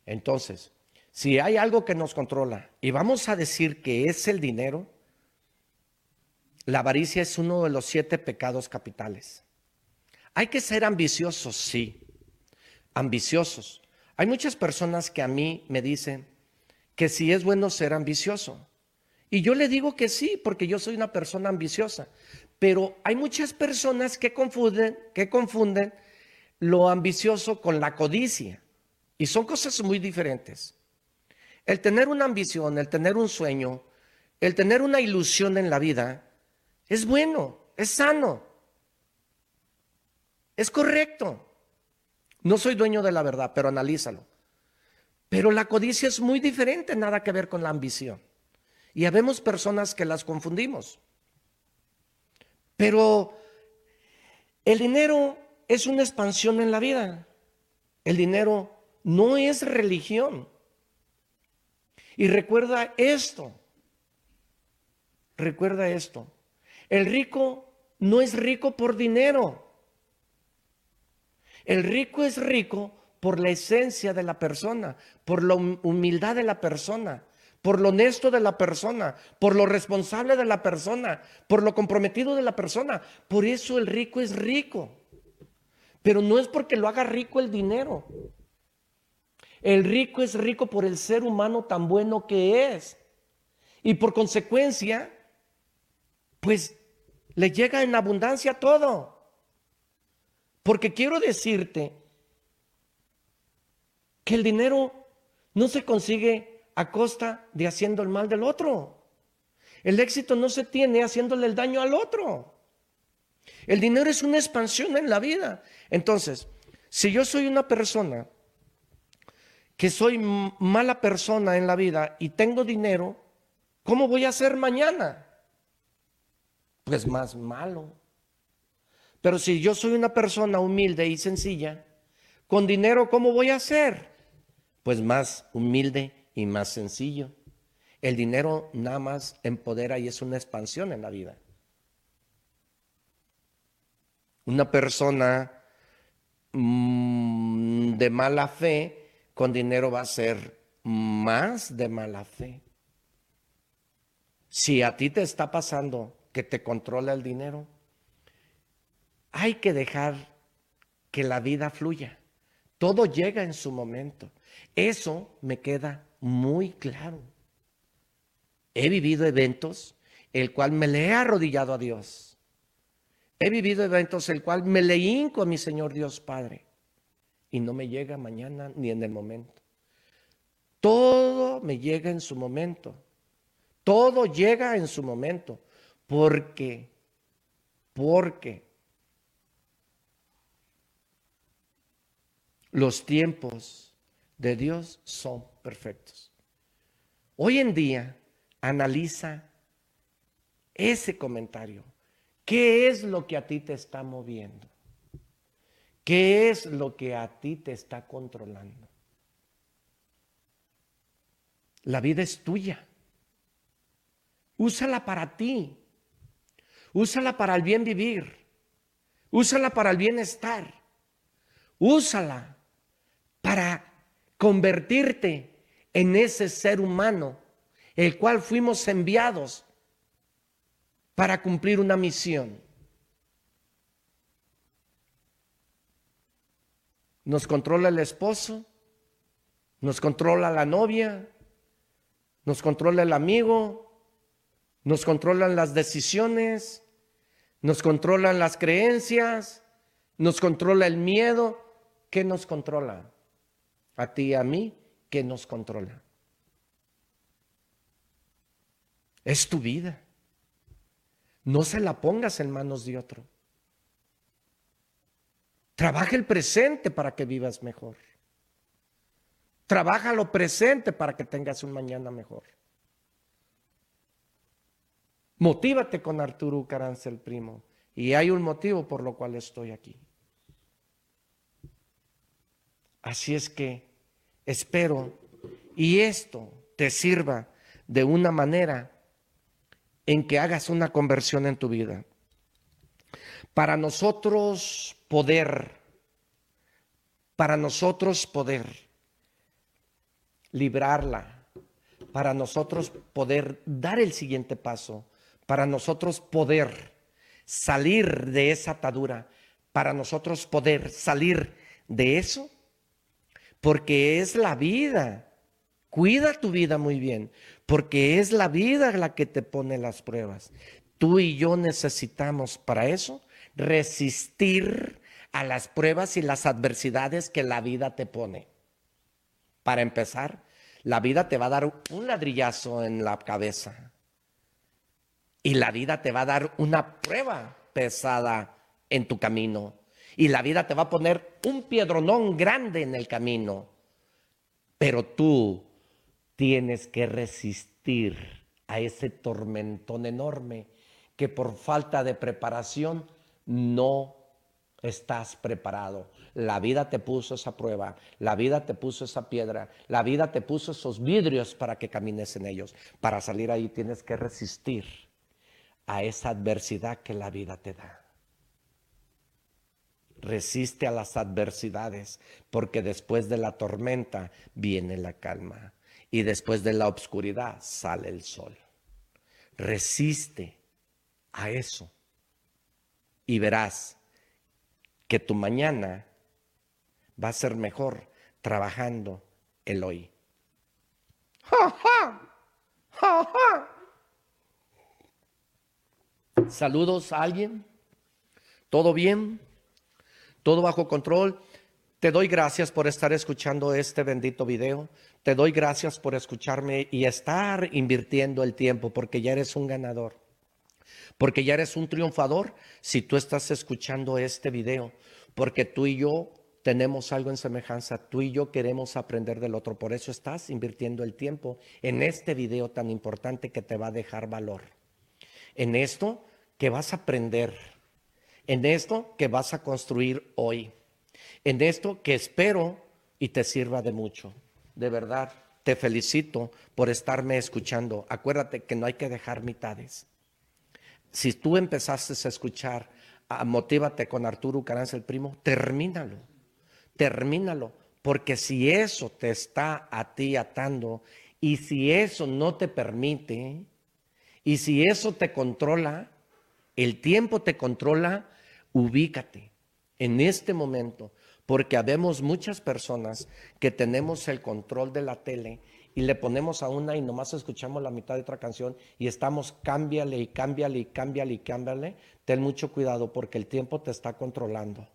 Entonces, 0.05 0.71
si 1.11 1.39
hay 1.39 1.57
algo 1.57 1.83
que 1.83 1.95
nos 1.95 2.13
controla 2.13 2.69
y 2.81 2.91
vamos 2.91 3.27
a 3.29 3.35
decir 3.35 3.81
que 3.81 4.05
es 4.05 4.27
el 4.27 4.39
dinero, 4.39 4.87
la 6.65 6.79
avaricia 6.79 7.21
es 7.21 7.37
uno 7.37 7.63
de 7.63 7.69
los 7.69 7.85
siete 7.85 8.17
pecados 8.17 8.69
capitales. 8.69 9.43
Hay 10.33 10.47
que 10.47 10.61
ser 10.61 10.83
ambiciosos, 10.85 11.55
sí, 11.55 12.01
ambiciosos. 12.93 13.81
Hay 14.17 14.27
muchas 14.27 14.55
personas 14.55 15.09
que 15.09 15.21
a 15.21 15.27
mí 15.27 15.65
me 15.69 15.81
dicen 15.81 16.27
que 16.95 17.09
si 17.09 17.31
es 17.31 17.43
bueno 17.43 17.69
ser 17.69 17.93
ambicioso. 17.93 18.67
Y 19.29 19.41
yo 19.41 19.55
le 19.55 19.67
digo 19.67 19.95
que 19.95 20.09
sí, 20.09 20.39
porque 20.43 20.67
yo 20.67 20.79
soy 20.79 20.95
una 20.95 21.11
persona 21.11 21.49
ambiciosa. 21.49 22.07
Pero 22.59 22.97
hay 23.03 23.15
muchas 23.15 23.53
personas 23.53 24.17
que 24.17 24.33
confunden, 24.33 24.97
que 25.13 25.29
confunden 25.29 25.93
lo 26.59 26.89
ambicioso 26.89 27.61
con 27.61 27.79
la 27.79 27.95
codicia. 27.95 28.61
Y 29.17 29.25
son 29.27 29.45
cosas 29.45 29.81
muy 29.81 29.99
diferentes. 29.99 30.75
El 31.65 31.81
tener 31.81 32.07
una 32.07 32.25
ambición, 32.25 32.77
el 32.77 32.89
tener 32.89 33.17
un 33.17 33.29
sueño, 33.29 33.83
el 34.39 34.55
tener 34.55 34.81
una 34.81 35.01
ilusión 35.01 35.57
en 35.57 35.69
la 35.69 35.79
vida, 35.79 36.29
es 36.87 37.05
bueno, 37.05 37.59
es 37.75 37.89
sano, 37.89 38.43
es 40.55 40.71
correcto. 40.71 41.43
No 42.41 42.57
soy 42.57 42.75
dueño 42.75 43.01
de 43.01 43.11
la 43.11 43.21
verdad, 43.21 43.51
pero 43.53 43.69
analízalo. 43.69 44.25
Pero 45.29 45.51
la 45.51 45.65
codicia 45.65 46.07
es 46.07 46.19
muy 46.19 46.39
diferente, 46.39 46.95
nada 46.95 47.21
que 47.21 47.31
ver 47.31 47.49
con 47.49 47.61
la 47.61 47.69
ambición. 47.69 48.21
Y 48.93 49.05
habemos 49.05 49.41
personas 49.41 49.93
que 49.93 50.05
las 50.05 50.23
confundimos. 50.23 50.99
Pero 52.77 53.37
el 54.63 54.77
dinero 54.79 55.37
es 55.67 55.87
una 55.87 56.03
expansión 56.03 56.61
en 56.61 56.71
la 56.71 56.79
vida. 56.79 57.27
El 58.05 58.15
dinero 58.15 58.71
no 59.03 59.37
es 59.37 59.63
religión. 59.63 60.47
Y 62.15 62.27
recuerda 62.27 62.93
esto, 62.97 63.51
recuerda 65.37 65.87
esto, 65.87 66.27
el 66.89 67.05
rico 67.05 67.71
no 67.99 68.21
es 68.21 68.33
rico 68.33 68.75
por 68.75 68.95
dinero, 68.95 69.71
el 71.63 71.83
rico 71.83 72.23
es 72.23 72.37
rico 72.37 72.91
por 73.19 73.39
la 73.39 73.49
esencia 73.49 74.13
de 74.13 74.23
la 74.23 74.39
persona, 74.39 74.97
por 75.25 75.43
la 75.43 75.53
humildad 75.53 76.35
de 76.35 76.43
la 76.43 76.59
persona, 76.59 77.23
por 77.67 77.81
lo 77.81 77.89
honesto 77.89 78.31
de 78.31 78.39
la 78.39 78.57
persona, 78.57 79.17
por 79.39 79.53
lo 79.53 79.65
responsable 79.65 80.37
de 80.37 80.45
la 80.45 80.63
persona, 80.63 81.21
por 81.47 81.63
lo 81.63 81.75
comprometido 81.75 82.33
de 82.33 82.41
la 82.41 82.55
persona. 82.55 83.01
Por 83.27 83.43
eso 83.43 83.77
el 83.77 83.87
rico 83.87 84.21
es 84.21 84.33
rico. 84.33 85.01
Pero 86.01 86.21
no 86.21 86.39
es 86.39 86.47
porque 86.47 86.77
lo 86.77 86.87
haga 86.87 87.03
rico 87.03 87.41
el 87.41 87.51
dinero. 87.51 88.07
El 89.61 89.83
rico 89.83 90.23
es 90.23 90.33
rico 90.33 90.67
por 90.67 90.85
el 90.85 90.97
ser 90.97 91.23
humano 91.23 91.65
tan 91.65 91.89
bueno 91.89 92.25
que 92.25 92.73
es. 92.73 92.95
Y 93.83 93.95
por 93.95 94.13
consecuencia, 94.13 95.13
pues 96.39 96.73
le 97.35 97.51
llega 97.51 97.83
en 97.83 97.95
abundancia 97.95 98.53
todo. 98.53 99.29
Porque 100.63 100.93
quiero 100.93 101.19
decirte 101.19 101.91
que 104.23 104.35
el 104.35 104.43
dinero 104.43 104.93
no 105.53 105.67
se 105.67 105.83
consigue 105.83 106.56
a 106.77 106.91
costa 106.91 107.47
de 107.53 107.67
haciendo 107.67 108.03
el 108.03 108.09
mal 108.09 108.29
del 108.29 108.43
otro. 108.43 109.03
El 109.83 109.99
éxito 109.99 110.35
no 110.35 110.47
se 110.47 110.63
tiene 110.63 111.03
haciéndole 111.03 111.47
el 111.47 111.55
daño 111.55 111.81
al 111.81 111.95
otro. 111.95 112.53
El 113.65 113.79
dinero 113.79 114.07
es 114.11 114.21
una 114.21 114.37
expansión 114.37 114.95
en 114.95 115.09
la 115.09 115.19
vida. 115.19 115.63
Entonces, 115.89 116.47
si 116.89 117.11
yo 117.11 117.25
soy 117.25 117.47
una 117.47 117.67
persona 117.67 118.27
que 119.75 119.89
soy 119.89 120.19
mala 120.19 121.01
persona 121.01 121.57
en 121.57 121.65
la 121.65 121.75
vida 121.75 122.15
y 122.19 122.29
tengo 122.29 122.63
dinero, 122.63 123.15
¿cómo 123.81 124.07
voy 124.07 124.25
a 124.25 124.31
ser 124.31 124.55
mañana? 124.55 125.25
Pues 126.83 127.07
más 127.07 127.35
malo. 127.35 127.91
Pero 129.19 129.39
si 129.39 129.61
yo 129.61 129.73
soy 129.73 129.93
una 129.93 130.13
persona 130.13 130.59
humilde 130.59 131.07
y 131.07 131.17
sencilla, 131.17 131.85
con 132.45 132.67
dinero, 132.67 133.09
¿cómo 133.09 133.31
voy 133.31 133.49
a 133.49 133.59
ser? 133.59 134.11
Pues 134.83 135.01
más 135.01 135.47
humilde 135.53 136.16
y 136.37 136.45
más 136.45 136.69
sencillo. 136.69 137.31
El 137.99 138.15
dinero 138.15 138.69
nada 138.71 138.99
más 138.99 139.39
empodera 139.41 139.97
y 139.97 140.07
es 140.07 140.21
una 140.21 140.37
expansión 140.37 140.93
en 140.93 141.01
la 141.01 141.09
vida. 141.09 141.35
Una 144.45 144.69
persona 144.69 145.51
mm, 146.51 147.93
de 147.93 148.09
mala 148.11 148.47
fe 148.47 149.31
con 149.33 149.51
dinero 149.51 149.89
va 149.89 150.01
a 150.01 150.05
ser 150.05 150.59
más 150.83 151.75
de 151.75 151.89
mala 151.89 152.23
fe. 152.23 152.61
Si 154.47 154.83
a 154.83 154.95
ti 154.95 155.09
te 155.09 155.23
está 155.23 155.49
pasando 155.49 156.29
que 156.31 156.43
te 156.43 156.61
controla 156.61 157.13
el 157.13 157.23
dinero, 157.23 157.65
hay 159.31 159.55
que 159.55 159.73
dejar 159.73 160.35
que 161.09 161.23
la 161.23 161.39
vida 161.39 161.71
fluya. 161.71 162.19
Todo 162.77 163.07
llega 163.07 163.41
en 163.41 163.55
su 163.55 163.71
momento. 163.71 164.31
Eso 164.75 165.37
me 165.41 165.59
queda 165.59 166.05
muy 166.19 166.71
claro. 166.71 167.21
He 168.73 168.89
vivido 168.89 169.25
eventos 169.25 169.95
el 170.33 170.53
cual 170.53 170.71
me 170.71 170.87
le 170.87 171.07
he 171.07 171.13
arrodillado 171.13 171.73
a 171.73 171.77
Dios. 171.77 172.37
He 173.39 173.49
vivido 173.49 173.83
eventos 173.83 174.29
el 174.29 174.43
cual 174.43 174.63
me 174.65 174.81
le 174.81 174.97
hinco 174.97 175.41
a 175.41 175.45
mi 175.45 175.57
Señor 175.57 175.93
Dios 175.93 176.19
Padre 176.19 176.65
y 177.51 177.59
no 177.59 177.73
me 177.73 177.87
llega 177.87 178.17
mañana 178.17 178.71
ni 178.75 178.91
en 178.91 179.03
el 179.03 179.09
momento. 179.09 179.61
Todo 180.79 181.61
me 181.61 181.79
llega 181.79 182.09
en 182.09 182.21
su 182.21 182.35
momento. 182.35 182.95
Todo 183.83 184.25
llega 184.25 184.75
en 184.75 184.87
su 184.87 185.01
momento. 185.01 185.59
Porque, 186.05 186.89
porque 187.93 188.63
los 192.71 193.05
tiempos 193.05 193.86
de 194.37 194.55
Dios 194.55 194.99
son 195.03 195.45
perfectos. 195.63 196.31
Hoy 197.35 197.59
en 197.59 197.73
día, 197.73 198.17
analiza 198.61 199.43
ese 200.73 201.17
comentario. 201.17 201.83
¿Qué 202.45 202.87
es 202.87 203.03
lo 203.03 203.27
que 203.27 203.37
a 203.37 203.45
ti 203.45 203.59
te 203.59 203.73
está 203.73 204.03
moviendo? 204.03 204.67
¿Qué 206.03 206.49
es 206.49 206.65
lo 206.65 206.95
que 206.95 207.15
a 207.15 207.39
ti 207.39 207.57
te 207.57 207.73
está 207.73 208.07
controlando? 208.07 208.87
La 211.83 211.99
vida 211.99 212.21
es 212.21 212.43
tuya. 212.43 212.87
Úsala 214.57 215.03
para 215.05 215.35
ti. 215.35 215.77
Úsala 216.93 217.37
para 217.37 217.55
el 217.55 217.61
bien 217.61 217.83
vivir. 217.83 218.47
Úsala 219.29 219.71
para 219.71 219.91
el 219.91 219.97
bienestar. 219.97 220.73
Úsala 221.77 222.57
para 223.41 223.96
convertirte 224.37 225.65
en 225.93 226.15
ese 226.15 226.49
ser 226.49 226.79
humano, 226.79 227.37
el 227.95 228.17
cual 228.17 228.41
fuimos 228.41 228.87
enviados 228.87 229.65
para 231.15 231.41
cumplir 231.41 231.79
una 231.79 231.97
misión. 231.97 232.61
Nos 237.25 237.47
controla 237.47 237.89
el 237.89 237.99
esposo, 237.99 238.65
nos 239.81 239.99
controla 239.99 240.51
la 240.51 240.65
novia, 240.65 241.27
nos 242.45 242.61
controla 242.61 243.03
el 243.03 243.11
amigo, 243.11 243.91
nos 244.83 245.03
controlan 245.03 245.55
las 245.55 245.73
decisiones, 245.73 246.83
nos 247.61 247.81
controlan 247.81 248.39
las 248.39 248.55
creencias, 248.55 249.63
nos 250.17 250.39
controla 250.39 250.87
el 250.87 250.97
miedo. 250.97 251.59
¿Qué 252.09 252.23
nos 252.23 252.45
controla? 252.45 253.11
A 253.97 254.13
ti 254.13 254.27
y 254.27 254.33
a 254.35 254.43
mí, 254.43 254.77
que 255.09 255.23
nos 255.23 255.45
controla. 255.45 256.01
Es 259.25 259.49
tu 259.49 259.59
vida. 259.59 260.01
No 261.43 261.63
se 261.63 261.79
la 261.79 261.99
pongas 261.99 262.39
en 262.39 262.51
manos 262.51 262.85
de 262.85 262.97
otro. 262.97 263.25
Trabaja 265.75 266.15
el 266.15 266.25
presente 266.25 266.91
para 266.91 267.15
que 267.15 267.25
vivas 267.25 267.61
mejor. 267.63 267.97
Trabaja 269.65 270.13
lo 270.13 270.31
presente 270.31 270.93
para 270.93 271.15
que 271.15 271.25
tengas 271.25 271.63
un 271.63 271.71
mañana 271.71 272.09
mejor. 272.09 272.43
Motívate 275.39 276.01
con 276.01 276.21
Arturo 276.21 276.67
Caranza 276.67 277.09
el 277.09 277.19
primo. 277.19 277.63
Y 277.95 278.13
hay 278.13 278.29
un 278.29 278.41
motivo 278.41 278.87
por 278.87 279.01
lo 279.01 279.15
cual 279.15 279.35
estoy 279.35 279.71
aquí. 279.71 279.99
Así 283.01 283.35
es 283.35 283.49
que 283.49 283.86
espero 284.47 285.19
y 285.75 285.99
esto 285.99 286.51
te 286.75 286.89
sirva 286.89 287.47
de 287.85 288.03
una 288.03 288.31
manera 288.31 288.91
en 290.07 290.25
que 290.25 290.39
hagas 290.39 290.69
una 290.69 290.91
conversión 290.91 291.45
en 291.45 291.57
tu 291.57 291.69
vida. 291.69 292.05
Para 293.53 293.77
nosotros 293.77 294.95
poder, 295.07 295.71
para 297.35 297.57
nosotros 297.57 298.25
poder 298.25 298.65
librarla, 300.51 301.45
para 302.11 302.33
nosotros 302.33 302.91
poder 303.13 303.61
dar 303.65 303.99
el 303.99 304.13
siguiente 304.13 304.55
paso, 304.55 305.05
para 305.45 305.65
nosotros 305.65 306.21
poder 306.21 306.93
salir 307.45 308.27
de 308.27 308.51
esa 308.51 308.71
atadura, 308.71 309.27
para 309.71 309.93
nosotros 309.93 310.47
poder 310.47 310.89
salir 310.89 311.53
de 311.87 312.17
eso, 312.17 312.49
porque 313.67 314.21
es 314.21 314.37
la 314.37 314.55
vida. 314.55 315.27
Cuida 315.89 316.31
tu 316.35 316.51
vida 316.51 316.77
muy 316.77 317.01
bien, 317.01 317.33
porque 317.65 318.17
es 318.17 318.31
la 318.31 318.47
vida 318.47 318.93
la 318.93 319.13
que 319.13 319.25
te 319.25 319.41
pone 319.41 319.77
las 319.77 320.01
pruebas. 320.01 320.53
Tú 320.97 321.19
y 321.19 321.35
yo 321.35 321.57
necesitamos 321.57 322.57
para 322.57 322.85
eso 322.85 323.21
resistir 323.57 325.01
a 325.33 325.43
las 325.43 325.67
pruebas 325.67 326.15
y 326.15 326.21
las 326.21 326.45
adversidades 326.45 327.29
que 327.29 327.43
la 327.43 327.59
vida 327.59 327.93
te 327.93 328.05
pone. 328.05 328.47
Para 329.63 329.81
empezar, 329.81 330.43
la 330.83 331.01
vida 331.01 331.27
te 331.27 331.37
va 331.37 331.47
a 331.47 331.49
dar 331.49 331.81
un 331.89 332.07
ladrillazo 332.07 332.85
en 332.85 333.03
la 333.03 333.19
cabeza 333.19 333.91
y 335.43 335.55
la 335.55 335.71
vida 335.71 336.01
te 336.01 336.13
va 336.13 336.21
a 336.21 336.25
dar 336.25 336.53
una 336.57 337.01
prueba 337.01 337.57
pesada 337.73 338.55
en 338.89 339.09
tu 339.09 339.19
camino 339.19 339.73
y 340.17 340.27
la 340.27 340.41
vida 340.41 340.65
te 340.65 340.73
va 340.73 340.83
a 340.83 340.89
poner 340.89 341.37
un 341.45 341.63
piedronón 341.63 342.35
grande 342.35 342.81
en 342.81 342.95
el 342.95 343.07
camino. 343.07 343.67
Pero 344.77 345.05
tú 345.05 345.63
tienes 346.35 346.87
que 346.87 347.05
resistir 347.05 348.17
a 348.65 348.79
ese 348.79 349.11
tormentón 349.11 350.07
enorme 350.07 350.67
que 351.15 351.29
por 351.29 351.55
falta 351.55 352.03
de 352.03 352.15
preparación 352.15 353.05
no 353.45 354.15
estás 354.81 355.35
preparado. 355.35 356.09
La 356.33 356.59
vida 356.59 356.89
te 356.89 356.99
puso 356.99 357.35
esa 357.35 357.55
prueba, 357.55 357.95
la 358.19 358.35
vida 358.35 358.65
te 358.65 358.73
puso 358.73 359.05
esa 359.05 359.29
piedra, 359.29 359.69
la 359.87 360.01
vida 360.01 360.31
te 360.31 360.41
puso 360.41 360.71
esos 360.71 361.01
vidrios 361.01 361.53
para 361.53 361.77
que 361.77 361.89
camines 361.89 362.35
en 362.35 362.47
ellos. 362.47 362.75
Para 362.99 363.21
salir 363.21 363.51
ahí 363.51 363.69
tienes 363.69 364.01
que 364.01 364.17
resistir 364.17 364.85
a 365.85 366.03
esa 366.03 366.29
adversidad 366.29 366.99
que 367.01 367.13
la 367.13 367.29
vida 367.29 367.57
te 367.57 367.73
da. 367.73 368.06
Resiste 370.27 370.87
a 370.87 370.91
las 370.91 371.15
adversidades, 371.15 372.19
porque 372.49 372.81
después 372.81 373.29
de 373.29 373.37
la 373.37 373.53
tormenta 373.53 374.29
viene 374.55 374.97
la 374.97 375.13
calma 375.13 375.71
y 376.11 376.23
después 376.23 376.63
de 376.63 376.73
la 376.73 376.89
oscuridad 376.89 377.59
sale 377.61 378.09
el 378.09 378.23
sol. 378.23 378.57
Resiste 379.55 380.57
a 381.31 381.49
eso 381.49 381.89
y 383.25 383.39
verás 383.39 383.97
que 385.07 385.19
tu 385.19 385.33
mañana 385.33 386.05
va 387.23 387.29
a 387.29 387.33
ser 387.33 387.55
mejor 387.55 388.11
trabajando 388.41 389.23
el 389.63 389.81
hoy. 389.81 390.11
Saludos 396.49 397.13
a 397.13 397.21
alguien. 397.21 397.65
¿Todo 398.69 398.93
bien? 398.93 399.46
¿Todo 400.47 400.61
bajo 400.61 400.87
control? 400.87 401.41
Te 401.99 402.09
doy 402.09 402.29
gracias 402.29 402.71
por 402.71 402.87
estar 402.87 403.11
escuchando 403.11 403.73
este 403.73 404.03
bendito 404.03 404.45
video. 404.45 404.87
Te 405.21 405.35
doy 405.35 405.51
gracias 405.51 405.99
por 405.99 406.15
escucharme 406.15 406.87
y 406.89 407.03
estar 407.03 407.67
invirtiendo 407.73 408.43
el 408.43 408.53
tiempo 408.53 408.93
porque 408.93 409.21
ya 409.21 409.33
eres 409.33 409.57
un 409.57 409.67
ganador. 409.67 410.15
Porque 411.17 411.43
ya 411.43 411.55
eres 411.55 411.75
un 411.75 411.89
triunfador 411.89 412.55
si 412.79 413.01
tú 413.01 413.17
estás 413.17 413.51
escuchando 413.51 414.17
este 414.17 414.49
video. 414.49 414.93
Porque 415.35 415.65
tú 415.65 415.85
y 415.85 415.97
yo 415.97 416.31
tenemos 416.63 417.11
algo 417.11 417.29
en 417.29 417.35
semejanza. 417.35 417.97
Tú 418.07 418.21
y 418.21 418.31
yo 418.31 418.49
queremos 418.49 418.95
aprender 418.95 419.41
del 419.41 419.53
otro. 419.53 419.77
Por 419.77 419.91
eso 419.91 420.11
estás 420.11 420.49
invirtiendo 420.49 421.03
el 421.03 421.13
tiempo 421.13 421.57
en 421.81 422.01
este 422.01 422.35
video 422.35 422.71
tan 422.71 422.89
importante 422.89 423.51
que 423.51 423.63
te 423.63 423.75
va 423.75 423.87
a 423.87 423.91
dejar 423.91 424.29
valor. 424.29 424.61
En 425.55 425.75
esto 425.75 426.23
que 426.57 426.69
vas 426.69 426.93
a 426.93 426.97
aprender. 427.03 427.76
En 428.47 428.65
esto 428.65 429.13
que 429.17 429.27
vas 429.27 429.53
a 429.53 429.61
construir 429.61 430.31
hoy 430.35 430.71
en 431.47 431.61
esto 431.61 432.01
que 432.01 432.13
espero 432.13 432.77
y 433.19 433.29
te 433.29 433.45
sirva 433.45 433.81
de 433.81 433.93
mucho. 433.93 434.33
De 434.75 434.89
verdad, 434.89 435.31
te 435.63 435.77
felicito 435.77 436.51
por 436.75 436.89
estarme 436.89 437.37
escuchando. 437.37 438.05
Acuérdate 438.09 438.63
que 438.63 438.75
no 438.75 438.85
hay 438.85 438.93
que 438.93 439.07
dejar 439.07 439.43
mitades. 439.43 440.07
Si 441.11 441.31
tú 441.31 441.55
empezaste 441.55 442.13
a 442.13 442.27
escuchar, 442.27 442.89
Motívate 443.45 444.07
con 444.07 444.25
Arturo 444.25 444.63
Caranza 444.63 444.95
el 444.95 445.03
primo, 445.03 445.37
termínalo, 445.43 446.17
termínalo, 446.95 447.73
porque 448.01 448.37
si 448.37 448.69
eso 448.69 449.09
te 449.09 449.29
está 449.29 449.87
a 449.91 450.15
ti 450.15 450.35
atando 450.37 451.03
y 451.41 451.57
si 451.57 451.91
eso 451.91 452.27
no 452.27 452.55
te 452.55 452.67
permite 452.67 453.63
y 454.43 454.57
si 454.57 454.83
eso 454.83 455.13
te 455.13 455.33
controla, 455.33 456.11
el 456.75 457.01
tiempo 457.01 457.41
te 457.41 457.57
controla, 457.57 458.29
ubícate 458.73 459.51
en 459.99 460.19
este 460.21 460.53
momento, 460.53 461.11
porque 461.45 461.77
habemos 461.77 462.21
muchas 462.21 462.61
personas 462.61 463.27
que 463.59 463.71
tenemos 463.71 464.27
el 464.27 464.41
control 464.41 464.93
de 464.93 465.01
la 465.01 465.23
tele 465.23 465.61
y 465.95 466.01
le 466.01 466.13
ponemos 466.13 466.61
a 466.61 466.69
una 466.69 466.95
y 466.95 467.01
nomás 467.01 467.33
escuchamos 467.33 467.81
la 467.81 467.89
mitad 467.89 468.13
de 468.13 468.21
otra 468.21 468.37
canción 468.37 468.77
y 468.99 469.07
estamos 469.07 469.53
cámbiale 469.63 470.17
y 470.17 470.27
cámbiale 470.27 470.77
y 470.77 470.85
cámbiale 470.85 471.33
y 471.33 471.39
cámbiale. 471.39 471.95
Ten 472.23 472.39
mucho 472.39 472.71
cuidado 472.71 473.11
porque 473.11 473.39
el 473.39 473.47
tiempo 473.47 473.81
te 473.81 473.89
está 473.89 474.13
controlando. 474.13 474.87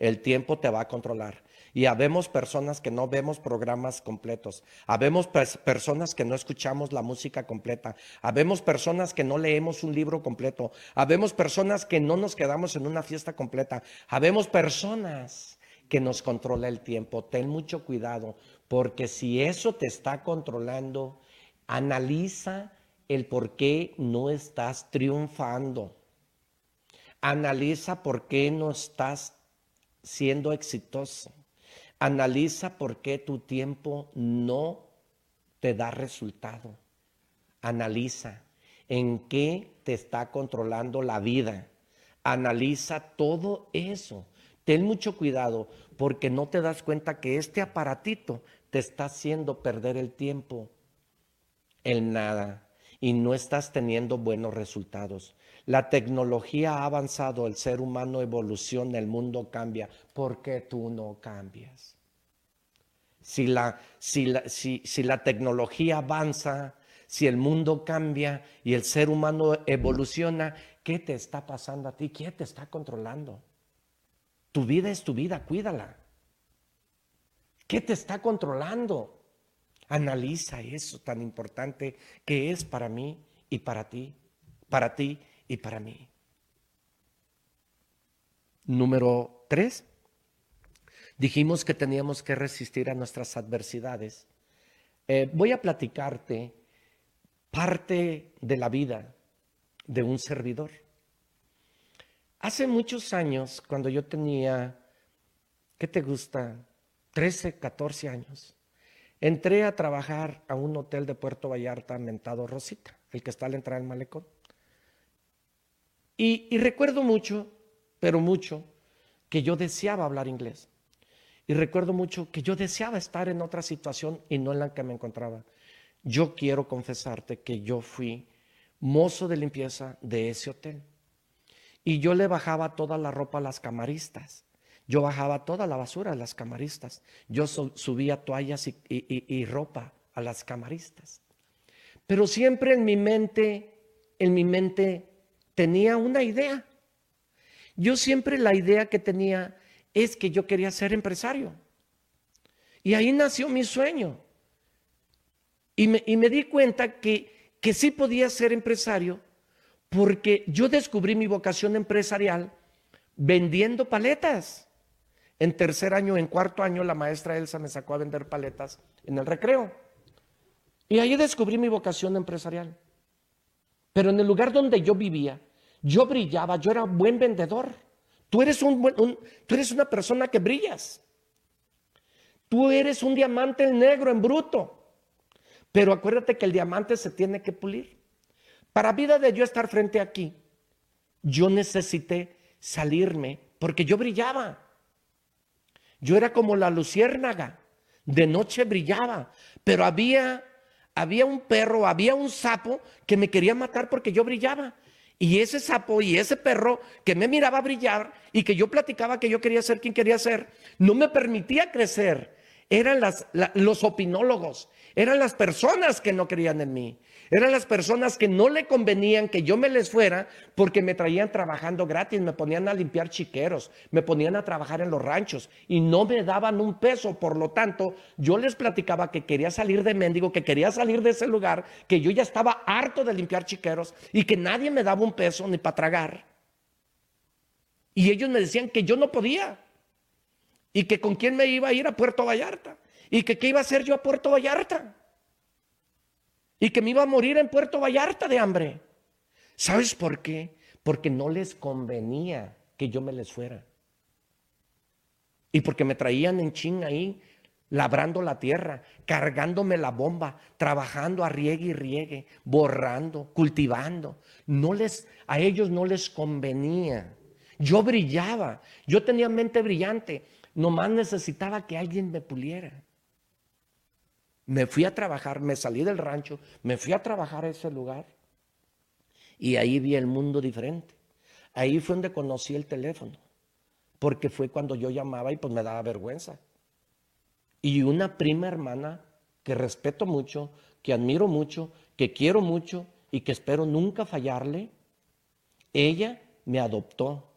El 0.00 0.20
tiempo 0.22 0.58
te 0.58 0.70
va 0.70 0.80
a 0.80 0.88
controlar. 0.88 1.43
Y 1.74 1.86
habemos 1.86 2.28
personas 2.28 2.80
que 2.80 2.92
no 2.92 3.08
vemos 3.08 3.40
programas 3.40 4.00
completos. 4.00 4.62
Habemos 4.86 5.26
personas 5.26 6.14
que 6.14 6.24
no 6.24 6.36
escuchamos 6.36 6.92
la 6.92 7.02
música 7.02 7.48
completa. 7.48 7.96
Habemos 8.22 8.62
personas 8.62 9.12
que 9.12 9.24
no 9.24 9.38
leemos 9.38 9.82
un 9.82 9.92
libro 9.92 10.22
completo. 10.22 10.70
Habemos 10.94 11.32
personas 11.34 11.84
que 11.84 11.98
no 11.98 12.16
nos 12.16 12.36
quedamos 12.36 12.76
en 12.76 12.86
una 12.86 13.02
fiesta 13.02 13.34
completa. 13.34 13.82
Habemos 14.06 14.46
personas 14.46 15.58
que 15.88 16.00
nos 16.00 16.22
controla 16.22 16.68
el 16.68 16.80
tiempo. 16.80 17.24
Ten 17.24 17.48
mucho 17.48 17.84
cuidado, 17.84 18.36
porque 18.68 19.08
si 19.08 19.42
eso 19.42 19.74
te 19.74 19.86
está 19.86 20.22
controlando, 20.22 21.20
analiza 21.66 22.72
el 23.08 23.26
por 23.26 23.56
qué 23.56 23.94
no 23.98 24.30
estás 24.30 24.92
triunfando. 24.92 25.96
Analiza 27.20 28.04
por 28.04 28.28
qué 28.28 28.52
no 28.52 28.70
estás 28.70 29.36
siendo 30.04 30.52
exitoso. 30.52 31.32
Analiza 31.98 32.78
por 32.78 33.02
qué 33.02 33.18
tu 33.18 33.38
tiempo 33.38 34.10
no 34.14 34.86
te 35.60 35.74
da 35.74 35.90
resultado. 35.90 36.76
Analiza 37.60 38.42
en 38.88 39.28
qué 39.28 39.78
te 39.84 39.94
está 39.94 40.30
controlando 40.30 41.02
la 41.02 41.20
vida. 41.20 41.68
Analiza 42.22 43.00
todo 43.16 43.68
eso 43.72 44.26
Ten 44.64 44.82
mucho 44.82 45.16
cuidado 45.16 45.68
porque 45.96 46.30
no 46.30 46.48
te 46.48 46.62
das 46.62 46.82
cuenta 46.82 47.20
que 47.20 47.36
este 47.36 47.60
aparatito 47.60 48.42
te 48.70 48.78
está 48.78 49.04
haciendo 49.04 49.62
perder 49.62 49.96
el 49.96 50.10
tiempo 50.10 50.70
en 51.84 52.12
nada 52.12 52.66
y 52.98 53.12
no 53.12 53.34
estás 53.34 53.72
teniendo 53.72 54.16
buenos 54.16 54.54
resultados. 54.54 55.36
La 55.66 55.88
tecnología 55.88 56.74
ha 56.74 56.84
avanzado, 56.84 57.46
el 57.46 57.56
ser 57.56 57.80
humano 57.80 58.20
evoluciona, 58.20 58.98
el 58.98 59.06
mundo 59.06 59.50
cambia. 59.50 59.88
¿Por 60.12 60.42
qué 60.42 60.60
tú 60.60 60.90
no 60.90 61.18
cambias? 61.20 61.96
Si 63.22 63.46
la, 63.46 63.80
tecnología 65.24 65.98
avanza, 65.98 66.74
si 67.06 67.26
el 67.26 67.38
mundo 67.38 67.82
cambia 67.84 68.44
y 68.62 68.74
el 68.74 68.84
ser 68.84 69.08
humano 69.08 69.54
evoluciona, 69.66 70.54
¿qué 70.82 70.98
te 70.98 71.14
está 71.14 71.46
pasando 71.46 71.88
a 71.88 71.96
ti? 71.96 72.10
¿Quién 72.10 72.36
te 72.36 72.44
está 72.44 72.66
controlando? 72.66 73.42
Tu 74.52 74.66
vida 74.66 74.90
es 74.90 75.02
tu 75.02 75.14
vida, 75.14 75.46
cuídala. 75.46 75.96
¿Qué 77.66 77.80
te 77.80 77.94
está 77.94 78.20
controlando? 78.20 79.22
Analiza 79.88 80.60
eso 80.60 81.00
tan 81.00 81.22
importante 81.22 81.96
que 82.26 82.50
es 82.50 82.64
para 82.64 82.90
mí 82.90 83.24
y 83.48 83.60
para 83.60 83.88
ti, 83.88 84.14
para 84.68 84.94
ti 84.94 85.18
y 85.48 85.56
para 85.56 85.80
mí. 85.80 86.08
Número 88.64 89.46
tres, 89.48 89.84
dijimos 91.18 91.64
que 91.64 91.74
teníamos 91.74 92.22
que 92.22 92.34
resistir 92.34 92.90
a 92.90 92.94
nuestras 92.94 93.36
adversidades. 93.36 94.26
Eh, 95.06 95.30
voy 95.32 95.52
a 95.52 95.60
platicarte 95.60 96.54
parte 97.50 98.32
de 98.40 98.56
la 98.56 98.68
vida 98.68 99.14
de 99.86 100.02
un 100.02 100.18
servidor. 100.18 100.70
Hace 102.40 102.66
muchos 102.66 103.12
años, 103.12 103.60
cuando 103.60 103.88
yo 103.88 104.04
tenía, 104.04 104.78
¿qué 105.78 105.88
te 105.88 106.02
gusta? 106.02 106.56
13, 107.12 107.58
14 107.58 108.08
años, 108.08 108.54
entré 109.20 109.64
a 109.64 109.76
trabajar 109.76 110.42
a 110.48 110.54
un 110.54 110.76
hotel 110.76 111.06
de 111.06 111.14
Puerto 111.14 111.48
Vallarta 111.48 111.98
mentado 111.98 112.46
Rosita, 112.46 112.98
el 113.12 113.22
que 113.22 113.30
está 113.30 113.46
a 113.46 113.48
la 113.50 113.56
entrada 113.56 113.78
del 113.78 113.88
malecón. 113.88 114.26
Y, 116.16 116.56
recuerdo 116.58 117.02
mucho, 117.02 117.50
pero 118.00 118.20
mucho, 118.20 118.64
que 119.28 119.42
yo 119.42 119.56
deseaba 119.56 120.04
hablar 120.04 120.28
inglés. 120.28 120.68
Y 121.46 121.54
recuerdo 121.54 121.92
mucho 121.92 122.30
que 122.30 122.42
yo 122.42 122.56
deseaba 122.56 122.98
estar 122.98 123.28
en 123.28 123.42
otra 123.42 123.62
situación 123.62 124.20
y 124.28 124.38
no 124.38 124.52
en 124.52 124.60
la 124.60 124.72
que 124.72 124.82
me 124.82 124.94
encontraba. 124.94 125.44
Yo 126.02 126.34
quiero 126.34 126.68
confesarte 126.68 127.40
que 127.40 127.62
yo 127.62 127.80
fui 127.80 128.28
mozo 128.80 129.28
de 129.28 129.36
limpieza 129.36 129.98
de 130.00 130.30
ese 130.30 130.50
hotel. 130.50 130.82
Y 131.82 131.98
yo 131.98 132.14
le 132.14 132.26
bajaba 132.26 132.76
toda 132.76 132.96
la 132.96 133.10
ropa 133.10 133.38
a 133.38 133.42
las 133.42 133.60
camaristas. 133.60 134.44
Yo 134.86 135.02
bajaba 135.02 135.44
toda 135.44 135.66
la 135.66 135.76
basura 135.76 136.12
a 136.12 136.16
las 136.16 136.34
camaristas. 136.34 137.02
Yo 137.28 137.46
subía 137.46 138.24
toallas 138.24 138.70
y 138.88 139.44
ropa 139.46 139.92
a 140.14 140.20
las 140.20 140.44
camaristas. 140.44 141.22
Pero 142.06 142.26
siempre 142.26 142.74
en 142.74 142.84
mi 142.84 142.96
mente, 142.96 143.74
en 144.18 144.34
mi 144.34 144.44
mente 144.44 145.13
tenía 145.54 145.96
una 145.96 146.22
idea. 146.22 146.64
Yo 147.76 147.96
siempre 147.96 148.38
la 148.38 148.54
idea 148.54 148.86
que 148.86 148.98
tenía 148.98 149.56
es 149.92 150.16
que 150.16 150.30
yo 150.30 150.46
quería 150.46 150.70
ser 150.70 150.92
empresario. 150.92 151.52
Y 152.82 152.94
ahí 152.94 153.12
nació 153.12 153.48
mi 153.48 153.64
sueño. 153.64 154.20
Y 155.76 155.88
me, 155.88 156.02
y 156.06 156.16
me 156.16 156.28
di 156.28 156.44
cuenta 156.44 157.00
que, 157.00 157.52
que 157.60 157.74
sí 157.74 157.90
podía 157.90 158.30
ser 158.30 158.52
empresario 158.52 159.20
porque 159.88 160.44
yo 160.48 160.68
descubrí 160.68 161.14
mi 161.14 161.26
vocación 161.26 161.76
empresarial 161.76 162.52
vendiendo 163.16 163.88
paletas. 163.88 164.68
En 165.38 165.56
tercer 165.56 165.94
año, 165.94 166.16
en 166.16 166.26
cuarto 166.26 166.62
año, 166.62 166.84
la 166.84 166.94
maestra 166.94 167.36
Elsa 167.36 167.58
me 167.58 167.68
sacó 167.68 167.94
a 167.94 167.98
vender 167.98 168.28
paletas 168.28 168.78
en 169.04 169.18
el 169.18 169.26
recreo. 169.26 169.72
Y 170.88 170.98
ahí 170.98 171.16
descubrí 171.16 171.58
mi 171.58 171.68
vocación 171.68 172.16
empresarial. 172.16 172.76
Pero 173.94 174.10
en 174.10 174.20
el 174.20 174.26
lugar 174.26 174.52
donde 174.52 174.82
yo 174.82 174.94
vivía, 174.94 175.40
yo 175.80 176.04
brillaba, 176.04 176.56
yo 176.56 176.72
era 176.72 176.82
buen 176.82 177.18
vendedor. 177.18 177.70
Tú 178.28 178.42
eres, 178.42 178.60
un, 178.60 179.16
tú 179.46 179.54
eres 179.54 179.70
una 179.70 179.88
persona 179.88 180.26
que 180.26 180.40
brillas. 180.40 181.00
Tú 182.48 182.70
eres 182.70 183.04
un 183.04 183.14
diamante 183.14 183.72
negro 183.72 184.10
en 184.10 184.20
bruto. 184.20 184.84
Pero 185.70 185.92
acuérdate 185.92 186.36
que 186.36 186.44
el 186.44 186.52
diamante 186.52 186.96
se 186.96 187.10
tiene 187.10 187.40
que 187.40 187.52
pulir. 187.52 187.96
Para 188.72 188.92
vida 188.92 189.20
de 189.20 189.32
yo 189.32 189.44
estar 189.44 189.68
frente 189.68 190.00
aquí, 190.00 190.34
yo 191.22 191.48
necesité 191.48 192.36
salirme 192.58 193.38
porque 193.60 193.84
yo 193.84 193.96
brillaba. 193.96 194.58
Yo 196.00 196.16
era 196.16 196.32
como 196.32 196.56
la 196.56 196.70
luciérnaga. 196.70 197.60
De 198.04 198.26
noche 198.26 198.64
brillaba, 198.64 199.30
pero 199.62 199.84
había 199.84 200.44
había 200.94 201.24
un 201.24 201.40
perro, 201.40 201.86
había 201.86 202.14
un 202.14 202.30
sapo 202.30 202.80
que 203.06 203.16
me 203.16 203.30
quería 203.30 203.54
matar 203.54 203.88
porque 203.88 204.12
yo 204.12 204.24
brillaba. 204.24 204.74
Y 205.18 205.40
ese 205.40 205.60
sapo 205.60 206.02
y 206.02 206.18
ese 206.18 206.36
perro 206.36 206.80
que 207.04 207.14
me 207.14 207.28
miraba 207.28 207.60
brillar 207.60 208.12
y 208.32 208.42
que 208.42 208.56
yo 208.56 208.68
platicaba 208.68 209.20
que 209.20 209.28
yo 209.28 209.40
quería 209.40 209.62
ser 209.62 209.80
quien 209.80 209.94
quería 209.94 210.18
ser, 210.18 210.48
no 210.78 210.94
me 210.94 211.08
permitía 211.08 211.70
crecer. 211.70 212.34
Eran 212.68 213.00
las, 213.00 213.26
los 213.54 213.84
opinólogos, 213.84 214.68
eran 214.94 215.18
las 215.18 215.34
personas 215.34 216.00
que 216.00 216.12
no 216.12 216.26
creían 216.26 216.60
en 216.60 216.72
mí. 216.72 216.98
Eran 217.36 217.50
las 217.50 217.66
personas 217.66 218.16
que 218.16 218.28
no 218.28 218.48
le 218.48 218.68
convenían 218.68 219.28
que 219.28 219.42
yo 219.42 219.56
me 219.56 219.68
les 219.68 219.90
fuera 219.90 220.28
porque 220.54 220.82
me 220.82 220.94
traían 220.94 221.32
trabajando 221.32 221.84
gratis, 221.84 222.20
me 222.20 222.32
ponían 222.32 222.68
a 222.68 222.74
limpiar 222.74 223.08
chiqueros, 223.08 223.72
me 223.90 224.02
ponían 224.02 224.36
a 224.36 224.44
trabajar 224.44 224.80
en 224.80 224.88
los 224.88 225.02
ranchos 225.02 225.50
y 225.66 225.80
no 225.80 226.04
me 226.04 226.22
daban 226.22 226.60
un 226.60 226.78
peso. 226.78 227.18
Por 227.18 227.36
lo 227.36 227.50
tanto, 227.50 227.96
yo 228.16 228.38
les 228.38 228.54
platicaba 228.54 229.10
que 229.10 229.24
quería 229.24 229.50
salir 229.50 229.82
de 229.82 229.94
mendigo, 229.94 230.30
que 230.30 230.44
quería 230.44 230.70
salir 230.70 231.02
de 231.02 231.10
ese 231.10 231.26
lugar, 231.26 231.64
que 231.88 232.00
yo 232.00 232.12
ya 232.12 232.22
estaba 232.22 232.62
harto 232.66 233.02
de 233.02 233.14
limpiar 233.14 233.44
chiqueros 233.44 233.94
y 234.12 234.22
que 234.22 234.36
nadie 234.36 234.70
me 234.70 234.84
daba 234.84 235.02
un 235.02 235.14
peso 235.14 235.48
ni 235.48 235.58
para 235.58 235.74
tragar. 235.74 236.24
Y 237.94 238.12
ellos 238.12 238.30
me 238.30 238.38
decían 238.38 238.68
que 238.68 238.84
yo 238.84 238.94
no 238.94 239.10
podía 239.10 239.58
y 240.72 240.84
que 240.84 241.00
con 241.00 241.16
quién 241.16 241.34
me 241.34 241.46
iba 241.46 241.66
a 241.66 241.72
ir 241.72 241.88
a 241.88 241.96
Puerto 241.96 242.24
Vallarta 242.24 242.76
y 243.10 243.24
que 243.24 243.38
qué 243.38 243.48
iba 243.48 243.58
a 243.58 243.62
hacer 243.62 243.82
yo 243.82 243.92
a 243.92 244.04
Puerto 244.04 244.30
Vallarta 244.30 244.94
y 246.64 246.70
que 246.70 246.80
me 246.80 246.88
iba 246.88 247.02
a 247.02 247.06
morir 247.06 247.36
en 247.36 247.50
Puerto 247.50 247.78
Vallarta 247.78 248.26
de 248.26 248.38
hambre. 248.38 248.80
¿Sabes 249.54 249.94
por 249.94 250.22
qué? 250.22 250.56
Porque 250.82 251.10
no 251.10 251.28
les 251.28 251.54
convenía 251.54 252.56
que 252.78 252.88
yo 252.88 253.02
me 253.02 253.12
les 253.12 253.30
fuera. 253.30 253.66
Y 255.52 255.60
porque 255.60 255.84
me 255.84 255.94
traían 255.94 256.40
en 256.40 256.54
ching 256.54 256.82
ahí, 256.82 257.20
labrando 257.68 258.22
la 258.22 258.38
tierra, 258.38 258.82
cargándome 259.04 259.76
la 259.76 259.90
bomba, 259.90 260.38
trabajando 260.56 261.22
a 261.22 261.28
riegue 261.28 261.66
y 261.66 261.72
riegue, 261.74 262.26
borrando, 262.44 263.24
cultivando. 263.34 264.22
No 264.46 264.72
les, 264.72 265.06
a 265.26 265.38
ellos 265.38 265.68
no 265.68 265.84
les 265.84 266.08
convenía. 266.08 267.14
Yo 267.58 267.82
brillaba, 267.82 268.62
yo 268.86 269.04
tenía 269.04 269.28
mente 269.28 269.60
brillante, 269.60 270.24
nomás 270.54 270.88
necesitaba 270.88 271.66
que 271.66 271.76
alguien 271.76 272.10
me 272.10 272.22
puliera. 272.22 272.83
Me 274.46 274.66
fui 274.66 274.84
a 274.84 274.94
trabajar, 274.94 275.40
me 275.40 275.56
salí 275.56 275.84
del 275.84 275.98
rancho, 275.98 276.38
me 276.62 276.76
fui 276.76 276.92
a 276.92 277.02
trabajar 277.02 277.44
a 277.44 277.48
ese 277.48 277.70
lugar 277.70 278.06
y 279.38 279.56
ahí 279.56 279.78
vi 279.80 279.94
el 279.94 280.06
mundo 280.06 280.40
diferente. 280.40 280.94
Ahí 281.54 281.80
fue 281.80 281.96
donde 281.96 282.12
conocí 282.12 282.54
el 282.54 282.66
teléfono, 282.66 283.12
porque 283.98 284.28
fue 284.28 284.48
cuando 284.48 284.74
yo 284.74 284.90
llamaba 284.90 285.32
y 285.32 285.36
pues 285.36 285.52
me 285.52 285.62
daba 285.62 285.82
vergüenza. 285.82 286.38
Y 287.62 287.82
una 287.82 288.18
prima 288.18 288.48
hermana 288.48 289.04
que 289.42 289.54
respeto 289.54 290.04
mucho, 290.04 290.50
que 290.82 290.92
admiro 290.92 291.28
mucho, 291.28 291.72
que 291.96 292.12
quiero 292.12 292.40
mucho 292.40 292.86
y 293.10 293.20
que 293.20 293.32
espero 293.32 293.64
nunca 293.64 294.04
fallarle, 294.04 294.70
ella 295.72 296.20
me 296.44 296.60
adoptó. 296.60 297.30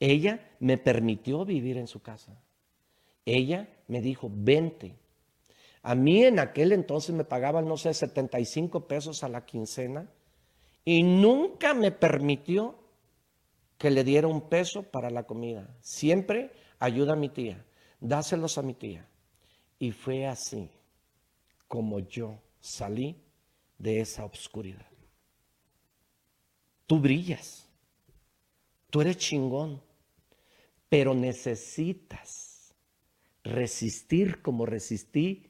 Ella 0.00 0.48
me 0.60 0.78
permitió 0.78 1.44
vivir 1.44 1.76
en 1.76 1.88
su 1.88 2.00
casa. 2.00 2.40
Ella 3.24 3.68
me 3.88 4.00
dijo, 4.00 4.30
vente, 4.32 4.94
a 5.82 5.94
mí 5.94 6.24
en 6.24 6.38
aquel 6.38 6.72
entonces 6.72 7.14
me 7.14 7.24
pagaban, 7.24 7.66
no 7.66 7.76
sé, 7.76 7.94
75 7.94 8.86
pesos 8.86 9.22
a 9.22 9.28
la 9.28 9.44
quincena 9.44 10.08
y 10.84 11.02
nunca 11.02 11.74
me 11.74 11.92
permitió 11.92 12.78
que 13.78 13.90
le 13.90 14.04
diera 14.04 14.26
un 14.26 14.48
peso 14.48 14.82
para 14.82 15.10
la 15.10 15.24
comida. 15.24 15.76
Siempre 15.80 16.52
ayuda 16.78 17.12
a 17.12 17.16
mi 17.16 17.28
tía, 17.28 17.64
dáselos 18.00 18.58
a 18.58 18.62
mi 18.62 18.74
tía. 18.74 19.08
Y 19.78 19.92
fue 19.92 20.26
así 20.26 20.70
como 21.68 22.00
yo 22.00 22.40
salí 22.60 23.22
de 23.78 24.00
esa 24.00 24.24
obscuridad. 24.24 24.86
Tú 26.86 26.98
brillas, 26.98 27.68
tú 28.90 29.00
eres 29.02 29.18
chingón, 29.18 29.82
pero 30.88 31.14
necesitas 31.14 32.74
resistir 33.44 34.42
como 34.42 34.66
resistí 34.66 35.47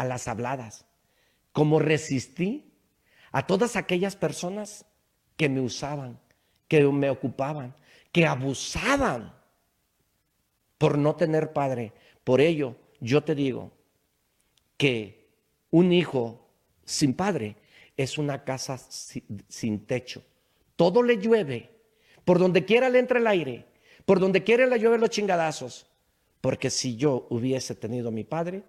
a 0.00 0.04
las 0.06 0.28
habladas, 0.28 0.86
como 1.52 1.78
resistí 1.78 2.72
a 3.32 3.46
todas 3.46 3.76
aquellas 3.76 4.16
personas 4.16 4.86
que 5.36 5.50
me 5.50 5.60
usaban, 5.60 6.18
que 6.68 6.82
me 6.84 7.10
ocupaban, 7.10 7.76
que 8.10 8.24
abusaban 8.24 9.34
por 10.78 10.96
no 10.96 11.16
tener 11.16 11.52
padre. 11.52 11.92
Por 12.24 12.40
ello, 12.40 12.76
yo 12.98 13.22
te 13.22 13.34
digo 13.34 13.72
que 14.78 15.28
un 15.70 15.92
hijo 15.92 16.48
sin 16.86 17.12
padre 17.12 17.56
es 17.94 18.16
una 18.16 18.42
casa 18.42 18.78
sin 18.78 19.84
techo. 19.84 20.24
Todo 20.76 21.02
le 21.02 21.18
llueve, 21.18 21.78
por 22.24 22.38
donde 22.38 22.64
quiera 22.64 22.88
le 22.88 23.00
entra 23.00 23.18
el 23.18 23.26
aire, 23.26 23.66
por 24.06 24.18
donde 24.18 24.44
quiera 24.44 24.64
le 24.64 24.78
llueve 24.78 24.96
los 24.96 25.10
chingadazos. 25.10 25.86
Porque 26.40 26.70
si 26.70 26.96
yo 26.96 27.26
hubiese 27.28 27.74
tenido 27.74 28.10
mi 28.10 28.24
padre, 28.24 28.64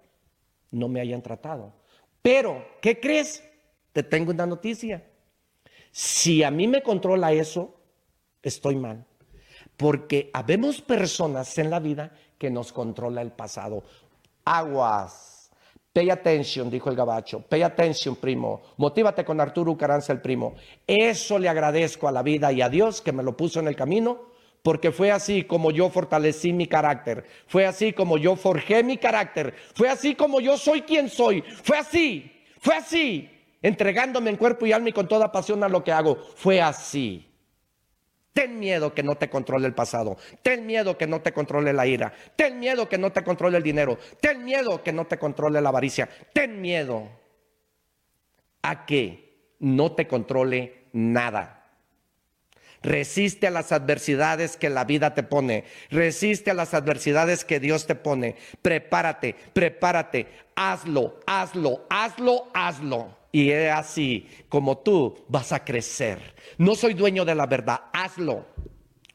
no 0.72 0.88
me 0.88 1.00
hayan 1.00 1.22
tratado. 1.22 1.72
Pero, 2.20 2.64
¿qué 2.80 2.98
crees? 2.98 3.44
Te 3.92 4.02
tengo 4.02 4.32
una 4.32 4.46
noticia. 4.46 5.04
Si 5.92 6.42
a 6.42 6.50
mí 6.50 6.66
me 6.66 6.82
controla 6.82 7.32
eso, 7.32 7.74
estoy 8.42 8.76
mal. 8.76 9.04
Porque 9.76 10.30
habemos 10.32 10.80
personas 10.80 11.56
en 11.58 11.70
la 11.70 11.78
vida 11.78 12.12
que 12.38 12.50
nos 12.50 12.72
controla 12.72 13.22
el 13.22 13.30
pasado. 13.30 13.84
Aguas. 14.44 15.50
Pay 15.92 16.08
attention, 16.08 16.70
dijo 16.70 16.88
el 16.88 16.96
gabacho. 16.96 17.42
Pay 17.42 17.62
attention, 17.62 18.16
primo. 18.16 18.62
Motívate 18.78 19.24
con 19.24 19.40
Arturo 19.40 19.72
Ucaranza, 19.72 20.12
el 20.12 20.22
primo. 20.22 20.54
Eso 20.86 21.38
le 21.38 21.50
agradezco 21.50 22.08
a 22.08 22.12
la 22.12 22.22
vida 22.22 22.50
y 22.50 22.62
a 22.62 22.70
Dios 22.70 23.02
que 23.02 23.12
me 23.12 23.22
lo 23.22 23.36
puso 23.36 23.60
en 23.60 23.68
el 23.68 23.76
camino, 23.76 24.31
porque 24.62 24.92
fue 24.92 25.10
así 25.10 25.42
como 25.42 25.70
yo 25.72 25.90
fortalecí 25.90 26.52
mi 26.52 26.66
carácter. 26.66 27.24
Fue 27.48 27.66
así 27.66 27.92
como 27.92 28.16
yo 28.16 28.36
forjé 28.36 28.84
mi 28.84 28.96
carácter. 28.96 29.54
Fue 29.74 29.88
así 29.88 30.14
como 30.14 30.40
yo 30.40 30.56
soy 30.56 30.82
quien 30.82 31.08
soy. 31.08 31.42
Fue 31.42 31.78
así. 31.78 32.44
Fue 32.60 32.76
así. 32.76 33.28
Entregándome 33.60 34.30
en 34.30 34.36
cuerpo 34.36 34.64
y 34.64 34.72
alma 34.72 34.88
y 34.88 34.92
con 34.92 35.08
toda 35.08 35.32
pasión 35.32 35.64
a 35.64 35.68
lo 35.68 35.82
que 35.82 35.90
hago. 35.90 36.16
Fue 36.36 36.60
así. 36.60 37.28
Ten 38.32 38.58
miedo 38.58 38.94
que 38.94 39.02
no 39.02 39.16
te 39.16 39.28
controle 39.28 39.66
el 39.66 39.74
pasado. 39.74 40.16
Ten 40.42 40.64
miedo 40.64 40.96
que 40.96 41.06
no 41.06 41.20
te 41.20 41.32
controle 41.32 41.72
la 41.72 41.86
ira. 41.86 42.14
Ten 42.36 42.60
miedo 42.60 42.88
que 42.88 42.98
no 42.98 43.10
te 43.12 43.24
controle 43.24 43.58
el 43.58 43.62
dinero. 43.64 43.98
Ten 44.20 44.44
miedo 44.44 44.82
que 44.82 44.92
no 44.92 45.06
te 45.06 45.18
controle 45.18 45.60
la 45.60 45.68
avaricia. 45.68 46.08
Ten 46.32 46.60
miedo 46.60 47.10
a 48.62 48.86
que 48.86 49.56
no 49.58 49.92
te 49.92 50.06
controle 50.06 50.86
nada. 50.92 51.61
Resiste 52.82 53.46
a 53.46 53.50
las 53.50 53.72
adversidades 53.72 54.56
que 54.56 54.70
la 54.70 54.84
vida 54.84 55.14
te 55.14 55.22
pone. 55.22 55.64
Resiste 55.90 56.50
a 56.50 56.54
las 56.54 56.74
adversidades 56.74 57.44
que 57.44 57.60
Dios 57.60 57.86
te 57.86 57.94
pone. 57.94 58.36
Prepárate, 58.60 59.36
prepárate. 59.52 60.26
Hazlo, 60.56 61.20
hazlo, 61.26 61.86
hazlo, 61.88 62.50
hazlo. 62.52 63.16
Y 63.30 63.50
es 63.50 63.72
así 63.72 64.28
como 64.48 64.78
tú 64.78 65.24
vas 65.28 65.52
a 65.52 65.64
crecer. 65.64 66.34
No 66.58 66.74
soy 66.74 66.94
dueño 66.94 67.24
de 67.24 67.34
la 67.34 67.46
verdad. 67.46 67.82
Hazlo. 67.92 68.46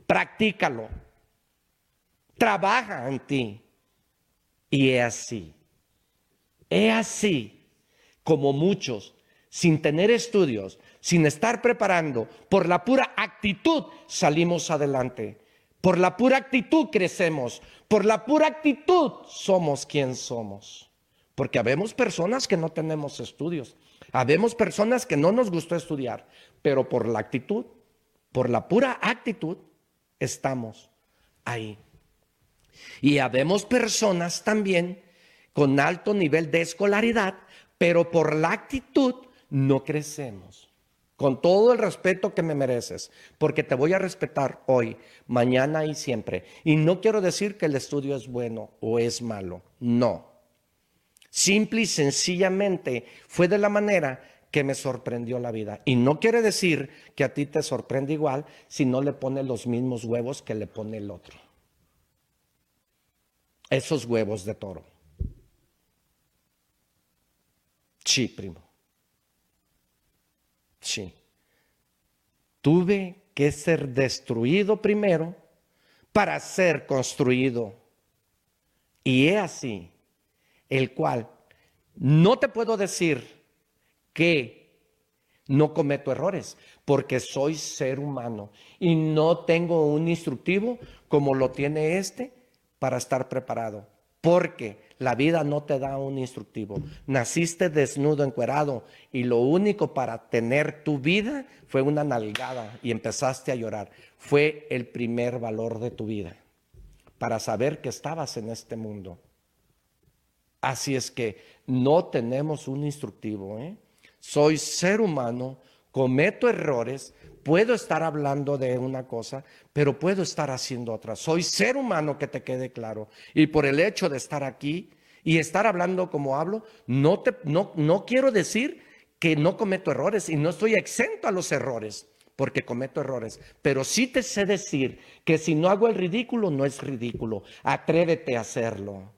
Practícalo. 0.07 0.89
Trabaja 2.37 3.09
en 3.09 3.19
ti. 3.19 3.61
Y 4.69 4.89
es 4.89 5.03
así. 5.03 5.53
Es 6.69 6.93
así 6.93 7.69
como 8.23 8.51
muchos, 8.51 9.15
sin 9.49 9.81
tener 9.81 10.11
estudios, 10.11 10.79
sin 11.07 11.25
estar 11.25 11.61
preparando, 11.61 12.27
por 12.49 12.67
la 12.67 12.83
pura 12.83 13.13
actitud 13.15 13.85
salimos 14.07 14.69
adelante. 14.69 15.39
Por 15.79 15.97
la 15.97 16.17
pura 16.17 16.35
actitud 16.35 16.87
crecemos. 16.91 17.61
Por 17.87 18.03
la 18.03 18.25
pura 18.25 18.47
actitud 18.47 19.13
somos 19.25 19.85
quien 19.85 20.17
somos. 20.17 20.91
Porque 21.33 21.59
habemos 21.59 21.93
personas 21.93 22.45
que 22.45 22.57
no 22.57 22.73
tenemos 22.73 23.21
estudios. 23.21 23.77
Habemos 24.11 24.53
personas 24.53 25.05
que 25.05 25.15
no 25.15 25.31
nos 25.31 25.49
gustó 25.49 25.77
estudiar, 25.77 26.27
pero 26.61 26.89
por 26.89 27.07
la 27.07 27.19
actitud, 27.19 27.65
por 28.33 28.49
la 28.49 28.67
pura 28.67 28.99
actitud, 29.01 29.59
estamos 30.19 30.89
ahí. 31.45 31.77
Y 32.99 33.19
habemos 33.19 33.63
personas 33.63 34.43
también 34.43 35.01
con 35.53 35.79
alto 35.79 36.13
nivel 36.13 36.51
de 36.51 36.59
escolaridad, 36.59 37.35
pero 37.77 38.11
por 38.11 38.35
la 38.35 38.51
actitud 38.51 39.15
no 39.49 39.85
crecemos. 39.85 40.66
Con 41.17 41.41
todo 41.41 41.73
el 41.73 41.79
respeto 41.79 42.35
que 42.35 42.43
me 42.43 42.53
mereces, 42.53 43.11
porque 43.39 43.63
te 43.63 43.73
voy 43.73 43.91
a 43.93 43.99
respetar 43.99 44.61
hoy, 44.67 44.97
mañana 45.25 45.83
y 45.83 45.95
siempre. 45.95 46.45
Y 46.63 46.75
no 46.75 47.01
quiero 47.01 47.21
decir 47.21 47.57
que 47.57 47.65
el 47.65 47.75
estudio 47.75 48.15
es 48.15 48.27
bueno 48.27 48.69
o 48.81 48.99
es 48.99 49.23
malo, 49.23 49.63
no. 49.79 50.27
Simple 51.31 51.81
y 51.81 51.85
sencillamente 51.87 53.05
fue 53.27 53.47
de 53.47 53.57
la 53.57 53.67
manera 53.67 54.21
que 54.51 54.63
me 54.63 54.75
sorprendió 54.75 55.39
la 55.39 55.51
vida. 55.51 55.81
Y 55.85 55.95
no 55.95 56.19
quiere 56.19 56.43
decir 56.43 56.91
que 57.15 57.23
a 57.23 57.33
ti 57.33 57.47
te 57.47 57.63
sorprende 57.63 58.13
igual 58.13 58.45
si 58.67 58.85
no 58.85 59.01
le 59.01 59.13
pone 59.13 59.41
los 59.43 59.65
mismos 59.65 60.03
huevos 60.05 60.43
que 60.43 60.53
le 60.53 60.67
pone 60.67 60.97
el 60.97 61.09
otro. 61.09 61.37
Esos 63.71 64.05
huevos 64.05 64.45
de 64.45 64.53
toro. 64.53 64.85
Sí, 68.05 68.27
primo. 68.27 68.66
Tuve 72.61 73.23
que 73.33 73.51
ser 73.51 73.89
destruido 73.89 74.81
primero 74.81 75.35
para 76.11 76.39
ser 76.39 76.85
construido. 76.85 77.75
Y 79.03 79.27
he 79.27 79.37
así 79.37 79.91
el 80.69 80.93
cual 80.93 81.29
no 81.95 82.37
te 82.37 82.49
puedo 82.49 82.77
decir 82.77 83.43
que 84.13 84.57
no 85.47 85.73
cometo 85.73 86.11
errores, 86.11 86.57
porque 86.83 87.19
soy 87.19 87.55
ser 87.55 87.99
humano 87.99 88.51
y 88.79 88.95
no 88.95 89.45
tengo 89.45 89.87
un 89.87 90.07
instructivo 90.07 90.77
como 91.07 91.33
lo 91.33 91.51
tiene 91.51 91.97
este 91.97 92.33
para 92.79 92.97
estar 92.97 93.29
preparado, 93.29 93.87
porque 94.19 94.77
la 94.99 95.15
vida 95.15 95.43
no 95.43 95.63
te 95.63 95.79
da 95.79 95.97
un 95.97 96.17
instructivo. 96.17 96.81
Naciste 97.05 97.69
desnudo, 97.69 98.23
encuerado, 98.23 98.83
y 99.11 99.23
lo 99.23 99.37
único 99.37 99.93
para 99.93 100.29
tener 100.29 100.83
tu 100.83 100.99
vida 100.99 101.45
fue 101.67 101.81
una 101.81 102.03
nalgada 102.03 102.79
y 102.81 102.91
empezaste 102.91 103.51
a 103.51 103.55
llorar. 103.55 103.91
Fue 104.17 104.67
el 104.69 104.87
primer 104.87 105.39
valor 105.39 105.79
de 105.79 105.91
tu 105.91 106.05
vida, 106.05 106.35
para 107.17 107.39
saber 107.39 107.81
que 107.81 107.89
estabas 107.89 108.37
en 108.37 108.49
este 108.49 108.75
mundo. 108.75 109.19
Así 110.61 110.95
es 110.95 111.11
que 111.11 111.37
no 111.67 112.05
tenemos 112.05 112.67
un 112.67 112.83
instructivo. 112.83 113.59
¿eh? 113.59 113.77
Soy 114.19 114.57
ser 114.57 115.01
humano, 115.01 115.59
cometo 115.97 116.47
errores, 116.47 117.15
puedo 117.41 117.73
estar 117.73 118.03
hablando 118.03 118.55
de 118.55 118.77
una 118.77 119.07
cosa, 119.07 119.43
pero 119.73 119.97
puedo 119.97 120.21
estar 120.21 120.51
haciendo 120.51 120.93
otra. 120.93 121.15
Soy 121.15 121.41
ser 121.41 121.75
humano, 121.75 122.19
que 122.19 122.27
te 122.27 122.43
quede 122.43 122.71
claro. 122.71 123.09
Y 123.33 123.47
por 123.47 123.65
el 123.65 123.79
hecho 123.79 124.07
de 124.07 124.17
estar 124.17 124.43
aquí 124.43 124.91
y 125.23 125.39
estar 125.39 125.65
hablando 125.65 126.11
como 126.11 126.35
hablo, 126.35 126.63
no, 126.85 127.21
te, 127.21 127.35
no, 127.45 127.71
no 127.75 128.05
quiero 128.05 128.31
decir 128.31 128.83
que 129.17 129.35
no 129.35 129.57
cometo 129.57 129.89
errores 129.89 130.29
y 130.29 130.35
no 130.35 130.51
estoy 130.51 130.75
exento 130.75 131.27
a 131.27 131.31
los 131.31 131.51
errores 131.51 132.07
porque 132.35 132.63
cometo 132.63 133.01
errores, 133.01 133.39
pero 133.63 133.83
sí 133.83 134.05
te 134.05 134.21
sé 134.21 134.45
decir 134.45 134.99
que 135.25 135.39
si 135.39 135.55
no 135.55 135.69
hago 135.69 135.87
el 135.87 135.95
ridículo, 135.95 136.51
no 136.51 136.63
es 136.65 136.83
ridículo. 136.83 137.41
Atrévete 137.63 138.37
a 138.37 138.41
hacerlo. 138.41 139.13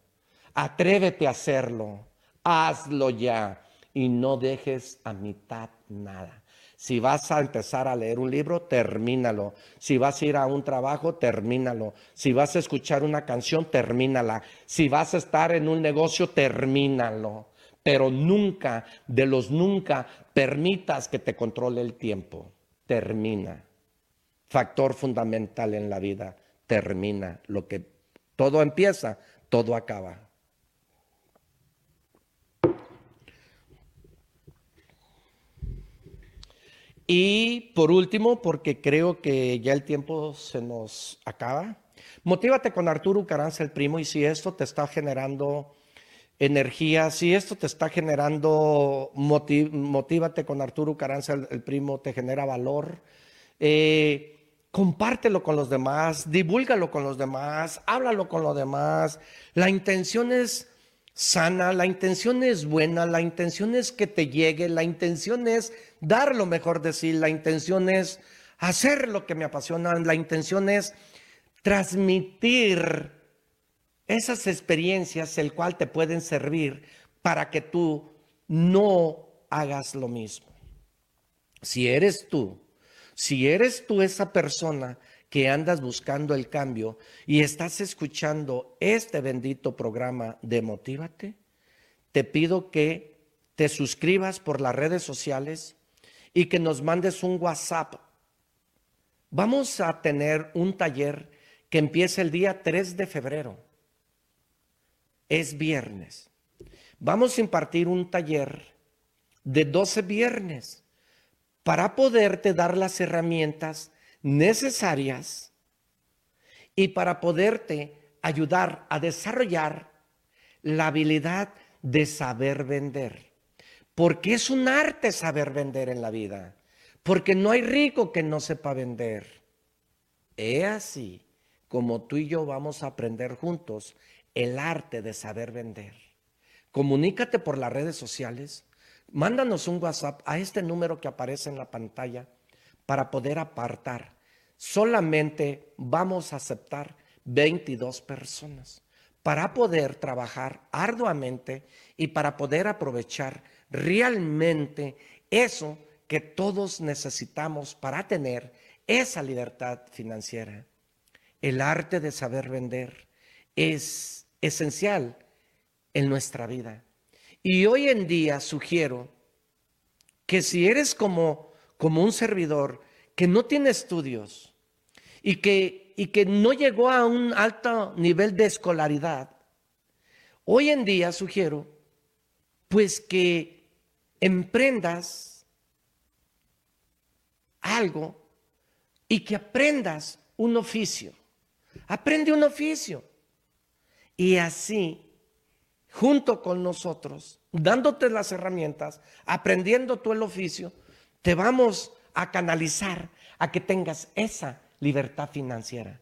Atrévete 0.53 1.27
a 1.27 1.31
hacerlo, 1.31 2.07
hazlo 2.45 3.09
ya 3.09 3.65
y 3.93 4.07
no 4.07 4.37
dejes 4.37 5.01
a 5.03 5.11
mitad 5.11 5.69
nada. 5.89 6.41
Si 6.79 7.01
vas 7.01 7.29
a 7.29 7.41
empezar 7.41 7.89
a 7.89 7.95
leer 7.97 8.19
un 8.19 8.31
libro, 8.31 8.61
termínalo. 8.61 9.53
Si 9.77 9.97
vas 9.97 10.21
a 10.21 10.25
ir 10.25 10.37
a 10.37 10.45
un 10.45 10.63
trabajo, 10.63 11.15
termínalo. 11.15 11.93
Si 12.13 12.31
vas 12.31 12.55
a 12.55 12.59
escuchar 12.59 13.03
una 13.03 13.25
canción, 13.25 13.65
termínala. 13.69 14.41
Si 14.65 14.87
vas 14.87 15.13
a 15.13 15.17
estar 15.17 15.51
en 15.51 15.67
un 15.67 15.81
negocio, 15.81 16.29
termínalo. 16.29 17.47
Pero 17.83 18.09
nunca, 18.09 18.85
de 19.05 19.25
los 19.25 19.51
nunca, 19.51 20.07
permitas 20.33 21.09
que 21.09 21.19
te 21.19 21.35
controle 21.35 21.81
el 21.81 21.95
tiempo. 21.95 22.53
Termina. 22.85 23.61
Factor 24.47 24.93
fundamental 24.93 25.73
en 25.73 25.89
la 25.89 25.99
vida. 25.99 26.37
Termina. 26.65 27.41
Lo 27.47 27.67
que 27.67 27.85
todo 28.37 28.61
empieza, 28.61 29.19
todo 29.49 29.75
acaba. 29.75 30.28
Y 37.11 37.71
por 37.73 37.89
último, 37.89 38.39
porque 38.39 38.81
creo 38.81 39.19
que 39.19 39.59
ya 39.61 39.73
el 39.73 39.83
tiempo 39.83 40.35
se 40.35 40.61
nos 40.61 41.19
acaba, 41.25 41.75
motívate 42.23 42.71
con 42.71 42.87
Arturo 42.87 43.25
Caranza, 43.25 43.63
el 43.63 43.71
primo, 43.71 43.97
y 43.97 44.05
si 44.05 44.23
esto 44.23 44.53
te 44.53 44.63
está 44.63 44.85
generando 44.85 45.73
energía, 46.37 47.09
si 47.09 47.33
esto 47.33 47.55
te 47.55 47.65
está 47.65 47.89
generando, 47.89 49.09
motívate 49.15 50.45
con 50.45 50.61
Arturo 50.61 50.97
Caranza, 50.97 51.33
el, 51.33 51.63
primo, 51.63 51.99
te 51.99 52.13
genera 52.13 52.45
valor. 52.45 53.01
Eh, 53.59 54.51
compártelo 54.69 55.41
con 55.41 55.55
los 55.55 55.67
demás, 55.67 56.29
divúlgalo 56.29 56.91
con 56.91 57.03
los 57.03 57.17
demás, 57.17 57.81
háblalo 57.87 58.29
con 58.29 58.43
los 58.43 58.55
demás. 58.55 59.19
La 59.55 59.67
intención 59.71 60.31
es 60.31 60.69
sana, 61.19 61.73
la 61.73 61.87
intención 61.87 62.43
es 62.43 62.65
buena, 62.65 63.07
la 63.07 63.19
intención 63.19 63.73
es 63.73 63.91
que 63.91 64.07
te 64.07 64.27
llegue, 64.27 64.69
la 64.69 64.83
intención 64.83 65.47
es 65.47 65.73
dar 66.01 66.35
lo 66.35 66.45
mejor 66.45 66.81
de 66.81 66.93
sí, 66.93 67.13
la 67.13 67.29
intención 67.29 67.89
es 67.89 68.19
hacer 68.57 69.07
lo 69.07 69.25
que 69.25 69.35
me 69.35 69.45
apasiona, 69.45 69.93
la 69.95 70.15
intención 70.15 70.69
es 70.69 70.93
transmitir 71.61 73.11
esas 74.07 74.47
experiencias, 74.47 75.37
el 75.37 75.53
cual 75.53 75.77
te 75.77 75.87
pueden 75.87 76.21
servir 76.21 76.83
para 77.21 77.49
que 77.49 77.61
tú 77.61 78.11
no 78.47 79.27
hagas 79.49 79.95
lo 79.95 80.07
mismo. 80.07 80.47
Si 81.61 81.87
eres 81.87 82.27
tú, 82.29 82.59
si 83.13 83.47
eres 83.47 83.85
tú 83.85 84.01
esa 84.01 84.31
persona 84.33 84.97
que 85.29 85.49
andas 85.49 85.81
buscando 85.81 86.33
el 86.33 86.49
cambio 86.49 86.97
y 87.27 87.41
estás 87.41 87.81
escuchando 87.81 88.77
este 88.79 89.21
bendito 89.21 89.75
programa 89.75 90.39
de 90.41 90.61
Motívate, 90.61 91.35
te 92.11 92.23
pido 92.23 92.71
que 92.71 93.19
te 93.55 93.69
suscribas 93.69 94.39
por 94.39 94.61
las 94.61 94.73
redes 94.73 95.03
sociales 95.03 95.75
y 96.39 96.45
que 96.45 96.57
nos 96.57 96.81
mandes 96.81 97.21
un 97.21 97.37
WhatsApp. 97.37 97.95
Vamos 99.29 99.81
a 99.81 100.01
tener 100.01 100.51
un 100.53 100.77
taller 100.77 101.29
que 101.69 101.79
empieza 101.79 102.21
el 102.21 102.31
día 102.31 102.63
3 102.63 102.95
de 102.95 103.07
febrero. 103.07 103.57
es 105.27 105.57
viernes. 105.57 106.29
Vamos 106.97 107.37
a 107.37 107.41
impartir 107.41 107.89
un 107.89 108.09
taller 108.09 108.73
de 109.43 109.65
12 109.65 110.01
viernes 110.03 110.85
para 111.63 111.93
poderte 111.97 112.53
dar 112.53 112.77
las 112.77 113.01
herramientas 113.01 113.91
necesarias 114.21 115.51
y 116.73 116.87
para 116.87 117.19
poderte 117.19 118.15
ayudar 118.21 118.87
a 118.89 119.01
desarrollar 119.01 119.91
la 120.61 120.87
habilidad 120.87 121.53
de 121.81 122.05
saber 122.05 122.63
vender. 122.63 123.28
Porque 123.99 124.33
es 124.33 124.49
un 124.49 124.69
arte 124.69 125.11
saber 125.11 125.51
vender 125.51 125.89
en 125.89 126.01
la 126.01 126.09
vida. 126.09 126.55
Porque 127.03 127.35
no 127.35 127.51
hay 127.51 127.61
rico 127.61 128.13
que 128.13 128.23
no 128.23 128.39
sepa 128.39 128.73
vender. 128.73 129.43
Es 130.37 130.63
así 130.63 131.25
como 131.67 132.03
tú 132.03 132.15
y 132.15 132.29
yo 132.29 132.45
vamos 132.45 132.81
a 132.81 132.87
aprender 132.87 133.35
juntos 133.35 133.97
el 134.35 134.57
arte 134.57 135.01
de 135.01 135.13
saber 135.13 135.51
vender. 135.51 135.95
Comunícate 136.71 137.39
por 137.39 137.57
las 137.57 137.73
redes 137.73 137.97
sociales. 137.97 138.63
Mándanos 139.11 139.67
un 139.67 139.83
WhatsApp 139.83 140.21
a 140.23 140.37
este 140.37 140.63
número 140.63 141.01
que 141.01 141.09
aparece 141.09 141.49
en 141.49 141.57
la 141.57 141.69
pantalla 141.69 142.25
para 142.85 143.11
poder 143.11 143.37
apartar. 143.37 144.15
Solamente 144.55 145.73
vamos 145.75 146.31
a 146.31 146.37
aceptar 146.37 146.95
22 147.25 147.99
personas 147.99 148.81
para 149.23 149.53
poder 149.53 149.95
trabajar 149.95 150.61
arduamente 150.71 151.67
y 151.97 152.07
para 152.07 152.37
poder 152.37 152.65
aprovechar 152.67 153.43
realmente 153.69 154.95
eso 155.29 155.77
que 156.07 156.19
todos 156.19 156.81
necesitamos 156.81 157.75
para 157.75 158.07
tener 158.07 158.51
esa 158.87 159.21
libertad 159.21 159.81
financiera. 159.91 160.65
El 161.41 161.61
arte 161.61 161.99
de 161.99 162.11
saber 162.11 162.49
vender 162.49 163.07
es 163.55 164.25
esencial 164.41 165.17
en 165.93 166.09
nuestra 166.09 166.47
vida. 166.47 166.83
Y 167.43 167.65
hoy 167.67 167.89
en 167.89 168.07
día 168.07 168.39
sugiero 168.39 169.09
que 170.25 170.41
si 170.41 170.67
eres 170.67 170.95
como, 170.95 171.53
como 171.77 172.03
un 172.03 172.11
servidor 172.11 172.81
que 173.15 173.27
no 173.27 173.45
tiene 173.45 173.69
estudios 173.69 174.53
y 175.21 175.37
que, 175.37 175.93
y 175.95 176.07
que 176.07 176.25
no 176.25 176.53
llegó 176.53 176.89
a 176.89 177.05
un 177.05 177.33
alto 177.33 177.93
nivel 177.97 178.35
de 178.35 178.45
escolaridad, 178.45 179.29
hoy 180.45 180.69
en 180.69 180.85
día 180.85 181.11
sugiero 181.11 181.67
pues 182.67 183.01
que 183.01 183.58
emprendas 184.19 185.45
algo 187.61 188.19
y 189.07 189.21
que 189.21 189.35
aprendas 189.35 190.19
un 190.37 190.57
oficio. 190.57 191.13
Aprende 191.87 192.31
un 192.31 192.43
oficio. 192.43 193.03
Y 194.15 194.37
así, 194.37 195.11
junto 195.91 196.41
con 196.41 196.61
nosotros, 196.63 197.39
dándote 197.51 198.09
las 198.09 198.31
herramientas, 198.31 199.01
aprendiendo 199.25 199.99
tú 199.99 200.11
el 200.11 200.21
oficio, 200.21 200.73
te 201.21 201.35
vamos 201.35 201.93
a 202.13 202.31
canalizar 202.31 203.09
a 203.37 203.51
que 203.51 203.61
tengas 203.61 204.09
esa 204.15 204.61
libertad 204.79 205.29
financiera. 205.31 205.99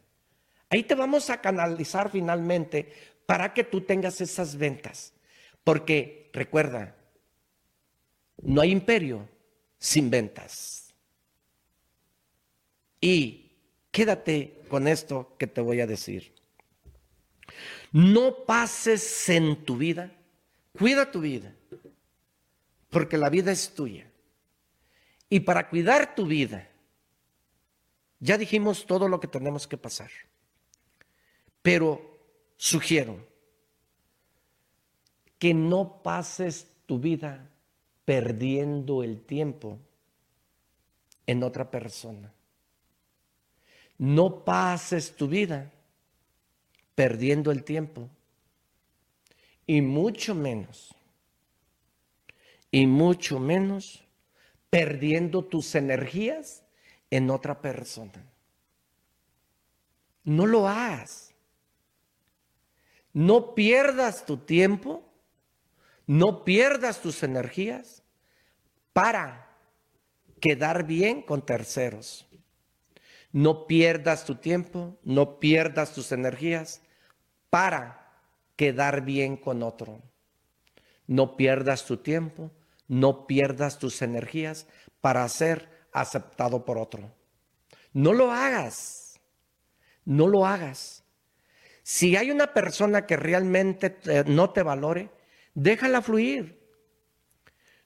Ahí 0.69 0.84
te 0.84 0.95
vamos 0.95 1.30
a 1.30 1.41
canalizar 1.41 2.10
finalmente 2.10 2.91
para 3.26 3.53
que 3.53 3.64
tú 3.64 3.81
tengas 3.81 4.19
esas 4.19 4.57
ventas. 4.57 5.14
Porque 5.64 6.30
recuerda, 6.34 6.95
no 8.43 8.61
hay 8.61 8.72
imperio 8.72 9.27
sin 9.77 10.09
ventas. 10.09 10.93
Y 12.99 13.51
quédate 13.91 14.61
con 14.69 14.88
esto 14.88 15.35
que 15.38 15.47
te 15.47 15.61
voy 15.61 15.81
a 15.81 15.88
decir. 15.88 16.34
No 17.91 18.45
pases 18.45 19.30
en 19.30 19.64
tu 19.64 19.77
vida, 19.77 20.11
cuida 20.77 21.09
tu 21.09 21.22
vida, 21.22 21.53
porque 22.89 23.18
la 23.18 23.30
vida 23.30 23.51
es 23.51 23.73
tuya. 23.73 24.09
Y 25.30 25.41
para 25.41 25.69
cuidar 25.69 26.15
tu 26.15 26.26
vida, 26.26 26.69
ya 28.19 28.38
dijimos 28.38 28.85
todo 28.85 29.07
lo 29.07 29.19
que 29.19 29.27
tenemos 29.27 29.68
que 29.68 29.77
pasar. 29.77 30.11
Pero 31.61 32.19
sugiero 32.57 33.26
que 35.38 35.53
no 35.53 36.01
pases 36.01 36.68
tu 36.85 36.99
vida 36.99 37.49
perdiendo 38.08 39.04
el 39.04 39.20
tiempo 39.20 39.78
en 41.26 41.44
otra 41.44 41.70
persona. 41.70 42.32
No 43.98 44.46
pases 44.46 45.14
tu 45.14 45.28
vida 45.28 45.74
perdiendo 46.96 47.52
el 47.52 47.66
tiempo. 47.66 48.10
Y 49.66 49.82
mucho 49.82 50.34
menos, 50.34 50.96
y 52.72 52.88
mucho 52.88 53.42
menos 53.42 54.06
perdiendo 54.70 55.44
tus 55.44 55.76
energías 55.76 56.64
en 57.12 57.30
otra 57.30 57.62
persona. 57.62 58.26
No 60.24 60.46
lo 60.46 60.66
hagas. 60.66 61.36
No 63.12 63.54
pierdas 63.54 64.26
tu 64.26 64.38
tiempo, 64.38 65.04
no 66.08 66.46
pierdas 66.46 67.02
tus 67.02 67.22
energías 67.22 68.02
para 68.94 69.50
quedar 70.40 70.86
bien 70.86 71.22
con 71.22 71.46
terceros. 71.46 72.26
No 73.34 73.68
pierdas 73.68 74.26
tu 74.26 74.36
tiempo, 74.36 74.98
no 75.04 75.40
pierdas 75.40 75.94
tus 75.94 76.14
energías 76.14 76.82
para 77.50 78.22
quedar 78.56 79.02
bien 79.02 79.36
con 79.36 79.62
otro. 79.62 80.02
No 81.06 81.36
pierdas 81.36 81.86
tu 81.86 81.98
tiempo, 81.98 82.52
no 82.88 83.28
pierdas 83.28 83.78
tus 83.78 84.02
energías 84.02 84.66
para 85.02 85.28
ser 85.28 85.70
aceptado 85.92 86.64
por 86.64 86.78
otro. 86.78 87.14
No 87.92 88.14
lo 88.14 88.32
hagas, 88.32 89.20
no 90.06 90.28
lo 90.28 90.46
hagas. 90.46 91.04
Si 91.84 92.16
hay 92.16 92.32
una 92.32 92.54
persona 92.54 93.06
que 93.06 93.18
realmente 93.18 93.98
no 94.26 94.52
te 94.52 94.64
valore, 94.64 95.16
déjala 95.58 96.04
fluir. 96.04 96.60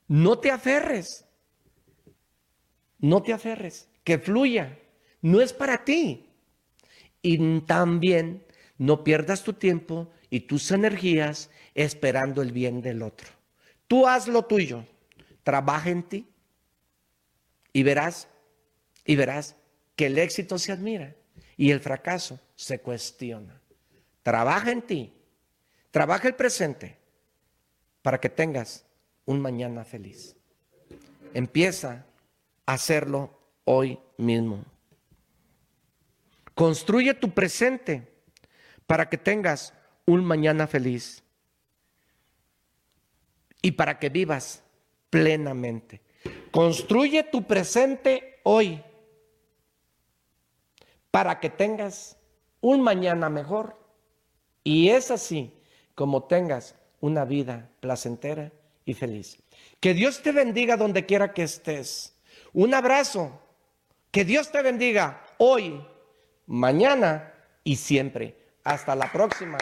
No 0.07 0.38
te 0.39 0.52
aferres. 0.52 1.26
No 2.99 3.23
te 3.23 3.34
aferres, 3.34 3.88
que 4.03 4.19
fluya. 4.19 4.77
No 5.22 5.39
es 5.41 5.53
para 5.53 5.84
ti. 5.84 6.30
Y 7.22 7.61
también 7.61 8.45
no 8.77 9.03
pierdas 9.03 9.43
tu 9.43 9.53
tiempo 9.53 10.11
y 10.30 10.41
tus 10.41 10.72
energías 10.72 11.49
esperando 11.73 12.41
el 12.41 12.52
bien 12.52 12.81
del 12.81 13.02
otro. 13.02 13.30
Tú 13.88 14.06
haz 14.06 14.27
lo 14.27 14.43
tuyo, 14.45 14.85
trabaja 15.43 15.89
en 15.89 16.03
ti 16.03 16.27
y 17.73 17.84
verás, 17.84 18.27
y 19.06 19.15
verás 19.15 19.56
que 19.95 20.07
el 20.07 20.18
éxito 20.18 20.57
se 20.57 20.72
admira 20.72 21.15
y 21.57 21.72
el 21.72 21.80
fracaso 21.80 22.39
se 22.56 22.80
cuestiona. 22.80 23.61
Trabaja 24.23 24.72
en 24.72 24.81
ti, 24.81 25.14
trabaja 25.91 26.27
el 26.27 26.35
presente 26.35 27.00
para 28.01 28.19
que 28.19 28.29
tengas 28.29 28.85
un 29.25 29.39
mañana 29.41 29.83
feliz. 29.83 30.35
Empieza 31.33 32.05
a 32.65 32.73
hacerlo 32.73 33.37
hoy 33.65 33.99
mismo. 34.17 34.63
Construye 36.55 37.13
tu 37.13 37.31
presente 37.31 38.07
para 38.85 39.09
que 39.09 39.17
tengas 39.17 39.73
un 40.05 40.25
mañana 40.25 40.67
feliz 40.67 41.23
y 43.61 43.71
para 43.71 43.99
que 43.99 44.09
vivas 44.09 44.63
plenamente. 45.09 46.01
Construye 46.51 47.23
tu 47.23 47.47
presente 47.47 48.39
hoy 48.43 48.83
para 51.11 51.39
que 51.39 51.49
tengas 51.49 52.17
un 52.59 52.81
mañana 52.81 53.29
mejor 53.29 53.77
y 54.63 54.89
es 54.89 55.11
así 55.11 55.53
como 55.95 56.23
tengas 56.23 56.75
una 57.01 57.25
vida 57.25 57.69
placentera 57.79 58.51
y 58.85 58.93
feliz. 58.93 59.37
Que 59.79 59.93
Dios 59.93 60.21
te 60.21 60.31
bendiga 60.31 60.77
donde 60.77 61.05
quiera 61.05 61.33
que 61.33 61.43
estés. 61.43 62.15
Un 62.53 62.73
abrazo. 62.73 63.41
Que 64.11 64.25
Dios 64.25 64.51
te 64.51 64.61
bendiga 64.61 65.23
hoy, 65.37 65.81
mañana 66.45 67.33
y 67.63 67.75
siempre. 67.77 68.35
Hasta 68.63 68.95
la 68.95 69.11
próxima. 69.11 69.57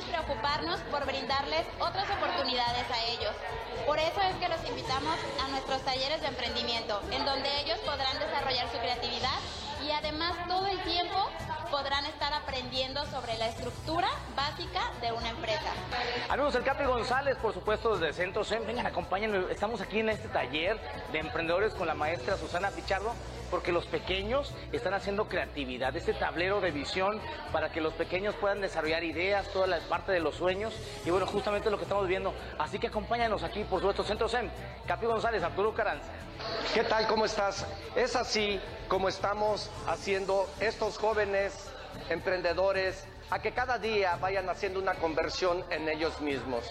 Preocuparnos 0.00 0.80
por 0.90 1.04
brindarles 1.04 1.66
otras 1.80 2.08
oportunidades 2.10 2.90
a 2.90 3.04
ellos. 3.04 3.32
Por 3.86 3.98
eso 3.98 4.20
es 4.20 4.34
que 4.36 4.48
los 4.48 4.64
invitamos 4.68 5.16
a 5.44 5.48
nuestros 5.48 5.82
talleres 5.82 6.20
de 6.20 6.28
emprendimiento, 6.28 7.00
en 7.10 7.24
donde 7.24 7.48
ellos 7.60 7.78
podrán 7.80 8.18
desarrollar 8.18 8.70
su 8.70 8.78
creatividad 8.78 9.38
y 9.84 9.90
además 9.90 10.34
todo 10.46 10.66
el 10.66 10.78
tiempo 10.84 11.30
podrán 11.70 12.04
estar 12.06 12.32
aprendiendo 12.32 13.04
sobre 13.06 13.36
la 13.38 13.48
estructura 13.48 14.08
básica 14.36 14.92
de 15.00 15.12
una 15.12 15.30
empresa. 15.30 15.72
Amigos, 16.28 16.54
el 16.54 16.62
Capi 16.62 16.84
González, 16.84 17.36
por 17.38 17.52
supuesto, 17.52 17.96
desde 17.96 18.12
Centro 18.12 18.44
SEM. 18.44 18.66
Vengan, 18.66 18.86
acompáñenme. 18.86 19.50
Estamos 19.50 19.80
aquí 19.80 20.00
en 20.00 20.10
este 20.10 20.28
taller 20.28 20.78
de 21.10 21.18
emprendedores 21.18 21.74
con 21.74 21.86
la 21.86 21.94
maestra 21.94 22.36
Susana 22.36 22.70
Pichardo 22.70 23.14
porque 23.52 23.70
los 23.70 23.84
pequeños 23.84 24.50
están 24.72 24.94
haciendo 24.94 25.28
creatividad, 25.28 25.94
este 25.94 26.14
tablero 26.14 26.62
de 26.62 26.70
visión 26.70 27.20
para 27.52 27.70
que 27.70 27.82
los 27.82 27.92
pequeños 27.92 28.34
puedan 28.36 28.62
desarrollar 28.62 29.04
ideas, 29.04 29.46
toda 29.48 29.66
la 29.66 29.78
parte 29.90 30.10
de 30.10 30.20
los 30.20 30.36
sueños 30.36 30.72
y 31.04 31.10
bueno, 31.10 31.26
justamente 31.26 31.70
lo 31.70 31.76
que 31.76 31.82
estamos 31.82 32.08
viendo. 32.08 32.32
Así 32.58 32.78
que 32.78 32.86
acompáñanos 32.86 33.42
aquí 33.42 33.62
por 33.64 33.80
supuesto 33.80 34.04
Centro 34.04 34.26
SEM, 34.26 34.48
Capi 34.86 35.04
González, 35.04 35.42
Arturo 35.42 35.74
Caranza. 35.74 36.08
¿Qué 36.72 36.82
tal? 36.84 37.06
¿Cómo 37.06 37.26
estás? 37.26 37.66
Es 37.94 38.16
así 38.16 38.58
como 38.88 39.10
estamos 39.10 39.70
haciendo 39.86 40.48
estos 40.58 40.96
jóvenes 40.96 41.70
emprendedores 42.08 43.06
a 43.28 43.42
que 43.42 43.52
cada 43.52 43.76
día 43.78 44.16
vayan 44.16 44.48
haciendo 44.48 44.80
una 44.80 44.94
conversión 44.94 45.62
en 45.68 45.90
ellos 45.90 46.22
mismos. 46.22 46.64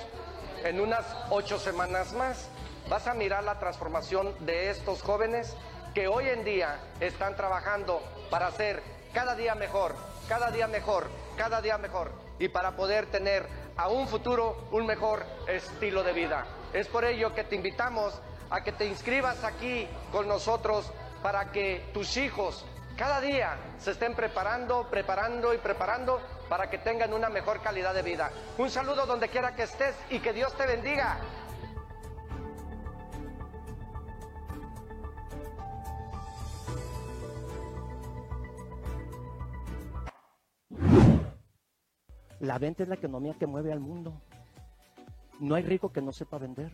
En 0.64 0.82
unas 0.82 1.06
ocho 1.30 1.60
semanas 1.60 2.14
más 2.14 2.50
vas 2.90 3.06
a 3.06 3.14
mirar 3.14 3.44
la 3.44 3.60
transformación 3.60 4.34
de 4.40 4.72
estos 4.72 5.04
jóvenes 5.04 5.56
que 5.94 6.08
hoy 6.08 6.30
en 6.30 6.44
día 6.44 6.80
están 7.00 7.36
trabajando 7.36 8.02
para 8.30 8.52
ser 8.52 8.82
cada 9.14 9.36
día 9.36 9.56
mejor, 9.56 9.96
cada 10.28 10.52
día 10.52 10.68
mejor, 10.68 11.10
cada 11.38 11.62
día 11.62 11.78
mejor 11.78 12.12
y 12.40 12.48
para 12.48 12.72
poder 12.72 13.08
tener 13.08 13.46
a 13.76 13.90
un 13.90 14.08
futuro 14.08 14.68
un 14.72 14.86
mejor 14.86 15.26
estilo 15.48 16.04
de 16.04 16.14
vida. 16.14 16.46
Es 16.74 16.88
por 16.88 17.04
ello 17.04 17.34
que 17.34 17.44
te 17.44 17.56
invitamos 17.56 18.20
a 18.50 18.64
que 18.64 18.72
te 18.72 18.86
inscribas 18.86 19.44
aquí 19.44 19.88
con 20.12 20.28
nosotros 20.28 20.92
para 21.22 21.52
que 21.52 21.90
tus 21.94 22.18
hijos 22.18 22.66
cada 22.98 23.22
día 23.22 23.58
se 23.80 23.92
estén 23.92 24.14
preparando, 24.14 24.88
preparando 24.90 25.54
y 25.54 25.58
preparando 25.58 26.22
para 26.50 26.70
que 26.70 26.78
tengan 26.78 27.14
una 27.14 27.30
mejor 27.30 27.62
calidad 27.62 27.94
de 27.94 28.02
vida. 28.04 28.30
Un 28.58 28.70
saludo 28.70 29.06
donde 29.06 29.30
quiera 29.30 29.56
que 29.56 29.64
estés 29.64 29.96
y 30.10 30.20
que 30.20 30.34
Dios 30.34 30.54
te 30.56 30.66
bendiga. 30.68 31.18
La 42.40 42.58
venta 42.58 42.84
es 42.84 42.90
la 42.90 42.96
economía 42.96 43.36
que 43.38 43.46
mueve 43.46 43.72
al 43.72 43.80
mundo. 43.80 44.14
No 45.40 45.56
hay 45.56 45.64
rico 45.64 45.92
que 45.92 46.02
no 46.02 46.12
sepa 46.12 46.38
vender. 46.38 46.72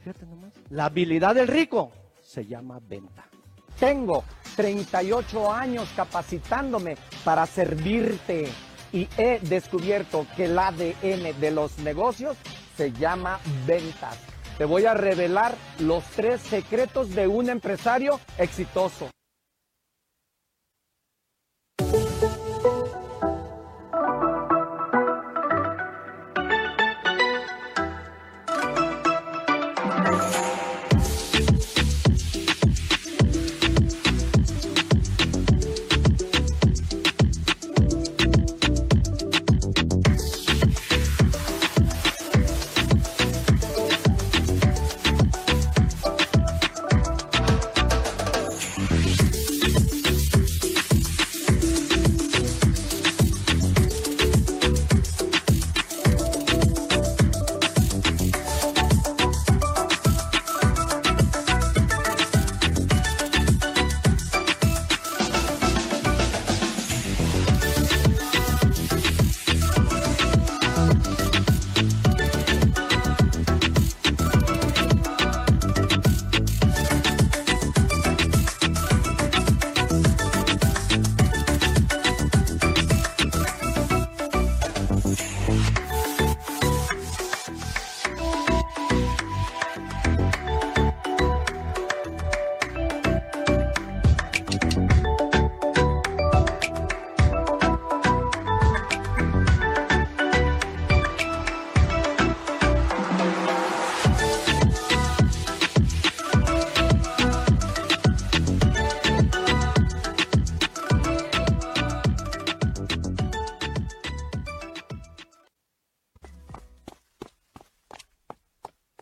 Fíjate 0.00 0.26
nomás. 0.26 0.52
La 0.70 0.86
habilidad 0.86 1.34
del 1.34 1.48
rico 1.48 1.90
se 2.20 2.44
llama 2.44 2.78
venta. 2.86 3.26
Tengo 3.78 4.24
38 4.56 5.52
años 5.52 5.88
capacitándome 5.94 6.96
para 7.24 7.46
servirte 7.46 8.48
y 8.92 9.08
he 9.18 9.38
descubierto 9.40 10.26
que 10.36 10.46
el 10.46 10.58
ADN 10.58 11.40
de 11.40 11.50
los 11.50 11.78
negocios 11.78 12.36
se 12.76 12.92
llama 12.92 13.40
ventas. 13.66 14.18
Te 14.58 14.64
voy 14.64 14.86
a 14.86 14.94
revelar 14.94 15.54
los 15.80 16.04
tres 16.04 16.40
secretos 16.40 17.14
de 17.14 17.26
un 17.26 17.50
empresario 17.50 18.20
exitoso. 18.38 19.10